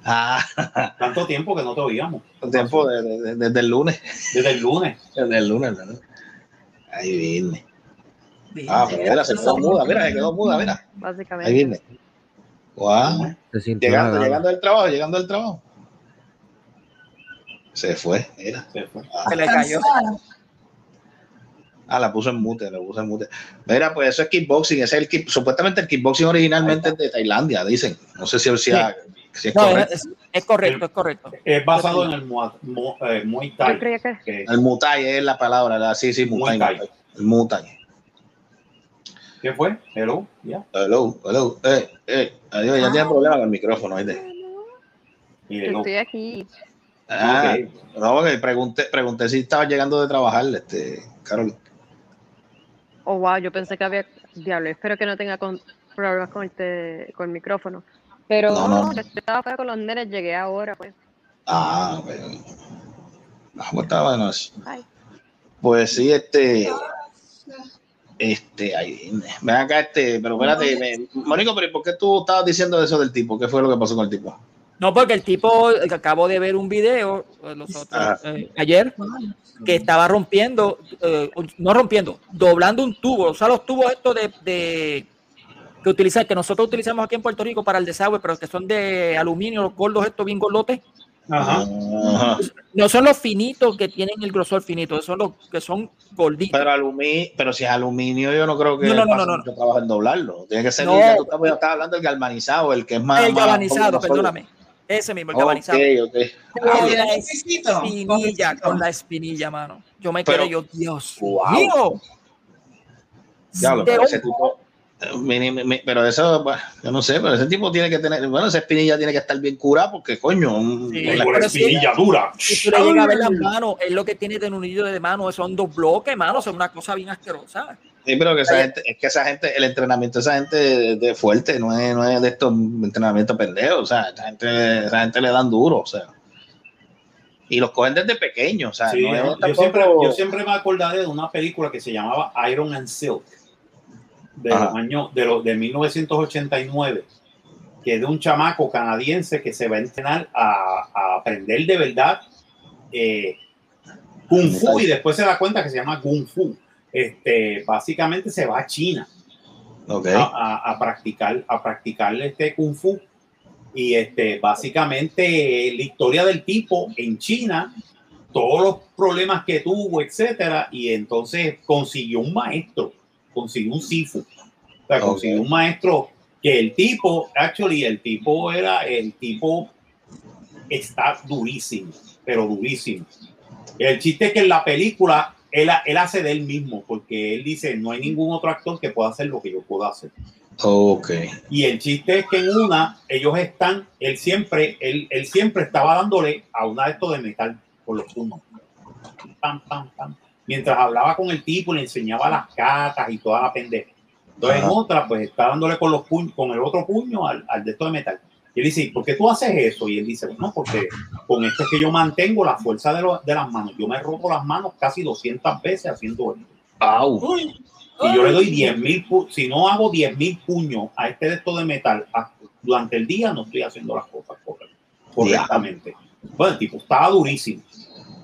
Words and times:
Ah, 0.09 0.95
Tanto 1.01 1.27
tiempo 1.27 1.57
que 1.57 1.65
no 1.65 1.75
te 1.75 1.81
oíamos. 1.81 2.23
cuánto 2.39 2.57
tiempo 2.57 2.87
de- 2.87 3.03
de- 3.03 3.21
de- 3.23 3.35
desde 3.37 3.61
el 3.61 3.67
lunes. 3.69 4.01
Desde 4.35 4.51
el 4.53 4.61
lunes. 4.61 4.99
Desde 5.17 5.39
el 5.39 5.49
lunes, 5.49 5.77
¿verdad? 5.77 6.01
Ahí 6.93 7.17
viene. 7.17 7.67
Ah, 8.69 8.87
pero 8.89 9.03
mira, 9.03 9.25
se 9.25 9.35
quedó 9.35 9.59
muda, 9.59 9.85
mira, 9.85 10.07
se 10.07 10.13
quedó 10.15 10.33
muda, 10.33 10.59
mira. 10.59 10.73
Ahí 10.75 10.87
Básicamente. 10.95 11.53
viene. 11.53 11.81
Guau. 12.77 13.35
Se 13.53 13.61
sintió 13.61 13.89
Llegando, 13.91 14.23
llegando 14.23 14.49
del 14.49 14.61
trabajo, 14.61 14.87
llegando 14.89 15.19
del 15.19 15.27
trabajo. 15.27 15.63
Se 17.73 17.95
fue, 17.97 18.27
mira. 18.39 18.67
Se 18.73 18.85
fue. 18.87 19.03
Ah, 19.13 19.27
Se 19.29 19.37
le 19.37 19.45
cayó. 19.47 19.81
Ah, 21.89 22.01
la 22.01 22.13
puso 22.13 22.31
en 22.31 22.37
mute, 22.37 22.71
la 22.71 22.79
puso 22.79 23.01
en 23.01 23.09
mute. 23.09 23.29
Mira, 23.67 23.93
pues 23.95 24.09
eso 24.09 24.23
es 24.23 24.29
kickboxing, 24.29 24.83
ese 24.83 24.97
es 24.97 25.03
el 25.03 25.09
kick- 25.09 25.29
supuestamente 25.29 25.81
el 25.81 25.87
kickboxing 25.87 26.27
originalmente 26.27 26.89
es 26.91 26.97
de 26.97 27.11
Tailandia, 27.11 27.65
dicen. 27.65 27.97
No 28.19 28.27
sé 28.27 28.39
si, 28.39 28.57
si, 28.59 28.73
si 29.37 29.49
es 29.49 29.55
No, 29.55 29.69
correcto. 29.71 29.95
es, 29.95 30.09
es 30.33 30.45
correcto, 30.45 30.85
es 30.87 30.91
correcto. 30.91 31.33
Es 31.45 31.65
basado 31.65 32.05
en 32.05 32.13
el 32.13 32.25
Muay, 32.25 32.51
Mu- 32.63 32.95
eh, 33.03 33.23
Muay 33.25 33.51
Thai. 33.57 33.79
Que 34.25 34.45
El 34.49 34.61
Muay 34.61 35.05
es 35.07 35.23
la 35.23 35.39
palabra, 35.39 35.79
la, 35.79 35.95
sí, 35.95 36.13
sí, 36.13 36.27
Muay 36.27 36.59
Muay 36.59 36.79
Thai. 36.79 36.91
El 37.17 37.23
Muay. 37.25 37.49
¿Qué 39.43 39.53
fue? 39.53 39.77
Hello, 39.95 40.27
ya. 40.43 40.65
Hello, 40.73 41.19
hello, 41.25 41.59
eh, 41.63 41.91
eh, 42.07 42.35
adiós, 42.51 42.81
ya 42.81 42.91
tiene 42.91 43.07
problema 43.09 43.35
con 43.37 43.45
el 43.45 43.51
micrófono, 43.51 43.99
hello. 43.99 44.13
estoy 45.49 45.97
aquí. 45.97 46.47
Ah, 47.09 47.57
no, 47.97 48.15
porque 48.17 48.39
pregunté, 48.39 48.85
pregunté 48.91 49.29
si 49.29 49.41
estaba 49.41 49.65
llegando 49.67 50.01
de 50.03 50.09
trabajar, 50.09 50.45
este, 50.53 51.03
Carol. 51.23 51.55
Oh, 53.05 53.19
wow, 53.19 53.37
yo 53.39 53.53
pensé 53.53 53.77
que 53.79 53.85
había. 53.85 54.05
Diablo, 54.35 54.69
espero 54.69 54.97
que 54.97 55.07
no 55.07 55.17
tenga 55.17 55.39
con- 55.39 55.61
problemas 55.95 56.29
con 56.31 56.43
el, 56.43 56.51
te- 56.51 57.13
con 57.17 57.27
el 57.27 57.33
micrófono. 57.33 57.85
Pero 58.29 58.53
No, 58.53 58.69
no, 58.69 58.83
no. 58.87 58.93
yo 58.93 59.01
estaba 59.01 59.43
fuera 59.43 59.57
con 59.57 59.67
los 59.69 59.79
nenes, 59.79 60.09
llegué 60.09 60.35
ahora, 60.35 60.75
pues. 60.77 60.93
Ah, 61.47 62.01
bueno. 62.05 62.27
Ah, 63.59 63.69
pues 63.73 63.85
está. 63.85 64.31
Ay. 64.71 64.85
Pues 65.61 65.95
sí, 65.95 66.13
este. 66.13 66.69
Este, 68.19 68.75
ahí 68.75 68.95
viene. 68.95 69.27
Ven 69.43 69.57
acá, 69.57 69.81
este, 69.81 70.19
pero 70.21 70.35
espérate, 70.37 70.77
me- 70.79 71.07
Mónico, 71.23 71.55
pero 71.55 71.67
¿y 71.67 71.71
¿por 71.71 71.83
qué 71.83 71.93
tú 71.93 72.21
estabas 72.21 72.47
diciendo 72.47 72.83
eso 72.83 72.99
del 72.99 73.13
tipo? 73.13 73.39
¿Qué 73.39 73.47
fue 73.47 73.61
lo 73.61 73.69
que 73.71 73.77
pasó 73.77 73.95
con 73.95 74.05
el 74.05 74.11
tipo? 74.11 74.39
No, 74.79 74.93
porque 74.93 75.13
el 75.15 75.23
tipo, 75.23 75.69
acabo 75.91 76.27
de 76.27 76.39
ver 76.39 76.57
un 76.57 76.69
video 76.69 77.25
eh, 77.45 77.55
los 77.55 77.71
otros, 77.71 77.89
Ah. 77.93 78.19
eh, 78.25 78.51
ayer 78.57 78.95
que 79.65 79.75
estaba 79.77 80.09
rompiendo, 80.09 80.79
eh, 81.01 81.31
no 81.59 81.75
rompiendo, 81.75 82.19
doblando 82.33 82.83
un 82.85 82.99
tubo. 82.99 83.25
O 83.31 83.35
sea, 83.35 83.49
los 83.49 83.65
tubos 83.67 83.93
estos 83.93 84.15
de, 84.15 84.33
de- 84.43 85.07
que 85.87 85.91
utilizan, 85.91 86.27
que 86.27 86.35
nosotros 86.35 86.67
utilizamos 86.67 87.05
aquí 87.05 87.15
en 87.15 87.23
Puerto 87.23 87.45
Rico 87.45 87.63
para 87.63 87.79
el 87.79 87.85
desagüe, 87.85 88.19
pero 88.19 88.37
que 88.37 88.49
son 88.49 88.67
de 88.67 89.17
aluminio, 89.17 89.63
los 89.63 89.75
gordos 89.77 90.05
estos 90.05 90.27
bien 90.27 90.37
gordotes. 90.37 90.81
Ajá. 91.31 91.65
No 92.75 92.89
son 92.89 93.05
los 93.05 93.17
finitos 93.17 93.77
que 93.77 93.87
tienen 93.89 94.17
el 94.21 94.33
grosor 94.33 94.63
finito, 94.63 95.01
son 95.01 95.19
los 95.21 95.31
que 95.49 95.61
son 95.61 95.89
gorditos. 96.13 96.59
Pero 96.59 96.73
aluminio, 96.73 97.29
pero 97.37 97.53
si 97.53 97.63
es 97.63 97.71
aluminio, 97.71 98.33
yo 98.33 98.47
no 98.49 98.59
creo 98.59 98.77
que 98.81 98.89
No, 98.89 98.95
no, 98.95 99.05
no, 99.07 99.25
no, 99.27 99.37
no. 99.37 99.45
trabajo 99.45 99.79
en 99.79 99.87
doblarlo. 99.87 100.47
Tiene 100.49 100.65
que 100.65 100.73
ser 100.73 100.87
No. 100.87 100.95
el 100.99 101.19
que 101.19 101.31
tú 101.37 101.45
estás, 101.47 101.71
hablando 101.71 101.95
del 101.97 102.03
galvanizado, 102.05 102.73
el 102.73 102.85
que 102.85 102.97
es 102.97 103.03
más. 103.05 103.23
el 103.25 103.33
galvanizado, 103.33 104.01
perdóname. 104.01 104.45
Ese 104.89 105.15
mismo, 105.15 105.31
el 105.33 105.37
galvanizado. 105.39 105.79
ok. 105.79 106.15
Con 106.53 106.69
Ah, 106.69 106.87
la 106.89 107.15
espinilla, 107.15 108.57
con 108.57 108.79
la 108.81 108.89
espinilla, 108.89 109.51
mano. 109.53 109.83
Yo 110.01 110.13
me 110.13 110.25
Pero- 110.25 110.39
quedé 110.43 110.51
yo, 110.51 110.65
Dios 110.73 111.17
Wow. 111.21 111.51
mío. 111.53 112.01
Diablo, 113.53 113.85
De 113.85 113.93
pero 113.93 114.03
ese 114.03 114.19
tipo. 114.19 114.59
Mi- 115.19 115.51
mi- 115.51 115.65
mi- 115.65 115.83
Pero 115.85 116.07
eso, 116.07 116.43
bueno, 116.43 116.61
yo 116.83 116.91
no 116.91 117.03
sé, 117.03 117.15
pero 117.21 117.35
ese 117.35 117.47
tipo 117.47 117.71
tiene 117.71 117.91
que 117.91 117.99
tener. 117.99 118.27
Bueno, 118.29 118.47
esa 118.47 118.59
espinilla 118.59 118.97
tiene 118.97 119.13
que 119.13 119.19
estar 119.19 119.39
bien 119.39 119.57
curada 119.57 119.91
porque, 119.93 120.19
coño. 120.19 120.57
un- 120.57 120.91
Sí. 120.91 121.03
la- 121.03 121.25
Con 121.25 121.37
espinilla 121.43 121.93
dura. 121.95 122.33
Si 122.39 122.71
tú 122.71 122.77
le 122.77 122.85
llegas 122.85 123.05
a 123.05 123.09
ver 123.09 123.19
las 123.19 123.31
manos, 123.33 123.75
es 123.81 123.91
lo 123.93 124.05
que 124.05 124.15
tiene 124.15 124.39
de 124.39 124.49
unillo 124.49 124.85
de 124.85 124.99
mano, 124.99 125.31
son 125.33 125.55
dos 125.55 125.75
bloques, 125.75 126.17
mano, 126.17 126.41
son 126.41 126.55
una 126.57 126.71
cosa 126.73 126.95
bien 126.95 127.11
asquerosa. 127.11 127.77
Sí, 128.07 128.15
pero 128.17 128.35
que 128.37 128.43
esa 128.43 128.57
gente, 128.63 128.83
es 128.87 128.97
que 128.99 129.07
esa 129.09 129.25
gente, 129.25 129.57
el 129.57 129.65
entrenamiento 129.65 130.19
de 130.19 130.23
esa 130.23 130.35
gente 130.35 130.57
de, 130.57 130.97
de 130.97 131.15
fuerte, 131.15 131.59
no 131.59 131.77
es, 131.77 131.95
no 131.95 132.09
es 132.09 132.23
de 132.23 132.29
estos 132.29 132.53
entrenamientos 132.53 133.37
pendejos, 133.37 133.79
o 133.81 133.87
sea, 133.87 134.11
esa 134.15 134.23
gente, 134.25 134.87
esa 134.87 135.01
gente 135.01 135.21
le 135.21 135.31
dan 135.31 135.51
duro, 135.51 135.79
o 135.81 135.87
sea. 135.87 136.07
Y 137.49 137.61
los 137.61 137.71
cogen 137.73 137.95
desde 137.95 138.17
pequeños, 138.17 138.71
o 138.71 138.75
sea, 138.75 138.91
Sí, 138.91 139.03
no 139.03 139.15
es 139.15 139.21
yo, 139.23 139.27
yo 139.31 139.37
tampoco- 139.39 139.61
siempre, 139.63 139.85
yo 140.05 140.13
siempre 140.13 140.45
me 140.45 140.53
acordaré 140.53 140.99
de 141.01 141.07
una 141.07 141.31
película 141.31 141.71
que 141.71 141.81
se 141.81 141.93
llamaba 141.93 142.33
Iron 142.51 142.73
and 142.75 142.87
Silk 142.89 143.23
de 144.37 144.53
Ajá. 144.53 144.65
los 144.67 144.75
años 144.77 145.15
de, 145.15 145.25
los, 145.25 145.43
de 145.45 145.55
1989 145.55 147.05
que 147.85 147.95
es 147.95 148.01
de 148.01 148.07
un 148.07 148.19
chamaco 148.19 148.69
canadiense 148.71 149.41
que 149.43 149.53
se 149.53 149.69
va 149.69 149.77
a 149.77 149.81
entrenar 149.81 150.29
a, 150.35 150.89
a 150.93 151.17
aprender 151.21 151.65
de 151.67 151.77
verdad 151.79 152.21
eh, 152.93 153.37
Kung 154.29 154.51
Fu 154.53 154.81
y 154.81 154.87
después 154.87 155.15
se 155.17 155.25
da 155.25 155.39
cuenta 155.39 155.63
que 155.63 155.71
se 155.71 155.77
llama 155.77 156.01
Kung 156.01 156.27
Fu. 156.27 156.57
Este, 156.93 157.63
básicamente 157.65 158.31
se 158.31 158.45
va 158.47 158.59
a 158.61 158.67
China 158.67 159.07
Ok. 159.87 160.07
a, 160.09 160.25
a- 160.25 160.73
a 160.73 160.79
practicar, 160.79 161.45
a 161.47 161.63
practicar 161.63 162.15
este 162.21 162.55
kung 162.57 162.75
fu. 162.75 162.99
Y 163.75 163.95
este, 163.95 164.39
básicamente 164.41 165.73
la 165.77 165.83
historia 165.83 166.25
del 166.25 166.43
tipo 166.43 166.89
en 166.97 167.19
China, 167.19 167.73
todos 168.33 168.63
los 168.63 168.77
problemas 168.97 169.45
que 169.45 169.61
tuvo, 169.61 170.01
etcétera, 170.01 170.69
y 170.73 170.89
entonces 170.93 171.59
consiguió 171.67 172.21
un 172.21 172.33
maestro, 172.33 172.93
consiguió 173.37 173.75
un 173.75 173.83
sifu, 173.83 174.21
o 174.21 174.87
sea, 174.89 174.99
consiguió 174.99 175.43
un 175.43 175.51
maestro 175.51 176.09
que 176.43 176.59
el 176.59 176.75
tipo, 176.75 177.29
actually, 177.35 177.85
el 177.85 178.01
tipo 178.01 178.51
era, 178.51 178.87
el 178.87 179.13
tipo 179.13 179.69
está 180.71 181.21
durísimo, 181.29 181.93
pero 182.25 182.47
durísimo. 182.47 183.05
El 183.79 183.99
chiste 183.99 184.27
es 184.27 184.33
que 184.33 184.41
en 184.41 184.49
la 184.49 184.65
película 184.65 185.35
él, 185.53 185.69
él 185.85 185.97
hace 185.99 186.23
de 186.23 186.33
él 186.33 186.43
mismo, 186.43 186.83
porque 186.87 187.35
él 187.35 187.45
dice, 187.45 187.77
no 187.77 187.91
hay 187.91 188.01
ningún 188.01 188.35
otro 188.35 188.49
actor 188.49 188.81
que 188.81 188.89
pueda 188.89 189.11
hacer 189.11 189.27
lo 189.27 189.43
que 189.43 189.53
yo 189.53 189.61
puedo 189.61 189.85
hacer. 189.85 190.11
Ok. 190.63 191.11
Y 191.51 191.65
el 191.65 191.79
chiste 191.79 192.21
es 192.21 192.27
que 192.31 192.39
en 192.39 192.49
una, 192.57 192.99
ellos 193.07 193.37
están, 193.39 193.87
él 194.01 194.17
siempre, 194.17 194.79
él, 194.81 195.07
él 195.11 195.27
siempre 195.27 195.65
estaba 195.65 195.97
dándole 195.97 196.45
a 196.55 196.67
una 196.67 196.87
de 196.87 196.93
estos 196.93 197.13
de 197.13 197.19
metal 197.19 197.61
por 197.85 197.99
los 197.99 198.13
puños. 198.15 198.41
Pam, 199.41 199.61
pam, 199.69 199.91
pam. 199.95 200.17
Mientras 200.47 200.79
hablaba 200.79 201.17
con 201.17 201.31
el 201.31 201.43
tipo, 201.43 201.75
le 201.75 201.83
enseñaba 201.83 202.29
las 202.31 202.55
cartas 202.55 203.09
y 203.11 203.19
toda 203.19 203.43
la 203.43 203.53
pendeja. 203.53 203.91
Entonces 204.35 204.59
en 204.59 204.65
Ajá. 204.65 204.73
otra, 204.73 205.09
pues 205.09 205.23
está 205.29 205.49
dándole 205.49 205.79
con 205.79 205.91
los 205.91 206.03
puños, 206.07 206.33
con 206.35 206.51
el 206.51 206.61
otro 206.61 206.87
puño 206.87 207.27
al, 207.27 207.45
al 207.49 207.65
de 207.65 207.71
esto 207.73 207.87
de 207.87 207.91
metal. 207.91 208.21
Y 208.55 208.61
él 208.61 208.65
dice, 208.67 208.91
¿por 208.95 209.05
qué 209.05 209.15
tú 209.15 209.29
haces 209.31 209.51
eso? 209.55 209.89
Y 209.89 209.99
él 209.99 210.07
dice, 210.07 210.27
bueno, 210.29 210.53
porque 210.55 210.89
con 211.27 211.45
esto 211.45 211.63
es 211.65 211.69
que 211.71 211.81
yo 211.81 211.91
mantengo 211.91 212.45
la 212.45 212.57
fuerza 212.57 212.93
de, 212.95 213.03
lo- 213.03 213.21
de 213.25 213.35
las 213.35 213.51
manos. 213.51 213.73
Yo 213.79 213.87
me 213.89 213.99
roto 214.01 214.29
las 214.31 214.45
manos 214.45 214.73
casi 214.79 215.03
200 215.03 215.61
veces 215.63 215.91
haciendo 215.91 216.35
esto. 216.35 216.47
Au. 216.79 217.37
Y 217.39 218.15
yo 218.15 218.23
le 218.25 218.33
doy 218.33 218.47
10 218.51 218.79
mil, 218.79 219.07
si 219.31 219.49
no 219.49 219.69
hago 219.69 219.91
10 219.91 220.17
mil 220.19 220.39
puños 220.47 220.89
a 220.97 221.09
este 221.09 221.29
de 221.31 221.35
esto 221.37 221.57
de 221.57 221.65
metal 221.65 222.07
a- 222.15 222.31
durante 222.63 222.97
el 222.97 223.07
día, 223.07 223.33
no 223.33 223.43
estoy 223.45 223.63
haciendo 223.63 223.95
las 223.97 224.07
cosas 224.07 224.37
corre- 224.45 224.71
correctamente. 225.15 225.95
Bueno, 226.37 226.53
el 226.55 226.59
tipo 226.59 226.77
estaba 226.79 227.09
durísimo. 227.11 227.63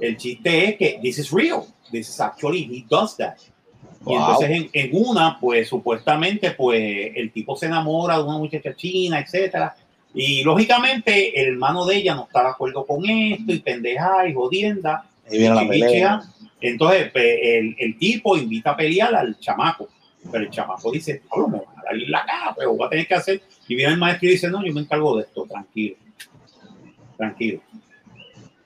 El 0.00 0.16
chiste 0.16 0.68
es 0.70 0.76
que 0.76 0.98
this 1.02 1.18
is 1.18 1.30
real. 1.30 1.62
This 1.92 2.08
is 2.08 2.20
actually, 2.20 2.62
he 2.64 2.84
does 2.88 3.16
that. 3.18 3.36
Y 4.04 4.04
Wow. 4.04 4.18
entonces 4.18 4.50
en, 4.50 4.70
en 4.72 4.90
una, 4.94 5.38
pues 5.38 5.68
supuestamente, 5.68 6.50
pues 6.52 7.12
el 7.14 7.30
tipo 7.30 7.54
se 7.56 7.66
enamora 7.66 8.16
de 8.18 8.24
una 8.24 8.38
muchacha 8.38 8.74
china, 8.74 9.20
etcétera. 9.20 9.76
Y 10.14 10.42
lógicamente 10.42 11.40
el 11.40 11.52
hermano 11.54 11.84
de 11.86 11.96
ella 11.96 12.14
no 12.16 12.24
está 12.24 12.42
de 12.42 12.48
acuerdo 12.48 12.84
con 12.84 13.08
esto 13.08 13.52
y 13.52 13.60
pendeja 13.60 14.26
y 14.28 14.34
jodienda. 14.34 15.04
Ahí 15.30 15.38
viene 15.38 15.54
la 15.54 15.68
pelea. 15.68 16.22
Entonces 16.60 17.10
pe- 17.12 17.58
el, 17.58 17.76
el 17.78 17.96
tipo 17.98 18.36
invita 18.36 18.70
a 18.70 18.76
pelear 18.76 19.14
al 19.14 19.38
chamaco. 19.38 19.88
Pero 20.30 20.44
el 20.44 20.50
chamaco 20.50 20.90
dice, 20.92 21.22
"Pablo, 21.28 21.48
me 21.48 21.58
van 21.58 21.78
a 21.78 21.82
dar 21.84 21.96
la 22.08 22.24
cara, 22.24 22.54
pero 22.56 22.74
voy 22.76 22.86
a 22.86 22.90
tener 22.90 23.06
que 23.06 23.14
hacer. 23.14 23.42
Y 23.68 23.74
viene 23.74 23.92
el 23.92 23.98
maestro 23.98 24.28
y 24.28 24.32
dice, 24.32 24.48
no, 24.48 24.64
yo 24.64 24.72
me 24.72 24.80
encargo 24.82 25.16
de 25.16 25.22
esto, 25.24 25.44
tranquilo. 25.46 25.96
Tranquilo. 27.16 27.60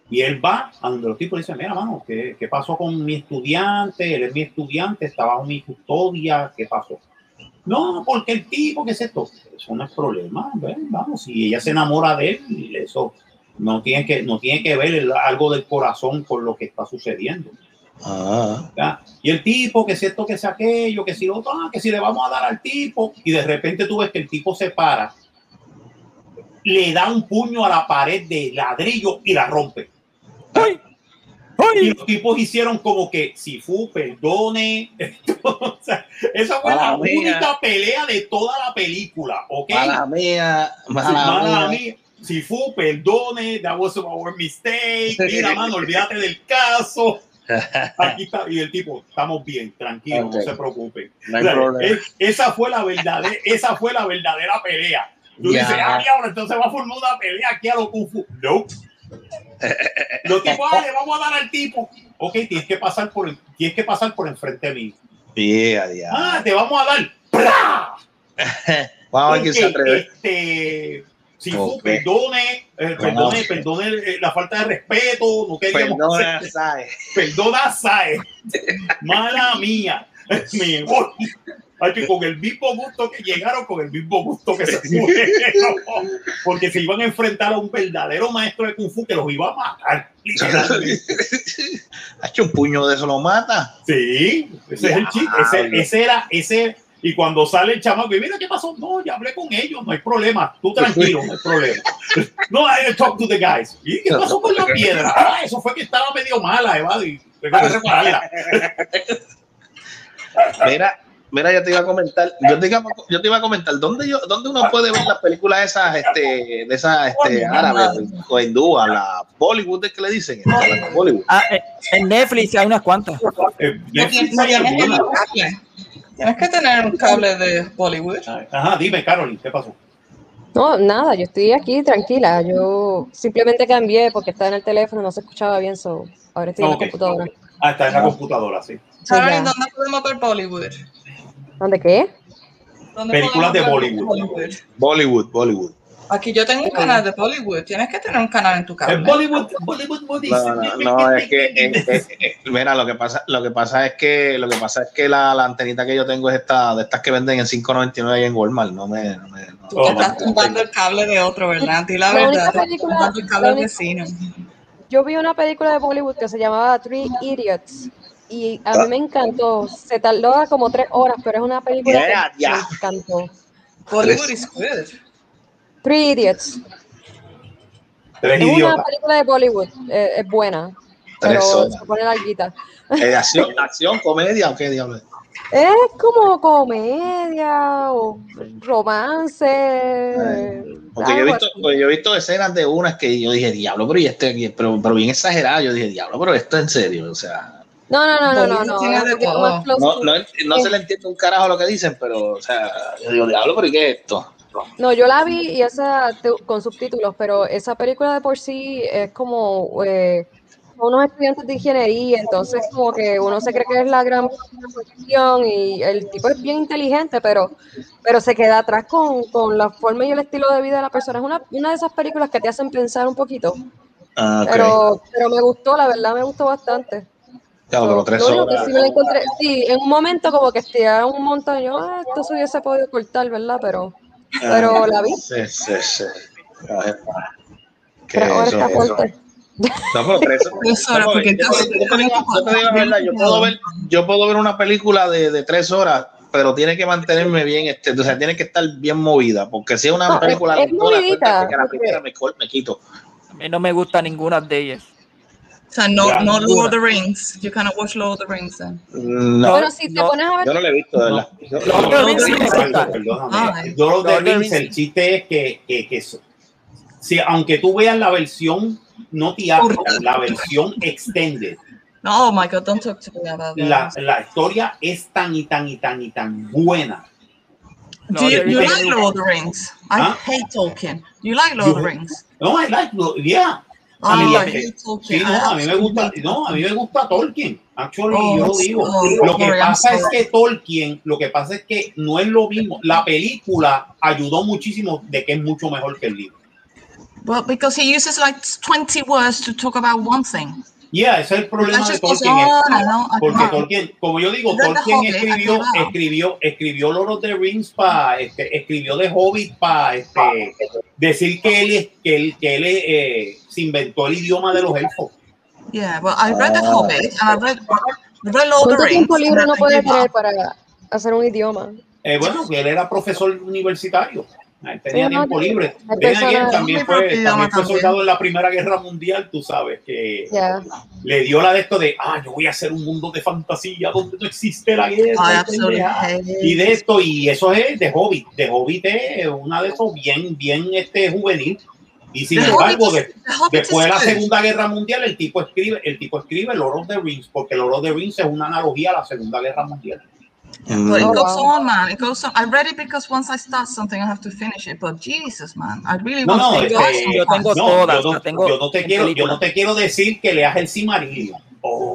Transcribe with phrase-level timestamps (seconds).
[0.09, 3.17] Y él va a donde los tipos dicen, mira, mano, ¿qué, ¿qué pasó con mi
[3.17, 4.15] estudiante?
[4.15, 7.01] Él es mi estudiante, está bajo mi custodia, ¿qué pasó?
[7.65, 9.29] No, porque el tipo, ¿qué es esto?
[9.57, 13.15] Eso no es problema, ven, vamos, si ella se enamora de él, eso
[13.59, 16.87] no tiene que, no tiene que ver el- algo del corazón con lo que está
[16.87, 17.51] sucediendo.
[18.05, 18.71] Ah.
[18.77, 19.01] ¿ya?
[19.23, 21.81] Y el tipo, que si esto, que si aquello, que si lo otro, ah, que
[21.81, 24.55] si le vamos a dar al tipo, y de repente tú ves que el tipo
[24.55, 25.13] se para,
[26.63, 29.91] le da un puño a la pared de ladrillo y la rompe.
[31.81, 34.93] Y los tipos hicieron como que si fu, perdone.
[35.43, 36.05] O sea,
[36.35, 37.19] esa fue la Mala mía.
[37.21, 39.71] única pelea de toda la película, ¿ok?
[39.71, 40.73] Mala mía.
[40.87, 41.79] Sí, Mala mala mía.
[41.79, 41.97] mía.
[42.21, 45.17] Si fue, perdone, that was our mistake.
[45.21, 47.21] Mira, mano, olvídate del caso.
[47.99, 50.35] Aquí está, y el tipo, estamos bien, tranquilo, Ok.
[50.35, 51.13] no se preocupen.
[51.29, 51.95] No hay O sea, problema.
[51.95, 55.15] es- esa fue la verdadera, esa fue la verdadera pelea.
[55.41, 55.61] Tú Ya.
[55.61, 58.27] dices, ah, diablo, entonces va a formar una pelea aquí a lo Kung Fu.
[58.43, 58.67] No.
[60.25, 61.91] Los tipos, ah, le vamos a dar al tipo.
[62.19, 64.95] Ok, tienes que pasar por, el- tienes que pasar por enfrente mío.
[65.35, 66.11] Yeah, yeah.
[66.13, 67.13] Ah, te vamos a dar.
[67.31, 67.95] ¡Pra!
[69.11, 69.99] Vamos a ver se atreve.
[70.01, 71.05] Este,
[71.39, 71.83] si fu- Ok.
[71.83, 76.93] perdone, eh, perdone, perdone eh, la falta de respeto, no queríamos Perdona, ¿sabes?
[77.15, 78.19] perdona, Sae,
[79.03, 80.07] mala mía,
[80.53, 81.07] me voy.
[81.79, 86.11] Ay, que con el mismo gusto que llegaron, con el mismo gusto que se fueron,
[86.43, 89.53] porque se iban a enfrentar a un verdadero maestro de Kung Fu que los iba
[89.53, 90.11] a matar.
[92.23, 93.77] Ha hecho un puño de eso, lo mata.
[93.87, 95.37] Sí, ese es el chiste,
[95.73, 99.35] ese, era, ese, y cuando sale el chamaco, y mira qué pasó, no, ya hablé
[99.35, 101.83] con ellos, no hay problema, tú tranquilo, no hay problema.
[102.49, 103.79] No, I talk to the guys.
[103.85, 105.13] ¿Y qué pasó con la piedra?
[105.15, 107.21] Ah, eso fue que estaba medio mala, Eva, y.
[110.67, 111.01] Mira,
[111.37, 114.09] mira, yo te iba a comentar, yo te iba, yo te iba a comentar, ¿dónde,
[114.09, 118.89] yo, ¿dónde uno puede ver las películas esas, este, de esas este, árabes o hindúas,
[118.89, 120.41] la Bollywood es que le dicen?
[120.47, 121.25] La Bollywood.
[121.29, 121.61] Ah, eh,
[121.93, 123.21] en Netflix hay unas cuantas.
[123.59, 125.61] Eh, No tienes, que tener un cable.
[126.17, 128.19] Tienes que tener un cable de Bollywood.
[128.51, 129.75] Ajá, dime, Carolyn, ¿qué pasó?
[130.55, 132.41] No, nada, yo estoy aquí tranquila.
[132.41, 136.65] Yo simplemente cambié porque estaba en el teléfono, no se escuchaba bien, so ahora estoy
[136.65, 137.27] en la computadora.
[137.61, 138.79] Ah, está en la computadora, sí.
[139.03, 139.53] ¿Saben ya.
[139.53, 140.65] dónde podemos ver Bollywood?
[141.59, 142.11] ¿Dónde qué?
[142.95, 144.51] ¿Dónde Películas de Bollywood.
[144.79, 145.73] Bollywood, Bollywood.
[146.09, 147.65] Aquí yo tengo un canal de Bollywood.
[147.65, 148.99] Tienes que tener un canal en tu Es cable.
[148.99, 150.39] Bollywood, Bollywood, Bollywood.
[150.45, 153.85] No, no, no, es que, es- es- es- mira, lo que pasa, lo que pasa
[153.87, 156.77] es que, lo que pasa es que la, la antenita que yo tengo es esta,
[156.77, 159.77] de estas que venden en 5.99 ahí en Walmart, no me, no me, no- Tú
[159.83, 161.85] te estás tumbando el cable de otro, ¿verdad?
[161.89, 162.47] La verdad.
[162.47, 164.05] Estás película- tumbando el cable la del única- vecino.
[164.89, 167.91] Yo vi una película de Bollywood que se llamaba Three Idiots
[168.29, 169.69] y a mí me encantó.
[169.69, 172.57] Se tardó como tres horas, pero es una película Yeah, que yeah.
[172.57, 173.33] me encantó.
[173.91, 174.89] Bollywood is good.
[175.83, 176.59] Three Idiots.
[178.21, 180.71] Tres Es una película de Bollywood, eh, es buena,
[181.21, 181.75] Tres pero horas.
[181.79, 182.55] se pone larguita.
[182.91, 185.03] Eh, acción, acción, comedia o qué diablos.
[185.53, 188.19] Es como comedia o
[188.61, 190.15] romance.
[190.95, 193.87] Porque yo he visto, porque yo he visto escenas de unas que yo dije, diablo,
[193.87, 195.61] pero y este, pero, pero bien exagerado.
[195.61, 198.81] Yo dije, diablo, pero esto en serio, o sea, No, no, no, no, no, no.
[199.77, 200.13] No, to- no,
[200.47, 202.71] no se le entiende un carajo lo que dicen, pero, o sea,
[203.03, 204.27] yo digo, diablo, pero ¿y qué es esto?
[204.79, 206.11] No, yo la vi y esa
[206.47, 210.27] con subtítulos, pero esa película de por sí es como eh,
[210.79, 214.29] unos estudiantes de ingeniería, entonces como que uno se cree que es la gran
[214.75, 217.51] cuestión y el tipo es bien inteligente, pero,
[218.03, 220.91] pero se queda atrás con, con la forma y el estilo de vida de la
[220.91, 221.19] persona.
[221.19, 223.55] Es una, una de esas películas que te hacen pensar un poquito,
[224.19, 227.07] Ah, pero, pero me gustó, la verdad me gustó bastante.
[227.71, 228.67] Ya, pero tres único que horas.
[228.67, 232.03] sí me la encontré, sí, en un momento como que estiraron un montón, yo, ah,
[232.07, 233.59] esto se hubiese podido cortar, ¿verdad?
[233.61, 233.93] Pero,
[234.41, 235.13] pero la vi.
[235.15, 236.05] Sí, sí, sí.
[236.71, 236.99] A ver.
[238.07, 238.75] ¿Qué Pero ahora es está eso?
[238.97, 239.15] fuerte.
[239.59, 242.63] No, pero tres Tres horas, No, porque yo, entonces- yo te digo, yo te digo
[242.63, 246.55] la verdad, yo puedo ver, yo puedo ver una película de, de tres horas, pero
[246.55, 249.95] tiene que mantenerme bien, este, o sea, tiene que estar bien movida, porque si es
[249.95, 252.81] una No, película es- es lentona, movidita, cuenta que la primera me, me quito.
[253.29, 254.85] A mí no me gusta ninguna de ellas.
[255.69, 257.39] O sea, no, no Lord of the Rings.
[257.43, 258.81] You cannot watch Lord of the Rings then.
[258.93, 261.29] No, Bueno, si te no, pones a ver yo no la he visto, de verdad.
[261.67, 262.93] Lord of the Rings sí me Perdón, gusta.
[262.93, 263.53] perdóname.
[263.55, 263.75] Ay.
[263.77, 266.21] Lord of the Lord Rings, el chiste es que, que, que so-
[267.01, 268.79] si, aunque tú veas la versión
[269.11, 271.59] no teatral, la versión extended,
[272.03, 273.69] No, oh my God, don't talk to me about that.
[273.69, 277.05] la, la historia es tan y tan y tan y tan buena.
[278.09, 279.73] No, Do you, you like Lord of the Rings?
[279.91, 280.15] I Huh?
[280.15, 281.03] hate Tolkien.
[281.23, 282.25] You like Lord of the Rings?
[282.41, 283.59] No, I like, yeah.
[284.01, 287.61] Oh, a mí me gusta, no, a mí me gusta Tolkien.
[287.77, 288.83] Actually, Oh, yo lo digo.
[288.85, 290.17] oh, lo que I'm pasa es sorry.
[290.19, 292.79] que Tolkien, lo que pasa es que no es lo mismo.
[292.83, 296.37] La película ayudó muchísimo de que es mucho mejor que el libro.
[297.25, 300.63] Well, because he uses like 20 words to talk about one thing.
[300.93, 302.39] Yeah, ese es el problema de Tolkien.
[302.39, 303.49] es- Porque.
[303.51, 308.97] Tolkien, como yo digo, Tolkien escribió, escribió, escribió Lord of the Rings para, este, escribió
[308.97, 310.55] The Hobbit para este,
[310.97, 314.77] decir que él, es- que él, que él eh, se inventó el idioma de los
[314.77, 315.13] elfos.
[315.73, 316.61] Yeah, well, I read The.
[316.67, 317.59] Hobbit and I read,
[318.23, 318.89] read Lord the ¿Cuánto Rings.
[318.91, 320.31] tiempo libre I puede tener para
[320.91, 321.73] hacer un idioma?
[322.05, 324.27] Eh, bueno, que él era profesor universitario.
[324.65, 325.77] Él tenía Sí, no, tiempo libre.
[325.89, 327.67] hay Then again, personas- también fue, también fue también.
[327.67, 330.63] soldado en la Primera Guerra Mundial, tú sabes, que Ya.
[331.05, 333.91] le dio la de esto de, ah, yo voy a hacer un mundo de fantasía
[333.93, 335.41] donde no existe la guerra.
[335.41, 338.27] Hate y de esto, y eso es de Hobbit.
[338.37, 341.59] De Hobbit es una de esos bien, bien este, juvenil.
[342.13, 343.15] Y sin The embargo, Hobbit de-
[343.51, 344.01] después de la.
[344.01, 347.75] Segunda Guerra Mundial, el tipo escribe, el tipo escribe Lord of the Rings, porque Lord
[347.75, 350.01] of the Rings es una analogía a la Segunda Guerra Mundial.
[350.69, 351.45] But it Oh, goes wow.
[351.59, 351.91] on, man.
[351.91, 352.33] It goes on.
[352.35, 354.79] I read it because once I start something, I have to finish it.
[354.81, 358.13] But Jesus, man, I really No, want no, to este, yo tengo no, todas, yo
[358.13, 361.41] no, tengo yo no te quiero, yo no te quiero decir que leas el Cimarillion.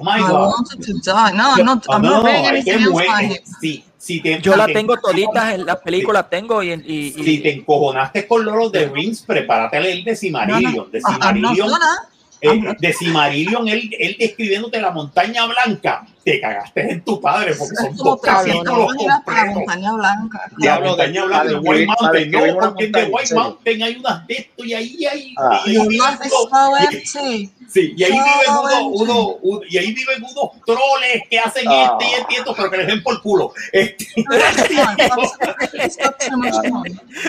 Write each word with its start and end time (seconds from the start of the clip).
Oh 0.02 0.04
my 0.04 0.18
I 0.18 0.22
God. 0.22 0.50
wanted 0.50 0.82
to 0.82 0.94
die. 1.00 1.32
No, 1.34 1.56
not. 1.58 1.86
Ah, 1.88 1.96
I'm 1.96 2.02
no, 2.02 2.10
not 2.10 2.24
no, 2.24 2.30
anything 2.50 2.74
else 2.82 2.90
muere. 2.92 3.08
by 3.08 3.24
him. 3.26 3.38
Si, 3.62 3.84
si 3.98 4.20
te, 4.20 4.42
Yo 4.42 4.56
la 4.56 4.66
te- 4.66 4.74
tengo 4.74 4.98
toditas 4.98 5.54
en 5.54 5.66
las 5.66 5.78
películas, 5.78 6.28
tengo 6.28 6.64
y, 6.64 6.72
y, 6.72 7.14
y- 7.16 7.24
Si 7.24 7.38
te 7.40 7.54
encojonaste 7.54 8.28
con 8.28 8.44
Lord 8.44 8.64
of 8.66 8.72
the 8.72 8.88
Rings, 8.88 9.22
prepárate 9.22 9.78
a 9.78 9.80
leer 9.80 10.04
de 10.04 10.12
No, 10.12 10.18
Cimarillion. 10.18 10.74
no, 10.76 10.86
De 10.86 10.98
I- 10.98 11.02
I'm 11.04 11.40
not 11.42 11.54
Cimarillion, 11.54 11.68
gonna. 11.70 12.10
Eh, 12.42 12.76
de 12.80 12.94
Cimarillion, 12.94 13.68
él, 13.68 13.90
él 14.00 14.16
describiéndote 14.20 14.82
la 14.82 14.92
montaña 14.92 15.46
blanca, 15.46 16.06
te 16.24 16.40
cagaste 16.40 16.92
en 16.92 17.02
tu 17.04 17.20
padre 17.22 17.54
porque 17.56 17.76
son 17.76 17.96
dos 17.96 18.22
te 18.22 18.28
capítulos 18.28 18.94
imaginas 18.94 19.22
para 19.26 19.38
la 19.46 19.54
completos. 19.54 19.56
montaña 19.56 19.94
blanca. 19.94 20.40
La 20.52 20.58
Diablo, 20.58 20.88
montaña 20.90 21.26
blanca, 21.26 21.44
de 21.46 21.56
White 21.56 21.86
Mountain, 21.88 22.32
no, 22.32 22.40
porque 22.60 22.84
en 22.86 22.92
The 22.92 23.04
White. 23.06 23.36
Mountain 23.36 23.84
hay 23.84 23.96
unas 23.98 24.28
de 24.28 24.34
esto 24.36 24.64
y 24.66 24.74
ahí 24.74 25.06
hay. 25.06 25.36
Ah. 25.38 25.62
y 25.66 25.70
ahí 25.78 25.88
viven 25.88 26.02
unos-. 26.02 26.20
Sí, 27.72 27.94
y 27.96 28.04
ahí 28.04 28.12
viven 28.12 28.50
unos, 28.50 28.74
empty. 28.74 29.02
unos, 29.04 29.28
un- 29.42 29.62
y 29.70 29.78
ahí 29.78 29.94
viven 29.94 30.22
unos 30.24 30.50
troles 30.66 31.22
que 31.30 31.40
hacen 31.40 31.64
Ah. 31.68 31.98
este 32.00 32.06
y 32.10 32.14
este 32.20 32.34
y 32.34 32.36
esto, 32.38 32.54
pero 32.56 32.70
que 32.70 32.78
les 32.78 32.88
den 32.88 33.02
por 33.04 33.22
culo. 33.22 33.54
Este, 33.72 34.08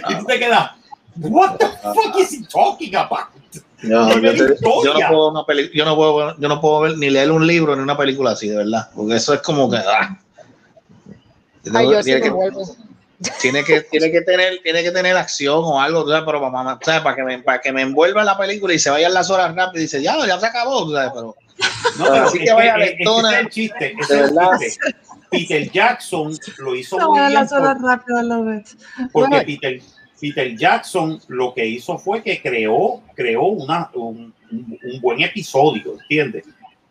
y 0.08 0.14
tú 0.18 0.24
te 0.26 0.38
quedas, 0.38 0.70
what 1.16 1.56
the 1.58 1.66
fuck 1.94 2.16
is 2.18 2.32
he 2.32 2.44
talking 2.46 2.94
about? 2.94 3.28
No, 3.82 4.16
yo, 4.18 4.32
te- 4.32 4.56
yo 4.62 4.94
no 4.94 5.08
puedo 5.08 5.30
una 5.30 5.44
peli- 5.44 5.70
yo 5.74 5.84
no 5.84 5.96
puedo 5.96 6.38
yo 6.38 6.48
no 6.48 6.60
puedo 6.60 6.80
ver 6.82 6.98
ni 6.98 7.10
leer 7.10 7.30
un 7.32 7.46
libro 7.46 7.74
ni 7.74 7.82
una 7.82 7.96
película 7.96 8.30
así 8.30 8.48
de 8.48 8.56
verdad 8.56 8.88
porque 8.94 9.16
eso 9.16 9.34
es 9.34 9.40
como 9.42 9.68
que 9.70 9.76
ah. 9.78 10.16
Ay, 11.74 11.90
yo 11.90 12.02
sí 12.02 12.04
tiene, 12.12 12.30
me 12.30 12.30
que, 12.30 13.30
tiene 13.40 13.64
que 13.64 13.80
tiene 13.82 14.10
que 14.10 14.20
tener 14.22 14.60
tiene 14.62 14.82
que 14.82 14.90
tener 14.90 15.16
acción 15.16 15.60
o 15.64 15.80
algo 15.80 16.06
sabes, 16.08 16.24
pero 16.24 16.40
para, 16.40 16.78
para, 16.78 17.02
para 17.02 17.16
que 17.16 17.22
me 17.24 17.38
para 17.40 17.60
que 17.60 17.72
me 17.72 17.82
envuelva 17.82 18.24
la 18.24 18.36
película 18.38 18.72
y 18.74 18.78
se 18.78 18.90
vayan 18.90 19.14
las 19.14 19.30
horas 19.30 19.54
rápido 19.54 19.78
y 19.80 19.82
dice 19.82 20.02
ya 20.02 20.16
ya 20.26 20.38
se 20.38 20.46
acabó 20.46 20.90
sabes, 20.92 21.10
pero 21.14 21.36
No, 21.98 22.04
pero 22.04 22.24
Así 22.26 22.38
es 22.38 22.44
que 22.44 22.52
vaya 22.52 22.76
es- 22.76 22.90
es- 22.90 22.96
lentona. 22.98 23.28
ese 23.30 23.38
es 23.38 23.44
el 23.44 23.50
chiste, 23.50 23.94
De 24.08 24.16
verdad. 24.16 24.50
chiste. 24.60 24.94
Peter 25.30 25.70
Jackson 25.70 26.38
lo 26.58 26.74
hizo 26.76 26.98
No, 26.98 27.10
muy 27.10 27.20
bien 27.20 27.34
las 27.34 27.52
horas 27.52 27.76
por- 27.80 27.84
rápido, 27.88 28.22
it. 28.54 28.66
porque 29.12 29.28
Bueno. 29.28 29.44
Peter, 29.46 29.80
Peter 30.22 30.56
Jackson 30.56 31.20
lo 31.26 31.52
que 31.52 31.66
hizo 31.66 31.98
fue 31.98 32.22
que 32.22 32.40
creó, 32.40 33.02
creó 33.16 33.42
una, 33.46 33.90
un, 33.94 34.32
buen 35.00 35.20
episodio, 35.20 35.98
¿entiendes? 36.00 36.44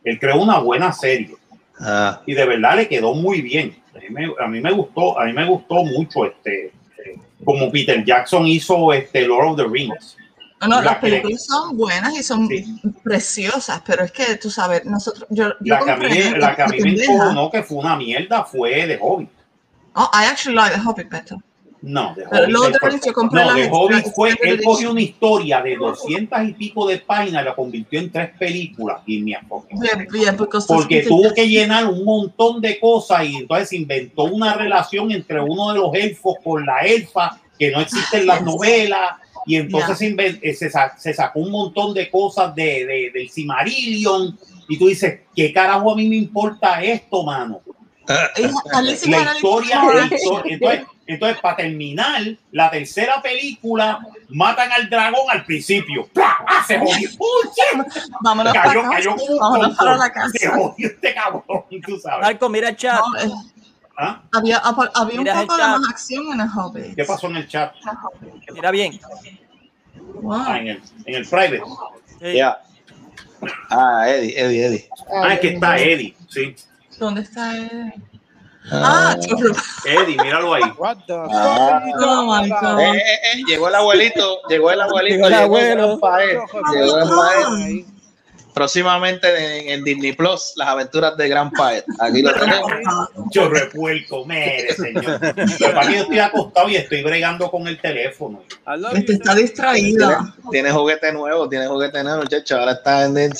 Él 0.03 0.19
creó 0.19 0.41
una 0.41 0.59
buena 0.59 0.91
serie 0.91 1.37
ah, 1.79 2.21
y 2.25 2.33
de 2.33 2.45
verdad 2.45 2.75
le 2.75 2.89
quedó 2.89 3.13
muy 3.13 3.41
bien. 3.41 3.73
A 3.95 3.99
mí 3.99 4.05
me, 4.09 4.33
a 4.37 4.47
mí 4.47 4.59
me 4.59 4.73
gustó, 4.73 5.17
a 5.17 5.25
mí 5.25 5.31
me 5.31 5.47
gustó 5.47 5.75
mucho 5.75 6.25
este, 6.25 6.73
como 7.45 7.71
Peter 7.71 8.03
Jackson 8.03 8.45
hizo 8.47 8.91
este 8.91 9.21
Lord 9.25 9.51
of 9.51 9.55
the 9.57 9.65
Rings. 9.65 10.17
No, 10.59 10.67
no, 10.67 10.75
La 10.77 10.81
las 10.81 10.95
que- 10.95 11.01
películas 11.09 11.45
son 11.45 11.77
buenas 11.77 12.13
y 12.13 12.23
son 12.23 12.49
Sí. 12.49 12.65
preciosas, 13.01 13.81
pero 13.85 14.03
es 14.03 14.11
que 14.11 14.35
tú 14.35 14.49
sabes, 14.49 14.83
nosotros, 14.83 15.25
yo, 15.29 15.53
yo 15.61 15.75
La 15.75 15.79
que 15.85 15.91
a 15.91 15.95
mí, 15.95 16.05
compré 16.05 16.37
la 16.37 16.55
que 16.55 16.61
a 16.63 16.67
mí 16.67 16.77
me 16.77 16.83
pendeja. 16.83 17.13
encojonó 17.13 17.49
que 17.49 17.63
fue 17.63 17.77
una 17.77 17.95
mierda 17.95 18.43
fue 18.43 18.87
de 18.87 18.97
Hobbit. 19.01 19.29
Oh, 19.95 20.09
I 20.13 20.25
actually 20.25 20.55
like 20.55 20.75
The 20.75 20.81
Hobbit 20.81 21.09
better. 21.09 21.37
No, 21.83 22.13
de 22.13 22.25
Hobbit. 22.25 23.05
Yo 23.05 23.13
compré 23.13 23.43
no, 23.43 23.53
de 23.55 23.69
Hobbit 23.71 24.05
fue, 24.13 24.35
él 24.43 24.61
cogió 24.63 24.91
una 24.91 25.01
historia 25.01 25.61
de 25.61 25.75
doscientas 25.75 26.47
y 26.47 26.53
pico 26.53 26.87
de 26.87 26.99
páginas 26.99 27.41
y 27.41 27.45
la 27.45 27.55
convirtió 27.55 27.99
en 27.99 28.11
tres 28.11 28.29
películas. 28.37 29.01
Y 29.07 29.19
me 29.23 29.31
Yeah, 29.31 30.37
porque 30.67 31.01
tuvo 31.01 31.33
que 31.33 31.47
llenar 31.47 31.87
un 31.87 32.03
montón 32.05 32.61
de 32.61 32.79
cosas 32.79 33.25
y 33.25 33.37
entonces 33.37 33.73
inventó 33.73 34.25
una 34.25 34.53
relación 34.53 35.11
entre 35.11 35.41
uno 35.41 35.73
de 35.73 35.79
los 35.79 35.93
elfos 35.95 36.35
con 36.43 36.65
la 36.65 36.79
elfa 36.81 37.39
que 37.57 37.71
no 37.71 37.81
existe 37.81 38.19
en 38.19 38.27
las 38.27 38.37
Yes. 38.39 38.45
novelas 38.45 39.11
y 39.47 39.55
entonces 39.55 39.99
Yeah. 39.99 40.37
eh, 40.41 40.53
se, 40.53 40.69
sa- 40.69 40.95
se 40.97 41.13
sacó 41.15 41.39
un 41.39 41.49
montón 41.51 41.93
de 41.95 42.11
cosas 42.11 42.53
de, 42.53 42.85
de- 42.85 43.11
del 43.11 43.29
Cimarillion 43.29 44.37
y 44.69 44.77
tú 44.77 44.87
dices, 44.87 45.21
¿qué 45.35 45.51
carajo 45.51 45.91
a 45.91 45.95
mí 45.95 46.07
me 46.07 46.15
importa 46.17 46.81
esto, 46.83 47.23
mano? 47.23 47.59
He 48.35 48.41
La 48.43 48.91
historia, 48.91 49.23
la 49.23 49.35
historia- 49.35 49.81
entonces, 50.45 50.81
entonces, 51.13 51.41
para 51.41 51.57
terminar, 51.57 52.21
la 52.51 52.69
tercera 52.71 53.21
película 53.21 53.99
matan 54.29 54.71
al 54.71 54.89
dragón 54.89 55.29
al 55.29 55.43
principio. 55.45 56.07
¡Plah! 56.13 56.37
¡Ah, 56.47 56.63
se 56.67 56.79
jodió! 56.79 57.09
Vámonos 58.21 58.53
Cayó, 58.53 58.81
para 58.81 58.89
cayó 58.95 59.11
casa. 59.11 59.25
como 59.25 59.33
un 59.33 59.39
Vámonos 59.39 59.77
para 59.77 59.97
la 59.97 60.13
tonto. 60.13 60.29
Se 60.29 60.45
casa. 60.45 60.57
jodió 60.57 60.87
este 60.87 61.13
cabrón, 61.13 61.43
tú 61.85 61.99
sabes. 61.99 62.21
Marco, 62.27 62.49
mira 62.49 62.69
el 62.69 62.75
chat. 62.75 62.99
No, 62.99 63.19
eh, 63.19 63.31
¿Ah? 63.97 64.21
había, 64.33 64.57
había 64.57 65.19
un 65.19 65.25
poco 65.27 65.57
de 65.57 65.63
más 65.63 65.89
acción 65.89 66.33
en 66.33 66.39
el 66.41 66.47
Hobbit. 66.55 66.95
¿Qué 66.95 67.05
pasó 67.05 67.27
en 67.27 67.35
el 67.37 67.47
chat? 67.47 67.73
Mira 68.53 68.71
bien. 68.71 68.99
Wow. 70.21 70.33
Ah, 70.33 70.59
en 70.59 70.67
el, 70.69 70.81
en 71.05 71.15
el 71.15 71.27
private. 71.27 71.61
Sí. 72.19 72.33
Ya. 72.37 72.61
Ah, 73.69 74.05
Eddie, 74.07 74.39
Eddie, 74.39 74.65
Eddie. 74.65 74.89
Ah, 75.23 75.33
es 75.33 75.39
que 75.39 75.47
está 75.49 75.77
Eddie, 75.77 76.15
sí. 76.29 76.55
¿Dónde 76.99 77.21
está 77.21 77.57
él? 77.57 77.93
Ah, 78.69 79.15
chorro. 79.19 79.53
Eddie, 79.85 80.17
míralo 80.21 80.53
ahí. 80.53 80.63
What 80.77 80.97
the 81.07 81.13
Ah. 81.13 81.81
Oh 81.99 82.25
my 82.25 82.47
God. 82.49 82.79
Eh, 82.79 82.97
eh, 82.97 83.01
eh, 83.33 83.43
llegó 83.47 83.67
el 83.69 83.75
abuelito, 83.75 84.41
llegó 84.47 84.71
el 84.71 84.81
abuelito, 84.81 85.15
Llegó 85.15 85.27
el 85.27 85.33
llegó 85.33 85.43
abuelo. 85.43 85.99
el 86.19 86.39
llegó 86.73 86.97
el 86.97 87.09
Rafael. 87.09 87.85
Próximamente 88.53 89.61
en, 89.63 89.69
en 89.79 89.83
Disney 89.85 90.11
Plus, 90.11 90.53
las 90.57 90.67
aventuras 90.67 91.15
de 91.15 91.29
Gran 91.29 91.49
Paet. 91.51 91.85
Aquí 91.99 92.21
lo 92.21 92.33
tenemos. 92.33 92.69
Yo 93.31 93.47
repuerco, 93.49 94.25
mere, 94.25 94.73
señor. 94.73 95.19
Pero 95.57 95.73
para 95.73 95.89
yo 95.91 96.01
estoy 96.01 96.19
acostado 96.19 96.67
y 96.69 96.75
estoy 96.75 97.01
bregando 97.01 97.49
con 97.49 97.65
el 97.67 97.79
teléfono. 97.79 98.43
Este 98.93 99.13
está 99.13 99.33
sir. 99.33 99.41
distraído. 99.43 100.07
Tiene, 100.09 100.31
tiene 100.51 100.71
juguete 100.71 101.13
nuevo, 101.13 101.47
tiene 101.47 101.67
juguete 101.67 102.03
nuevo, 102.03 102.23
muchacho. 102.23 102.57
Ahora 102.59 102.73
está 102.73 103.05
en. 103.05 103.31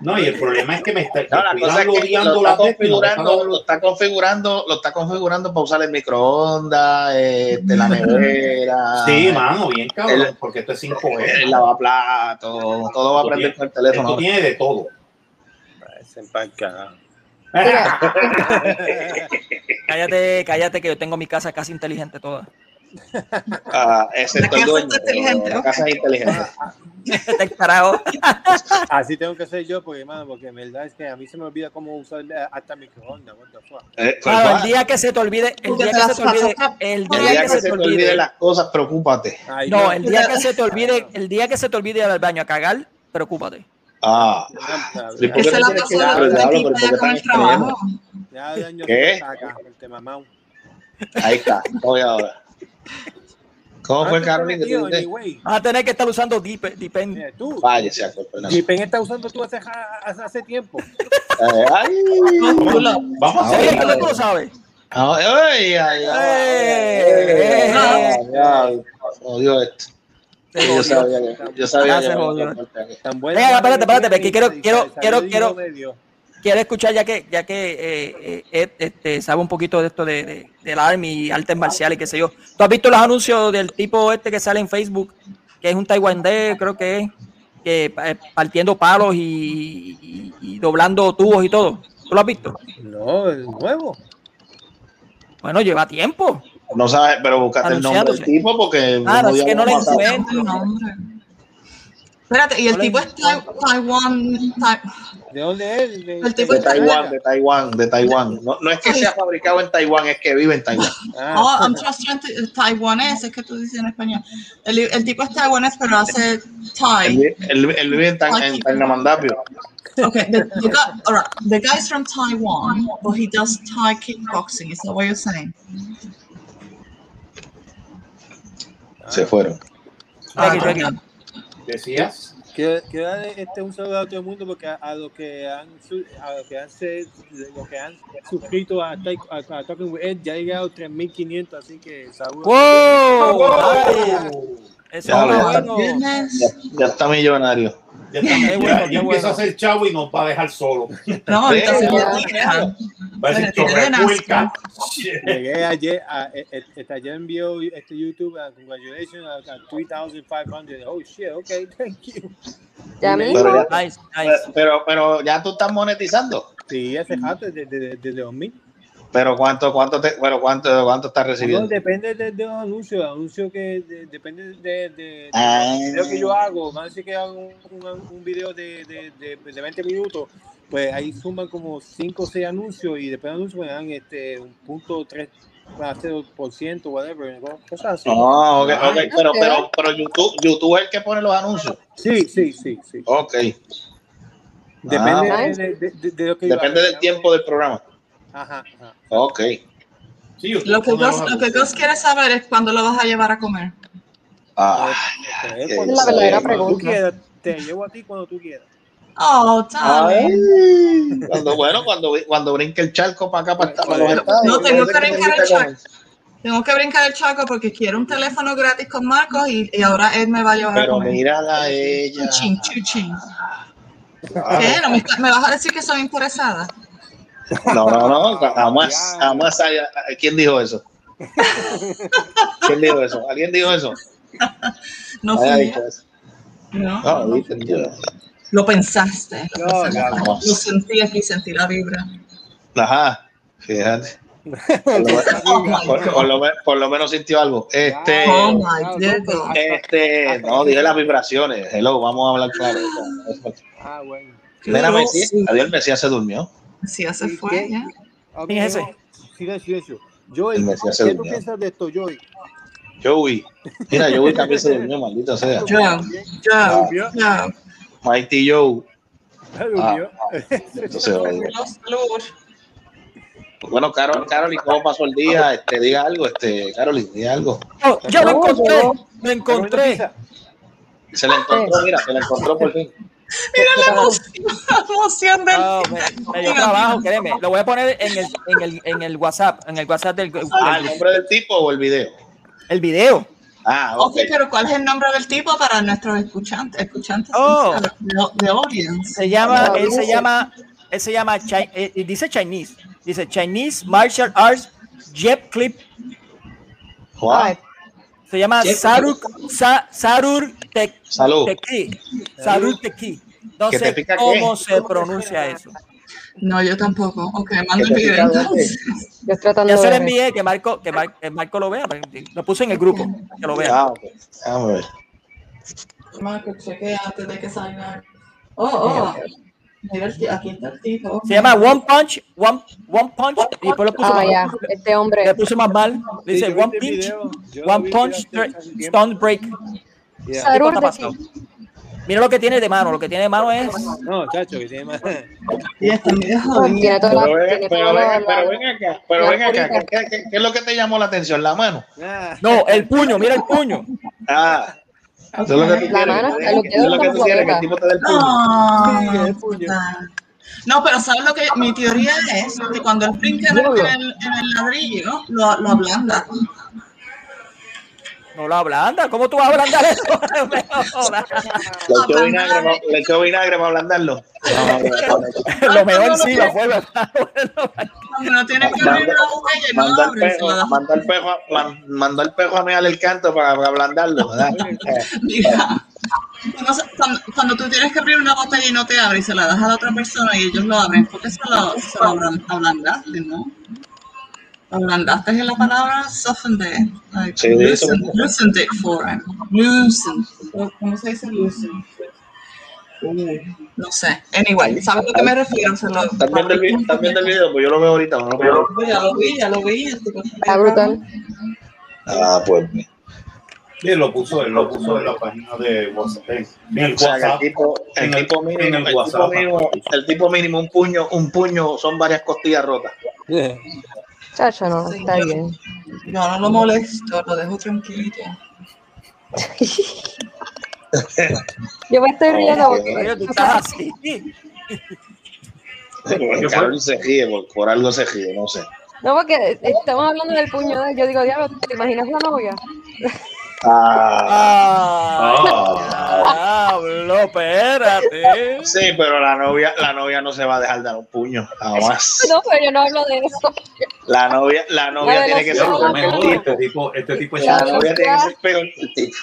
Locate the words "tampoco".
316.76-317.30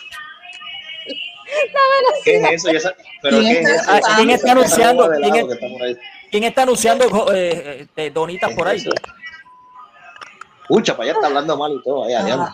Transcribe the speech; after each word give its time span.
¿Qué 2.24 2.38
es 2.38 2.52
eso? 2.54 2.72
¿Y 2.72 2.76
esa- 2.78 2.96
¿Pero 3.22 3.38
¿Quién 3.40 3.54
qué 3.54 3.62
es 3.62 3.70
está- 3.82 3.98
eso? 4.00 4.08
Ah, 4.10 4.14
¿quién 4.16 4.30
está 4.32 4.48
Esa 4.48 4.52
anunciando? 4.54 5.10
¿Quién 5.12 5.36
es- 5.36 5.52
está 5.52 5.68
por 5.68 5.84
ahí. 5.84 5.98
¿Quién 6.32 6.44
está 6.46 6.62
anunciando 6.64 7.34
eh, 7.34 7.78
este, 7.82 8.10
donitas 8.10 8.52
por 8.56 8.68
ahí? 8.68 8.84
Escucha, 10.64 10.94
para 10.98 11.04
allá 11.04 11.14
está 11.14 11.28
hablando 11.28 11.58
mal 11.58 11.72
y 11.74 11.84
todo. 11.84 12.06
Allá. 12.06 12.54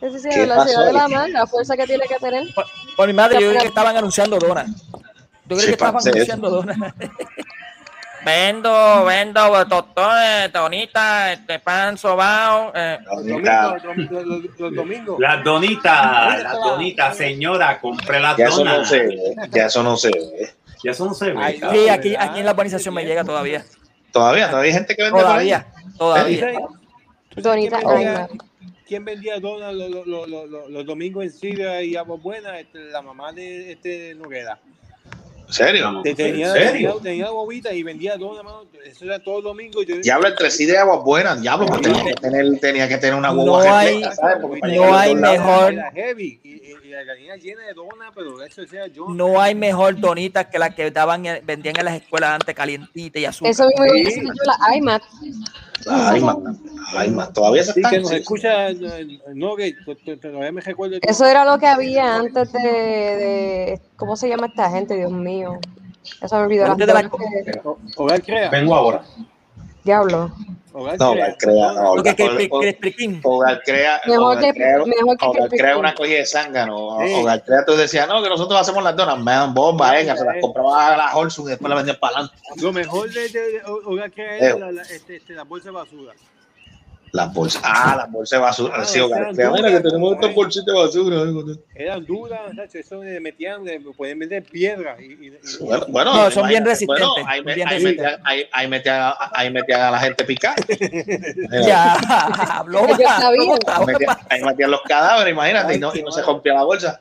Qué 0.00 0.06
pavera. 0.06 0.16
Esa 0.16 0.18
sí 0.18 0.28
¿Qué 0.34 0.42
es 0.42 0.48
la 0.48 0.56
pasó 0.56 0.68
ciudad 0.70 0.86
de 0.86 0.92
la 0.92 1.04
ahí? 1.04 1.12
mar, 1.12 1.30
la 1.30 1.46
fuerza 1.46 1.76
que 1.76 1.86
tiene 1.86 2.04
que 2.06 2.16
tener. 2.16 2.54
Por, 2.54 2.64
por 2.96 3.06
mi 3.06 3.12
madre, 3.12 3.40
yo 3.40 3.48
creo 3.50 3.60
que 3.60 3.68
estaban 3.68 3.96
anunciando 3.96 4.38
donas. 4.38 4.66
Yo 4.66 5.56
creo 5.56 5.60
Sí, 5.60 5.66
que 5.66 5.72
estaban 5.72 5.96
anunciando 6.06 6.50
donas. 6.50 6.76
vendo, 8.24 9.04
vendo 9.04 9.66
tostones, 9.66 10.52
donitas, 10.52 11.30
este 11.32 11.58
pan 11.58 11.96
sobao. 11.96 12.72
Eh. 12.74 12.98
Domingo, 13.06 13.40
los, 13.84 13.96
los- 14.26 14.58
los 14.60 14.74
domingos. 14.74 15.16
Las 15.18 15.42
donitas, 15.44 16.42
las 16.42 16.52
donitas, 16.54 17.16
señora, 17.16 17.80
compré 17.80 18.20
las 18.20 18.36
ya 18.36 18.46
eso 18.46 18.64
no 18.64 18.84
se 18.84 18.98
ve. 19.06 19.34
Ya 19.50 19.66
eso 19.66 19.82
no 19.82 19.96
se 19.96 20.08
ve. 20.10 20.54
Ya 20.84 20.90
eso 20.92 21.04
no 21.06 21.14
se 21.14 21.30
ve. 21.32 21.38
Ay. 21.42 21.60
Sí, 21.72 21.88
aquí, 21.88 22.16
aquí 22.16 22.40
en 22.40 22.46
la 22.46 22.52
urbanización 22.52 22.94
me 22.94 23.04
llega 23.04 23.24
todavía. 23.24 23.64
Todavía, 24.12 24.48
todavía 24.50 24.68
hay 24.70 24.74
gente 24.74 24.96
que 24.96 25.02
vende 25.02 25.20
por 25.22 25.30
ahí. 25.30 25.48
Todavía, 25.98 26.46
todavía. 26.46 26.66
Donita 27.36 27.78
¿Quién 27.78 27.88
vendía, 27.90 28.24
Alma. 28.24 28.44
Quién 28.90 29.04
vendía 29.04 29.38
donas 29.38 29.72
los, 29.72 29.88
los, 30.04 30.28
los, 30.28 30.68
los- 30.68 30.84
domingos 30.84 31.22
en 31.22 31.30
Siria 31.30 31.80
y 31.80 31.94
Agua 31.94 32.16
Buena? 32.16 32.58
Este, 32.58 32.80
la 32.90 33.00
mamá 33.00 33.32
de 33.32 33.70
este 33.72 34.16
Noguera. 34.16 34.58
¿En 35.46 35.52
serio? 35.54 36.00
Te- 36.02 36.14
Tenía, 36.14 36.46
¿En 36.48 36.52
serio? 36.52 36.94
tenía, 36.96 37.02
tenía 37.02 37.30
bobita 37.30 37.72
y 37.72 37.82
vendía 37.84 38.16
donas, 38.16 38.42
mano. 38.44 38.64
Eso 38.84 39.04
era 39.04 39.18
todo 39.20 39.38
el 39.38 39.44
domingo. 39.44 39.80
Yo, 39.84 39.96
Diablo, 39.98 40.26
entre 40.28 40.50
sí 40.50 40.66
de 40.66 40.76
aguas 40.78 41.04
buenas, 41.04 41.40
diablo, 41.40 41.66
pues 41.66 41.82
tenía 41.82 42.04
que 42.04 42.14
tener, 42.14 42.60
tenía 42.60 42.88
que 42.88 42.98
tener 42.98 43.14
una 43.14 43.28
No 43.28 43.42
guagua 43.42 43.78
hay- 43.80 43.94
repleta, 43.94 44.14
¿sabes? 44.16 44.36
Porque 44.40 44.60
no 44.76 44.96
hay 44.96 45.14
mejor- 45.14 45.72
Era 45.72 45.90
heavy. 45.92 46.40
Y, 46.42 46.48
y- 46.50 46.76
y 46.84 46.88
la 46.90 47.02
gallina 47.04 47.36
llena 47.36 47.62
de 47.66 47.74
donas, 47.74 48.10
pero 48.14 48.42
eso 48.44 48.64
sea 48.66 48.86
yo. 48.88 49.06
No 49.08 49.40
hay 49.40 49.54
mejor 49.54 49.98
donitas 50.00 50.46
que 50.46 50.58
las 50.58 50.74
que 50.74 50.90
daban, 50.90 51.24
en- 51.26 51.44
vendían 51.46 51.76
en 51.78 51.84
las 51.84 51.94
escuelas 51.94 52.30
antes 52.32 52.54
calientitas 52.54 53.22
y 53.22 53.24
azúcar. 53.24 53.50
Eso 53.52 53.66
mismo 53.66 53.84
Sí. 54.10 54.20
yo, 54.24 54.32
la 54.68 54.76
iMac. 54.76 55.02
Ay, 55.88 56.20
man, 56.20 56.58
ay, 56.96 57.10
man, 57.10 57.32
todavía 57.32 57.64
se 57.64 57.72
Sí, 57.72 57.80
están. 57.80 57.92
que 57.92 58.00
nos 58.00 58.12
escucha, 58.12 58.70
eh, 58.70 59.20
no, 59.34 59.56
que 59.56 59.74
to- 59.84 59.96
to- 59.96 60.18
todavía 60.18 60.52
me 60.52 60.60
recuerdo. 60.60 60.96
Eso 61.00 61.24
era 61.24 61.44
lo 61.44 61.58
que 61.58 61.66
había 61.66 62.16
antes 62.16 62.52
de, 62.52 62.60
de- 62.60 63.80
¿Cómo 63.96 64.16
se 64.16 64.28
llama 64.28 64.46
esta 64.46 64.70
gente? 64.70 64.96
Dios 64.96 65.12
mío. 65.12 65.58
Eso 66.20 66.36
me 66.36 66.42
olvidó. 66.42 66.66
Antes 66.66 66.86
de 66.86 66.92
la 66.94 67.02
que-. 67.02 68.48
Vengo 68.50 68.74
ahora. 68.74 69.02
Diablo. 69.84 70.30
No, 70.72 70.78
Hogar 71.10 71.36
crea, 71.36 71.72
no, 71.72 71.92
Hogar- 71.94 72.14
crea, 72.14 72.30
Mejor 72.30 72.62
Hogar 73.24 73.60
que- 73.60 73.64
crea, 73.64 74.00
mejor 74.06 75.16
que 75.18 75.26
Hogar 75.26 75.48
crea 75.48 75.76
una 75.76 75.94
colla 75.96 76.14
de 76.14 76.26
zángano. 76.26 76.98
Sí. 77.04 77.12
Hogar 77.14 77.44
crea, 77.44 77.64
tú 77.66 77.72
decías, 77.76 78.06
no, 78.06 78.22
que 78.22 78.28
nosotros 78.28 78.60
hacemos 78.60 78.82
las 78.84 78.94
donas, 78.94 79.18
me 79.18 79.32
dan 79.32 79.52
bombas, 79.52 79.90
venga, 79.90 80.16
se 80.16 80.24
las 80.24 80.36
compraba 80.40 80.94
a 80.94 80.96
la 80.96 81.16
Holson 81.16 81.46
y 81.46 81.50
después 81.50 81.68
las 81.68 81.76
vendían 81.78 81.98
para 81.98 82.18
adelante. 82.18 82.36
Lo 82.62 82.72
mejor 82.72 83.10
de, 83.10 83.28
de, 83.28 83.40
de 83.40 83.62
Hogar 83.64 84.12
Crea 84.12 84.36
Eh. 84.38 84.48
es 84.50 84.58
la, 84.60 84.70
la, 84.70 84.82
este, 84.82 85.16
este, 85.16 85.32
la 85.34 85.42
bolsa 85.42 85.66
de 85.70 85.72
basura. 85.72 86.12
Las 87.12 87.34
bolsas, 87.34 87.60
ah, 87.64 87.94
las 87.96 88.10
bolsas 88.12 88.38
de 88.38 88.42
basura. 88.44 88.74
Ah, 88.76 88.84
sí, 88.84 89.00
mira 89.00 89.68
que 89.70 89.80
tenemos 89.80 90.14
estos 90.14 90.30
¿eh? 90.30 90.34
bolsitas 90.34 90.66
de 90.66 90.72
basura. 90.80 91.16
Eran 91.74 92.04
duras, 92.06 92.54
Nacho, 92.54 92.78
eso 92.78 93.02
le 93.02 93.18
metían, 93.18 93.64
le 93.64 93.80
pueden 93.80 94.16
meter 94.18 94.44
piedras. 94.44 95.00
Y, 95.00 95.04
y- 95.04 95.26
y- 95.26 95.64
Bueno, 95.64 95.86
bueno, 95.88 96.14
No, 96.14 96.30
son 96.30 96.46
bien 96.48 96.64
resistentes, 96.64 97.06
Bueno, 97.08 97.28
ahí, 97.28 97.42
me- 97.42 97.54
bien 97.54 97.66
ahí 97.66 97.74
resistentes. 97.82 98.04
metían, 98.12 98.20
ahí, 98.26 98.44
ahí 98.52 98.68
metían- 98.68 99.12
ahí 99.32 99.50
metían 99.50 99.80
a 99.80 99.90
la 99.90 99.98
gente 99.98 100.24
picada. 100.24 100.56
Ya, 101.66 101.94
habló. 102.58 102.80
Ahí 102.80 102.86
metían, 103.86 104.16
ahí 104.30 104.42
metían 104.44 104.70
los 104.70 104.82
cadáveres, 104.82 105.32
imagínate, 105.32 105.74
y 105.74 105.78
no, 105.80 105.92
y 105.94 106.02
no 106.02 106.10
se 106.12 106.22
rompía 106.22 106.54
la 106.54 106.62
bolsa. 106.64 107.00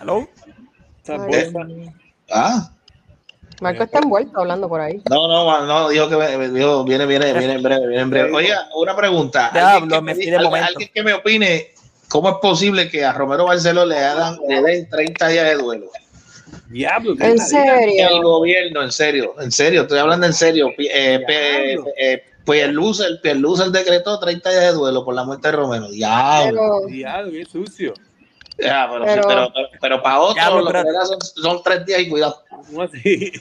Hello. 0.00 0.28
esas 1.02 1.20
Ay. 1.20 1.50
bolsas. 1.52 1.94
Ah, 2.30 2.70
Marco 3.60 3.84
está 3.84 3.98
envuelto 4.00 4.40
hablando 4.40 4.68
por 4.68 4.80
ahí. 4.80 5.00
no, 5.08 5.28
no, 5.28 5.66
no, 5.66 5.88
dijo 5.88 6.08
que 6.08 6.16
me- 6.16 6.48
dijo, 6.50 6.84
viene, 6.84 7.06
viene, 7.06 7.32
viene 7.32 7.54
en 7.54 7.62
breve, 7.62 7.86
viene 7.88 8.02
en 8.02 8.10
breve. 8.10 8.32
Oiga, 8.32 8.68
una 8.74 8.94
pregunta. 8.94 9.50
Ya 9.54 9.72
¿Alguien 9.74 9.82
hablo, 9.84 9.96
que 9.96 10.02
me 10.02 10.06
me 10.10 10.14
fui 10.14 10.24
di- 10.24 10.30
de 10.30 10.36
al- 10.36 10.44
momento. 10.44 10.68
alguien 10.68 10.90
que 10.94 11.02
me 11.02 11.12
opine, 11.14 11.66
¿cómo 12.08 12.28
es 12.30 12.34
posible 12.42 12.88
que 12.90 13.04
a 13.04 13.12
Romero 13.12 13.44
Barceló 13.46 13.86
le, 13.86 13.98
hagan, 13.98 14.38
le 14.48 14.60
den 14.62 14.88
30 14.90 15.28
días 15.28 15.46
de 15.46 15.54
duelo? 15.54 15.86
Diablo, 16.68 17.12
En 17.18 17.22
El 17.32 17.40
serio. 17.40 18.22
gobierno, 18.22 18.82
en 18.82 18.92
serio, 18.92 19.34
en 19.40 19.50
serio, 19.52 19.82
estoy 19.82 19.98
hablando 20.00 20.26
en 20.26 20.32
serio. 20.34 20.70
Eh, 20.78 21.20
pe- 21.26 21.74
eh, 21.96 22.22
Pierlucer, 22.44 23.20
Pierlucer 23.22 23.68
decretó 23.68 24.18
30 24.20 24.50
días 24.50 24.62
de 24.66 24.72
duelo 24.72 25.04
por 25.04 25.14
la 25.14 25.24
muerte 25.24 25.48
de 25.48 25.56
Romero. 25.56 25.88
Diablo. 25.88 26.60
Pero, 26.82 26.86
Diablo, 26.86 27.32
qué 27.32 27.44
sucio. 27.44 27.94
Ya, 28.58 28.88
pero, 28.90 29.04
sí, 29.04 29.10
Pero- 29.14 29.28
pero, 29.28 29.52
pero, 29.54 29.68
pero 29.80 30.02
para 30.02 30.20
otros 30.20 30.72
da 30.72 31.06
son, 31.06 31.20
son 31.20 31.62
tres 31.62 31.84
días 31.84 32.00
y 32.00 32.08
cuidado. 32.08 32.42
¿Cómo 32.48 32.82
así? 32.82 33.32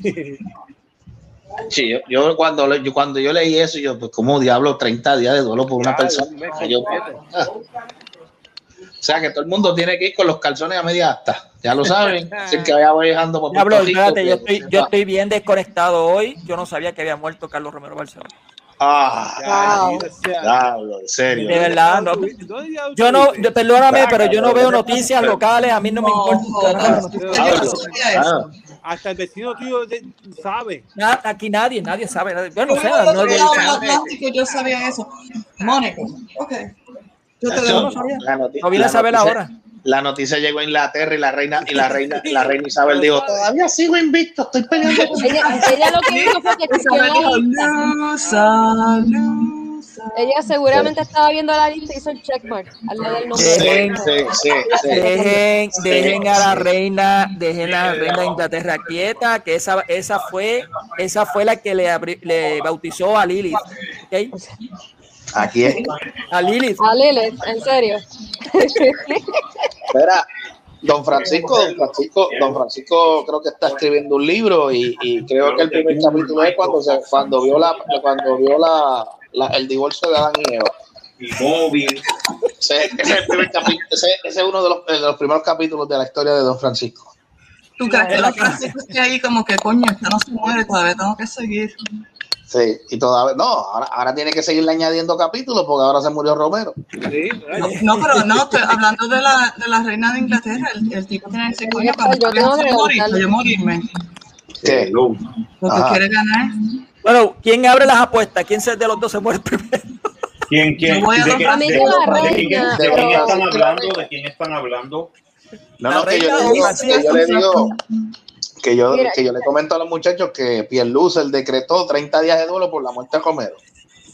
Sí, 1.69 1.89
yo, 1.89 1.99
yo 2.09 2.35
cuando, 2.35 2.73
yo 2.75 2.93
cuando 2.93 3.19
yo 3.19 3.31
leí 3.31 3.57
eso, 3.57 3.79
yo, 3.79 3.97
pues, 3.97 4.11
¿cómo 4.11 4.39
diablo 4.39 4.75
30 4.77 5.15
días 5.17 5.35
de 5.35 5.41
duelo 5.41 5.65
por 5.65 5.79
una 5.79 5.95
persona? 5.95 6.31
Yo- 6.67 6.83
ah. 7.33 7.47
O 8.77 9.03
sea, 9.05 9.21
que 9.21 9.29
todo 9.29 9.41
el 9.41 9.47
mundo 9.47 9.75
tiene 9.75 9.99
que 9.99 10.07
ir 10.07 10.15
con 10.15 10.25
los 10.25 10.39
calzones 10.39 10.79
a 10.79 10.81
media 10.81 11.11
asta. 11.11 11.51
Ya 11.61 11.75
lo 11.75 11.85
saben. 11.85 12.27
Así 12.33 12.57
que 12.63 12.73
vaya 12.73 12.91
viajando 12.91 13.39
por 13.39 13.51
Diablo, 13.51 13.77
espérate, 13.77 14.25
yo 14.25 14.33
estoy, 14.33 14.63
yo 14.67 14.81
estoy 14.81 15.05
bien 15.05 15.29
desconectado 15.29 16.07
hoy. 16.07 16.35
Yo 16.45 16.55
no 16.57 16.65
sabía 16.65 16.91
que 16.93 17.01
había 17.01 17.15
muerto 17.15 17.47
Carlos 17.47 17.71
Romero 17.71 17.95
Barcelona. 17.95 18.35
Ah, 18.77 19.87
Wow. 19.89 19.99
Sea. 20.21 20.41
diablo, 20.41 20.99
en 21.01 21.07
serio. 21.07 21.47
De 21.47 21.59
verdad, 21.59 22.01
no. 22.01 22.15
¿Dónde 22.15 22.73
ya 22.73 22.83
Yo 22.95 23.11
no, 23.11 23.31
perdóname, 23.53 24.01
Ah, 24.01 24.07
pero 24.09 24.25
yo 24.25 24.41
no 24.41 24.53
veo 24.53 24.69
noticias 24.71 25.19
pero- 25.21 25.33
locales. 25.33 25.71
A 25.71 25.79
mí 25.79 25.91
no 25.91 26.01
me 26.01 26.09
No, 26.09 26.31
importa. 26.33 26.71
Yo 27.13 27.25
no 27.25 27.31
Diablo. 27.31 27.71
sabía 27.75 28.11
eso. 28.21 28.49
Ah, 28.51 28.91
Hasta 28.91 29.11
el 29.11 29.17
vecino 29.17 29.55
tuyo 29.55 29.79
sabe. 30.43 30.83
Aquí 31.23 31.49
nadie, 31.49 31.81
nadie 31.81 32.07
sabe. 32.07 32.35
nadie- 32.35 32.51
Yo 32.53 32.65
no 32.65 32.75
Yo 32.75 32.81
sé. 32.81 32.87
vivo 32.87 32.95
al 32.97 33.15
no- 33.15 33.71
Atlántico, 33.71 34.27
yo 34.33 34.45
sabía 34.45 34.87
eso. 34.89 35.09
Mónica, 35.59 36.01
ok. 36.37 36.51
La 37.49 38.37
noti- 38.37 38.59
No 38.61 38.69
vine 38.69 38.83
a 38.83 38.87
la 38.87 38.91
saber 38.91 39.13
noticia- 39.13 39.31
ahora. 39.31 39.49
La 39.83 40.01
noticia 40.01 40.39
llegó 40.39 40.59
a 40.59 40.63
Inglaterra 40.63 41.13
y 41.13 41.19
la 41.19 41.31
reina 41.31 41.63
y 41.67 41.75
la 41.75 41.87
reina 41.89 42.19
la 42.25 42.43
reina 42.43 42.67
Isabel 42.67 42.99
dijo, 43.01 43.21
todavía 43.23 43.67
sigo 43.69 43.95
invicto, 43.95 44.41
estoy 44.41 44.63
peleando 44.63 45.07
con 45.09 45.23
ella, 45.23 45.43
ella 45.71 45.91
lo 45.91 45.99
que 46.01 46.21
hizo 46.21 46.41
fue 46.41 46.57
que 46.57 46.67
dijo. 46.75 46.95
Ella 50.17 50.41
seguramente 50.45 51.01
estaba 51.01 51.29
viendo 51.29 51.53
la 51.53 51.69
lista 51.69 51.93
y 51.93 51.97
hizo 51.97 52.09
el 52.09 52.21
checkmark 52.21 52.67
al 52.89 52.97
lado 52.97 53.15
del 53.15 53.29
nombre. 53.29 53.45
Dejen- 53.47 53.95
sí, 53.97 54.25
sí, 54.41 54.49
sí. 54.81 54.87
Dejen, 54.89 55.69
dejen 55.83 56.27
a 56.27 56.39
la 56.39 56.55
reina, 56.55 57.27
dejen 57.37 57.73
a 57.73 57.85
la 57.87 57.93
reina 57.93 58.17
de 58.19 58.25
Inglaterra 58.25 58.77
quieta, 58.87 59.39
que 59.39 59.55
esa, 59.55 59.81
esa 59.87 60.19
fue, 60.19 60.65
esa 60.97 61.25
fue 61.25 61.45
la 61.45 61.55
que 61.57 61.75
le, 61.75 61.89
abri- 61.91 62.19
le 62.21 62.59
bautizó 62.61 63.17
a 63.17 63.25
Lilith. 63.25 63.55
¿ok? 63.55 64.39
Aquí 65.33 65.65
es. 65.65 65.75
A 66.31 66.41
Lilith. 66.41 66.77
A 66.81 66.93
Lilith, 66.95 67.39
en 67.47 67.61
serio. 67.61 67.97
Espera, 68.53 70.25
don 70.81 71.03
Francisco, 71.03 71.57
don 71.65 71.75
Francisco, 71.75 72.29
don 72.39 72.53
Francisco 72.55 73.25
creo 73.25 73.41
que 73.41 73.49
está 73.49 73.67
escribiendo 73.69 74.15
un 74.15 74.25
libro 74.25 74.71
y, 74.71 74.95
y 75.01 75.25
creo 75.25 75.55
que 75.55 75.63
el 75.63 75.69
primer 75.69 75.97
capítulo 76.01 76.43
es 76.43 76.55
cuando 76.55 76.81
se, 76.81 76.99
cuando 77.09 77.41
vio 77.41 77.57
la 77.59 77.75
cuando 78.01 78.37
vio 78.37 78.57
la, 78.59 79.05
la- 79.33 79.47
el 79.57 79.67
divorcio 79.67 80.09
de 80.09 80.17
Adán 80.17 80.33
y 80.49 80.53
Eva. 80.55 80.71
Y 81.17 81.43
móvil. 81.43 82.01
Ese, 82.59 82.85
ese 82.85 83.13
es 83.13 83.27
ese- 83.91 84.15
ese 84.23 84.43
uno 84.43 84.61
de 84.61 84.69
los, 84.69 84.85
de 84.85 84.99
los 84.99 85.15
primeros 85.15 85.43
capítulos 85.43 85.87
de 85.87 85.97
la 85.97 86.03
historia 86.03 86.33
de 86.33 86.41
don 86.41 86.59
Francisco. 86.59 87.13
¿Tú 87.77 87.87
crees 87.89 88.07
que 88.07 88.17
los 88.17 88.35
Francisco 88.35 88.79
esté 88.79 88.99
ahí 88.99 89.19
como 89.19 89.43
que 89.43 89.55
coño, 89.57 89.83
esta 89.91 90.07
no 90.09 90.19
se 90.19 90.31
muere, 90.31 90.63
todavía 90.65 90.95
tengo 90.95 91.15
que 91.17 91.27
seguir? 91.27 91.75
Sí, 92.47 92.77
y 92.91 92.99
todavía, 92.99 93.35
no, 93.35 93.43
ahora, 93.43 93.87
ahora 93.87 94.13
tiene 94.13 94.31
que 94.31 94.43
seguirle 94.43 94.71
añadiendo 94.71 95.17
capítulos 95.17 95.63
porque 95.65 95.83
ahora 95.83 95.99
se 96.01 96.11
murió 96.11 96.35
Romero. 96.35 96.73
Sí, 96.91 97.29
No, 97.81 97.95
no, 97.97 98.01
pero 98.03 98.23
no, 98.25 98.43
estoy 98.43 98.61
hablando 98.67 99.07
de 99.07 99.19
la, 99.21 99.53
de 99.57 99.67
la 99.67 99.81
reina 99.81 100.13
de 100.13 100.19
Inglaterra. 100.19 100.67
El, 100.75 100.93
el 100.93 101.07
tipo 101.07 101.27
tiene 101.29 101.45
que 101.45 101.49
decir, 101.51 101.69
coño, 101.69 101.91
cuando 101.95 102.17
Yo 102.17 103.17
yo 103.17 103.29
morirme. 103.29 103.81
¿Qué? 104.63 104.89
Lo 104.91 105.09
que 105.13 105.89
quiere 105.89 106.09
ganar. 106.09 106.51
Bueno, 107.03 107.35
¿quién 107.41 107.65
abre 107.65 107.85
las 107.85 107.97
apuestas? 107.97 108.43
¿Quién 108.45 108.61
se- 108.61 108.75
de 108.75 108.87
los 108.87 108.99
dos 108.99 109.11
se 109.11 109.19
muere 109.19 109.39
primero? 109.39 109.83
¿Quién, 110.47 110.75
quién? 110.75 110.99
Yo 110.99 111.05
voy 111.05 111.17
a 111.17 111.25
¿De 111.25 111.37
qué- 111.37 111.43
para 111.45 111.57
mí 111.57 111.67
de- 111.67 111.73
de 111.73 111.79
quién- 111.79 112.13
reina, 112.13 112.29
¿De 112.77 112.77
quién 112.77 112.95
pero- 112.95 113.09
están 113.25 113.41
hablando? 113.41 113.87
¿De 113.97 114.07
quién 114.07 114.25
están 114.27 114.53
hablando? 114.53 115.11
No, 115.79 115.91
no, 115.91 116.05
que 116.05 116.19
yo, 116.19 116.51
digo, 116.51 116.65
que 116.81 117.03
yo 117.03 117.13
le 117.13 117.25
digo 117.25 117.69
que 118.65 118.75
yo, 118.75 118.93
Mira. 118.93 119.11
que 119.13 119.23
yo 119.23 119.31
le 119.31 119.41
comento 119.41 119.75
a 119.75 119.77
los 119.77 119.87
muchachos 119.87 120.31
que 120.33 120.63
Pierlucer 120.63 121.25
decretó 121.25 121.85
30 121.85 122.19
días 122.21 122.39
de 122.39 122.47
duelo 122.47 122.71
por 122.71 122.83
la 122.83 122.91
muerte 122.91 123.17
de 123.17 123.23
Romero. 123.23 123.55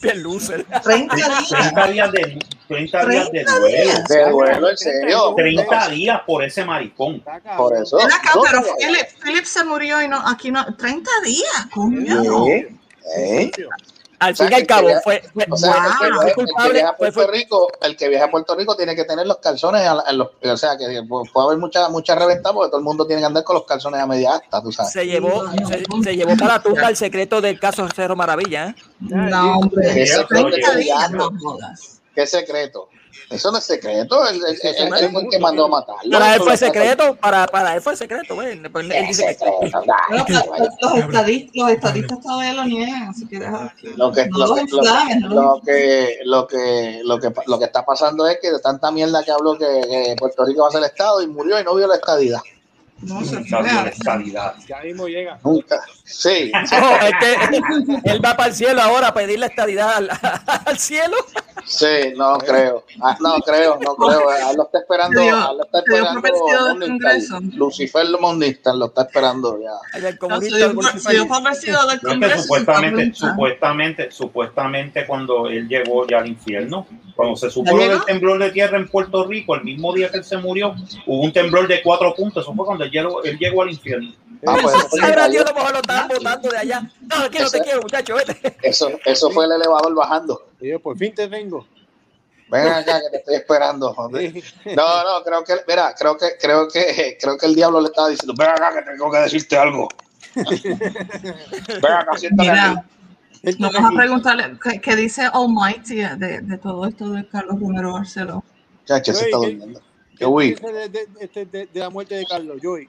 Bien 0.02 0.22
loser. 0.22 0.66
30 0.82 1.14
días. 1.16 1.48
30 1.48 1.86
días 1.86 2.12
de, 2.12 2.38
30 2.68 3.06
días 3.06 3.24
de 3.32 3.44
30 3.44 3.58
duelo. 3.60 3.82
días. 3.82 4.08
De 4.08 4.30
duelo, 4.30 4.70
en 4.70 4.76
serio. 4.76 5.34
30 5.36 5.88
días 5.88 6.20
por 6.26 6.44
ese 6.44 6.64
maricón. 6.64 7.22
Por 7.56 7.76
eso. 7.76 7.96
Ven 7.96 8.12
acá, 8.12 8.32
No, 8.34 8.42
pero 8.42 8.62
Philip, 8.78 9.06
Philip 9.22 9.44
se 9.44 9.64
murió 9.64 10.02
y 10.02 10.08
no, 10.08 10.20
aquí 10.28 10.50
no, 10.50 10.66
30 10.76 11.10
días, 11.24 11.66
coño. 11.72 12.46
¿Eh? 12.48 12.76
¿Eh? 13.16 13.50
Al 14.22 14.36
fin 14.36 14.48
y 14.50 14.54
al 14.54 14.66
cabo, 14.66 14.88
fue, 15.02 15.22
fue, 15.34 15.46
O 15.50 15.56
sea, 15.56 15.74
el 15.74 15.82
que, 15.82 15.88
fue 15.90 16.06
viaja- 16.10 16.20
el 16.22 16.26
que 16.28 16.34
culpable. 16.34 16.84
fue- 16.98 17.12
fue- 17.12 17.26
Rico, 17.26 17.72
el 17.80 17.96
que 17.96 18.08
viaja 18.08 18.24
a 18.26 18.30
Puerto 18.30 18.54
Rico 18.54 18.76
tiene 18.76 18.94
que 18.94 19.04
tener 19.04 19.26
los 19.26 19.38
calzones 19.38 19.82
a 19.86 19.94
la- 19.94 20.04
en 20.08 20.18
los, 20.18 20.28
o 20.42 20.56
sea, 20.56 20.76
que 20.76 21.02
puede 21.08 21.46
haber 21.46 21.58
mucha 21.58 21.88
mucha 21.88 22.14
reventa 22.14 22.52
porque 22.52 22.68
todo 22.70 22.78
el 22.78 22.84
mundo 22.84 23.06
tiene 23.06 23.20
que 23.22 23.26
andar 23.26 23.44
con 23.44 23.54
los 23.54 23.64
calzones 23.64 24.00
a 24.00 24.06
media 24.06 24.34
asta, 24.36 24.62
tú 24.62 24.70
sabes. 24.72 24.92
se 24.92 25.06
llevó, 25.06 25.44
se, 25.66 25.84
se 26.04 26.16
llevó 26.16 26.36
para 26.36 26.54
la 26.54 26.62
tumba 26.62 26.88
el 26.88 26.96
secreto 26.96 27.40
del 27.40 27.58
caso 27.58 27.88
Cerro 27.94 28.14
Maravilla. 28.16 28.68
¿eh? 28.68 28.74
No, 29.00 29.58
hombre, 29.58 29.92
¿Qué 29.94 30.06
secreto 30.06 30.26
30 30.50 30.56
estoy 30.68 30.84
días, 30.84 30.98
dando? 31.00 31.30
no 31.30 31.38
jodas. 31.40 32.00
¿Qué 32.14 32.26
secreto? 32.26 32.88
Eso 33.30 33.50
no 33.50 33.58
es 33.58 33.64
secreto, 33.64 34.26
él, 34.28 34.36
él- 34.36 34.44
él- 34.62 34.92
él 34.98 35.10
fue 35.10 35.22
el 35.22 35.28
que 35.28 35.38
mandó 35.38 35.66
a 35.66 35.68
matarlo. 35.68 36.10
Para 36.10 36.28
él 36.30 36.34
Eso 36.36 36.44
fue 36.44 36.56
secreto, 36.56 37.14
para, 37.16 37.46
para 37.46 37.74
él 37.74 37.82
fue 37.82 37.96
secreto. 37.96 38.40
Él 38.42 38.62
los, 38.62 39.18
estadistas, 40.98 41.54
los 41.54 41.70
estadistas 41.70 42.20
todavía 42.20 42.52
lo 42.54 42.64
niegan, 42.64 43.02
así 43.08 43.26
que 43.26 43.38
deja. 43.38 43.74
Lo 43.96 44.12
que, 44.12 44.26
No 44.28 44.38
lo, 44.38 44.54
que, 44.54 44.62
lo, 44.70 44.82
no 45.28 45.60
que, 45.64 46.18
lo, 46.24 46.46
que, 46.46 47.00
lo, 47.04 47.18
que, 47.20 47.32
lo 47.46 47.58
que 47.58 47.64
está 47.64 47.84
pasando 47.84 48.26
es 48.26 48.38
que 48.40 48.50
de 48.52 48.60
tanta 48.60 48.90
mierda 48.90 49.22
que 49.24 49.32
habló 49.32 49.56
que, 49.58 49.66
que 49.88 50.14
Puerto 50.18 50.44
Rico 50.44 50.62
va 50.62 50.68
a 50.68 50.72
ser 50.72 50.84
Estado 50.84 51.22
y 51.22 51.26
murió 51.26 51.58
y 51.60 51.64
no 51.64 51.74
vio 51.74 51.86
la 51.86 51.96
estadidad. 51.96 52.40
No, 53.02 53.24
se 53.24 53.40
estabilidad. 53.40 54.54
Ya 54.68 54.80
mismo 54.80 55.06
llega. 55.08 55.38
Nunca. 55.44 55.80
Sí. 56.04 56.50
No, 56.72 56.96
es 56.96 57.12
que 57.20 58.10
él 58.10 58.24
va 58.24 58.36
para 58.36 58.48
el 58.48 58.54
cielo 58.54 58.80
ahora 58.82 59.08
a 59.08 59.14
pedir 59.14 59.38
la 59.38 59.46
estadidad 59.46 59.96
al, 59.96 60.10
al 60.66 60.78
cielo. 60.78 61.16
Sí, 61.64 62.12
no 62.16 62.38
creo. 62.38 62.84
Ah, 63.00 63.16
no 63.20 63.34
creo, 63.40 63.78
no 63.80 63.94
creo. 63.96 64.28
A 64.28 64.50
él 64.50 64.56
lo 64.56 64.64
está 64.64 64.78
esperando. 64.78 65.18
Se 65.20 65.24
dio- 65.26 65.36
a 65.36 65.50
él 65.50 65.56
lo 65.58 65.64
está 65.64 65.78
esperando 65.78 66.20
del 66.78 66.90
Morningstar. 66.90 67.42
Lucifer 67.54 68.06
Morningstar 68.20 68.74
lo 68.74 68.86
está 68.86 69.02
esperando 69.02 69.60
ya. 69.60 69.70
Ay, 69.92 70.04
el 70.06 70.18
comunista 70.18 70.56
del 70.56 70.74
del 71.86 71.86
No, 71.86 71.92
es 71.92 72.00
que 72.00 72.08
Congreso. 72.08 72.42
supuestamente, 72.42 73.14
supuestamente, 73.14 74.10
supuestamente 74.10 75.06
cuando 75.06 75.46
él 75.48 75.68
llegó 75.68 76.06
ya 76.06 76.18
al 76.18 76.26
infierno, 76.28 76.86
cuando 77.14 77.36
se 77.36 77.50
supo 77.50 77.76
del 77.76 78.04
temblor 78.04 78.38
de 78.38 78.50
tierra 78.50 78.76
en 78.78 78.88
Puerto 78.88 79.24
Rico, 79.26 79.54
el 79.54 79.64
mismo 79.64 79.92
día 79.92 80.10
que 80.10 80.18
él 80.18 80.24
se 80.24 80.36
murió, 80.38 80.74
hubo 81.06 81.22
un 81.22 81.32
temblor 81.32 81.68
de 81.68 81.82
cuatro 81.82 82.14
puntos, 82.14 82.42
eso 82.44 82.54
fue 82.54 82.64
cuando 82.64 82.84
él 82.84 82.90
llegó, 82.92 83.22
él 83.24 83.38
llegó 83.38 83.62
al 83.62 83.70
infierno. 83.70 84.12
Ah, 84.46 84.56
pues 84.62 84.74
eso, 84.76 84.88
fue 84.88 84.98
el 85.00 85.04
Sabrá 85.06 85.28
Dios, 85.28 85.44
a 85.44 85.48
lo 85.50 85.54
mejor 85.54 85.72
lo 85.72 85.78
estaban 85.80 86.08
botando 86.08 86.48
de 86.50 86.58
allá. 86.58 86.80
No, 87.00 87.16
aquí 87.24 87.38
no 87.38 87.50
te 87.50 87.60
quiero, 87.60 87.82
muchacho, 87.82 88.14
vete. 88.14 88.56
eso, 88.62 88.90
eso 89.04 89.30
fue 89.30 89.44
el 89.46 89.52
elevador 89.52 89.94
bajando. 89.94 90.48
Y 90.60 90.68
yo, 90.70 90.80
por 90.80 90.96
fin 90.96 91.14
te 91.14 91.26
vengo. 91.26 91.66
Ven 92.48 92.68
acá 92.68 93.00
que 93.00 93.10
te 93.10 93.16
estoy 93.18 93.34
esperando. 93.36 93.94
joder. 93.94 94.32
No, 94.76 95.04
no, 95.04 95.24
creo 95.24 95.42
que, 95.44 95.54
mira, 95.66 95.94
creo 95.98 96.16
que, 96.18 96.26
creo 96.40 96.68
que, 96.68 97.16
creo 97.20 97.38
que 97.38 97.46
el 97.46 97.54
diablo 97.54 97.80
le 97.80 97.86
estaba 97.86 98.08
diciendo, 98.08 98.34
ven 98.36 98.48
acá 98.50 98.74
que 98.74 98.90
tengo 98.90 99.10
que 99.10 99.18
decirte 99.18 99.56
algo. 99.56 99.88
ven 100.34 101.92
acá, 101.92 102.16
siéntate 102.18 102.50
Mira, 102.50 102.70
aquí. 103.44 103.56
Vamos 103.58 103.92
a 103.92 103.96
preguntarle 103.96 104.58
qué, 104.62 104.80
qué 104.80 104.96
dice 104.96 105.22
Almighty 105.32 105.96
de, 105.96 106.40
de 106.42 106.58
todo 106.58 106.86
esto 106.86 107.10
de 107.10 107.26
Carlos 107.26 107.58
Romero 107.60 107.92
Barceló. 107.94 108.44
Chacho, 108.86 109.12
se 109.14 109.24
está 109.26 109.36
Joey, 109.38 109.50
¿qué- 109.50 109.56
durmiendo. 109.58 109.82
¿Qué 110.22 110.28
Yo 110.28 110.34
vi, 110.36 110.52
piensas 110.54 110.72
de, 110.72 110.88
de, 110.88 111.06
de, 111.34 111.46
de- 111.46 111.66
de 111.66 111.80
la 111.80 111.90
muerte 111.90 112.14
de 112.14 112.24
Carlos? 112.26 112.58
Joey. 112.62 112.86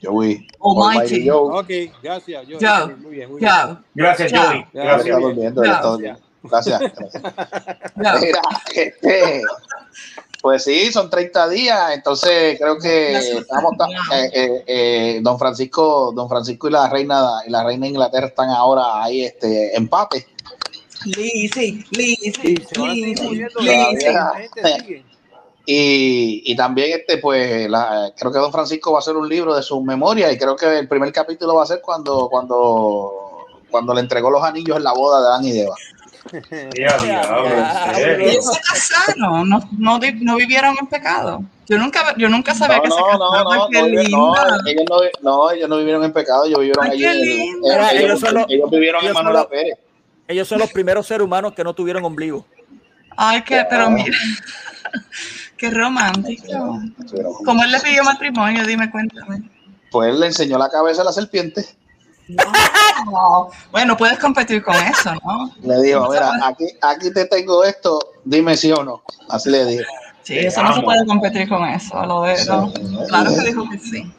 yo 0.00 0.18
vi. 0.18 0.48
Almighty. 0.64 1.24
Yo, 1.24 1.42
Ok, 1.44 1.68
gracias. 2.02 2.44
Joey. 2.46 2.58
Joe, 2.60 2.96
Muy 2.96 3.10
bien, 3.16 3.30
muy 3.30 3.40
bien. 3.40 3.50
Joe, 3.52 3.76
Gracias. 3.94 4.32
Joey. 4.32 4.64
Gracias. 4.72 5.20
durmiendo. 5.20 5.60
Gracias. 5.62 6.18
gracias. 6.42 6.80
Joe. 6.80 8.20
Mira, 8.20 8.40
este, 8.74 9.42
pues 10.40 10.64
sí, 10.64 10.90
son 10.90 11.10
30 11.10 11.48
días, 11.50 11.92
entonces 11.92 12.58
creo 12.58 12.78
que 12.78 13.12
estamos, 13.18 13.76
ta- 13.76 13.88
eh, 14.16 14.30
eh, 14.32 14.64
eh, 14.66 15.20
don 15.22 15.38
Francisco, 15.38 16.12
don 16.16 16.30
Francisco 16.30 16.68
y 16.68 16.70
la 16.70 16.88
reina 16.88 17.22
y 17.46 17.50
la 17.50 17.62
reina 17.62 17.82
de 17.84 17.90
Inglaterra 17.90 18.26
están 18.28 18.48
ahora 18.48 19.02
ahí 19.04 19.26
este 19.26 19.76
empate. 19.76 20.26
Lizzie, 21.04 21.84
Lizzie, 21.90 22.54
Y 23.60 25.02
Y, 25.72 26.42
y 26.46 26.56
también 26.56 26.98
este 26.98 27.18
pues 27.18 27.70
la- 27.70 28.12
creo 28.18 28.32
que 28.32 28.38
don 28.40 28.50
Francisco 28.50 28.90
va 28.90 28.98
a 28.98 29.00
hacer 29.00 29.14
un 29.16 29.28
libro 29.28 29.54
de 29.54 29.62
sus 29.62 29.80
memorias 29.84 30.32
y 30.32 30.36
creo 30.38 30.56
que 30.56 30.78
el 30.80 30.88
primer 30.88 31.12
capítulo 31.12 31.54
va 31.54 31.62
a 31.62 31.66
ser 31.66 31.80
cuando 31.80 32.28
cuando 32.28 33.12
cuando 33.70 33.94
le 33.94 34.00
entregó 34.00 34.30
los 34.32 34.42
anillos 34.42 34.76
en 34.78 34.82
la 34.82 34.92
boda 34.92 35.20
de 35.20 35.26
Adán 35.28 35.44
y 35.44 35.58
Eva. 35.60 35.74
Ellos 36.72 38.44
se 38.52 38.60
casaron, 38.60 39.48
no, 39.48 39.60
no, 39.78 40.00
no 40.18 40.36
vivieron 40.36 40.76
en 40.80 40.86
pecado. 40.88 41.42
Yo 41.68 41.78
nunca, 41.78 42.14
yo 42.16 42.28
nunca 42.28 42.52
sabía 42.54 42.78
No, 42.78 42.82
que 42.82 42.90
se 42.90 42.96
no, 43.00 43.12
no, 43.12 43.30
casaban. 43.30 43.58
no, 43.58 43.68
qué 43.68 43.80
no, 43.80 43.86
ellos 43.86 44.10
no, 44.10 44.34
ellos 44.66 44.84
no, 44.88 45.00
no, 45.22 45.50
ellos 45.52 45.68
no 45.68 45.76
vivieron 45.78 46.02
en 46.04 46.12
pecado, 46.12 46.44
ellos 46.46 46.58
vivieron 46.58 46.84
Ay, 46.90 46.98
ellos, 47.04 47.14
Ellos 47.14 47.92
ellos- 47.92 48.20
son 48.20 48.34
los- 48.34 48.46
ellos 48.48 48.70
vivieron 48.70 49.04
en 49.04 49.12
Manuela 49.12 49.48
Pérez. 49.48 49.78
Ellos 50.26 50.48
son 50.48 50.58
los 50.58 50.70
primeros 50.72 51.06
seres 51.06 51.24
humanos 51.24 51.52
que 51.54 51.62
no 51.62 51.74
tuvieron 51.74 52.04
ombligo. 52.04 52.44
Ay, 53.16 53.42
que, 53.42 53.64
pero 53.70 53.88
mira, 53.90 54.16
qué 55.60 55.70
romántico. 55.70 56.80
¿Cómo 57.44 57.62
él 57.62 57.70
le 57.70 57.80
pidió 57.80 58.02
matrimonio? 58.02 58.66
Dime, 58.66 58.90
cuéntame. 58.90 59.48
Pues 59.90 60.08
él 60.08 60.20
le 60.20 60.26
enseñó 60.26 60.56
la 60.56 60.70
cabeza 60.70 61.02
a 61.02 61.04
la 61.04 61.12
serpiente. 61.12 61.66
No. 62.28 63.50
Bueno, 63.70 63.96
puedes 63.96 64.18
competir 64.18 64.62
con 64.62 64.74
eso, 64.76 65.12
¿no? 65.24 65.52
Le 65.62 65.82
dijo, 65.82 66.08
mira, 66.10 66.32
aquí, 66.44 66.64
aquí 66.80 67.12
te 67.12 67.26
tengo 67.26 67.64
esto, 67.64 67.98
dime 68.24 68.56
sí 68.56 68.72
o 68.72 68.82
no. 68.82 69.02
Así 69.28 69.50
le 69.50 69.66
dije. 69.66 69.84
Sí, 70.22 70.38
eso 70.38 70.62
no 70.62 70.74
se 70.74 70.82
puede 70.82 71.04
competir 71.06 71.48
con 71.48 71.64
eso. 71.66 72.06
Lo 72.06 72.22
de, 72.22 72.44
no. 72.46 72.72
Claro 73.08 73.34
que 73.34 73.40
dijo 73.40 73.68
que 73.68 73.78
sí. 73.78 74.14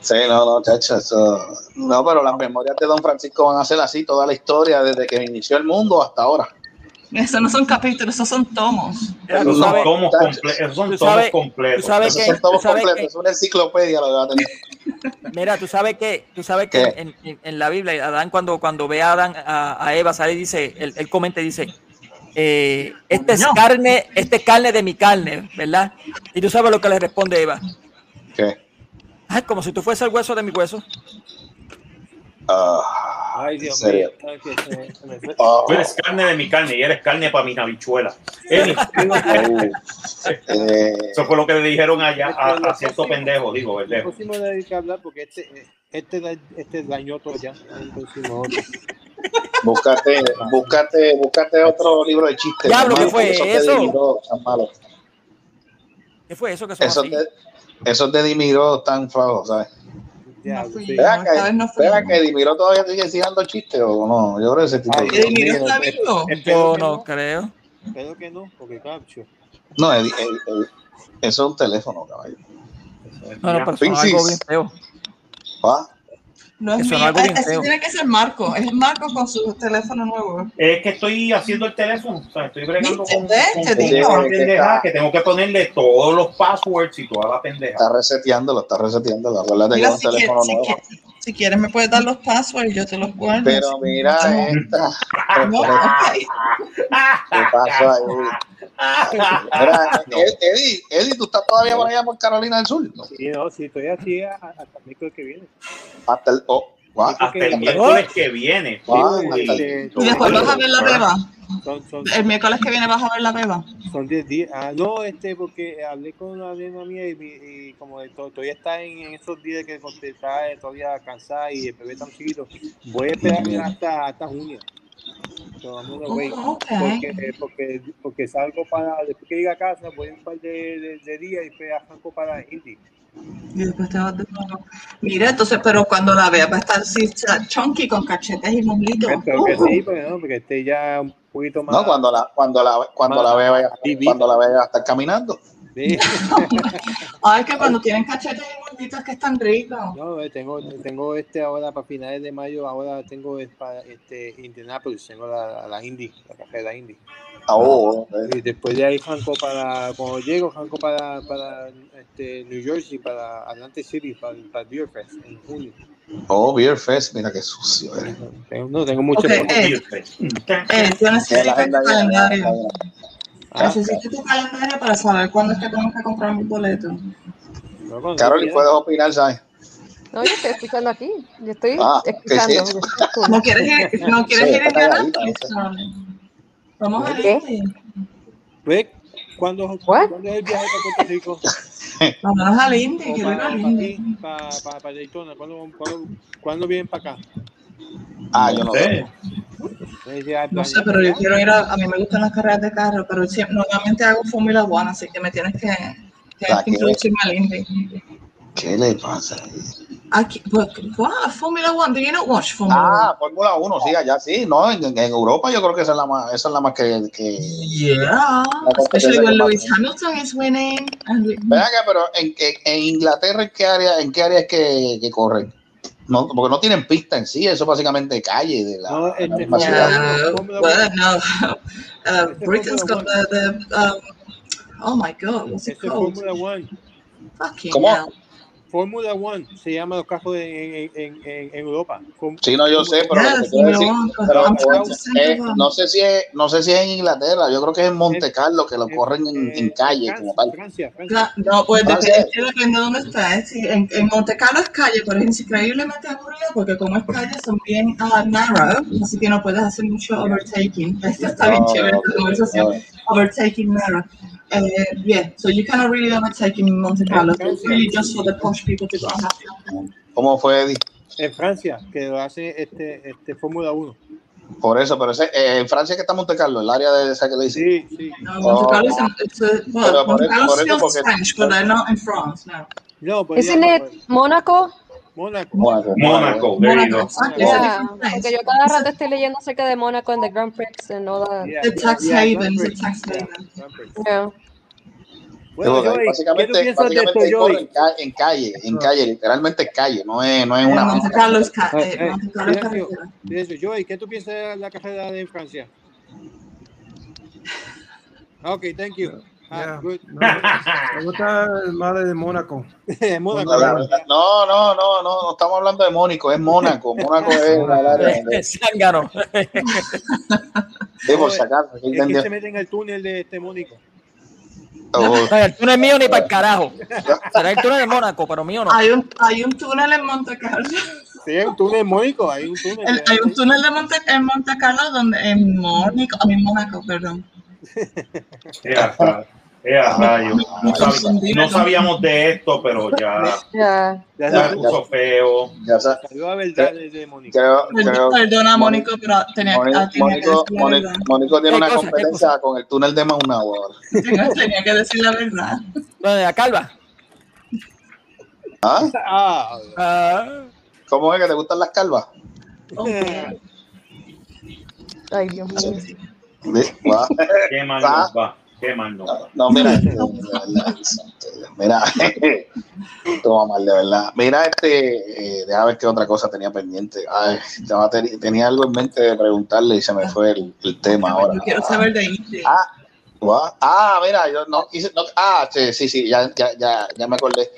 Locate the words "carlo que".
248.32-248.76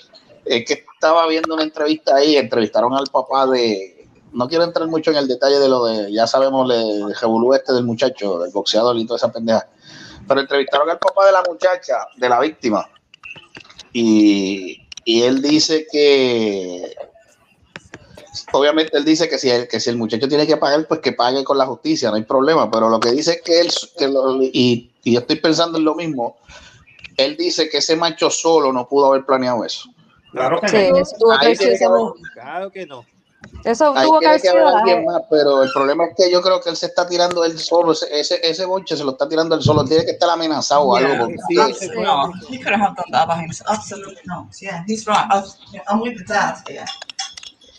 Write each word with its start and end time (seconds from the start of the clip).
Es 0.44 0.64
que 0.64 0.84
estaba 0.94 1.26
viendo 1.26 1.54
una 1.54 1.62
entrevista 1.64 2.16
ahí, 2.16 2.36
entrevistaron 2.36 2.94
al 2.94 3.06
papá 3.12 3.46
de, 3.46 4.08
no 4.32 4.48
quiero 4.48 4.64
entrar 4.64 4.88
mucho 4.88 5.10
en 5.10 5.18
el 5.18 5.28
detalle 5.28 5.58
de 5.58 5.68
lo 5.68 5.84
de, 5.84 6.12
ya 6.12 6.26
sabemos, 6.26 6.70
el 6.72 7.14
revolú 7.20 7.54
este 7.54 7.72
del 7.72 7.84
muchacho, 7.84 8.38
del 8.38 8.50
boxeador 8.52 8.96
y 8.96 9.04
toda 9.06 9.16
esa 9.18 9.32
pendeja, 9.32 9.68
pero 10.28 10.40
entrevistaron 10.40 10.88
al 10.90 10.98
papá 10.98 11.26
de 11.26 11.32
la 11.32 11.42
muchacha, 11.42 12.06
de 12.16 12.28
la 12.28 12.38
víctima, 12.40 12.88
y, 13.92 14.86
y 15.04 15.22
él 15.22 15.40
dice 15.42 15.86
que, 15.90 16.94
obviamente 18.52 18.96
él 18.96 19.04
dice 19.04 19.28
que 19.28 19.38
si, 19.38 19.50
el, 19.50 19.66
que 19.68 19.80
si 19.80 19.90
el 19.90 19.96
muchacho 19.96 20.28
tiene 20.28 20.46
que 20.46 20.56
pagar, 20.56 20.86
pues 20.86 21.00
que 21.00 21.12
pague 21.12 21.42
con 21.44 21.58
la 21.58 21.66
justicia, 21.66 22.10
no 22.10 22.16
hay 22.16 22.22
problema, 22.24 22.70
pero 22.70 22.88
lo 22.88 23.00
que 23.00 23.10
dice 23.10 23.32
es 23.32 23.42
que 23.42 23.60
él, 23.60 23.68
que 23.96 24.08
lo- 24.08 24.42
y, 24.42 24.90
y 25.02 25.12
yo 25.14 25.20
estoy 25.20 25.36
pensando 25.36 25.78
en 25.78 25.84
lo 25.84 25.94
mismo, 25.94 26.36
él 27.16 27.36
dice 27.36 27.68
que 27.68 27.78
ese 27.78 27.96
macho 27.96 28.30
solo 28.30 28.72
no 28.72 28.88
pudo 28.88 29.06
haber 29.06 29.24
planeado 29.24 29.64
eso. 29.64 29.88
Claro 30.30 30.60
que 30.60 30.68
Sí, 30.68 30.76
no. 31.88 32.14
claro 32.34 32.70
que 32.70 32.86
no. 32.86 33.06
Eso 33.64 33.92
Ahí 33.96 34.06
tuvo 34.06 34.20
que 34.20 34.26
haber 34.28 34.40
que 34.40 34.48
sido 34.48 34.68
alguien 34.68 35.04
más, 35.04 35.22
pero 35.28 35.62
el 35.62 35.70
problema 35.72 36.06
es 36.06 36.14
que 36.16 36.30
yo 36.30 36.40
creo 36.40 36.60
que 36.60 36.70
él 36.70 36.76
se 36.76 36.86
está 36.86 37.06
tirando 37.08 37.44
él 37.44 37.58
solo, 37.58 37.92
ese, 37.92 38.06
ese, 38.18 38.40
ese 38.48 38.64
bonche 38.64 38.96
se 38.96 39.04
lo 39.04 39.12
está 39.12 39.28
tirando 39.28 39.54
él 39.56 39.62
solo, 39.62 39.84
tiene 39.84 40.04
que 40.04 40.12
estar 40.12 40.30
amenazado 40.30 40.82
o 40.82 40.96
algo. 40.96 41.08
Yeah, 41.08 41.18
porque- 41.20 41.74
Sí, 41.74 41.86
sí. 41.86 41.90
no, 42.00 42.32
he 42.50 42.58
could 42.62 42.74
have 42.74 42.94
done 42.96 43.10
that 43.12 43.26
by 43.28 43.42
himself. 43.44 43.68
Absolutely 43.70 44.20
not. 44.26 44.46
Yeah, 44.60 44.84
he's 44.86 45.06
right. 45.06 45.26
Abs- 45.30 45.58
I'm 45.88 46.00
with 46.00 46.16
the 46.18 46.24
dad. 46.32 46.56
Yeah. 46.68 46.84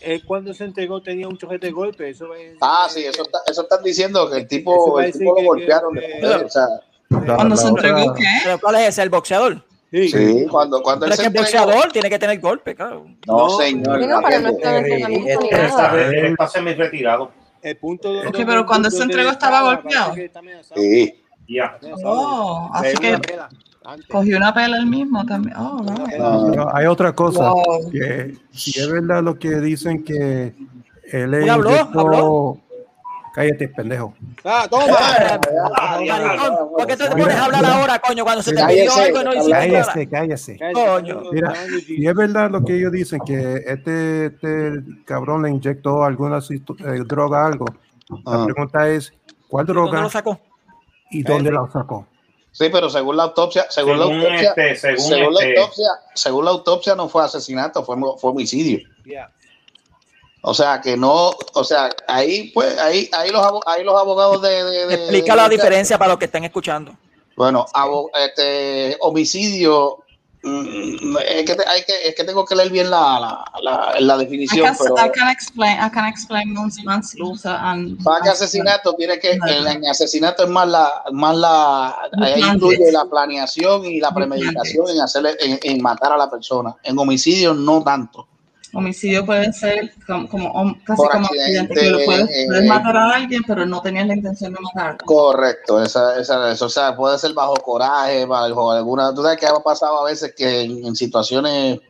Él 0.02 0.24
cuando 0.24 0.54
se 0.54 0.64
entregó 0.64 1.02
tenía 1.02 1.28
un 1.28 1.36
chojete 1.36 1.66
de 1.66 1.72
golpe. 1.72 2.08
Eso 2.10 2.34
es, 2.34 2.56
Ah, 2.60 2.86
sí, 2.88 3.04
eso, 3.04 3.22
está, 3.22 3.38
eso 3.46 3.62
están 3.62 3.82
diciendo 3.82 4.28
que 4.30 4.36
el 4.38 4.48
tipo, 4.48 4.98
el 5.00 5.12
tipo 5.12 5.34
lo 5.40 5.46
golpearon 5.46 5.94
que- 5.94 6.00
después, 6.00 6.42
o 6.44 6.48
sea, 6.48 6.66
Cuando 7.36 7.56
se 7.56 7.66
otra- 7.68 7.88
entregó, 7.88 8.14
¿qué? 8.14 8.24
¿Pero 8.44 8.58
cuál 8.60 8.76
es 8.76 8.88
ese? 8.88 9.02
¿El 9.02 9.10
boxeador? 9.10 9.62
Sí. 9.90 10.08
sí, 10.08 10.46
cuando, 10.48 10.80
cuando 10.82 11.06
él 11.06 11.10
Pero 11.10 11.14
es 11.14 11.16
se 11.26 11.32
que 11.32 11.38
el 11.38 11.44
boxeador 11.44 11.90
tiene 11.92 12.08
que 12.08 12.18
tener 12.18 12.38
golpe, 12.40 12.74
claro. 12.76 13.06
no, 13.26 13.36
No, 13.36 13.50
señor, 13.58 14.06
no, 14.06 14.20
pero 14.24 14.40
no 14.40 14.48
está 14.50 14.78
en. 14.78 14.86
Él 14.86 16.26
está 16.32 16.46
semi-retirado. 16.46 17.32
El 17.62 17.76
punto 17.76 18.12
donde, 18.12 18.28
Ok, 18.28 18.36
pero 18.46 18.64
cuando 18.64 18.90
se 18.90 19.02
entregó 19.02 19.28
él 19.28 19.34
estaba 19.34 19.62
golpeado. 19.62 20.14
Sí, 20.76 21.14
Ya. 21.48 21.76
Oh, 22.04 22.70
así 22.72 22.96
que 22.98 23.18
cogió 24.08 24.36
una 24.36 24.54
pela 24.54 24.76
él 24.78 24.86
mismo 24.86 25.26
también. 25.26 25.56
Oh, 25.56 25.82
no, 25.82 26.04
Pero 26.50 26.76
hay 26.76 26.86
otra 26.86 27.12
cosa, 27.12 27.50
Wow. 27.50 27.90
que 27.90 28.36
si 28.52 28.78
es 28.78 28.88
verdad 28.88 29.22
lo 29.24 29.38
que 29.38 29.56
dicen 29.60 30.04
que 30.04 30.54
él 31.12 31.30
le 31.32 31.46
¿Y 31.46 31.48
habló? 31.48 31.70
inyectó- 31.70 32.00
¿Habló? 32.00 32.58
Cállate, 33.34 33.68
pendejo. 33.68 34.12
Ah, 34.44 34.66
toma. 34.68 34.86
Maricón, 36.06 36.68
¿por 36.76 36.86
qué 36.86 36.96
te 36.96 37.08
pones 37.10 37.28
a 37.36 37.44
hablar 37.44 37.64
ahora, 37.64 37.98
coño, 38.00 38.24
cuando 38.24 38.42
se 38.42 38.52
te 38.52 38.64
pidió 38.66 38.92
algo 38.92 39.20
y 39.20 39.24
no 39.24 39.34
hiciste 39.34 39.50
nada? 39.50 39.60
Cállese, 39.92 40.08
cállese. 40.08 40.58
Coño. 40.72 41.22
Mira, 41.32 41.52
y 41.88 42.06
es 42.06 42.14
verdad 42.14 42.50
lo 42.50 42.64
que 42.64 42.76
ellos 42.76 42.90
dicen, 42.92 43.20
que 43.24 43.62
este, 43.66 44.26
este 44.26 44.82
cabrón 45.04 45.42
le 45.42 45.50
inyectó 45.50 46.02
alguna 46.04 46.38
eh, 46.38 47.02
droga, 47.06 47.46
algo. 47.46 47.66
La 48.24 48.42
Ah. 48.42 48.44
pregunta 48.44 48.88
es, 48.88 49.12
¿cuál 49.48 49.66
¿Dónde 49.66 49.80
droga 49.80 50.00
lo 50.02 50.10
sacó? 50.10 50.40
y 51.10 51.22
dónde 51.22 51.52
la 51.52 51.68
sacó? 51.72 52.06
sí, 52.52 52.68
pero 52.72 52.90
según 52.90 53.16
la 53.16 53.22
autopsia, 53.24 53.66
según, 53.70 53.98
la 54.00 54.06
autopsia, 54.06 54.48
este, 54.56 54.74
según 54.76 54.98
según 55.04 55.34
la 55.34 55.40
este- 55.44 55.60
autopsia, 55.60 55.86
según 56.14 56.44
la 56.44 56.50
autopsia 56.50 56.94
no 56.96 57.08
fue 57.08 57.24
asesinato, 57.24 57.84
fue, 57.84 57.96
fue 58.18 58.30
homicidio. 58.32 58.80
Yeah. 59.04 59.30
O 60.42 60.54
sea, 60.54 60.80
que 60.80 60.96
no, 60.96 61.30
o 61.54 61.64
sea, 61.64 61.90
ahí 62.08 62.50
pues, 62.54 62.78
ahí, 62.78 63.08
ahí 63.12 63.30
los, 63.30 63.46
ahí 63.66 63.84
los 63.84 63.94
abogados 63.98 64.40
de, 64.40 64.64
de- 64.64 64.86
de- 64.86 64.94
Explica 64.94 65.32
de- 65.32 65.36
la 65.36 65.48
de- 65.48 65.56
diferencia 65.56 65.98
para 65.98 66.10
los 66.10 66.18
que 66.18 66.24
estén 66.26 66.44
escuchando. 66.44 66.96
Bueno, 67.36 67.66
abo- 67.74 68.10
este, 68.14 68.96
homicidio 69.00 70.04
Mm, 70.42 71.18
es, 71.18 71.44
que 71.44 71.54
te- 71.54 71.68
hay 71.68 71.82
que, 71.84 71.92
es 72.08 72.14
que 72.14 72.24
tengo 72.24 72.46
que 72.46 72.56
leer 72.56 72.70
bien 72.72 72.88
la, 72.88 73.20
la, 73.20 73.44
la, 73.62 74.00
la 74.00 74.14
I 74.16 74.18
definición, 74.24 74.64
can, 74.64 74.76
pero 74.78 74.94
I 74.94 75.10
can 75.10 75.28
explain, 75.28 75.76
I 75.78 75.90
can 75.90 76.06
explain 76.06 76.54
manslaughter 76.54 77.52
and 77.52 78.02
para 78.02 78.22
que 78.22 78.30
asesinato 78.30 78.94
tiene 78.94 79.18
que, 79.18 79.32
el, 79.32 79.66
en 79.66 79.86
asesinato 79.86 80.44
es 80.44 80.48
más 80.48 80.66
la, 80.66 81.02
más 81.12 81.36
la, 81.36 81.88
ahí 82.22 82.40
incluye 82.40 82.90
la 82.90 83.04
planeación 83.04 83.84
y 83.84 84.00
la 84.00 84.14
premeditación 84.14 84.88
en 84.88 85.02
hacerle, 85.02 85.36
en, 85.40 85.60
en 85.62 85.82
matar 85.82 86.12
a 86.12 86.16
la 86.16 86.30
persona. 86.30 86.74
En 86.84 86.98
homicidio 86.98 87.52
no 87.52 87.82
tanto. 87.82 88.26
Homicidio 88.72 89.26
puede 89.26 89.52
ser 89.52 89.92
como, 90.06 90.76
casi 90.84 90.96
Por 90.96 91.10
como 91.10 91.26
accidente, 91.26 91.72
accidente, 91.72 91.98
que 91.98 92.04
puedes, 92.04 92.30
eh, 92.30 92.44
puedes 92.46 92.66
matar 92.66 92.96
a 92.96 93.10
alguien, 93.16 93.42
pero 93.46 93.66
no 93.66 93.82
tenías 93.82 94.06
la 94.06 94.14
intención 94.14 94.52
de 94.52 94.60
matarlo. 94.60 94.98
Correcto, 95.04 95.82
esa, 95.82 96.18
esa, 96.20 96.52
eso, 96.52 96.66
o 96.66 96.68
sea, 96.68 96.94
puede 96.94 97.18
ser 97.18 97.34
bajo 97.34 97.54
coraje, 97.54 98.24
bajo 98.26 98.70
alguna, 98.70 99.12
tú 99.12 99.22
sabes 99.22 99.38
que 99.38 99.46
ha 99.46 99.54
pasado 99.54 100.00
a 100.00 100.04
veces 100.04 100.34
que 100.36 100.62
en, 100.62 100.84
en 100.84 100.94
situaciones 100.94 101.80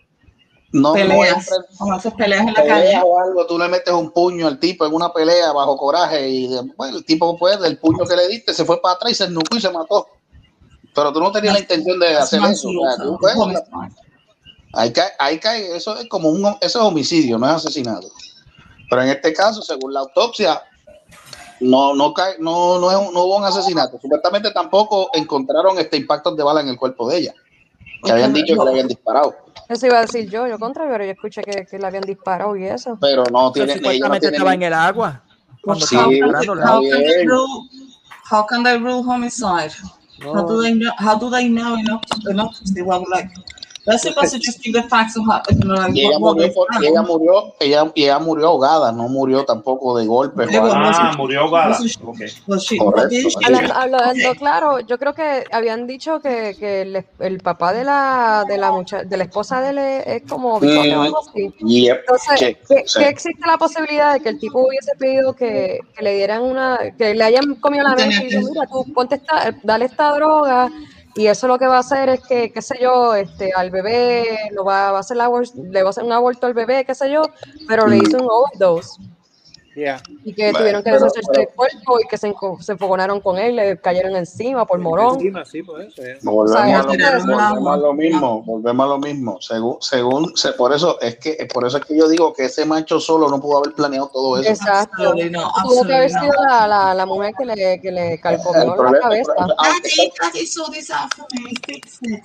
no, 0.73 0.90
no 0.90 0.93
Peleas, 0.94 1.48
como 1.78 1.97
esas 1.97 2.15
peleas 2.15 2.43
en 2.43 2.55
la 2.55 2.65
calle. 2.65 2.82
pelea 2.82 3.05
o 3.05 3.19
algo, 3.19 3.47
tú 3.47 3.59
le 3.59 3.69
metes 3.69 3.93
un 3.93 4.12
puño 4.12 4.47
al 4.47 4.59
tipo 4.59 4.86
en 4.86 4.94
una 4.94 5.12
pelea 5.12 5.52
bajo 5.52 5.77
coraje 5.77 6.28
y 6.28 6.48
bueno, 6.77 6.98
el 6.98 7.05
tipo 7.05 7.36
pues 7.36 7.59
del 7.61 7.78
puño 7.78 8.05
que 8.07 8.15
le 8.15 8.28
diste 8.28 8.55
se 8.55 8.65
fue 8.65 8.81
para 8.81 8.94
atrás 8.94 9.12
y 9.12 9.15
se 9.16 9.28
nucó 9.28 9.57
y 9.57 9.61
se 9.61 9.70
mató. 9.70 10.07
Pero 10.94 11.12
tú 11.12 11.20
no 11.20 11.32
tenías 11.32 11.55
la 11.55 11.61
intención 11.61 11.98
de 11.98 12.16
hacer 12.16 12.40
eso. 12.44 12.69
o 12.69 12.86
sea, 12.86 13.02
tú, 13.02 13.19
pues. 13.20 13.36
Ahí 14.73 14.93
cae, 14.93 15.11
ahí 15.19 15.39
cae, 15.39 15.77
eso 15.77 15.97
es 15.97 16.09
como 16.09 16.29
un 16.31 16.45
eso 16.61 16.79
es 16.79 16.85
homicidio, 16.85 17.39
no 17.39 17.47
es 17.47 17.53
asesinato. 17.55 18.09
Pero 18.89 19.03
en 19.03 19.09
este 19.11 19.33
caso, 19.33 19.63
según 19.63 19.93
la 19.95 20.01
autopsia, 20.01 20.63
no, 21.61 21.95
no 21.95 22.13
cae, 22.15 22.37
no, 22.39 22.79
no, 22.79 22.91
es 22.91 22.97
un- 22.97 23.13
no 23.15 23.25
hubo 23.25 23.37
un 23.37 23.45
asesinato. 23.45 23.99
Supuestamente 24.01 24.51
tampoco 24.51 25.11
encontraron 25.13 25.79
este 25.79 25.97
impactos 25.97 26.37
de 26.37 26.43
bala 26.43 26.61
en 26.63 26.69
el 26.69 26.77
cuerpo 26.77 27.09
de 27.09 27.19
ella. 27.19 27.35
Que 28.03 28.13
habían 28.13 28.33
dicho 28.33 28.55
que 28.57 28.65
le 28.65 28.71
habían 28.71 28.89
disparado. 28.89 29.35
Eso 29.69 29.87
iba 29.87 29.99
a 29.99 30.01
decir 30.03 30.29
yo, 30.29 30.47
yo 30.49 30.59
contrario, 30.59 30.91
pero 30.91 31.05
yo 31.05 31.11
escuché 31.13 31.43
que, 31.43 31.67
que 31.67 31.79
le 31.79 31.87
habían 31.87 32.03
disparado 32.03 32.57
y 32.57 32.65
eso. 32.65 32.97
Pero 33.01 33.25
no 33.31 33.53
Pero 33.53 33.67
tiene, 33.67 33.75
no 33.75 33.79
supuestamente 33.79 34.21
tiene 34.21 34.37
estaba 34.39 34.55
en 34.55 34.63
el 34.63 34.73
agua. 34.73 35.23
Cuando 35.63 35.87
Sí, 35.87 35.95
estaban 35.97 36.25
How 36.67 36.81
can, 36.81 37.03
they 37.03 37.27
rule? 37.27 37.69
How 38.31 38.47
can 38.47 38.65
they 38.65 38.79
rule 38.79 39.03
homicide? 39.07 39.73
How 40.25 40.47
do 40.47 40.63
they 40.63 40.73
know? 40.73 40.93
How 40.99 41.19
do 41.19 41.31
they 41.31 41.49
know 41.49 41.77
enough 41.79 42.03
enough 42.29 42.55
to 42.75 42.83
well, 42.85 43.05
like, 43.11 43.31
to 44.32 44.39
just 44.39 44.62
give 44.62 44.74
the 44.74 44.82
facts 44.89 45.16
of 45.16 45.24
Y 45.94 46.01
ella 46.01 46.19
what, 46.19 46.35
murió, 46.35 46.52
por- 46.52 46.66
y 46.82 46.86
ella 46.86 47.02
murió, 47.02 47.55
ella, 47.61 47.90
y 47.94 48.02
ella 48.05 48.19
murió 48.19 48.48
ahogada, 48.48 48.93
no 48.93 49.09
murió 49.09 49.44
tampoco 49.44 49.97
de 49.98 50.07
sé. 50.93 51.01
Ah, 51.02 51.15
murió 51.16 51.40
ahogada. 51.40 51.74
Eso 51.74 51.85
es- 51.86 51.97
Ok. 52.05 52.20
Was 52.47 52.62
she, 52.62 52.77
Correcto. 52.77 53.28
Hablando 53.44 53.98
Okay. 54.11 54.35
claro, 54.36 54.81
yo 54.81 54.98
creo 54.98 55.15
que 55.15 55.44
habían 55.51 55.86
dicho 55.86 56.20
que, 56.20 56.55
que 56.59 56.82
el, 56.82 57.05
el 57.20 57.40
papá 57.40 57.73
de 57.73 57.85
la 57.85 58.44
de 58.47 58.59
la 58.59 58.70
mucha, 58.70 59.02
de 59.02 59.16
la 59.16 59.24
esposa 59.24 59.61
de 59.62 59.70
él 59.70 59.78
es, 59.78 60.23
como 60.28 60.59
así. 61.19 61.52
Yep. 61.61 61.98
Entonces, 62.01 62.39
Sí, 62.39 62.57
¿qué, 62.69 62.82
sí. 62.86 62.98
qué 62.98 63.09
existe 63.09 63.47
la 63.47 63.57
posibilidad 63.57 64.12
de 64.15 64.20
que 64.20 64.28
el 64.28 64.39
tipo 64.39 64.61
hubiese 64.66 64.93
pedido 64.98 65.32
que, 65.35 65.78
que 65.97 66.02
le 66.02 66.16
dieran 66.16 66.43
una, 66.43 66.78
que 66.98 67.15
le 67.15 67.24
hayan 67.24 67.55
comido 67.57 67.85
la 67.85 67.90
noche 67.90 68.24
y 68.27 68.28
que- 68.28 68.39
mira, 68.39 68.66
tú 68.70 68.85
ponte 68.93 69.16
esta, 69.16 69.55
dale 69.62 69.86
esta 69.86 70.15
droga 70.15 70.69
y 71.15 71.27
eso 71.27 71.49
lo 71.49 71.59
que 71.59 71.66
va 71.66 71.77
a 71.77 71.81
hacer 71.81 72.09
es 72.09 72.20
que, 72.20 72.53
qué 72.53 72.62
sé 72.62 72.78
yo, 72.81 73.15
este, 73.15 73.53
al 73.53 73.70
bebé 73.70 74.24
lo 74.53 74.65
va, 74.65 74.93
va 74.93 74.99
a 74.99 75.01
hacer 75.01 75.16
la 75.16 75.28
le 75.28 75.82
va 75.82 75.89
a 75.89 75.91
hacer 75.91 76.05
un 76.05 76.12
aborto 76.12 76.47
al 76.47 76.55
bebé, 76.55 76.85
qué 76.85 76.95
sé 76.95 77.11
yo, 77.11 77.23
pero 77.66 77.87
le 77.87 77.99
hizo 77.99 78.19
un 78.19 78.28
overdose 78.31 79.01
Yeah. 79.77 80.03
y 80.25 80.35
que 80.35 80.43
Bueno, 80.47 80.59
tuvieron 80.59 80.83
que 80.83 80.91
pero- 80.91 81.05
deshacerse 81.05 81.31
del 81.33 81.49
cuerpo 81.55 82.01
y 82.01 82.09
que 82.09 82.19
se, 82.19 82.35
se 82.61 82.73
enfogonaron 82.73 83.21
con 83.21 83.39
él, 83.39 83.55
le 83.55 83.79
cayeron 83.81 84.17
encima 84.17 84.67
por 84.67 84.79
morón. 84.81 85.15
Encima, 85.15 85.45
sí, 85.45 85.63
por 85.63 85.81
eso. 85.81 86.03
yeah. 86.03 86.17
Volvemos, 86.23 86.51
O 86.61 86.65
sea, 86.67 86.79
a 86.81 86.83
lo, 86.83 86.91
tiraron 86.91 87.21
volvemos 87.23 87.43
agua. 87.53 87.75
a 87.75 87.77
lo 87.77 87.93
mismo, 87.95 88.43
volvemos 88.43 88.85
a 88.85 88.89
lo 88.89 88.99
mismo. 88.99 89.39
Según, 89.41 89.77
según, 89.81 90.37
se- 90.37 90.53
por 90.55 90.73
eso 90.75 91.01
es 91.01 91.17
que, 91.19 91.49
por 91.55 91.65
eso 91.67 91.77
es 91.79 91.85
que 91.85 91.97
yo 91.97 92.09
digo 92.09 92.33
que 92.33 92.47
ese 92.47 92.65
macho 92.67 92.99
solo 92.99 93.29
no 93.29 93.41
pudo 93.41 93.59
haber 93.59 93.73
planeado 93.75 94.09
todo 94.13 94.39
eso. 94.39 94.51
Exacto. 94.51 95.15
Tuvo 95.15 95.85
que 95.87 95.95
haber 95.95 96.11
sido 96.11 96.33
la, 96.49 96.67
la, 96.67 96.95
la 96.95 97.07
mujer 97.07 97.33
que 97.39 97.45
le, 97.47 97.81
que 97.81 97.93
le 97.93 98.21
calcomió 98.21 98.75
la 98.77 98.99
cabeza. 99.01 99.33
problema- 99.35 99.55
ah, 99.57 99.73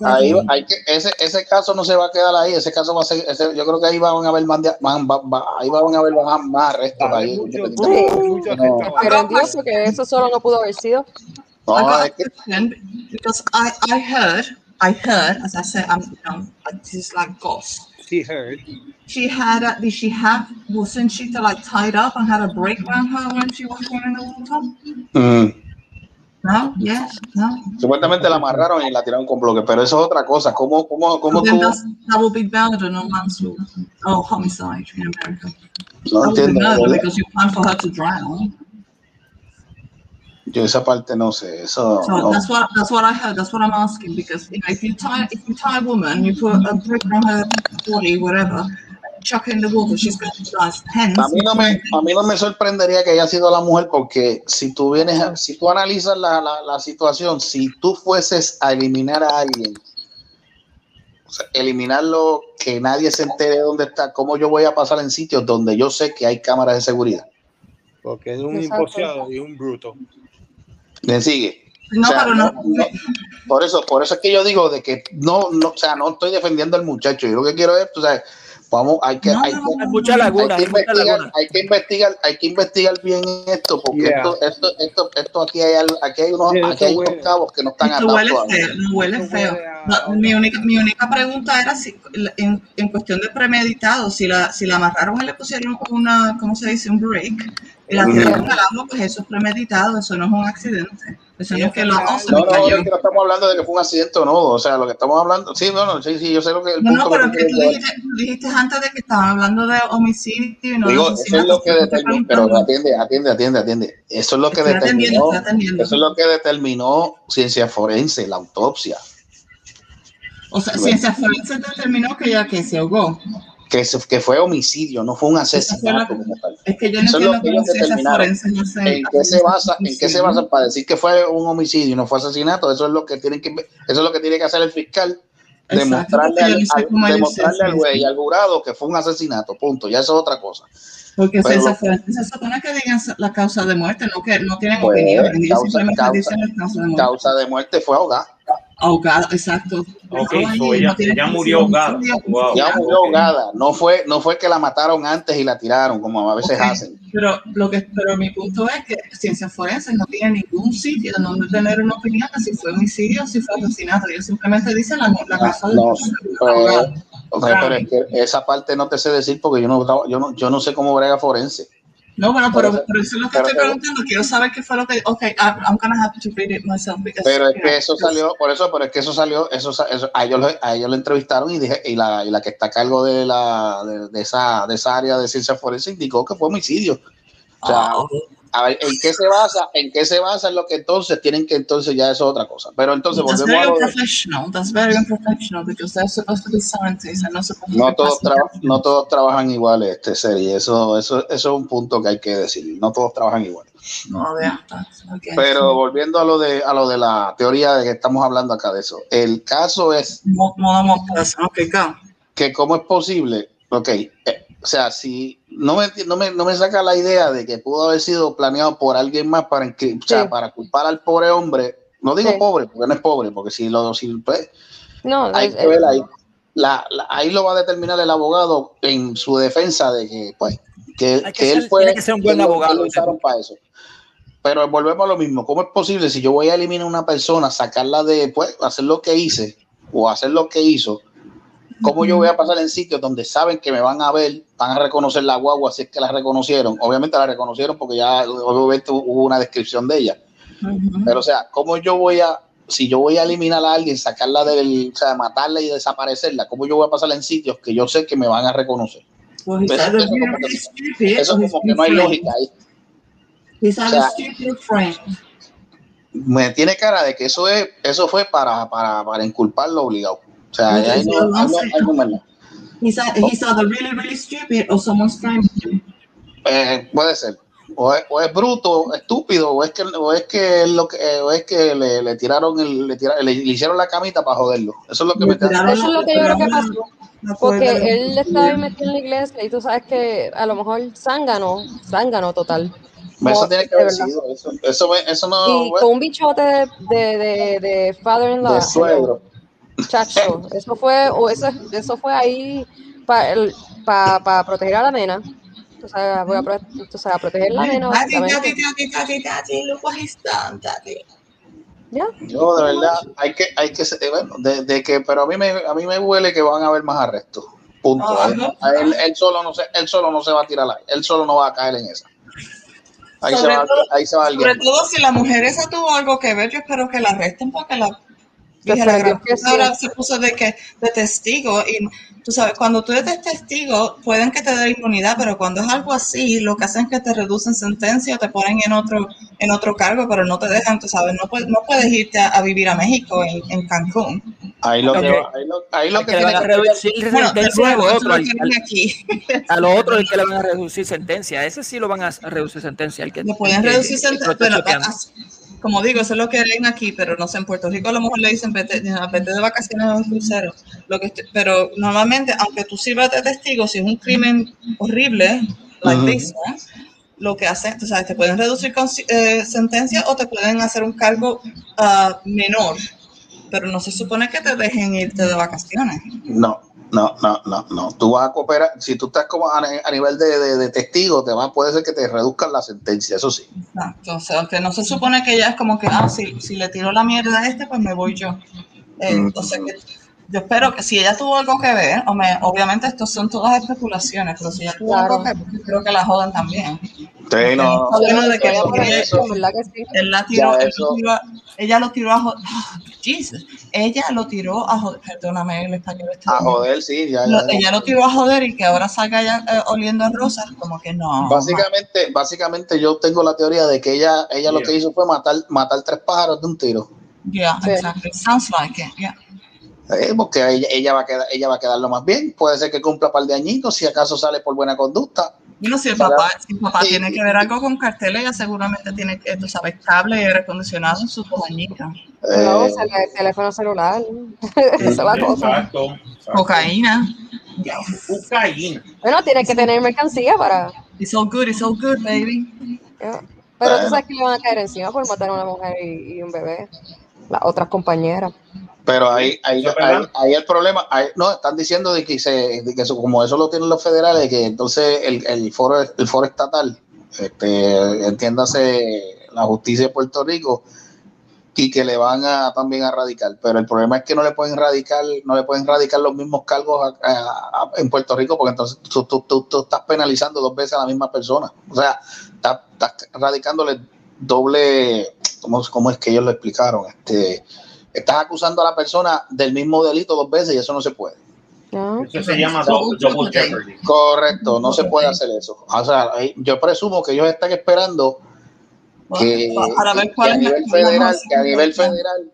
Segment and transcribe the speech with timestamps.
[0.06, 3.02] ahí hay que, ese, ese caso no se va a quedar ahí, ese caso va
[3.02, 5.46] a ser, ese- yo creo que ahí van a haber más, de- más- va- va-
[5.60, 7.35] ahí van a haber más, más arrestos ahí.
[7.38, 8.28] Mucho- Sí.
[8.28, 8.64] mucho No.
[8.64, 8.96] arrestado.
[9.02, 11.06] Pero entiendo que eso solo no pudo haber sido.
[11.68, 14.46] I No, got es a que question because I, I heard,
[14.82, 16.46] I heard, as I said, I'm, you know,
[16.84, 17.90] this is like ghost.
[18.08, 18.60] She heard.
[19.08, 22.80] She had, a, did she have, wasn't she like tied up and had a break
[22.88, 24.68] around her when she was going in the water?
[25.16, 25.56] mm,
[26.46, 27.50] No, yes, no.
[27.80, 30.54] supuestamente la amarraron y la tiraron con bloques, pero eso es otra cosa.
[30.54, 33.66] ¿Cómo, cómo, cómo that will be murder, not manslaughter.
[34.06, 35.50] Oh, homicide in America.
[36.12, 36.88] No entiendo.
[36.92, 38.56] because you plan for her to drown.
[40.46, 42.32] Yo esa parte no sé, eso So no.
[42.32, 43.36] that's what that's what I heard.
[43.36, 46.24] That's what I'm asking because you know if you tie if you tie a woman,
[46.24, 47.44] you put a brick on her
[47.88, 48.68] body, whatever,
[49.26, 50.72] chuck her in the water, she's going to die.
[50.94, 53.90] Hence, A mí no me, a mí no me sorprendería que haya sido la mujer
[53.92, 58.58] porque si tú vienes, a- si tú analizas la, la, la situación, si tú fueses
[58.62, 59.74] a eliminar a alguien,
[61.28, 65.10] o sea, eliminarlo, que nadie se entere dónde está, cómo yo voy a pasar en
[65.12, 67.26] sitios donde yo sé que hay cámaras de seguridad.
[68.02, 68.84] Porque es un Exacto.
[68.84, 69.96] imposado y un bruto.
[71.02, 71.64] ¿Me sigue?
[71.92, 72.52] no, O sea, pero no.
[72.64, 72.86] no-
[73.48, 76.10] por eso, por eso es que yo digo de que no, no, o sea, no
[76.10, 77.28] estoy defendiendo al muchacho.
[77.28, 78.24] Yo lo que quiero es, tú sabes,
[78.76, 79.52] vamos, hay que, hay
[81.52, 84.18] que, investigar, hay que investigar, bien esto, porque Yeah.
[84.18, 85.74] esto, esto, esto, esto aquí hay
[86.04, 88.68] aquí hay unos, eso aquí hay unos cabos que no están Esto atados huele feo,
[88.76, 89.54] no huele feo.
[89.54, 91.96] huele a- No, mi, única, mi única pregunta era si
[92.38, 96.56] en, en cuestión de premeditado, si la, si la amarraron y le pusieron una, ¿cómo
[96.56, 96.90] se dice?
[96.90, 97.34] Un break,
[97.88, 101.20] tiraron al agua, pues eso es premeditado, eso no es un accidente.
[101.38, 101.94] Eso no es que se No,
[102.40, 102.78] no, cayó.
[102.78, 104.86] es que no estamos hablando de que fue un accidente o no, o sea, lo
[104.86, 107.04] que estamos hablando, sí, no, no, sí, sí, yo sé lo que el No, punto
[107.04, 109.80] no, que pero tú que tú dijiste, tú dijiste antes de que estaban hablando de
[109.90, 114.04] homicidio y no Digo, de eso es lo que determinó, pero atiende, atiende, atiende, atiende.
[114.10, 115.84] Eso es lo que atendiendo, determinó, atendiendo.
[115.84, 118.98] eso es lo que determinó ciencia forense, la autopsia.
[120.52, 123.20] O sea, ciencia forense determinó que ella que se ahogó.
[123.84, 126.58] Que, que fue homicidio, no fue un asesinato como tal.
[126.66, 128.30] Es que yo no Eso es lo que ellos determinaron.
[128.54, 128.80] no se...
[128.98, 129.76] ¿En qué se basa?
[129.80, 132.72] ¿En qué se basa para decir que fue un homicidio y no fue asesinato?
[132.72, 135.20] Eso es lo que tienen que eso es lo que tiene que hacer el fiscal,
[135.68, 135.78] Exacto,
[136.18, 139.90] demostrarle al, sé al- demostrarle al güey y al jurado que fue un asesinato, punto.
[139.90, 140.66] Ya eso es otra cosa.
[141.16, 145.00] Porque Pero se supone que digan la causa de muerte, no que no tienen Pues,
[145.02, 147.02] opinión, causa- causa- dicen la causa de muerte.
[147.02, 148.28] Causa de muerte fue ahogada.
[148.78, 149.86] Ahogada, exacto.
[150.10, 152.00] Ok, so ella, ella murió ahogada.
[152.28, 152.56] Wow.
[152.56, 153.52] Ya murió ahogada.
[153.54, 157.00] No fue, no fue que la mataron antes y la tiraron, como a veces hacen.
[157.12, 161.48] Pero, lo que, pero mi punto es que ciencias forenses no tiene ningún sitio donde
[161.48, 164.08] tener una opinión de si fue homicidio o si fue asesinato.
[164.10, 166.12] Ellos simplemente dicen la, la causa de No, pues,
[167.30, 170.36] pues, pero es que esa parte no te sé decir porque yo no, yo no,
[170.36, 171.70] yo no sé cómo brega forense.
[172.18, 174.02] No, bueno, pero, Pero- pero eso es lo que pero- estoy preguntando.
[174.08, 175.02] Quiero saber qué fue lo que.
[175.06, 175.36] Ok, I-
[175.68, 176.98] I'm gonna have to read it myself.
[177.04, 179.72] Because, Pero es que know, eso salió, por eso, pero es que eso salió, eso,
[179.72, 182.50] eso- a ellos, lo- a ellos lo entrevistaron y dije, y la, y la que
[182.50, 186.24] está a cargo de la, de, de esa, de esa área de ciencia forense indicó
[186.24, 187.00] que fue homicidio.
[187.60, 187.94] O sea, Ah,
[188.52, 189.70] a ver, ¿en qué se basa?
[189.74, 192.48] ¿En qué se basa en lo que entonces tienen que entonces ya eso es otra
[192.48, 192.70] cosa?
[192.76, 194.52] Pero entonces That's volvemos a very lo de- unprofessional.
[194.52, 197.96] That's very unprofessional because they're supposed to be scientists and not supposed to no be
[197.96, 198.20] todos
[198.62, 202.78] no trabajan igual este serie, eso, eso, eso es un punto que hay que decir,
[202.80, 203.66] no todos trabajan igual.
[204.10, 204.24] No,
[205.16, 205.34] okay.
[205.36, 208.74] Pero volviendo a lo de a lo de la teoría de que estamos hablando acá
[208.74, 211.46] de eso, el caso es modo mo- person.
[211.46, 211.70] Okay,
[212.34, 214.12] que cómo es posible, ok, eh,
[214.62, 217.88] o sea, si no me, no, me, no me saca la idea de que pudo
[217.90, 220.28] haber sido planeado por alguien más para, o sea, Sí.
[220.30, 222.38] para culpar al pobre hombre, no digo Sí.
[222.38, 224.50] pobre, porque no es pobre, porque si lo si, pues,
[225.04, 226.02] No, hay es- que ver ahí.
[226.54, 230.58] La, la- ahí lo va a determinar el abogado en su defensa de que, pues,
[230.98, 233.40] que, que que ser- él fue tiene que ser un buen abogado, lo usaron para
[233.40, 233.56] eso.
[234.42, 235.46] Pero volvemos a lo mismo.
[235.46, 238.86] ¿Cómo es posible si yo voy a eliminar a una persona, sacarla de, pues, hacer
[238.86, 239.58] lo que hice
[239.92, 241.02] o hacer lo que hizo?
[241.82, 244.72] ¿Cómo yo voy a pasar en sitios donde saben que me van a ver, van
[244.72, 246.78] a reconocer la guagua si es que la reconocieron?
[246.80, 250.18] Obviamente la reconocieron porque ya obviamente hubo una descripción de ella.
[251.04, 254.46] Pero, o sea, ¿cómo yo voy a, si yo voy a eliminar a alguien, sacarla
[254.46, 257.88] del, o sea, matarla y desaparecerla, ¿cómo yo voy a pasar en sitios que yo
[257.90, 259.04] sé que me van a reconocer?
[259.62, 260.38] He's Eso- eso como
[260.98, 262.50] que- Eso como que no hay lógica ahí.
[263.88, 264.10] O sea.
[266.14, 270.22] Me tiene cara de que eso es, eso fue para, para, para inculparlo obligado.
[270.56, 271.74] O sea, ahí no, a ahí no- lawsuit.
[271.76, 272.24] ahí no me la-
[272.82, 275.82] He's, a- he's either really, really stupid or someone's framed him.
[276.46, 277.38] Eh, puede ser.
[277.76, 281.20] O es, o es bruto, estúpido, o es que, o es que, lo que, eh,
[281.22, 284.38] o es que le, le tiraron el, le, tiraron, le, le hicieron la camita para
[284.38, 284.74] joderlo.
[284.90, 287.38] Eso es lo que Le me está Eso es lo que yo creo que pasó.
[287.40, 287.70] Porque
[288.06, 291.64] él estaba ahí metido en la iglesia y tú sabes que a lo mejor zángano,
[291.90, 292.72] zángano total.
[293.26, 294.06] Eso tiene que de haber verdad.
[294.06, 294.24] sido.
[294.32, 295.48] Eso, eso, eso no.
[295.66, 298.54] Y bueno, con un bichote de, de, de, de father-in-law.
[298.56, 299.22] de suegro.
[299.88, 302.66] Chacho, eso fue, o eso, eso fue ahí
[303.06, 305.22] para proteger a la nena.
[305.80, 307.90] Tú sabes, voy a, tú sabes, a proteger la nena.
[307.90, 310.98] Daddy, daddy, look what he's done, daddy.
[311.92, 312.06] Ya.
[312.22, 315.50] Yo, de verdad, hay que, hay que, bueno, de, de que, pero a mí me,
[315.52, 317.46] a mí me huele que van a haber más arrestos.
[317.82, 318.06] Punto.
[318.20, 318.54] Ah, Él- no.
[318.62, 320.84] a él, él solo no se, él solo no se va a tirar ahí.
[320.88, 322.08] Él solo no va a caer en esa.
[323.22, 324.42] Ahí se Sobre va, todo- ahí se va alguien.
[324.50, 327.52] Sobre todo si la mujer esa tuvo algo que ver, yo espero que la arresten
[327.52, 327.98] porque la
[328.66, 328.74] Que
[329.26, 329.44] que sí.
[329.46, 331.88] ahora se puso de que de testigo y
[332.24, 335.94] tú sabes, cuando tú eres testigo pueden que te den inmunidad, pero cuando es algo
[335.94, 339.52] así, lo que hacen es que te reducen sentencia o te ponen en otro en
[339.52, 342.42] otro cargo, pero no te dejan, tú sabes, no puedes, no puedes irte a, a
[342.42, 344.24] vivir a México en, en Cancún.
[344.62, 345.36] Ahí lo que, Ok.
[345.36, 347.50] ahí lo, ahí lo Al que que le van a que reducir Bueno, de a
[347.56, 348.14] nuevo, lo otro.
[348.14, 351.46] Al, al- a lo es que le van a reducir sentencia.
[351.46, 353.04] Ese sí lo van a reducir sentencia.
[353.06, 354.64] El que, Le pueden el que- reducir el que sentencia, pero
[355.66, 357.92] como digo, eso es lo que leen aquí, pero no sé, en Puerto Rico a
[357.92, 360.54] lo mejor le dicen vete, vete de vacaciones a un crucero.
[360.88, 365.42] Lo que estoy- pero normalmente, aunque tú sirvas de testigo, si es un crimen horrible,
[365.82, 366.36] like this
[367.18, 370.84] lo que hacen, tú sabes, te pueden reducir con, eh, sentencia o te pueden hacer
[370.84, 371.42] un cargo
[371.78, 372.78] ah, menor,
[373.50, 376.00] pero no se supone que te dejen irte de vacaciones.
[376.26, 376.60] No,
[376.92, 377.92] no, no, no, no.
[377.94, 381.24] Tú vas a cooperar, si tú estás como a, a nivel de, de, de testigo,
[381.24, 383.44] te va, puede ser que te reduzcan la sentencia, eso sí.
[383.74, 386.56] Exacto, o sea, que no se supone que ya es como que, ah, si, si
[386.56, 388.38] le tiro la mierda a este, pues me voy yo.
[389.00, 389.28] Eh, Mm.
[389.28, 393.12] Entonces, que- yo espero que si ella tuvo algo que ver, o me- obviamente estos
[393.12, 395.14] son todas especulaciones, pero si ella tuvo Claro.
[395.14, 396.80] algo que ver, creo que la jodan también.
[396.84, 397.90] Sí, no,
[398.30, 399.84] de que ella- eso, ¿verdad que sí?
[399.94, 400.86] él la tiró, Ya, él eso.
[400.90, 401.22] lo tiró a-
[401.58, 402.40] ella lo tiró a joder.
[403.02, 406.10] Jesus, ella lo tiró a joder, perdóname el español.
[406.12, 407.54] este a joder, sí, ya, Lo- ya.
[407.58, 410.80] ella lo tiró a joder y que ahora salga ya eh, oliendo a rosas, como
[410.80, 411.30] que no.
[411.30, 415.36] Básicamente, básicamente yo tengo la teoría de que ella, ella lo que hizo fue matar,
[415.50, 416.90] matar tres pájaros de un tiro.
[417.32, 417.72] Yeah, Sí.
[417.72, 418.12] exactly.
[418.14, 419.16] Sounds like it, yeah.
[419.92, 422.34] Eh, porque ella, ella va a quedar, ella va a quedar lo más bien.
[422.38, 425.36] Puede ser que cumpla un par de añitos, si acaso sale por buena conducta.
[425.60, 426.90] Bueno, si el Para- papá, si el papá Sí.
[426.90, 430.40] tiene que ver algo con carteles, ella seguramente tiene, que, tú sabes, cable y aire
[430.40, 431.88] acondicionado en sus añitas.
[432.22, 434.02] No, Eh, le- teléfono celular.
[434.56, 435.48] Esa es la cosa.
[435.50, 435.86] Exacto.
[435.86, 436.34] exacto.
[436.36, 437.08] Cocaína.
[438.08, 438.84] Cocaína.
[439.02, 440.72] Bueno, tiene que tener mercancía para.
[441.00, 442.80] It's all good, it's all good, baby.
[443.00, 443.22] ya.
[443.58, 443.90] Pero tú Bueno.
[443.90, 446.32] sabes que le van a caer encima por matar a una mujer y, y un
[446.32, 446.68] bebé.
[447.30, 448.34] las otras compañeras.
[448.86, 449.66] Pero ahí, ahí,
[450.14, 453.50] ahí, el problema, no, están diciendo de que, se, de que eso, como eso lo
[453.50, 456.80] tienen los federales, que entonces el, el foro el foro estatal,
[457.18, 460.64] este, entiéndase la justicia de Puerto Rico,
[461.58, 463.38] y que le van a también a radicar.
[463.42, 466.44] Pero el problema es que no le pueden radicar, no le pueden radicar los mismos
[466.46, 470.42] cargos a- a- a- en Puerto Rico, porque entonces tú, tú- tú- tú estás penalizando
[470.42, 471.52] dos veces a la misma persona.
[471.70, 472.00] O sea,
[472.36, 473.80] estás, estás radicándole
[474.20, 476.88] doble, ¿cómo, cómo es que ellos lo explicaron?
[476.88, 477.44] Este,
[478.00, 481.16] estás acusando a la persona del mismo delito dos veces y eso no se puede.
[481.72, 482.04] ¿no?
[482.04, 483.78] Eso se llama double, double jeopardy.
[483.84, 485.66] Correcto, no se puede hacer eso.
[485.68, 488.20] O sea, yo presumo que ellos están esperando
[489.20, 492.32] que, Para ver que cuál a nivel federal, que a nivel federal,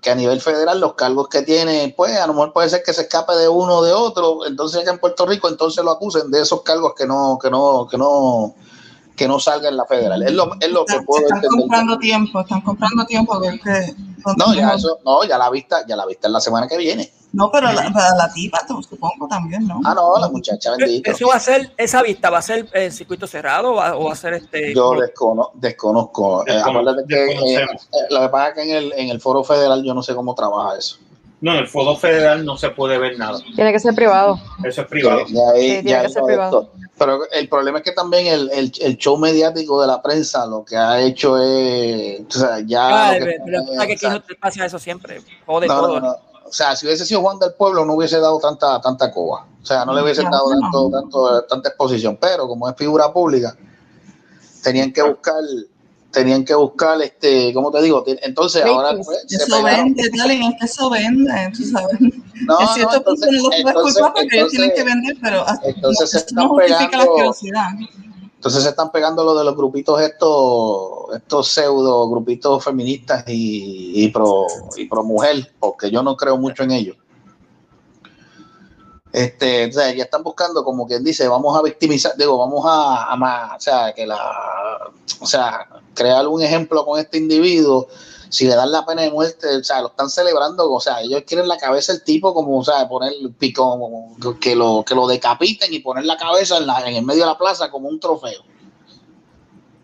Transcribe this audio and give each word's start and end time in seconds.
que 0.00 0.10
a 0.10 0.14
nivel 0.14 0.40
federal 0.40 0.80
los 0.80 0.94
cargos 0.94 1.28
que 1.28 1.42
tiene, 1.42 1.94
pues 1.96 2.16
a 2.16 2.26
lo 2.26 2.32
mejor 2.32 2.52
puede 2.52 2.68
ser 2.68 2.82
que 2.82 2.92
se 2.92 3.02
escape 3.02 3.34
de 3.34 3.48
uno 3.48 3.76
o 3.76 3.84
de 3.84 3.92
otro, 3.92 4.46
entonces 4.46 4.82
acá 4.82 4.92
en 4.92 4.98
Puerto 4.98 5.26
Rico 5.26 5.48
entonces 5.48 5.84
lo 5.84 5.92
acusen 5.92 6.30
de 6.30 6.42
esos 6.42 6.62
cargos 6.62 6.94
que 6.96 7.06
no, 7.06 7.38
que 7.40 7.50
no, 7.50 7.86
que 7.88 7.96
no, 7.96 8.54
que 9.18 9.28
no 9.28 9.38
salga 9.40 9.68
en 9.68 9.76
la 9.76 9.84
federal. 9.84 10.22
Es 10.22 10.32
lo, 10.32 10.54
es 10.60 10.70
lo 10.70 10.84
que 10.86 10.92
Están, 10.92 11.04
puedo 11.04 11.22
están 11.24 11.36
entender. 11.38 11.60
comprando 11.60 11.98
tiempo, 11.98 12.40
están 12.40 12.60
comprando 12.62 13.04
tiempo 13.04 13.40
que. 13.40 13.94
No, 14.36 14.54
ya 14.54 14.72
eso, 14.74 14.98
no, 15.04 15.24
ya 15.24 15.36
la 15.36 15.50
vista, 15.50 15.84
ya 15.86 15.96
la 15.96 16.06
vista 16.06 16.28
en 16.28 16.32
la 16.32 16.40
semana 16.40 16.66
que 16.68 16.76
viene. 16.78 17.12
No, 17.32 17.50
pero 17.52 17.70
la, 17.70 17.92
para 17.92 18.14
la 18.16 18.32
tipa, 18.32 18.58
supongo 18.66 19.28
también, 19.28 19.66
¿no? 19.66 19.80
Ah, 19.84 19.92
no, 19.94 20.16
la 20.18 20.28
muchacha 20.30 20.70
bendita. 20.76 21.10
Eso 21.10 21.26
va 21.28 21.34
a 21.34 21.40
ser, 21.40 21.72
esa 21.76 22.02
vista 22.02 22.30
va 22.30 22.38
a 22.38 22.42
ser 22.42 22.66
en 22.72 22.90
circuito 22.90 23.26
cerrado 23.26 23.72
o 23.72 23.74
va, 23.74 23.96
o 23.96 24.04
va 24.04 24.12
a 24.12 24.16
ser 24.16 24.32
este. 24.34 24.74
Yo 24.74 24.92
descono- 24.92 25.50
desconozco. 25.54 26.46
Eh, 26.46 26.52
Descono- 26.54 26.78
acuérdate 26.80 27.04
que 27.06 27.26
eh, 27.26 27.62
eh, 27.64 27.66
lo 28.10 28.20
que 28.22 28.28
pasa 28.30 28.48
es 28.48 28.54
que 28.54 28.62
en 28.62 28.70
el, 28.76 28.92
en 28.96 29.08
el 29.10 29.20
foro 29.20 29.44
federal 29.44 29.82
yo 29.84 29.92
no 29.92 30.02
sé 30.02 30.14
cómo 30.14 30.34
trabaja 30.34 30.78
eso. 30.78 30.96
No, 31.40 31.52
en 31.52 31.58
el 31.58 31.68
foro 31.68 31.94
federal 31.96 32.44
no 32.44 32.56
se 32.56 32.70
puede 32.70 32.98
ver 32.98 33.16
nada. 33.18 33.38
Tiene 33.54 33.72
que 33.72 33.78
ser 33.78 33.94
privado. 33.94 34.40
Eso 34.64 34.82
es 34.82 34.86
privado. 34.88 35.20
Ahí- 35.54 35.76
Sí, 35.76 35.82
tiene 35.82 35.94
ahí 35.94 36.06
que 36.06 36.12
ser 36.12 36.22
no 36.22 36.26
privado. 36.26 36.60
esto. 36.62 36.72
Pero 36.98 37.20
el 37.30 37.48
problema 37.48 37.78
es 37.78 37.84
que 37.84 37.92
también 37.92 38.26
el, 38.26 38.50
el, 38.52 38.72
el 38.80 38.96
show 38.96 39.16
mediático 39.16 39.80
de 39.80 39.86
la 39.86 40.02
prensa 40.02 40.44
lo 40.46 40.64
que 40.64 40.76
ha 40.76 41.00
hecho 41.00 41.38
es. 41.40 42.20
O 42.28 42.38
sea, 42.40 42.58
ya. 42.66 43.10
Ay, 43.10 43.20
lo 43.20 43.26
que- 43.26 43.36
pero 43.44 43.62
sabes 43.66 43.78
que 43.86 43.92
aquí 43.92 43.94
o 43.94 43.98
sea, 43.98 44.10
no 44.10 44.22
te 44.22 44.34
pasa 44.34 44.66
eso 44.66 44.78
siempre. 44.80 45.22
Jode 45.46 45.68
no, 45.68 45.80
todo. 45.80 46.00
no, 46.00 46.06
no. 46.08 46.16
O 46.44 46.52
sea, 46.52 46.74
si 46.74 46.86
hubiese 46.86 47.04
sido 47.04 47.20
Juan 47.20 47.38
del 47.38 47.52
Pueblo, 47.52 47.84
no 47.84 47.92
hubiese 47.94 48.18
dado 48.18 48.40
tanta, 48.40 48.80
tanta 48.80 49.12
coba. 49.12 49.46
O 49.62 49.66
sea, 49.66 49.84
no 49.84 49.92
le 49.94 50.02
hubiesen 50.02 50.24
No, 50.24 50.30
dado 50.32 50.54
no. 50.54 50.60
tanto, 50.60 50.90
tanto, 50.90 51.42
tanta 51.42 51.68
exposición. 51.68 52.18
Pero 52.20 52.48
como 52.48 52.68
es 52.68 52.74
figura 52.74 53.12
pública, 53.12 53.54
tenían 54.64 54.92
que 54.92 55.02
buscar, 55.02 55.34
tenían 56.10 56.44
que 56.44 56.54
buscar, 56.54 57.00
este, 57.02 57.52
¿cómo 57.52 57.70
te 57.70 57.82
digo? 57.82 58.02
Entonces 58.06 58.64
ahora 58.64 58.88
Ratings. 58.90 59.06
pues, 59.06 59.24
se 59.28 59.36
Eso 59.36 59.56
pegaron. 59.56 59.94
vende, 59.94 60.10
darling, 60.16 60.42
es 60.52 60.54
que 60.60 60.66
eso 60.66 60.90
vende, 60.90 61.52
tú 61.56 61.64
sabes. 61.64 62.00
No, 62.00 62.60
no, 62.60 62.66
cierto 62.74 63.02
punto 63.04 63.26
entonces, 63.26 63.30
no 63.32 63.36
los 63.36 63.48
puedes 63.48 63.66
entonces, 63.66 63.94
culpar 63.94 64.12
porque 64.14 64.36
ellos 64.38 64.50
tienen 64.50 64.72
que 64.74 64.84
vender, 64.84 65.16
pero 65.22 65.42
hasta- 65.46 65.68
entonces 65.68 66.10
se 66.10 66.16
eso 66.18 66.26
no 66.34 66.42
están 66.42 66.48
justifica 66.48 66.82
la 66.82 66.88
pegando- 66.88 67.12
asquerosidad. 67.12 67.68
entonces 68.36 68.62
se 68.62 68.68
están 68.68 68.92
pegando 68.92 69.24
lo 69.24 69.34
de 69.36 69.44
los 69.44 69.56
grupitos 69.56 70.00
estos, 70.00 71.14
estos 71.16 71.48
pseudo 71.48 72.08
grupitos 72.08 72.64
feministas 72.64 73.24
y, 73.26 74.04
y 74.04 74.08
pro 74.08 74.46
y 74.76 74.84
pro 74.86 75.02
mujer, 75.04 75.52
porque 75.58 75.90
yo 75.90 76.02
no 76.02 76.16
creo 76.16 76.38
mucho 76.38 76.62
en 76.62 76.70
ellos. 76.70 76.96
Este, 79.12 79.66
o 79.66 79.70
ya 79.70 80.04
están 80.04 80.22
buscando 80.22 80.62
como 80.64 80.86
quien 80.86 81.02
dice, 81.02 81.26
vamos 81.28 81.56
a 81.56 81.62
victimizar, 81.62 82.14
digo, 82.16 82.36
vamos 82.38 82.64
a, 82.66 83.04
a 83.04 83.56
o 83.56 83.60
sea, 83.60 83.92
que 83.94 84.06
la, 84.06 84.90
o 85.20 85.26
sea, 85.26 85.66
crear 85.94 86.26
un 86.28 86.42
ejemplo 86.42 86.84
con 86.84 87.00
este 87.00 87.18
individuo, 87.18 87.88
si 88.28 88.46
le 88.46 88.54
dan 88.54 88.70
la 88.70 88.84
pena 88.84 89.02
de 89.02 89.10
muerte, 89.10 89.56
o 89.56 89.64
sea, 89.64 89.80
lo 89.80 89.88
están 89.88 90.10
celebrando, 90.10 90.70
o 90.70 90.80
sea, 90.80 91.00
ellos 91.00 91.22
quieren 91.26 91.48
la 91.48 91.56
cabeza 91.56 91.92
del 91.92 92.04
tipo 92.04 92.34
como, 92.34 92.58
o 92.58 92.64
sea, 92.64 92.86
poner 92.88 93.12
pico, 93.38 94.14
que 94.40 94.54
lo, 94.54 94.84
que 94.84 94.94
lo 94.94 95.06
decapiten 95.06 95.72
y 95.72 95.78
poner 95.78 96.04
la 96.04 96.16
cabeza 96.18 96.58
en, 96.58 96.66
la, 96.66 96.80
en 96.86 96.96
el 96.96 97.04
medio 97.04 97.22
de 97.22 97.30
la 97.30 97.38
plaza 97.38 97.70
como 97.70 97.88
un 97.88 97.98
trofeo. 97.98 98.42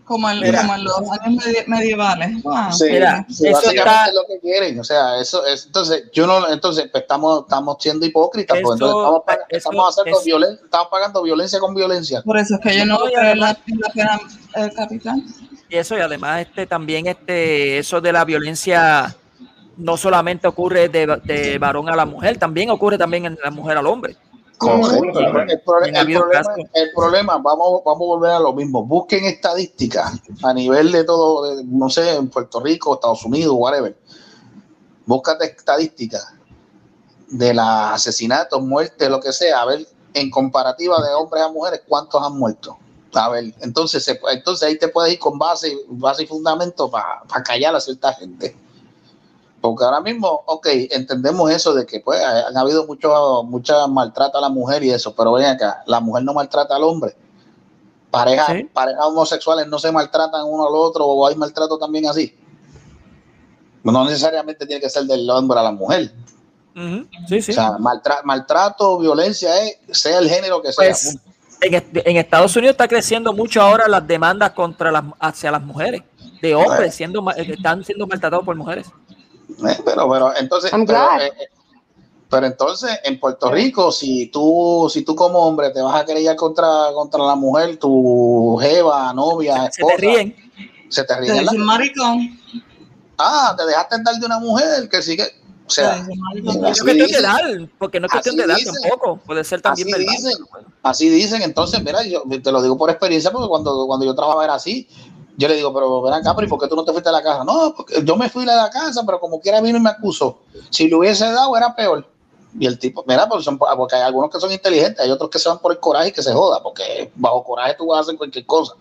Como 0.05 0.28
en, 0.28 0.40
Mira. 0.40 0.60
como 0.60 0.74
en 0.74 0.85
los 0.85 0.97
años 0.98 1.44
medi- 1.44 1.66
medievales. 1.66 2.43
Wow. 2.43 2.72
Sí, 2.72 2.85
Mira, 2.90 3.24
sí, 3.28 3.47
eso 3.48 3.70
está- 3.70 4.06
es 4.06 4.14
lo 4.14 4.26
que 4.26 4.39
quieren, 4.40 4.78
o 4.78 4.85
sea, 4.85 5.18
eso 5.18 5.47
es, 5.47 5.64
entonces, 5.66 6.05
yo 6.12 6.26
no, 6.26 6.47
entonces, 6.52 6.89
pues, 6.93 7.02
estamos, 7.05 7.40
estamos 7.44 7.76
siendo 7.81 8.05
hipócritas, 8.05 8.59
porque 8.62 8.85
Eso- 8.85 8.86
entonces 8.86 8.97
estamos, 8.98 9.20
pag- 9.22 9.47
estamos 9.48 9.89
haciendo 9.98 10.18
eso- 10.20 10.26
violen- 10.26 10.59
estamos 10.62 10.89
pagando 10.90 11.22
violencia 11.22 11.59
con 11.59 11.74
violencia. 11.74 12.20
Por 12.22 12.36
eso 12.39 12.56
es 12.56 12.60
que 12.60 12.76
yo 12.78 12.85
no 12.85 12.98
No, 12.98 13.09
y 13.09 13.12
creo 13.14 13.32
en 13.32 13.40
la, 13.40 13.47
la 13.48 13.55
pena 13.94 14.20
eh, 14.56 14.70
capital. 14.76 15.22
Y 15.70 15.76
eso, 15.76 15.97
y 15.97 16.01
además, 16.01 16.43
este 16.43 16.66
también 16.66 17.06
este, 17.06 17.78
eso 17.78 18.01
de 18.02 18.12
la 18.12 18.24
violencia 18.26 19.16
no 19.78 19.97
solamente 19.97 20.47
ocurre 20.47 20.89
de, 20.90 21.06
de 21.24 21.59
varón 21.59 21.89
a 21.89 21.97
la 21.97 22.05
mujer, 22.05 22.36
también 22.39 22.70
ocurre 22.70 22.98
también 22.98 23.24
en 23.24 23.39
la 23.43 23.51
mujer 23.51 23.78
al 23.78 23.86
hombre. 23.86 24.16
El, 25.51 25.62
problema, 25.64 26.01
casos. 26.32 26.64
el 26.74 26.90
problema, 26.94 27.39
vamos, 27.39 27.82
vamos 27.85 28.02
a 28.02 28.06
volver 28.06 28.31
a 28.31 28.40
lo 28.40 28.52
mismo. 28.52 28.85
Busquen 28.85 29.24
estadísticas 29.24 30.12
a 30.43 30.55
nivel 30.55 30.93
de 30.93 31.05
todo, 31.05 31.56
de, 31.56 31.64
no 31.64 31.90
sé, 31.90 32.14
en 32.14 32.28
Puerto 32.31 32.60
Rico, 32.60 32.94
Estados 32.94 33.24
Unidos, 33.24 33.55
whatever. 33.59 33.97
Búscate 35.06 35.44
estadísticas 35.47 36.35
de 37.28 37.52
los 37.52 37.64
asesinatos, 37.66 38.62
muertes, 38.62 39.09
lo 39.10 39.20
que 39.20 39.32
sea, 39.32 39.62
a 39.62 39.66
ver, 39.66 39.86
en 40.14 40.31
comparativa 40.31 41.02
de 41.02 41.12
hombres 41.14 41.43
a 41.43 41.48
mujeres, 41.51 41.82
cuántos 41.89 42.22
han 42.22 42.39
muerto. 42.39 42.78
A 43.14 43.28
ver, 43.28 43.55
entonces, 43.60 44.02
se- 44.05 44.20
entonces 44.32 44.68
ahí 44.68 44.78
te 44.78 44.89
puedes 44.89 45.12
ir 45.12 45.18
con 45.18 45.39
base, 45.39 45.76
base 45.89 46.24
y 46.24 46.26
fundamento 46.26 46.90
para 46.90 47.22
callar 47.44 47.74
a 47.76 47.81
cierta 47.81 48.12
gente. 48.14 48.56
Porque 49.64 49.82
ahora 49.82 50.02
mismo, 50.02 50.42
ok, 50.44 50.66
entendemos 50.90 51.50
eso 51.50 51.72
de 51.72 51.86
que 51.86 51.98
pues 52.00 52.22
han 52.22 52.54
habido 52.54 52.86
mucho, 52.86 53.42
mucha 53.44 53.86
maltrata 53.86 54.36
a 54.36 54.40
la 54.42 54.50
mujer 54.50 54.84
y 54.84 54.90
eso, 54.90 55.14
pero 55.16 55.32
ven 55.32 55.46
acá, 55.46 55.82
la 55.86 56.00
mujer 56.00 56.22
no 56.22 56.34
maltrata 56.34 56.76
al 56.76 56.82
hombre. 56.82 57.16
Parejas, 58.10 58.46
Sí. 58.52 58.64
parejas 58.64 59.06
homosexuales 59.06 59.66
no 59.66 59.78
se 59.78 59.90
maltratan 59.90 60.44
uno 60.44 60.66
al 60.68 60.74
otro 60.74 61.06
o 61.06 61.26
hay 61.26 61.34
maltrato 61.34 61.78
también 61.78 62.06
así. 62.06 62.36
No 63.82 64.04
necesariamente 64.04 64.66
tiene 64.66 64.82
que 64.82 64.90
ser 64.90 65.04
del 65.04 65.30
hombre 65.30 65.58
a 65.58 65.62
la 65.62 65.72
mujer. 65.72 66.12
Sí, 67.26 67.40
sí. 67.40 67.52
O 67.52 67.54
sea, 67.54 67.78
maltra- 67.78 68.20
maltrato, 68.22 68.98
violencia 68.98 69.50
es 69.64 69.78
sea 69.98 70.18
el 70.18 70.28
género 70.28 70.60
que 70.60 70.72
sea. 70.74 70.90
Pues, 70.90 71.16
en, 71.62 71.84
en 72.04 72.16
Estados 72.18 72.54
Unidos 72.54 72.72
está 72.74 72.86
creciendo 72.86 73.32
mucho 73.32 73.62
ahora 73.62 73.88
las 73.88 74.06
demandas 74.06 74.50
contra 74.50 74.92
las 74.92 75.04
hacia 75.18 75.50
las 75.50 75.62
mujeres, 75.62 76.02
de 76.42 76.54
hombres 76.54 76.94
siendo 76.94 77.26
eh, 77.30 77.54
están 77.56 77.82
siendo 77.82 78.06
maltratados 78.06 78.44
por 78.44 78.54
mujeres. 78.56 78.86
Eh, 79.68 79.78
pero, 79.85 80.09
pero 80.10 80.36
entonces, 80.36 80.70
pero, 80.86 81.20
eh, 81.20 81.26
eh, 81.26 81.48
pero 82.28 82.47
entonces 82.47 82.98
en 83.05 83.20
Puerto 83.20 83.51
Rico, 83.51 83.93
si 83.93 84.26
tú, 84.26 84.89
si 84.93 85.02
tú 85.02 85.14
como 85.14 85.39
hombre 85.40 85.70
te 85.70 85.81
vas 85.81 86.01
a 86.01 86.05
querellar 86.05 86.35
contra, 86.36 86.90
contra 86.93 87.22
la 87.24 87.35
mujer, 87.36 87.76
tu 87.76 88.56
jeva, 88.60 89.12
novia, 89.14 89.70
Se 89.70 89.81
esposa, 89.82 89.97
te 89.97 90.01
ríen. 90.02 90.36
se 90.89 91.02
te 91.05 91.14
Te 91.14 91.20
ríen. 91.20 91.36
la- 91.36 91.43
dicen 91.43 91.60
maricón. 91.64 92.40
Ah, 93.18 93.55
te 93.56 93.64
dejaste 93.64 93.97
dar 94.02 94.16
de 94.16 94.26
una 94.26 94.39
mujer 94.40 94.89
que 94.89 95.01
sigue. 95.02 95.22
O 95.22 95.68
Te 95.68 95.74
sea. 95.76 96.05
No 96.43 96.68
es 96.68 96.81
cuestión 96.82 96.97
de 97.10 97.18
edad, 97.18 97.68
porque 97.78 98.01
no 98.01 98.06
es 98.06 98.12
cuestión 98.12 98.36
de 98.36 98.43
edad 98.43 98.56
dicen. 98.56 98.74
tampoco, 98.82 99.16
puede 99.24 99.44
ser 99.44 99.62
también 99.62 99.89
Así 99.89 99.97
verdad. 100.05 100.12
dicen. 100.12 100.44
así 100.82 101.09
dicen. 101.09 101.43
Entonces, 101.43 101.82
mira, 101.82 102.02
yo 102.05 102.22
te 102.43 102.51
lo 102.52 102.60
digo 102.60 102.76
por 102.76 102.90
experiencia, 102.90 103.31
porque 103.31 103.48
cuando, 103.48 103.86
cuando 103.86 104.05
yo 104.05 104.14
trabajaba 104.14 104.44
era 104.44 104.55
así. 104.55 104.89
Yo 105.36 105.48
le 105.48 105.56
digo, 105.56 105.74
pero 105.74 106.01
ven 106.02 106.15
acá, 106.15 106.35
pero 106.35 106.47
¿y 106.47 106.51
por 106.51 106.61
qué 106.61 106.69
tú 106.69 106.77
no 106.77 106.85
te 106.85 106.93
fuiste 106.93 107.09
a 107.09 107.12
la 107.12 107.23
casa? 107.23 107.43
No, 107.44 107.74
porque 107.77 108.02
yo 108.05 108.16
me 108.16 108.28
fui 108.28 108.44
de 108.44 108.55
la 108.55 108.70
casa, 108.70 109.02
pero 109.05 109.19
como 109.19 109.40
quiera 109.40 109.61
vino 109.61 109.78
y 109.78 109.81
me 109.81 109.90
acusó. 109.90 110.39
Si 110.70 110.89
le 110.89 110.94
hubiese 110.94 111.24
dado, 111.31 111.56
era 111.56 111.74
peor. 111.74 112.09
Y 112.56 112.66
el 112.66 112.78
tipo, 112.78 113.05
mira, 113.06 113.28
pues 113.28 113.44
son- 113.44 113.59
porque 113.59 113.97
hay 113.97 114.02
algunos 114.02 114.31
que 114.31 114.39
son 114.39 114.52
inteligentes, 114.52 115.01
hay 115.01 115.11
otros 115.11 115.28
que 115.28 115.40
se 115.40 115.48
van 115.48 115.59
por 115.59 115.73
el 115.73 115.81
coraje 115.81 116.09
y 116.11 116.12
que 116.12 116.23
se 116.23 116.32
joda, 116.32 116.62
porque 116.62 117.11
bajo 117.16 117.43
coraje 117.43 117.74
tú 117.77 117.86
vas 117.86 117.98
a 117.98 118.01
hacer 118.02 118.16
cualquier 118.16 118.47
cosa. 118.47 118.74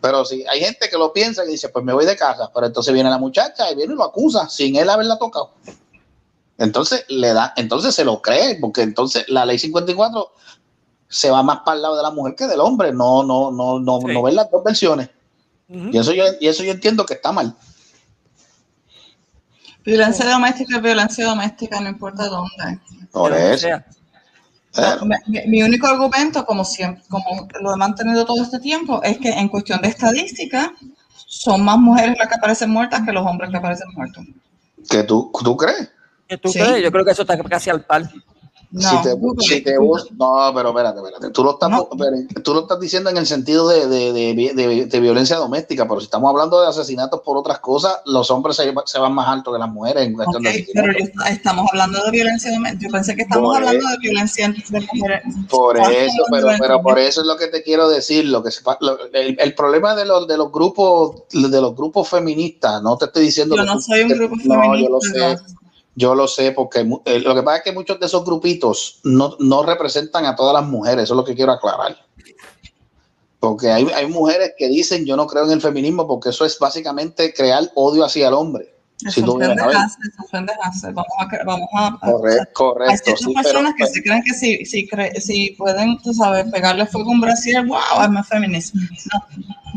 Pero 0.00 0.24
si 0.24 0.46
hay 0.46 0.60
gente 0.60 0.88
que 0.88 0.96
lo 0.96 1.12
piensa 1.12 1.44
y 1.44 1.48
dice, 1.48 1.68
pues 1.68 1.84
me 1.84 1.92
voy 1.92 2.06
de 2.06 2.16
casa, 2.16 2.50
pero 2.54 2.66
entonces 2.66 2.94
viene 2.94 3.10
la 3.10 3.18
muchacha 3.18 3.70
y 3.70 3.74
viene 3.74 3.92
y 3.92 3.96
lo 3.96 4.04
acusa 4.04 4.48
sin 4.48 4.76
él 4.76 4.88
haberla 4.88 5.18
tocado. 5.18 5.50
Entonces 6.56 7.04
le 7.08 7.32
da, 7.34 7.52
entonces 7.56 7.94
se 7.94 8.04
lo 8.04 8.22
cree, 8.22 8.56
porque 8.60 8.82
entonces 8.82 9.26
la 9.28 9.44
ley 9.44 9.58
54 9.58 10.32
se 11.10 11.28
va 11.28 11.42
más 11.42 11.58
para 11.64 11.74
el 11.76 11.82
lado 11.82 11.96
de 11.96 12.02
la 12.04 12.10
mujer 12.12 12.34
que 12.36 12.46
del 12.46 12.60
hombre, 12.60 12.92
no, 12.92 13.22
no, 13.24 13.50
no, 13.50 13.78
no, 13.80 13.98
Sí. 14.00 14.06
no 14.14 14.22
ven 14.22 14.36
las 14.36 14.48
dos 14.50 14.62
versiones. 14.64 15.10
Ujú. 15.68 15.90
Y 15.92 15.98
eso 15.98 16.12
yo, 16.14 16.24
y 16.40 16.46
eso 16.46 16.62
yo 16.62 16.70
entiendo 16.70 17.04
que 17.04 17.14
está 17.14 17.32
mal. 17.32 17.54
Violencia 19.84 20.24
doméstica 20.28 20.76
es 20.76 20.82
violencia 20.82 21.26
doméstica, 21.26 21.80
no 21.80 21.88
importa 21.88 22.26
dónde. 22.28 22.78
Por 23.10 23.32
eso. 23.32 23.68
Claro. 24.72 25.04
Mi, 25.26 25.40
mi- 25.48 25.62
único 25.64 25.86
argumento, 25.88 26.46
como 26.46 26.64
siempre, 26.64 27.02
como 27.08 27.48
lo 27.60 27.74
he 27.74 27.76
mantenido 27.76 28.24
todo 28.24 28.42
este 28.42 28.60
tiempo, 28.60 29.02
es 29.02 29.18
que 29.18 29.30
en 29.30 29.48
cuestión 29.48 29.80
de 29.80 29.88
estadística, 29.88 30.72
son 31.26 31.64
más 31.64 31.78
mujeres 31.78 32.16
las 32.18 32.28
que 32.28 32.34
aparecen 32.36 32.70
muertas 32.70 33.02
que 33.04 33.12
los 33.12 33.26
hombres 33.26 33.50
que 33.50 33.56
aparecen 33.56 33.88
muertos. 33.94 34.24
¿Que 34.88 35.02
tú, 35.02 35.32
tú 35.42 35.56
crees? 35.56 35.90
¿Qué 36.28 36.36
tú 36.38 36.50
Sí. 36.50 36.60
crees? 36.60 36.84
Yo 36.84 36.92
creo 36.92 37.04
que 37.04 37.10
eso 37.12 37.22
está 37.22 37.36
casi 37.42 37.70
al 37.70 37.84
par. 37.84 38.08
No, 38.72 38.88
si 38.88 39.02
te, 39.02 39.12
Google, 39.14 39.44
si 39.46 39.60
te 39.62 39.76
Google. 39.76 40.02
bus- 40.04 40.12
no, 40.12 40.52
pero 40.54 40.68
espérate, 40.68 41.00
espérate. 41.00 41.30
Tú 41.30 41.42
lo 41.42 41.50
estás, 41.54 41.70
No. 41.70 41.88
tú 42.44 42.54
lo 42.54 42.60
estás 42.60 42.78
diciendo 42.78 43.10
en 43.10 43.16
el 43.16 43.26
sentido 43.26 43.66
de, 43.66 43.88
de, 43.88 44.12
de- 44.12 44.86
de- 44.86 45.00
violencia 45.00 45.38
doméstica, 45.38 45.88
pero 45.88 45.98
si 45.98 46.04
estamos 46.04 46.30
hablando 46.30 46.60
de 46.60 46.68
asesinatos 46.68 47.20
por 47.24 47.36
otras 47.36 47.58
cosas, 47.58 47.96
los 48.04 48.30
hombres 48.30 48.54
se, 48.54 48.72
se 48.84 48.98
van 49.00 49.12
más 49.12 49.26
alto 49.26 49.52
que 49.52 49.58
las 49.58 49.68
mujeres 49.70 50.06
en 50.06 50.12
cuestión 50.14 50.46
Ok, 50.46 50.52
de 50.52 50.66
pero 50.72 50.92
yo- 50.92 51.06
estamos 51.28 51.66
hablando 51.72 52.00
de 52.04 52.10
violencia 52.12 52.52
doméstica. 52.52 52.86
Yo 52.86 52.92
pensé 52.92 53.16
que 53.16 53.22
estamos 53.22 53.48
Por 53.48 53.56
hablando 53.56 53.80
eso. 53.80 53.90
de 53.90 53.98
violencia 53.98 54.48
de 54.48 54.80
mujeres. 54.92 55.22
Por 55.48 55.76
eso, 55.76 56.22
pero, 56.30 56.48
pero 56.60 56.80
por 56.82 56.98
eso 57.00 57.20
es 57.22 57.26
lo 57.26 57.36
que 57.36 57.48
te 57.48 57.64
quiero 57.64 57.88
decir. 57.88 58.26
Lo 58.26 58.40
que 58.44 58.52
se 58.52 58.60
fa- 58.62 58.78
lo- 58.80 58.98
el, 59.12 59.36
el 59.40 59.54
problema 59.56 59.96
de 59.96 60.04
los 60.04 60.28
de 60.28 60.36
los 60.36 60.52
grupos 60.52 61.22
de 61.32 61.60
los 61.60 61.74
grupos 61.74 62.08
feministas, 62.08 62.80
no 62.82 62.96
te 62.96 63.06
estoy 63.06 63.24
diciendo 63.24 63.56
Yo 63.56 63.62
que 63.62 63.66
no 63.66 63.80
soy 63.80 64.02
un 64.02 64.08
grupo 64.10 64.36
no, 64.44 64.76
yo 64.76 64.88
lo 64.90 65.00
feminista, 65.00 65.38
sé. 65.38 65.44
Yo 65.96 66.14
lo 66.14 66.28
sé 66.28 66.52
porque 66.52 66.80
eh, 67.04 67.18
lo 67.20 67.34
que 67.34 67.42
pasa 67.42 67.58
es 67.58 67.62
que 67.64 67.72
muchos 67.72 67.98
de 67.98 68.06
esos 68.06 68.24
grupitos 68.24 69.00
no, 69.04 69.36
no 69.40 69.62
representan 69.64 70.24
a 70.24 70.36
todas 70.36 70.54
las 70.54 70.68
mujeres, 70.70 71.04
eso 71.04 71.14
es 71.14 71.16
lo 71.16 71.24
que 71.24 71.34
quiero 71.34 71.52
aclarar. 71.52 71.96
Porque 73.38 73.70
hay, 73.70 73.86
hay 73.94 74.06
mujeres 74.06 74.52
que 74.58 74.68
dicen 74.68 75.04
yo 75.06 75.16
no 75.16 75.26
creo 75.26 75.44
en 75.46 75.52
el 75.52 75.60
feminismo 75.60 76.06
porque 76.06 76.28
eso 76.28 76.44
es 76.44 76.58
básicamente 76.58 77.32
crear 77.32 77.70
odio 77.74 78.04
hacia 78.04 78.28
el 78.28 78.34
hombre. 78.34 78.74
Si 79.08 79.22
tú 79.22 79.38
vienes 79.38 79.56
pendejas. 80.30 80.82
Vamos 80.82 81.06
a, 81.18 81.44
vamos 81.46 81.68
a, 81.72 81.86
a- 81.86 81.98
Correcto, 82.00 82.38
hay 82.42 82.52
correcto. 82.52 83.02
ciertas 83.04 83.18
sí, 83.20 83.32
pero- 83.34 83.42
personas 83.42 83.74
que 83.78 83.86
se 83.86 84.02
creen 84.02 84.22
que 84.22 84.34
si, 84.34 84.64
si, 84.66 84.86
cre- 84.86 85.18
si 85.18 85.50
pueden, 85.52 85.96
tú 86.02 86.12
sabes, 86.12 86.44
pegarle 86.52 86.86
fuego 86.86 87.08
a 87.10 87.12
un 87.14 87.20
brasier, 87.22 87.64
wow, 87.66 87.78
I'm 87.98 88.18
a 88.18 88.22
feminist. 88.22 88.74
No, 88.74 88.80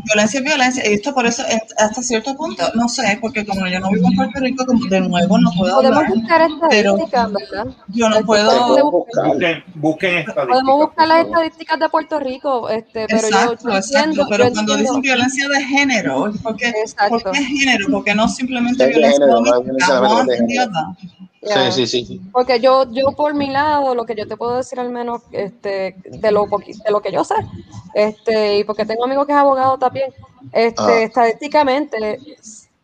violencia 0.04 0.38
es 0.40 0.44
violencia. 0.44 0.90
Y 0.90 0.94
esto 0.94 1.14
por 1.14 1.26
eso, 1.26 1.42
hasta 1.78 2.02
cierto 2.02 2.34
punto, 2.34 2.64
no 2.74 2.88
sé, 2.88 3.18
porque 3.20 3.44
como 3.46 3.66
yo 3.66 3.80
no 3.80 3.90
vivo 3.90 4.08
en 4.08 4.16
Puerto 4.16 4.40
Rico, 4.40 4.66
como 4.66 4.84
de 4.86 5.00
nuevo 5.00 5.38
no 5.38 5.50
puedo 5.56 5.76
Podemos 5.76 5.98
hablar. 5.98 6.14
buscar 6.14 6.42
estadísticas, 6.42 7.32
¿verdad? 7.32 7.66
yo 7.88 8.08
no 8.08 8.20
puedo... 8.22 8.66
podemos 8.68 8.92
buscar. 8.92 9.26
Busquen, 9.28 9.64
busquen 9.74 10.14
estadísticas. 10.18 10.46
Podemos 10.48 10.76
buscar 10.86 11.08
las 11.08 11.26
estadísticas 11.26 11.80
de 11.80 11.88
Puerto 11.88 12.20
Rico, 12.20 12.68
este, 12.68 13.06
pero 13.06 13.26
Exacto, 13.26 13.64
yo, 13.64 13.70
yo 13.70 13.76
exacto, 13.76 13.98
entiendo, 13.98 14.26
pero 14.30 14.44
yo 14.48 14.52
cuando 14.52 14.72
entiendo- 14.74 14.90
dicen 14.98 15.02
violencia 15.02 15.48
de 15.48 15.64
género, 15.64 16.32
¿por 16.42 16.56
qué. 16.56 16.72
¿por 17.08 17.30
qué 17.32 17.42
género? 17.44 17.86
Porque 17.90 18.14
no 18.14 18.28
simplemente 18.28 18.84
de 18.84 18.90
violencia 18.90 19.20
género, 19.24 19.40
no 19.40 19.60
violencia 19.62 20.00
de 20.24 20.36
género. 20.36 20.96
Sí, 21.44 21.86
sí, 21.86 22.04
sí. 22.06 22.20
Porque 22.32 22.60
yo, 22.60 22.90
yo 22.90 23.12
por 23.12 23.34
mi 23.34 23.50
lado, 23.50 23.94
lo 23.94 24.04
que 24.06 24.14
yo 24.14 24.26
te 24.26 24.36
puedo 24.36 24.56
decir 24.56 24.80
al 24.80 24.90
menos 24.90 25.22
este, 25.32 25.96
de, 26.04 26.30
lo 26.32 26.46
de 26.46 26.90
lo 26.90 27.00
que 27.00 27.12
yo 27.12 27.24
sé, 27.24 27.34
este, 27.94 28.58
y 28.58 28.64
porque 28.64 28.86
tengo 28.86 29.04
un 29.04 29.10
amigo 29.10 29.26
que 29.26 29.32
es 29.32 29.38
abogado 29.38 29.78
también, 29.78 30.12
este, 30.52 30.82
Ah. 30.82 31.02
estadísticamente, 31.02 32.18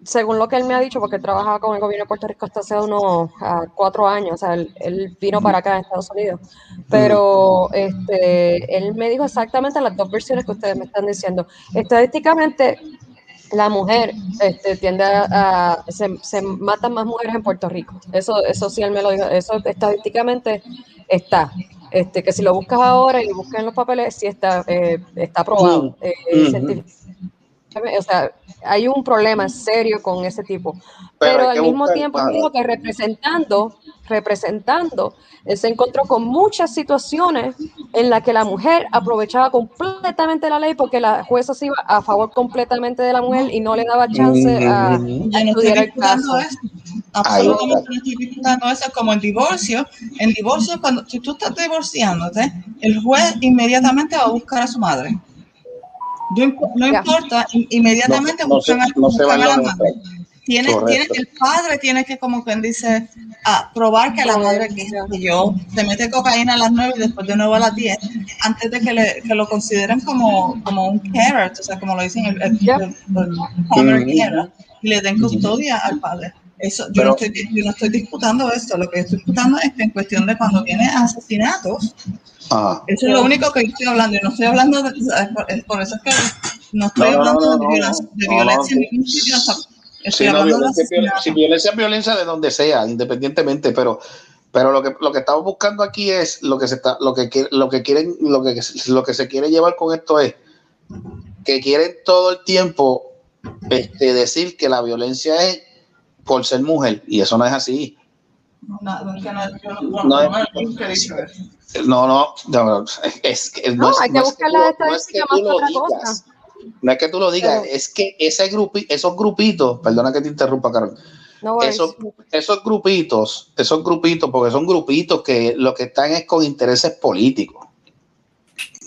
según 0.02 0.38
lo 0.38 0.48
que 0.48 0.56
él 0.56 0.64
me 0.64 0.74
ha 0.74 0.80
dicho, 0.80 1.00
porque 1.00 1.16
él 1.16 1.22
trabajaba 1.22 1.58
con 1.58 1.74
el 1.74 1.80
gobierno 1.80 2.04
de 2.04 2.08
Puerto 2.08 2.26
Rico 2.26 2.46
hasta 2.46 2.60
hace 2.60 2.78
unos 2.78 3.30
ah, 3.40 3.66
cuatro 3.74 4.06
años, 4.06 4.32
o 4.32 4.36
sea, 4.36 4.54
él, 4.54 4.74
él 4.80 5.16
vino 5.20 5.40
para 5.40 5.58
acá 5.58 5.76
a 5.76 5.80
Estados 5.80 6.10
Unidos, 6.10 6.40
pero 6.88 7.68
este, 7.72 8.76
él 8.76 8.94
me 8.94 9.10
dijo 9.10 9.24
exactamente 9.24 9.80
las 9.80 9.96
dos 9.96 10.10
versiones 10.10 10.44
que 10.44 10.52
ustedes 10.52 10.76
me 10.76 10.84
están 10.86 11.06
diciendo. 11.06 11.46
Estadísticamente, 11.74 12.78
la 13.52 13.68
mujer 13.68 14.14
este, 14.40 14.76
tiende 14.76 15.04
a, 15.04 15.26
a- 15.72 15.84
se, 15.88 16.08
se 16.22 16.42
matan 16.42 16.92
más 16.94 17.06
mujeres 17.06 17.34
en 17.34 17.42
Puerto 17.42 17.68
Rico. 17.68 18.00
Eso, 18.12 18.44
eso 18.44 18.70
sí 18.70 18.82
él 18.82 18.90
me 18.92 19.02
lo 19.02 19.10
dijo. 19.10 19.24
Eso 19.24 19.54
estadísticamente 19.64 20.62
está. 21.08 21.52
Este, 21.90 22.22
que 22.22 22.32
si 22.32 22.42
lo 22.42 22.54
buscas 22.54 22.78
ahora 22.80 23.22
y 23.22 23.28
lo 23.28 23.34
buscas 23.36 23.60
en 23.60 23.66
los 23.66 23.74
papeles, 23.74 24.14
sí 24.14 24.26
está, 24.26 24.62
eh, 24.66 24.98
está 25.16 25.42
probado. 25.44 25.96
eh, 26.00 26.12
Ujú. 26.32 26.50
científicamente. 26.50 26.94
O 27.98 28.02
sea, 28.02 28.32
hay 28.64 28.88
un 28.88 29.04
problema 29.04 29.48
serio 29.48 30.02
con 30.02 30.24
ese 30.24 30.42
tipo. 30.42 30.74
Pero 31.18 31.38
Pero, 31.38 31.50
al 31.50 31.62
mismo 31.62 31.88
tiempo, 31.88 32.18
digo 32.28 32.50
que 32.50 32.62
representando, 32.62 33.76
representando, 34.08 35.14
él 35.44 35.56
se 35.56 35.68
encontró 35.68 36.02
con 36.04 36.24
muchas 36.24 36.74
situaciones 36.74 37.54
en 37.92 38.10
las 38.10 38.22
que 38.22 38.32
la 38.32 38.44
mujer 38.44 38.86
aprovechaba 38.92 39.50
completamente 39.50 40.50
la 40.50 40.58
ley 40.58 40.74
porque 40.74 41.00
la 41.00 41.24
jueza 41.24 41.54
se 41.54 41.66
iba 41.66 41.76
a 41.86 42.02
favor 42.02 42.30
completamente 42.32 43.02
de 43.02 43.12
la 43.12 43.22
mujer 43.22 43.52
y 43.52 43.60
no 43.60 43.74
le 43.74 43.84
daba 43.84 44.08
chance 44.08 44.66
a, 44.66 44.94
a 44.94 45.42
estudiar 45.42 45.78
el 45.78 45.92
caso. 45.94 46.38
eso. 46.38 46.58
Absolutamente 47.12 47.84
no 47.88 47.96
estoy 47.96 48.16
disputando 48.16 48.66
eso. 48.68 48.90
Como 48.94 49.12
en 49.12 49.20
divorcio, 49.20 49.86
en 50.18 50.30
divorcio, 50.32 50.80
cuando 50.80 51.04
si 51.06 51.20
tú 51.20 51.32
estás 51.32 51.54
divorciándote, 51.54 52.52
el 52.80 53.02
juez 53.02 53.34
inmediatamente 53.40 54.16
va 54.16 54.24
a 54.24 54.30
buscar 54.30 54.62
a 54.62 54.66
su 54.66 54.78
madre. 54.78 55.18
No, 56.76 56.86
importa, 56.98 57.46
in- 57.52 57.66
inmediatamente 57.70 58.42
No- 58.44 58.54
buscan, 58.56 58.88
se 58.88 59.00
buscan 59.00 59.26
van 59.28 59.42
a 59.42 59.46
la 59.46 59.56
madre. 59.76 59.94
Tiene, 60.44 60.70
tiene, 60.86 61.06
el 61.14 61.28
padre 61.38 61.78
tiene 61.78 62.04
que, 62.04 62.18
como 62.18 62.42
quien 62.42 62.60
dice, 62.62 63.08
a 63.44 63.70
probar 63.72 64.14
que 64.14 64.24
la 64.24 64.36
madre 64.38 64.68
que 64.74 65.20
yo 65.20 65.54
se 65.72 65.84
mete 65.84 66.10
cocaína 66.10 66.54
a 66.54 66.56
las 66.56 66.72
9 66.72 66.94
y 66.96 66.98
después 67.00 67.26
de 67.28 67.36
nuevo 67.36 67.54
a 67.54 67.58
las 67.60 67.74
10, 67.74 67.98
antes 68.42 68.70
de 68.70 68.80
que, 68.80 68.92
le, 68.92 69.22
que 69.22 69.34
lo 69.34 69.46
consideren 69.48 70.00
como, 70.00 70.60
como 70.64 70.88
un 70.88 70.98
carer, 70.98 71.52
o 71.52 71.62
sea, 71.62 71.78
como 71.78 71.94
lo 71.94 72.02
dicen, 72.02 72.24
el, 72.26 72.42
el, 72.42 72.58
el- 72.80 72.96
carer, 73.74 74.08
y 74.82 74.88
le 74.88 75.00
den 75.02 75.20
custodia 75.20 75.76
al 75.78 76.00
padre. 76.00 76.32
Eso, 76.62 76.86
yo, 76.88 76.92
Pero- 76.94 77.08
no 77.10 77.16
estoy, 77.16 77.48
yo 77.54 77.64
no 77.64 77.70
estoy 77.70 77.88
disputando 77.88 78.52
esto, 78.52 78.76
lo 78.76 78.88
que 78.90 79.00
estoy 79.00 79.16
disputando 79.18 79.58
es 79.62 79.72
que 79.74 79.82
en 79.84 79.90
cuestión 79.90 80.26
de 80.26 80.36
cuando 80.36 80.62
viene 80.62 80.86
asesinatos, 80.88 81.94
eso 82.86 83.06
es 83.06 83.12
lo 83.12 83.22
único 83.22 83.50
que 83.52 83.62
yo 83.62 83.68
estoy 83.68 83.86
hablando, 83.86 84.16
y 84.16 84.20
no 84.22 84.28
estoy 84.30 84.46
hablando 84.46 84.82
de, 84.82 84.90
por, 85.34 85.46
por 85.66 85.82
eso 85.82 85.94
es 85.96 86.02
que 86.02 86.10
no 86.72 86.86
estoy 86.88 87.10
No, 87.12 87.18
hablando 87.18 87.40
no, 87.40 87.58
de 87.58 87.66
violencia, 87.74 88.06
de 88.12 88.26
no, 88.26 88.34
violencia 88.34 88.74
en 88.74 88.80
ningún 88.90 89.06
sitio, 89.06 89.34
no, 89.46 90.72
si 91.22 91.30
violencia 91.32 91.70
es 91.70 91.76
violencia 91.76 92.14
de 92.16 92.24
donde 92.24 92.50
sea, 92.50 92.86
independientemente, 92.86 93.72
pero 93.72 94.00
pero 94.52 94.72
lo 94.72 94.82
que 94.82 94.94
lo 95.00 95.12
que 95.12 95.20
estamos 95.20 95.44
buscando 95.44 95.82
aquí 95.84 96.10
es 96.10 96.42
lo 96.42 96.58
que 96.58 96.66
se 96.66 96.76
está 96.76 96.96
lo 97.00 97.14
que 97.14 97.28
quiere- 97.28 97.48
lo 97.52 97.68
que 97.68 97.82
quieren 97.82 98.16
lo 98.20 98.42
que 98.42 98.58
lo 98.88 99.02
que 99.04 99.14
se 99.14 99.28
quiere 99.28 99.48
llevar 99.50 99.76
con 99.76 99.94
esto 99.94 100.18
es 100.18 100.34
que 101.44 101.60
quieren 101.60 101.92
todo 102.04 102.32
el 102.32 102.44
tiempo 102.44 103.12
este 103.70 104.12
decir 104.12 104.56
que 104.56 104.68
la 104.68 104.82
violencia 104.82 105.36
es 105.48 105.62
por 106.24 106.44
ser 106.44 106.62
mujer 106.62 107.02
y 107.06 107.20
eso 107.20 107.38
no 107.38 107.44
es 107.44 107.52
así. 107.52 107.96
No, 108.66 108.78
no, 108.82 109.04
no, 109.04 109.14
es 113.22 113.50
que 113.50 113.70
no, 113.72 113.88
No, 113.88 113.90
es, 113.92 114.00
hay 114.00 114.08
que 114.10 114.14
no 114.14 114.20
es 114.20 114.24
buscar 114.26 114.50
tú 114.50 114.52
las 114.52 114.74
lo- 114.80 114.86
no 114.86 114.94
es 114.96 115.06
que 115.06 115.18
estadísticas 115.18 115.28
tú 115.30 115.42
más 115.44 115.54
otra 115.54 115.66
digas. 115.68 115.82
cosa. 115.88 116.24
No 116.82 116.92
es 116.92 116.98
que 116.98 117.08
tú 117.08 117.20
lo 117.20 117.30
digas, 117.30 117.60
Pero- 117.62 117.74
es 117.74 117.88
que 117.88 118.16
ese 118.18 118.48
grupi, 118.48 118.86
esos 118.88 119.16
grupitos, 119.16 119.80
perdona 119.80 120.12
que 120.12 120.20
te 120.20 120.28
interrumpa, 120.28 120.70
Carol, 120.70 120.94
No 121.42 121.62
esos, 121.62 121.96
esos 122.32 122.62
grupitos, 122.62 123.50
esos 123.56 123.82
grupitos, 123.82 124.28
porque 124.30 124.50
son 124.52 124.66
grupitos 124.66 125.22
que 125.22 125.54
lo 125.56 125.72
que 125.74 125.84
están 125.84 126.12
es 126.12 126.26
con 126.26 126.44
intereses 126.44 126.92
políticos. 127.00 127.66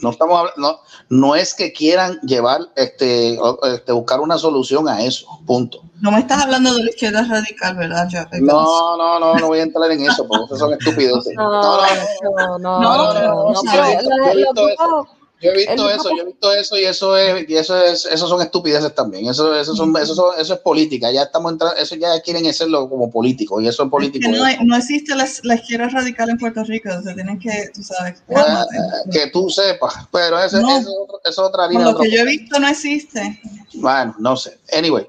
No 0.02 0.12
estamos 0.12 0.38
habla- 0.38 0.54
no, 0.58 0.80
no 1.20 1.36
es 1.36 1.54
que 1.54 1.72
quieran 1.72 2.20
llevar, 2.22 2.62
este, 2.76 3.38
este, 3.74 3.92
buscar 3.92 4.20
una 4.20 4.38
solución 4.38 4.88
a 4.88 5.02
eso, 5.04 5.28
punto. 5.46 5.80
No 6.02 6.12
me 6.12 6.20
estás 6.20 6.44
hablando 6.44 6.74
de 6.76 6.84
la 6.84 6.90
izquierda 6.90 7.24
radical, 7.30 7.76
¿verdad? 7.76 8.08
No, 8.42 8.98
no, 8.98 9.20
no, 9.20 9.36
no 9.36 9.48
voy 9.48 9.60
a 9.60 9.64
entrar 9.64 9.90
en 9.92 10.06
eso, 10.06 10.28
porque 10.28 10.46
eso 10.46 10.58
son 10.58 10.74
estupideces. 10.74 11.34
No, 11.36 11.50
No, 11.50 11.78
no, 11.78 12.60
no. 12.60 12.60
no, 12.60 12.60
no, 12.60 12.80
No, 12.80 12.80
no, 12.80 13.14
no, 13.14 13.22
no, 13.22 13.52
no, 13.54 13.62
pero 13.72 13.84
yo 13.86 13.90
he 13.92 14.04
la- 14.04 14.34
visto 14.34 14.54
los 14.62 14.72
eso. 14.72 14.88
grupos- 14.88 15.08
Yo 15.44 15.52
he 15.52 15.58
visto 15.58 15.90
eso, 15.90 16.10
yo 16.16 16.24
he 16.24 16.26
visto 16.26 16.54
eso 16.54 16.78
y 16.78 16.86
eso 16.86 17.18
es, 17.18 17.50
y 17.50 17.56
eso 17.58 17.76
es, 17.84 18.06
eso 18.06 18.28
son 18.28 18.42
estupideces 18.42 18.96
también. 18.96 19.28
Eso, 19.28 19.54
eso 19.56 19.76
son, 19.76 19.96
eso 19.98 20.16
son, 20.16 20.40
eso 20.40 20.54
es 20.54 20.60
política. 20.62 21.12
Ya 21.12 21.24
estamos 21.24 21.52
entrando, 21.52 21.76
eso 21.78 21.96
ya 21.96 22.20
quieren 22.22 22.48
hacerlo 22.48 22.90
como 22.90 23.12
político 23.12 23.60
y 23.60 23.68
eso 23.68 23.84
es 23.84 23.90
político. 23.90 24.32
Que 24.32 24.38
no, 24.38 24.44
hay- 24.46 24.58
no 24.64 24.76
existe 24.78 25.14
la, 25.16 25.28
la 25.44 25.56
izquierda 25.56 25.90
radical 25.90 26.30
en 26.30 26.38
Puerto 26.38 26.64
Rico, 26.64 26.90
o 26.98 27.02
sea, 27.02 27.14
tienen 27.14 27.38
que, 27.40 27.70
tú 27.76 27.84
sabes, 27.84 28.24
Bueno, 28.28 28.44
cálmate. 28.46 28.78
que 29.12 29.28
tú 29.32 29.50
sepas, 29.50 29.94
pero 30.12 30.42
ese- 30.42 30.62
No. 30.62 30.78
eso, 30.78 30.90
es 30.90 31.32
eso 31.32 31.42
es 31.44 31.50
otra 31.50 31.64
Por 31.66 31.72
línea. 31.74 31.92
lo 31.92 31.98
que 32.00 32.10
yo 32.10 32.22
he 32.22 32.26
visto 32.26 32.58
no 32.60 32.68
existe. 32.70 33.42
Bueno, 33.76 34.16
no 34.20 34.38
sé. 34.38 34.60
Anyway, 34.78 35.06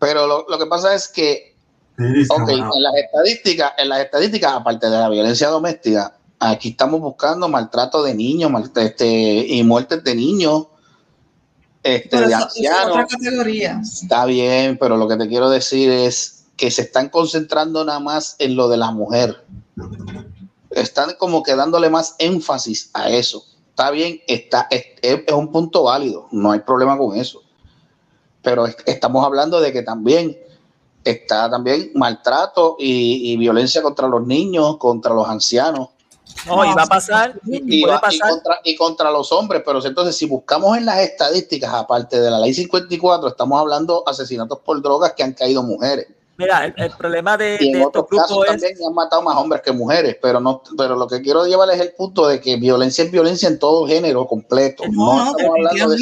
pero 0.00 0.26
lo, 0.26 0.44
lo 0.48 0.58
que 0.58 0.66
pasa 0.66 0.92
es 0.94 1.06
que, 1.08 1.54
ok, 2.30 2.48
en 2.48 2.82
las 2.82 2.94
estadísticas, 2.96 3.72
en 3.78 3.88
las 3.88 4.00
estadísticas, 4.00 4.52
aparte 4.54 4.88
de 4.90 4.98
la 4.98 5.08
violencia 5.08 5.48
doméstica, 5.48 6.14
aquí 6.40 6.70
estamos 6.70 7.00
buscando 7.00 7.48
maltrato 7.48 8.02
de 8.02 8.14
niños, 8.14 8.50
este, 8.76 9.06
y 9.46 9.62
muertes 9.64 10.02
de 10.04 10.14
niños, 10.14 10.66
este, 11.82 12.08
Pero 12.10 12.26
de 12.28 12.34
eso, 12.34 12.44
ancianos. 12.44 12.90
otra 12.90 13.06
categoría. 13.06 13.80
Está 13.82 14.24
bien, 14.26 14.76
pero 14.78 14.96
lo 14.96 15.08
que 15.08 15.16
te 15.16 15.28
quiero 15.28 15.48
decir 15.50 15.90
es 15.90 16.44
que 16.56 16.70
se 16.70 16.82
están 16.82 17.08
concentrando 17.08 17.84
nada 17.84 18.00
más 18.00 18.36
en 18.38 18.56
lo 18.56 18.68
de 18.68 18.76
la 18.76 18.90
mujer. 18.90 19.44
Están 20.70 21.14
como 21.18 21.42
que 21.42 21.54
dándole 21.54 21.88
más 21.88 22.14
énfasis 22.18 22.90
a 22.94 23.08
eso. 23.10 23.44
Está 23.70 23.90
bien, 23.90 24.20
está, 24.26 24.66
es, 24.70 24.84
es- 25.02 25.20
es 25.26 25.32
un 25.34 25.50
punto 25.52 25.84
válido, 25.84 26.26
no 26.32 26.50
hay 26.50 26.60
problema 26.60 26.98
con 26.98 27.16
eso. 27.16 27.42
Pero 28.42 28.66
es- 28.66 28.76
estamos 28.86 29.24
hablando 29.24 29.60
de 29.60 29.72
que 29.72 29.82
también 29.82 30.36
está 31.04 31.48
también 31.48 31.92
maltrato 31.94 32.76
y, 32.78 33.32
y 33.32 33.36
violencia 33.36 33.80
contra 33.82 34.08
los 34.08 34.26
niños, 34.26 34.76
contra 34.78 35.14
los 35.14 35.28
ancianos. 35.28 35.90
No, 36.46 36.64
y 36.64 36.72
va 36.74 36.82
a 36.82 36.86
pasar, 36.86 37.40
y, 37.46 37.80
y, 37.80 37.82
va- 37.84 37.96
y 37.96 38.00
pasar. 38.18 38.30
contra, 38.30 38.60
y 38.64 38.76
contra 38.76 39.10
los 39.10 39.30
hombres, 39.32 39.62
pero 39.64 39.84
entonces 39.84 40.16
si 40.16 40.26
buscamos 40.26 40.76
en 40.76 40.86
las 40.86 40.98
estadísticas, 40.98 41.72
aparte 41.74 42.20
de 42.20 42.30
la 42.30 42.38
ley 42.38 42.54
54, 42.54 43.28
estamos 43.28 43.60
hablando 43.60 44.02
asesinatos 44.06 44.58
por 44.60 44.80
drogas 44.80 45.12
que 45.14 45.22
han 45.22 45.32
caído 45.32 45.62
mujeres. 45.62 46.06
Mira, 46.38 46.66
el, 46.66 46.74
el 46.76 46.90
problema 46.92 47.36
de, 47.36 47.58
Y 47.60 47.66
en 47.72 47.78
de 47.80 47.84
otros 47.84 48.04
estos 48.04 48.18
casos 48.20 48.36
grupos 48.36 48.54
es 48.54 48.60
también 48.62 48.86
han 48.88 48.94
matado 48.94 49.22
más 49.22 49.36
hombres 49.36 49.60
que 49.60 49.72
mujeres, 49.72 50.16
pero 50.22 50.38
no, 50.38 50.62
pero 50.76 50.94
lo 50.94 51.08
que 51.08 51.20
quiero 51.20 51.44
llevar 51.46 51.68
es 51.70 51.80
el 51.80 51.92
punto 51.96 52.28
de 52.28 52.40
que 52.40 52.54
violencia 52.56 53.02
es 53.02 53.10
violencia 53.10 53.48
en 53.48 53.58
todo 53.58 53.88
género 53.88 54.24
completo. 54.24 54.84
No, 54.88 55.16
No, 55.16 55.24
no, 55.24 55.30
estamos 55.36 55.56
hablando 55.56 55.88
de 55.90 55.96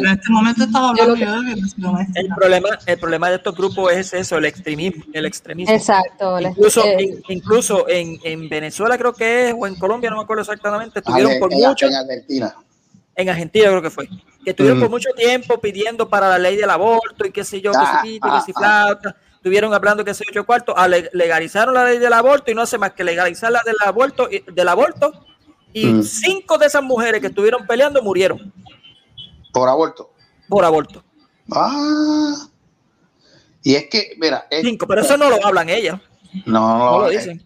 en 0.00 0.06
este 0.06 0.30
momento 0.30 0.64
estaba 0.64 0.88
hablando 0.88 1.14
yo 1.14 1.26
de 1.26 1.42
violencia 1.42 2.10
el 2.14 2.28
problema, 2.34 2.68
el 2.86 2.98
problema 2.98 3.28
de 3.28 3.36
estos 3.36 3.54
grupos 3.54 3.92
es 3.92 4.14
eso, 4.14 4.38
el 4.38 4.46
extremismo, 4.46 5.04
el 5.12 5.26
extremismo. 5.26 5.74
Exacto. 5.74 6.40
Incluso, 6.40 6.82
eh, 6.86 6.96
in- 7.02 7.22
incluso 7.28 7.86
en, 7.86 8.18
en 8.24 8.48
Venezuela 8.48 8.96
creo 8.96 9.12
que 9.12 9.50
es, 9.50 9.54
o 9.58 9.66
en 9.66 9.74
Colombia, 9.74 10.08
no 10.08 10.16
me 10.16 10.22
acuerdo 10.22 10.40
exactamente, 10.40 11.00
estuvieron 11.00 11.38
por 11.38 11.52
en, 11.52 11.60
mucho, 11.60 11.86
en 11.86 11.94
Argentina. 11.96 12.54
en 13.14 13.28
Argentina 13.28 13.68
creo 13.68 13.82
que 13.82 13.90
fue, 13.90 14.08
que 14.42 14.50
estuvieron 14.50 14.78
Mm. 14.78 14.80
por 14.80 14.90
mucho 14.90 15.10
tiempo 15.14 15.58
pidiendo 15.60 16.08
para 16.08 16.30
la 16.30 16.38
ley 16.38 16.56
del 16.56 16.70
aborto 16.70 17.26
y 17.26 17.30
qué 17.30 17.44
sé 17.44 17.60
yo, 17.60 17.72
que 17.72 17.78
Ah, 17.78 18.00
si 18.02 18.18
ah, 18.22 18.40
que 18.40 18.46
si 18.46 18.52
ah. 18.56 18.58
flauta, 18.58 19.16
estuvieron 19.42 19.74
hablando 19.74 20.04
que 20.04 20.14
sé 20.14 20.24
yo 20.32 20.46
cuarto, 20.46 20.72
ah, 20.76 20.86
le- 20.86 21.10
legalizaron 21.12 21.74
la 21.74 21.84
ley 21.84 21.98
del 21.98 22.12
aborto 22.12 22.52
y 22.52 22.54
no 22.54 22.62
hace 22.62 22.78
más 22.78 22.92
que 22.92 23.02
legalizar 23.02 23.50
la 23.50 23.60
del 23.66 23.74
aborto, 23.84 24.28
y- 24.30 24.38
del 24.52 24.68
aborto 24.68 25.12
y 25.72 25.86
Mm. 25.86 26.02
cinco 26.04 26.58
de 26.58 26.66
esas 26.66 26.84
mujeres 26.84 27.20
que 27.20 27.26
estuvieron 27.26 27.66
peleando 27.66 28.00
murieron 28.02 28.52
Por 29.52 29.68
aborto. 29.68 30.12
por 30.48 30.64
aborto. 30.64 31.02
Ah. 31.50 32.36
Y 33.64 33.74
es 33.74 33.88
que, 33.90 34.14
mira, 34.16 34.46
es- 34.48 34.62
Cinco, 34.62 34.86
pero 34.86 35.00
eso 35.00 35.16
no 35.16 35.28
lo 35.28 35.44
hablan 35.44 35.68
ellas, 35.70 36.00
no, 36.46 36.78
no, 36.78 36.78
no 36.92 36.98
lo 37.00 37.08
dicen. 37.08 37.42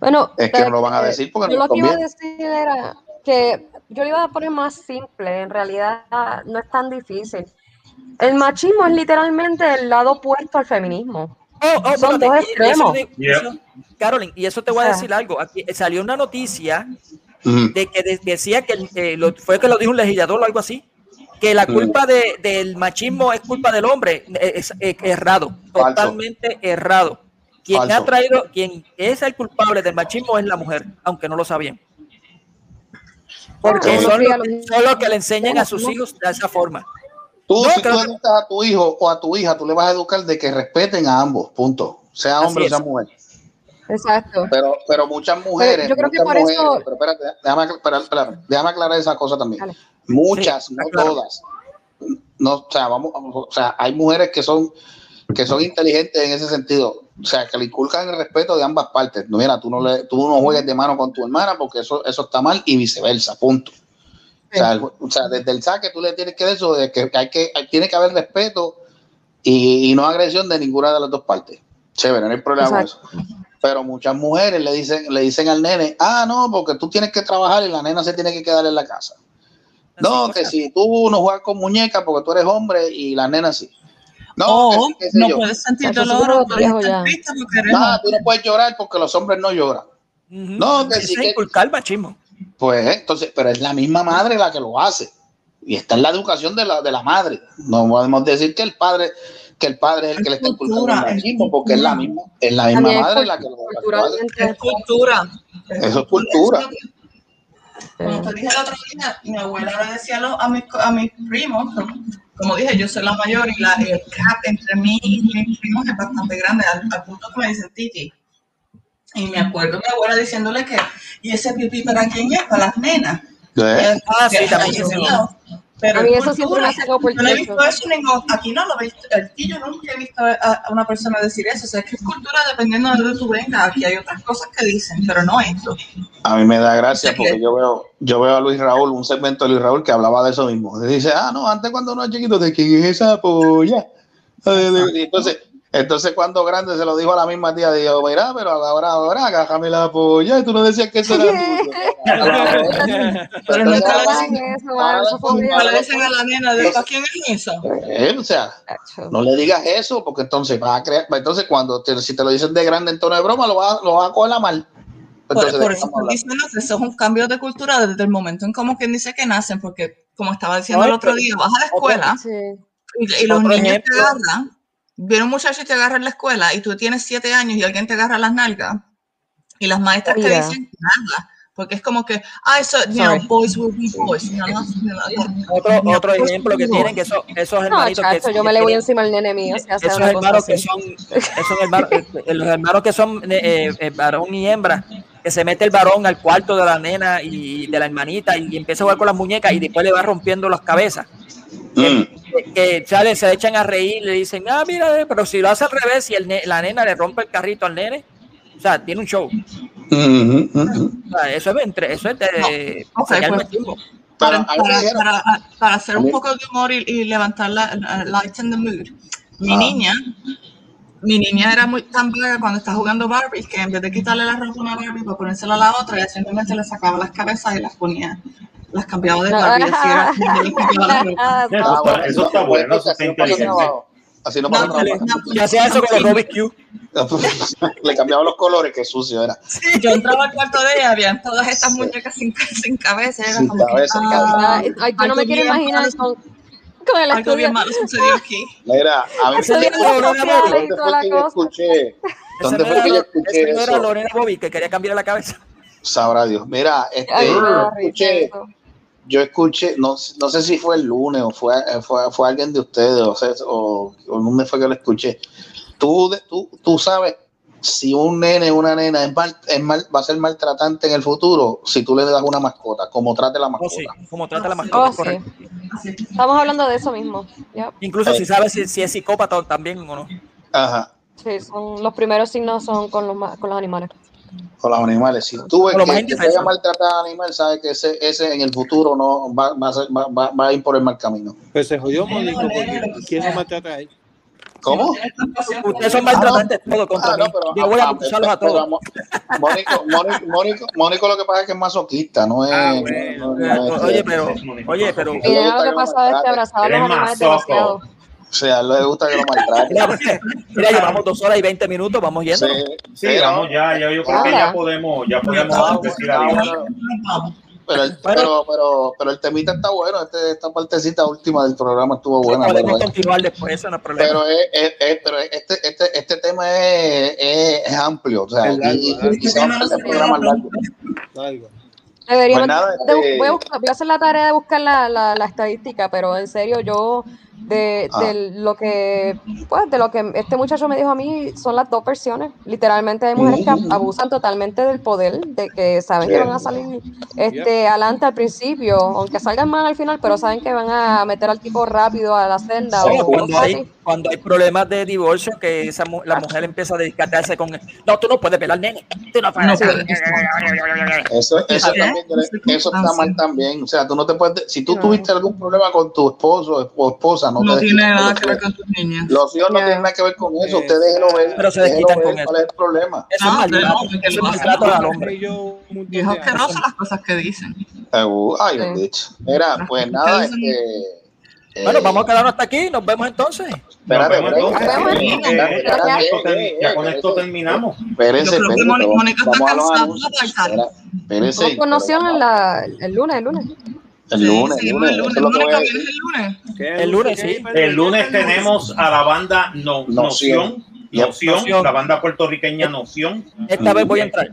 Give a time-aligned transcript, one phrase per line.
[0.00, 1.96] Bueno, Es que no lo van a eh, decir porque no lo que iba a
[1.96, 6.02] decir era que yo lo iba a poner más simple, en realidad
[6.46, 7.44] no es tan difícil.
[8.18, 11.36] El machismo es literalmente el lado opuesto al feminismo.
[11.62, 13.56] Oh, oh, Son espérate, dos y- y eso extremos.
[13.98, 14.94] Carolyn, y eso te voy a O sea.
[14.96, 15.40] decir algo.
[15.40, 16.86] Aquí salió una noticia
[17.42, 20.58] de que de- decía que eh, lo- fue que lo dijo un legislador o algo
[20.58, 20.84] así,
[21.40, 24.24] que la culpa de- del machismo es culpa del hombre.
[24.40, 25.88] Eh, Es, es errado, Falso.
[25.88, 27.20] totalmente errado.
[27.64, 27.96] Quien Falso.
[27.96, 31.78] ha traído, quien es el culpable del machismo es la mujer, aunque no lo sabían.
[33.60, 34.32] Porque Ah, son los,
[34.66, 36.84] son los que le enseñan a sus hijos de esa forma.
[37.46, 39.74] Tú, No, si tú que- educas a tu hijo o a tu hija, tú le
[39.74, 42.00] vas a educar de que respeten a ambos, punto.
[42.12, 43.08] Sea Así hombre o sea mujer.
[43.88, 44.46] Exacto.
[44.50, 47.98] Pero, pero muchas mujeres, yo creo que muchas por mujeres, eso- pero espérate, déjame, espera,
[47.98, 49.60] espera, déjame aclarar esa cosa también.
[49.60, 49.76] Dale.
[50.08, 51.40] Muchas, Sí, no todas.
[52.38, 54.72] No, o sea, vamos, o sea, hay mujeres que son
[55.34, 58.86] que son inteligentes en ese sentido, o sea, que le inculcan el respeto de ambas
[58.92, 59.28] partes.
[59.28, 62.04] No, mira, tú no le, tú no juegues de mano con tu hermana porque eso,
[62.04, 63.72] eso está mal y viceversa, punto.
[64.60, 66.90] O sea, el- o sea, desde el saque tú le tienes que decir eso, de
[66.92, 68.76] que hay que, hay- tiene que haber respeto
[69.42, 71.60] y, y no agresión de ninguna de las dos partes.
[71.94, 73.00] Chévere, no hay problema con eso.
[73.62, 77.22] Pero muchas mujeres le dicen, le dicen al nene, ah, no, porque tú tienes que
[77.22, 79.14] trabajar y la nena se tiene que quedar en la casa.
[79.98, 83.52] No, que si tú no juegas con muñecas porque tú eres hombre y la nena
[83.52, 83.70] sí.
[84.36, 85.36] No, que O sí, qué sé no yo.
[85.38, 87.06] puedes sentir dolor o Ah, hombre.
[88.04, 89.84] tú no puedes llorar porque los hombres no lloran.
[90.30, 90.42] Ujú.
[90.52, 92.14] No, que sí es que- inculcar machismo.
[92.58, 95.10] Pues entonces, pero es la misma madre la que lo hace.
[95.62, 97.40] Y está en la educación de la, de la madre.
[97.58, 99.10] No podemos decir que el padre,
[99.58, 102.22] que el padre es el que le está inculcando el machismo, porque es la misma,
[102.40, 104.50] es la misma es madre la que lo, la que lo hace.
[104.50, 105.28] Es cultura.
[105.70, 106.60] Eso es cultura.
[107.98, 111.74] Como te dije el otro día, mi abuela le decía a mis, a mis primos,
[112.36, 115.86] como dije, yo soy la mayor y la, el gap entre mí y mis primos
[115.88, 118.12] es bastante grande, al, al punto que me dicen Titi.
[119.16, 120.76] Y me acuerdo mi abuela diciéndole que,
[121.22, 122.42] ¿y ese pipí para quién es?
[122.44, 123.22] Para las nenas.
[123.56, 123.98] ¿Eh?
[124.06, 124.84] Ah, sí, también.
[125.78, 127.84] Pero A mí es eso siempre me ha sacado por Yo no he visto eso,
[128.30, 131.64] aquí no lo he visto, aquí yo nunca he visto a, una persona decir eso.
[131.64, 133.68] O sea, es que es cultura dependiendo de donde tú vengas.
[133.68, 135.76] Aquí hay otras cosas que dicen, pero no esto.
[136.22, 139.44] A mí me da gracia porque yo veo, yo veo a Luis Raúl, un segmento
[139.44, 140.80] de Luis Raúl que hablaba de eso mismo.
[140.80, 143.86] Dice, ah, no, antes cuando uno es chiquito, ¿de quién es esa polla?
[144.46, 145.38] Y entonces,
[145.80, 149.26] entonces cuando grande se lo dijo a la misma tía, dijo, mira, pero ahora, ahora,
[149.26, 151.70] agájame la polla, y tú no decías que eso era tuyo.
[153.46, 154.04] Pero Entonces, nunca
[155.64, 157.52] le dicen, a la nena, de ¿para quién es eso?
[158.18, 158.52] O sea,
[159.10, 162.30] no le digas eso, porque entonces vas a crear, entonces cuando te- si te lo
[162.30, 164.68] dicen de grande en tono de broma, lo vas, lo vas a coger a mal.
[165.28, 167.84] Por, Entonces, ¿de por qué eso estoy diciendo que eso es un cambio de cultura
[167.86, 171.14] desde el momento en como quien dice que nacen, porque como estaba diciendo el otro
[171.14, 172.30] día, vas a la escuela Sí.
[173.00, 173.94] y, y los niños te ejemplo.
[174.02, 174.50] agarran,
[174.96, 177.62] viene un muchacho y te agarra en la escuela y tú tienes siete años y
[177.62, 178.76] alguien te agarra las nalgas
[179.58, 180.46] y las maestras te Mira.
[180.46, 184.30] dicen nada, porque es como que, ah, eso, you know, boys will be boys.
[184.32, 188.30] No, no, no, Otro, otro ejemplo que tienen que son esos No, hermanitos que, chacho,
[188.30, 191.60] yo que me le voy encima al nene mío si esos hermanos que son esos
[191.62, 194.84] hermanos, eh, los hermanos que son eh, eh, varón y hembra
[195.22, 198.56] que se mete el varón al cuarto de la nena y de la hermanita y
[198.56, 201.06] empieza a jugar con las muñecas y después le va rompiendo las cabezas
[201.76, 202.02] Mm.
[202.54, 205.64] Que, sale, se echan a reír le dicen ah mira eh, pero si lo hace
[205.64, 208.04] al revés y el ne- la nena le rompe el carrito al nene
[208.56, 209.26] o sea tiene un show
[209.90, 210.50] ujú.
[210.54, 213.48] O sea, eso es entre eso es de sacar pues.
[215.58, 218.86] para, hacer un poco de humor y, y levantar la, la- lighten the mood.
[219.38, 219.56] Mi Ah.
[219.58, 219.92] niña,
[221.02, 224.24] mi niña era muy tan vaga cuando está jugando Barbie que en vez de quitarle
[224.24, 227.10] la ropa a una Barbie para ponérsela a la otra, ella simplemente le sacaba las
[227.10, 228.18] cabezas y las ponía,
[228.72, 229.58] las cambiaba de la
[231.50, 232.06] ropa.
[232.06, 233.54] Eso está, eso bueno, eso está inteligente.
[234.24, 234.84] Así no pasa nada.
[235.32, 236.54] Y hacía eso con los Rubik's Cube.
[237.84, 239.38] Le cambiaban los colores, que sucio era.
[239.46, 243.22] Sí, yo entraba al cuarto de ella, habían todas estas muñecas sin, sin cabeza.
[243.22, 247.00] era Sin como cabeza, sin ah, Ay, ay, yo no me quiero imaginar con, con
[247.00, 247.36] el Algo estudio.
[247.36, 248.44] bien malo sucedió aquí.
[248.64, 251.88] Mira, a mí Eso ¿dónde fue que yo escuché?
[251.88, 251.96] Ese
[252.40, 253.82] ¿Dónde no fue era que yo escuché ese no era eso?
[253.82, 255.38] Lorena Bobby que quería cambiar la cabeza.
[255.86, 256.46] Sabrá Dios.
[256.46, 258.30] Mira, este, Ay, risa escuché,
[259.08, 262.60] yo escuché, no, no sé si fue el lunes o fue, fue, fue alguien de
[262.60, 265.20] ustedes, o, sea, o, o dónde fue que lo escuché.
[265.78, 267.14] Tú, tú, tú sabes
[267.60, 270.94] si un nene o una nena es mal, es mal, va a ser maltratante en
[270.94, 273.74] el futuro si tú le das una mascota, como trate la Oh, mascota.
[273.76, 274.96] sí, como trata la mascota, Oh, sí.
[274.96, 275.30] correcto.
[275.84, 277.26] Estamos hablando de eso mismo.
[277.54, 277.74] Yep.
[277.80, 280.08] Incluso si sabes si, si es psicópata también o no.
[280.52, 280.92] Ajá,
[281.22, 283.88] Sí, son, los primeros signos son con los, con los animales.
[284.58, 285.24] Con los animales.
[285.26, 288.52] Si tú ves que, vaya a maltratar al animal, sabes que ese, ese en el
[288.52, 291.36] futuro no va, va, a ser- va, va- a ir por el mal camino.
[291.52, 293.88] Pues se jodió Mónico porque ¿quién lo maltrata a él?
[294.62, 294.96] ¿Cómo?
[295.64, 297.30] Ustedes son maltratantes todos contra Ah, no, mí.
[297.32, 298.68] pero, Yo voy a ah, acusarlos a pero, todos.
[299.38, 302.50] Mónico, Mónico, Mónico, Mónico lo que pasa es que es masoquista, no es.
[302.52, 303.34] Ah, bueno.
[303.36, 304.34] no- no es- Oye, pero,
[304.66, 305.14] oye, pero.
[305.14, 307.80] Lo que pasa es a los animales demasiado.
[308.36, 310.28] O sea, le gusta que lo maltraten.
[310.54, 312.46] Mira, llevamos dos horas y veinte minutos, vamos yendo.
[312.46, 312.52] Sí,
[312.94, 316.26] Sí, pero- vamos ya, ya yo creo que ya podemos, ya podemos Ah, decir ah,
[316.30, 317.34] bueno.
[317.68, 321.96] Pero el, pero, pero, pero el temita está bueno, este, esta partecita última del programa
[321.96, 322.46] estuvo buena.
[322.46, 324.06] Pero, Podemos continuar después, eso no es problema.
[324.08, 328.44] pero, es, es- es- pero este, este, este tema es, es, es amplio, o sea,
[328.52, 329.14] largo, y, largo.
[329.20, 329.78] y se a hacer.
[331.18, 331.48] Algo.
[332.08, 334.60] Deberíamos Pues nada, de- este- voy, a buscar- voy a hacer la tarea de buscar
[334.60, 337.04] la, la, la estadística, pero en serio, yo
[337.36, 338.00] de, Ah.
[338.02, 341.70] de lo que pues de lo que este muchacho me dijo a mí son las
[341.70, 342.32] dos versiones.
[342.44, 346.38] Literalmente hay mujeres que ab- abusan totalmente del poder, de que saben que van a
[346.38, 346.80] salir
[347.16, 351.30] este adelante al principio, aunque salgan mal al final, pero saben que van a meter
[351.30, 353.72] al tipo rápido a la senda Sí, o cuando, cosas hay, así.
[353.86, 357.48] Cuando hay problemas de divorcio, que esa, mu- la mujer empieza a dedicarse con.
[357.86, 358.84] No, tú no puedes velar, nene.
[359.12, 359.60] Tú no puedes.
[359.60, 361.78] Eso, eso, ¿Qué?
[361.78, 362.06] también,
[362.48, 363.62] eso está mal también.
[363.62, 364.50] O sea, tú no te puedes.
[364.52, 364.80] Si tú No.
[364.82, 368.40] tuviste algún problema con tu esposo o esposa, no, No te tiene nada que ver
[368.40, 369.06] con tus niñas.
[369.08, 370.58] Los hijos no tienen nada que ver con eso.
[370.58, 371.34] Eh, Usted déjelo ver.
[371.36, 372.24] Pero se desquitan con eso.
[372.26, 373.06] ¿Cuál es el problema?
[373.10, 373.66] Eso es Ah, maltrato.
[373.66, 375.20] no, Eso al hombre.
[375.92, 377.54] Es asqueroso las cosas que dicen.
[377.92, 378.58] Uh, ay, Sí.
[378.58, 378.98] bendito.
[379.20, 380.96] Mira, pues nada, este.
[381.62, 382.68] Bueno, eh, vamos a quedarnos hasta aquí.
[382.68, 383.46] Nos vemos entonces.
[383.88, 384.16] Espérate,
[386.60, 387.76] ya con esto terminamos.
[387.90, 390.10] Espérese, Yo creo que espérese, Mónica- vamos- Mónica está vamos a los cansada anuncios.
[390.10, 390.50] de bailar.
[390.50, 390.66] Espera,
[391.02, 393.44] espérese, Vamos con noción pero en la, el lunes, el lunes.
[394.08, 394.90] El Sí, lunes, el lunes.
[394.90, 395.16] el lunes.
[395.16, 395.74] es lo que voy a Mónica, decir.
[395.74, 396.36] ¿vienes el lunes?
[396.56, 397.38] ¿Qué El lunes, sí.
[397.54, 400.64] El lunes tenemos a la banda no, Noción.
[400.92, 401.36] Noción.
[401.36, 403.24] Noción, la banda puertorriqueña Noción.
[403.48, 404.30] Esta vez voy a entrar.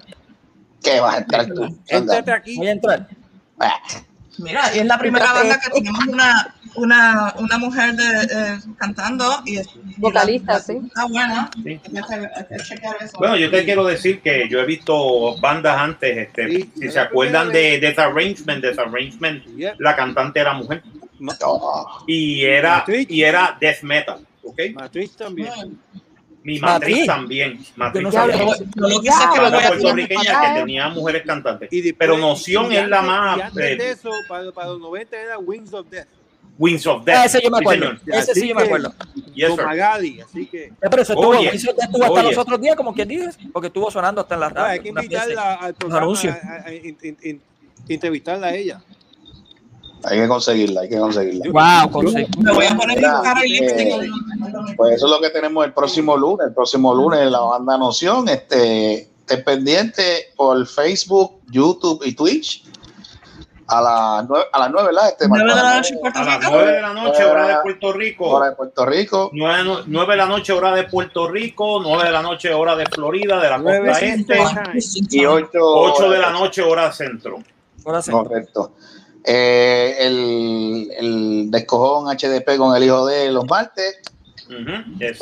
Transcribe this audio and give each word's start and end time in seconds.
¿Qué 0.82 1.00
vas 1.00 1.16
a 1.16 1.18
entrar 1.20 1.46
tú? 1.48 1.76
Éntrate 1.88 2.32
aquí. 2.32 2.56
Voy 2.58 2.68
a 2.68 2.72
entrar. 2.72 3.08
Ah, 3.60 3.74
Mira, 4.40 4.76
y 4.76 4.80
es 4.80 4.86
la 4.86 4.98
primera 4.98 5.32
banda 5.32 5.60
que 5.60 5.70
tenemos 5.70 6.08
una, 6.08 6.56
una, 6.76 7.34
una 7.38 7.58
mujer 7.58 7.94
de, 7.96 8.04
eh, 8.24 8.60
cantando 8.78 9.42
y 9.46 9.60
Vocalista, 9.98 10.54
la- 10.54 10.60
sí. 10.60 10.74
Está 10.86 11.06
buena. 11.06 11.50
Sí. 11.64 11.80
Chequear 12.68 12.96
eso. 13.02 13.18
Bueno, 13.18 13.36
yo 13.38 13.50
te 13.52 13.64
quiero 13.64 13.86
decir 13.86 14.22
que 14.22 14.48
yo 14.50 14.60
he 14.60 14.66
visto 14.66 15.38
bandas 15.40 15.78
antes, 15.78 16.18
este, 16.18 16.48
Sí, 16.50 16.72
si 16.76 16.86
no 16.86 16.92
se 16.92 16.98
la 16.98 17.04
acuerdan 17.04 17.50
de 17.52 17.80
Desarrangement, 17.80 18.64
Desarrangement, 18.64 19.46
Yep. 19.58 19.76
la 19.80 19.96
cantante 19.96 20.40
era 20.40 20.54
mujer 20.54 20.82
no. 21.20 21.30
y 22.08 22.44
era 22.44 22.84
y 22.88 23.22
era 23.24 23.58
death 23.60 23.82
metal, 23.84 24.26
¿ok? 24.44 24.60
Matriz 24.74 25.16
también. 25.16 25.80
Mi 26.46 26.60
Matriz. 26.60 26.90
matriz 26.98 27.06
también, 27.06 27.66
matriz 27.78 28.04
no 28.04 28.12
también. 28.12 28.40
sabía. 28.40 28.58
Yo 28.76 28.88
lo 28.90 29.00
que 29.02 29.12
sé 29.12 29.24
es 29.24 29.30
que 29.30 29.36
lo 29.38 29.42
banda 29.44 29.58
voy 29.58 29.64
a 29.66 29.70
puertorriqueña 29.70 30.42
que 30.42 30.60
tenía 30.60 30.90
mujeres 30.90 31.24
cantantes. 31.26 31.70
Y 31.72 31.80
después- 31.82 31.96
Pero 32.00 32.18
Noción 32.18 32.70
y 32.70 32.76
es 32.76 32.88
la 32.90 33.02
más 33.02 33.38
Y 33.38 33.42
antes 33.44 33.64
eh, 33.64 33.76
de 33.78 33.92
eso, 33.92 34.12
para, 34.28 34.52
para 34.52 34.68
los 34.72 34.80
90 34.82 35.16
era 35.22 35.38
Wings 35.38 35.74
of 35.74 35.88
Death. 35.90 36.08
Wings 36.60 36.86
of 36.86 37.04
Death. 37.04 37.18
Ah, 37.18 37.26
ese 37.26 37.42
yo 37.42 37.50
me 37.50 37.58
Sí, 37.58 37.64
acuerdo. 37.64 37.86
señor. 37.98 38.02
Ese 38.20 38.32
Así 38.32 38.42
sí 38.42 38.48
yo 38.50 38.56
me 38.56 38.64
acuerdo. 38.64 38.94
Yes. 39.34 39.58
Magali, 39.58 40.22
así 40.22 40.46
que 40.46 40.72
pero 40.80 41.02
eso 41.02 41.14
estuvo, 41.14 41.34
estuvo 41.34 42.04
hasta 42.04 42.12
oye. 42.12 42.24
los 42.30 42.38
otros 42.38 42.62
días, 42.62 42.76
como 42.76 42.94
quien 42.94 43.08
dice, 43.08 43.30
porque 43.52 43.68
estuvo 43.68 43.90
sonando 43.90 44.22
hasta 44.22 44.36
en 44.36 44.40
la 44.42 44.50
bueno, 44.50 44.64
hay 44.66 44.78
radio. 44.78 44.84
que 44.84 44.90
invitarla 44.90 45.54
al 45.56 45.74
programa, 45.74 46.06
a, 46.06 46.08
a- 46.12 46.68
a- 46.68 46.74
in- 46.74 46.98
in- 47.02 47.18
in- 47.24 47.42
entrevistarla 47.90 48.48
a 48.48 48.56
ella. 48.56 48.82
Hay 50.06 50.20
que 50.20 50.28
conseguirla, 50.28 50.82
hay 50.82 50.90
que 50.90 50.98
conseguirla. 51.00 51.46
Wow, 51.52 51.92
consejo. 51.92 52.30
Me 52.40 52.52
voy 52.52 52.66
a 52.66 52.76
poner 52.76 52.98
mi 52.98 53.04
Mira, 53.04 53.22
cara 53.24 53.46
y 53.48 53.58
eh, 53.58 53.62
lipstick. 53.62 54.76
Pues 54.76 54.96
eso 54.96 55.06
es 55.06 55.12
lo 55.12 55.22
que 55.22 55.30
tenemos 55.30 55.66
el 55.66 55.74
próximo 55.74 56.18
lunes. 56.18 56.48
El 56.48 56.54
próximo 56.54 56.94
lunes 56.94 57.32
la 57.32 57.40
banda 57.40 57.78
Noción. 57.78 58.28
Este, 58.28 59.10
esté 59.22 59.38
pendiente 59.38 60.28
por 60.36 60.68
Facebook, 60.68 61.40
YouTube 61.50 62.02
y 62.06 62.14
Twitch. 62.14 62.66
A 63.68 63.82
las 63.82 64.28
nueve, 64.28 64.46
a 64.52 64.60
las 64.60 64.72
nueve, 64.72 64.88
¿verdad? 64.88 65.10
Este, 65.10 65.28
Nueve 65.28 65.46
de 65.46 65.56
Marco? 65.56 65.64
la 65.64 65.76
noche 65.76 65.96
A 66.14 66.24
las. 66.24 66.52
9 66.52 66.72
de 66.72 66.82
la 66.82 66.94
noche, 66.94 67.24
hora 67.26 67.48
de 67.48 67.56
Puerto 67.64 67.94
Rico. 67.94 68.30
Hora 68.30 68.50
de 68.50 68.56
Puerto 68.56 68.86
Rico. 68.86 69.32
9, 69.34 69.84
de 69.88 70.16
la 70.18 70.26
noche, 70.26 70.54
hora 70.54 70.76
de 70.76 70.84
Puerto 70.84 71.28
Rico. 71.30 71.80
9 71.82 72.04
de 72.04 72.12
la 72.12 72.22
noche, 72.22 72.54
hora 72.54 72.76
de 72.76 72.86
Florida, 72.88 73.40
de 73.40 73.50
la 73.50 73.62
costa 73.62 74.00
este. 74.02 74.38
Y 75.12 75.26
ocho. 75.26 75.60
8 75.62 76.10
de 76.10 76.20
la 76.20 76.32
noche, 76.32 76.62
hora 76.62 76.92
centro. 76.92 77.40
Correcto. 77.84 78.74
Eh, 79.26 79.96
el, 80.00 80.92
el 80.98 81.52
descojón 81.52 82.08
HDP 82.16 82.58
con 82.58 82.76
el 82.76 82.84
hijo 82.84 83.06
de 83.06 83.32
los 83.32 83.46
martes 83.48 84.02
eh, 85.00 85.16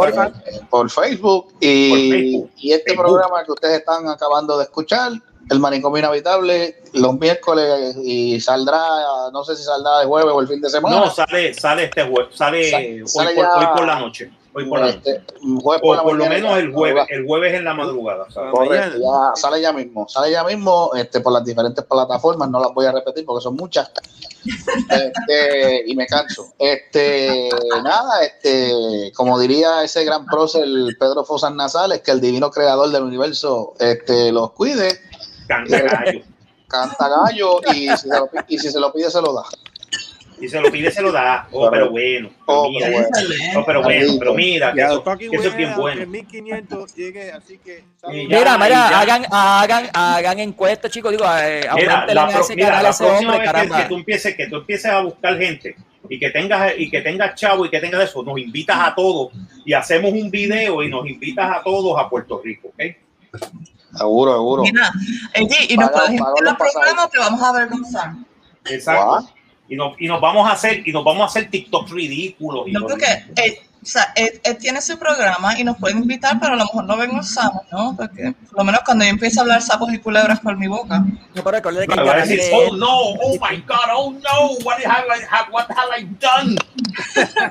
por 0.69 0.89
Facebook 0.89 1.53
y, 1.59 1.89
Por 1.89 1.99
Facebook. 1.99 2.51
y 2.57 2.71
este 2.71 2.89
Facebook. 2.91 3.05
programa 3.05 3.43
que 3.45 3.51
ustedes 3.51 3.79
están 3.79 4.07
acabando 4.09 4.57
de 4.57 4.63
escuchar, 4.63 5.11
el 5.49 5.59
manicomio 5.59 5.99
inhabitable, 5.99 6.77
los 6.93 7.19
miércoles 7.19 7.95
y 8.03 8.39
saldrá, 8.39 8.79
no 9.33 9.43
sé 9.43 9.55
si 9.55 9.63
saldrá 9.63 9.99
de 9.99 10.05
jueves 10.05 10.31
o 10.33 10.39
el 10.41 10.47
fin 10.47 10.61
de 10.61 10.69
semana. 10.69 10.97
No, 10.97 11.09
sale, 11.11 11.53
sale 11.53 11.85
este 11.85 12.03
jueves, 12.03 12.35
sale, 12.35 12.69
Sa- 12.69 12.77
hoy, 12.77 13.03
sale 13.07 13.35
por, 13.35 13.43
ya- 13.45 13.53
hoy 13.59 13.65
por 13.77 13.85
la 13.87 13.99
noche. 13.99 14.31
Hoy 14.53 14.65
por 14.65 14.79
la 14.81 14.85
noche. 14.87 14.97
Este, 15.05 15.21
O 15.63 15.95
la 15.95 16.03
por 16.03 16.15
lo 16.15 16.25
menos 16.25 16.57
el 16.57 16.73
jueves, 16.73 17.05
el 17.09 17.25
jueves 17.25 17.53
en 17.53 17.63
la 17.65 17.73
madrugada. 17.73 18.27
Correcto, 18.51 18.97
ya 18.99 19.41
sale 19.41 19.61
ya 19.61 19.71
mismo, 19.73 20.07
sale 20.09 20.31
ya 20.31 20.43
mismo 20.43 20.91
este, 20.95 21.21
por 21.21 21.31
las 21.33 21.43
diferentes 21.45 21.83
plataformas, 21.85 22.49
no 22.49 22.59
las 22.59 22.73
voy 22.73 22.85
a 22.85 22.91
repetir 22.91 23.25
porque 23.25 23.43
son 23.43 23.55
muchas. 23.55 23.89
Este, 24.89 25.83
y 25.85 25.95
me 25.95 26.07
canso. 26.07 26.47
Este, 26.57 27.47
nada, 27.83 28.23
este, 28.23 29.11
como 29.15 29.39
diría 29.39 29.83
ese 29.83 30.03
gran 30.03 30.25
prócer 30.25 30.65
Pedro 30.99 31.23
Fosas 31.23 31.53
Nasales, 31.53 32.01
que 32.01 32.11
el 32.11 32.21
divino 32.21 32.49
creador 32.49 32.89
del 32.89 33.03
universo 33.03 33.73
este, 33.79 34.31
los 34.31 34.51
cuide, 34.51 34.99
Canta 35.55 35.79
gallo. 35.81 36.21
canta 36.67 37.09
gallo 37.09 37.59
y 37.73 37.89
si 37.89 37.97
se 37.97 38.07
lo, 38.07 38.27
pi- 38.27 38.37
y 38.47 38.57
si 38.57 38.69
se 38.71 38.79
lo 38.79 38.93
pide 38.93 39.09
se 39.11 39.21
lo 39.21 39.33
da. 39.33 39.43
Y 40.39 40.47
se 40.47 40.59
lo 40.59 40.71
pide, 40.71 40.89
se 40.89 41.03
lo 41.03 41.11
da. 41.11 41.47
Oh, 41.51 41.69
pero 41.69 41.91
bueno. 41.91 42.29
Pero 42.47 42.61
Oh, 42.63 42.69
mira, 42.69 42.87
pero 42.87 42.97
bueno. 42.97 43.59
oh, 43.59 43.63
pero 43.65 43.83
bueno, 43.83 44.13
pero 44.17 44.33
mira, 44.33 44.73
que 44.73 44.81
eso, 44.81 45.03
fucking 45.03 45.29
que 45.29 45.37
eso 45.37 45.47
es 45.49 45.55
bien 45.55 45.75
bueno. 45.75 45.97
3500 46.01 46.95
llegue, 46.95 47.31
así 47.31 47.59
que. 47.59 47.83
Mira, 48.07 48.57
mira, 48.57 48.99
hagan, 48.99 49.23
hagan, 49.29 49.89
hagan 49.93 50.39
encuestas, 50.39 50.89
chicos. 50.89 51.11
Digo, 51.11 51.25
eh, 51.37 51.61
Mira, 51.75 52.07
la, 52.07 52.23
a 52.23 52.27
pro- 52.29 52.41
ese 52.41 52.55
mira, 52.55 52.67
canal 52.69 52.79
a 52.79 52.83
la 52.83 52.89
ese 52.89 53.03
próxima 53.03 53.33
hombre, 53.35 53.51
vez 53.53 53.71
que 53.83 53.83
tú 53.89 53.95
empieces, 53.97 54.35
que 54.35 54.47
tú 54.47 54.55
empieces 54.55 54.91
a 54.91 55.01
buscar 55.01 55.37
gente 55.37 55.75
y 56.09 56.17
que 56.17 56.29
tengas 56.31 56.73
y 56.75 56.89
que 56.89 57.01
tengas 57.01 57.35
chavo 57.35 57.65
y 57.67 57.69
que 57.69 57.79
tengas 57.79 58.09
eso, 58.09 58.23
nos 58.23 58.39
invitas 58.39 58.77
a 58.79 58.95
todos 58.95 59.31
y 59.63 59.73
hacemos 59.73 60.11
un 60.11 60.31
video 60.31 60.81
y 60.81 60.89
nos 60.89 61.05
invitas 61.07 61.57
a 61.57 61.61
todos 61.61 61.99
a 61.99 62.09
Puerto 62.09 62.41
Rico, 62.43 62.69
¿ok? 62.69 62.81
Seguro, 63.95 64.33
seguro. 64.33 64.63
Mira, 64.63 64.91
y 65.69 65.77
nos 65.77 65.91
puedes 65.91 66.09
invitar 66.11 66.33
los 66.41 66.51
al 66.51 66.57
programa 66.57 67.09
que 67.11 67.19
vamos 67.19 67.41
a 67.43 67.51
ver 67.53 67.69
con 67.69 67.85
Sam. 67.85 68.25
Exacto. 68.65 69.29
Y 69.67 69.75
nos, 69.75 69.99
y 70.01 70.07
nos 70.07 70.19
vamos 70.19 70.49
a 70.49 70.53
hacer 70.53 70.85
y 70.87 70.91
nos 70.91 71.03
vamos 71.03 71.23
a 71.23 71.25
hacer 71.27 71.49
TikTok 71.49 71.89
ridículos. 71.91 72.67
y 72.67 72.71
No, 72.73 72.81
porque 72.81 73.05
él, 73.37 73.55
o 73.81 73.85
sea, 73.85 74.11
él, 74.17 74.41
él 74.43 74.57
tiene 74.57 74.81
su 74.81 74.99
programa 74.99 75.57
y 75.57 75.63
nos 75.63 75.77
pueden 75.77 75.99
invitar, 75.99 76.37
pero 76.41 76.53
a 76.53 76.55
lo 76.57 76.65
mejor 76.65 76.83
no 77.13 77.23
sapos, 77.23 77.61
¿no? 77.71 77.95
Porque 77.97 78.33
por 78.49 78.59
lo 78.59 78.63
menos 78.65 78.81
cuando 78.85 79.05
yo 79.05 79.09
empiezo 79.11 79.39
a 79.39 79.43
hablar 79.43 79.61
sapos 79.61 79.91
y 79.93 79.97
culebras 79.99 80.41
por 80.41 80.57
mi 80.57 80.67
boca. 80.67 80.99
No, 80.99 81.15
pero 81.35 81.51
recuerde 81.51 81.87
que 81.87 81.95
va 81.95 82.01
a 82.01 82.05
canal 82.05 82.27
decir, 82.27 82.43
de 82.43 82.51
oh 82.53 82.75
no, 82.75 82.99
oh 82.99 83.31
my 83.49 83.57
God, 83.61 83.77
oh 83.95 84.11
no, 84.11 84.49
what 84.65 84.77
have 84.85 85.05
I, 85.07 85.23
have- 85.29 85.51
what 85.51 85.65
have 85.69 85.97
I 85.97 86.03
done? 86.19 86.57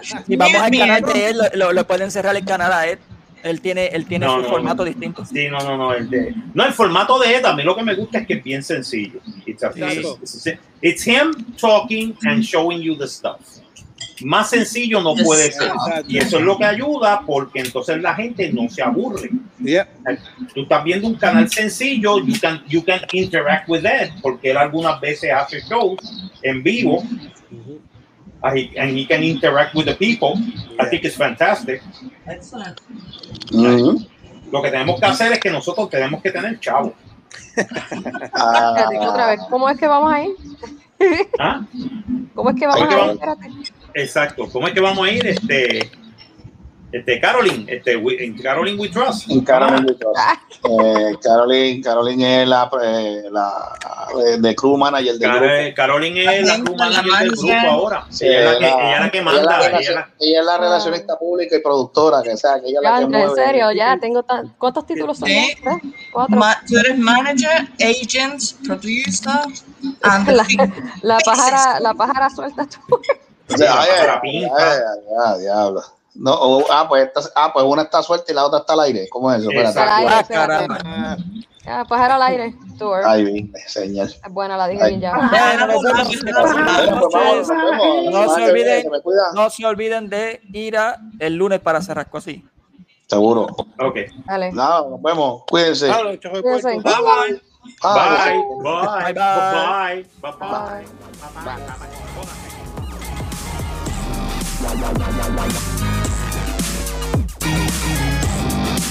si 0.27 0.37
vamos 0.37 0.61
al 0.61 0.71
canal 0.71 1.03
de 1.03 1.29
él, 1.31 1.39
lo, 1.39 1.45
lo- 1.55 1.73
lo 1.73 1.87
pueden 1.87 2.11
cerrar 2.11 2.37
el 2.37 2.45
canal 2.45 2.73
a 2.73 2.87
él. 2.87 2.99
Él 3.43 3.61
tiene, 3.61 3.87
él 3.87 4.07
tiene 4.07 4.27
No, 4.27 4.37
su 4.37 4.43
no, 4.43 4.49
formato 4.49 4.83
no. 4.83 4.85
distinto. 4.85 5.25
Sí, 5.25 5.49
no, 5.49 5.59
no, 5.61 5.77
no. 5.77 5.95
El, 5.95 6.09
de, 6.11 6.35
no, 6.55 6.65
el 6.67 6.73
formato 6.73 7.19
de 7.19 7.37
él, 7.37 7.47
a 7.47 7.55
mí 7.55 7.63
lo 7.63 7.75
que 7.77 7.83
me 7.83 7.95
gusta 7.95 8.19
es 8.19 8.27
que 8.27 8.35
es 8.35 8.45
bien 8.45 8.63
sencillo. 8.63 9.21
It's, 9.47 9.63
a- 9.65 9.73
it's, 9.77 10.47
it's- 10.47 10.59
it's 10.83 11.07
him 11.07 11.33
talking 11.61 12.17
and 12.27 12.43
showing 12.43 12.81
you 12.81 12.97
the 12.97 13.07
stuff. 13.07 13.41
Más 14.23 14.51
sencillo 14.51 15.01
no 15.01 15.15
puede 15.15 15.51
ser. 15.51 15.73
Y 16.07 16.19
eso 16.19 16.39
es 16.39 16.45
lo 16.45 16.59
que 16.59 16.65
ayuda 16.67 17.23
porque 17.27 17.61
entonces 17.61 18.01
la 18.03 18.15
gente 18.15 18.53
no 18.53 18.69
se 18.69 18.83
aburre. 18.83 19.31
Yeah. 19.59 19.89
Tú 20.55 20.63
estás 20.63 20.85
viendo 20.85 21.07
un 21.09 21.15
canal 21.15 21.49
sencillo, 21.51 22.19
you 22.25 22.35
can, 22.41 22.63
you 22.69 22.85
can 22.85 23.01
interact 23.13 23.69
with 23.69 23.81
it, 23.85 24.13
porque 24.21 24.51
él 24.51 24.59
algunas 24.59 25.01
veces 25.01 25.31
hace 25.33 25.61
shows 25.63 25.99
en 26.43 26.63
vivo 26.63 27.03
and 28.43 28.59
he, 28.59 28.79
and 28.79 28.91
he 28.97 29.07
can 29.07 29.23
interact 29.23 29.75
with 29.75 29.87
the 29.87 29.95
people. 29.95 30.39
I 30.79 30.87
think 30.87 31.05
it's 31.05 31.17
fantastic. 31.17 31.83
Excelente. 32.27 32.83
Ujú. 33.53 34.07
Lo 34.53 34.63
que 34.63 34.71
tenemos 34.71 34.99
que 34.99 35.07
hacer 35.07 35.33
es 35.33 35.41
que 35.41 35.51
nosotros 35.51 35.89
tenemos 35.91 36.23
que 36.23 36.31
tener 36.33 36.59
chavo. 36.59 36.95
Ah, 38.35 38.89
otra 39.01 39.27
vez, 39.29 39.41
¿cómo 39.49 39.69
es 39.69 39.79
que 39.79 39.87
vamos 39.87 40.13
ahí? 40.13 40.35
¿Ah? 41.39 41.65
¿Cómo 42.35 42.51
es 42.51 42.57
que 42.57 42.67
¿Cómo 42.67 42.81
vamos 42.81 42.95
vamos? 42.95 43.15
Espérate. 43.15 43.51
Exacto. 43.95 44.49
¿Cómo 44.53 44.69
es 44.69 44.75
que 44.75 44.81
vamos 44.81 45.07
a 45.07 45.11
ir? 45.11 45.27
Este, 45.27 45.91
este 46.93 47.21
Caroline, 47.21 47.65
este, 47.73 47.97
we- 47.97 48.23
en 48.25 48.37
Caroline 48.41 48.79
We 48.81 48.89
Trust. 48.89 49.31
En 49.31 49.43
Caroline, 49.45 49.87
we 49.87 49.95
trust. 49.95 50.19
Eh, 50.65 51.17
Caroline, 51.23 51.81
Caroline 51.83 52.43
es 52.43 52.49
la, 52.49 52.71
eh, 52.83 53.23
la 53.31 53.79
eh, 54.27 54.39
de 54.39 54.55
crew 54.57 54.77
manager 54.77 55.15
del 55.17 55.31
grupo. 55.31 55.45
Car- 55.47 55.75
Caroline 55.75 56.39
es 56.39 56.47
la 56.49 56.55
crew 56.65 56.77
manager 56.77 57.05
del 57.21 57.31
grupo 57.31 57.55
ahora. 57.71 58.07
Sí, 58.11 58.27
ella, 58.27 58.39
es 58.39 58.45
la 58.45 58.59
que, 58.59 58.61
la- 58.61 58.69
ella 58.69 58.95
es 58.95 59.01
la 59.01 59.11
que 59.11 59.19
ella 59.19 59.25
manda. 59.25 59.43
la 59.43 59.57
ella 59.57 59.67
es 59.67 59.73
relacion- 59.73 59.95
la- 59.95 60.09
ella 60.21 60.41
es 60.41 60.47
la 60.47 60.59
relacionista 60.59 61.19
pública 61.19 61.57
y 61.57 61.61
productora, 61.61 62.23
que 62.23 62.33
o 62.33 62.37
sea, 62.37 62.61
que 62.61 62.69
ella 62.69 62.79
es 62.79 62.83
la 62.83 62.91
Ya, 62.91 62.97
que 62.99 63.03
en 63.05 63.11
mueve. 63.11 63.35
serio, 63.47 63.73
ya 63.73 63.99
tengo 64.01 64.23
tan... 64.25 64.49
¿Cuántos 64.59 64.87
títulos 64.87 65.19
son? 65.19 65.29
¿Tres? 65.29 65.57
¿Cuatro? 66.13 66.37
Ma- 66.37 66.61
tú 66.69 66.77
eres 66.77 66.99
manager, 66.99 67.69
agent, 67.81 68.43
producer, 68.67 69.41
and 70.03 70.29
La, 71.03 71.19
pájara, 71.25 71.79
la 71.81 71.95
pájara 71.95 72.29
suelta 72.31 72.67
tú. 72.67 73.01
O 73.53 73.57
sea, 73.57 73.81
ay, 73.81 73.89
ay, 74.23 74.45
ay, 75.27 75.41
diablo. 75.41 75.83
No, 76.23 76.35
o- 76.35 76.65
ah, 76.71 76.87
pues 76.87 77.07
esta- 77.07 77.31
ah, 77.35 77.51
pues 77.51 77.65
una 77.65 77.81
está 77.83 78.03
suelta 78.03 78.31
y 78.31 78.35
la 78.35 78.45
otra 78.45 78.59
está 78.61 78.75
al 78.75 78.81
aire. 78.81 79.09
¿Cómo 79.09 79.33
es 79.33 79.41
eso? 79.41 79.51
Espérate. 79.51 79.81
Ah, 79.81 80.25
caramba. 80.29 81.17
Ya, 81.65 81.85
pájaro 81.85 82.15
al 82.15 82.23
aire. 82.23 82.55
Tour. 82.79 83.01
Ay, 83.07 83.25
bien, 83.25 83.53
señor. 83.67 84.09
Es 84.09 84.21
buena, 84.31 84.57
la 84.59 84.67
dije 84.69 84.83
Ay. 84.83 84.91
bien 84.99 85.01
ya. 85.03 85.13
Bueno. 85.15 85.67
Bueno, 85.81 87.09
pues. 87.11 87.49
La 87.49 88.27
No 89.35 89.49
se 89.51 89.65
olviden, 89.67 90.09
de 90.11 90.41
ir 90.53 90.77
a 90.77 90.99
el 91.19 91.37
lunes 91.37 91.61
para 91.61 91.81
Cerrasco 91.81 92.19
así. 92.19 92.45
Seguro. 93.07 93.47
Ok. 93.79 93.97
Dale. 94.27 94.53
Nos 94.53 95.01
vemos. 95.03 95.43
Cuídense. 95.49 95.87
De 95.87 96.21
Cuídense. 96.43 96.69
Bye 96.69 96.83
bye. 96.83 97.43
Ah, 97.83 98.25
Bye. 98.27 98.39
Bye. 98.63 99.13
Bye, 99.13 99.13
Bye. 99.13 100.07
bye. 100.21 100.31
Bye. 100.31 100.33
Bye. 104.63 104.81
Bye. 105.37 105.90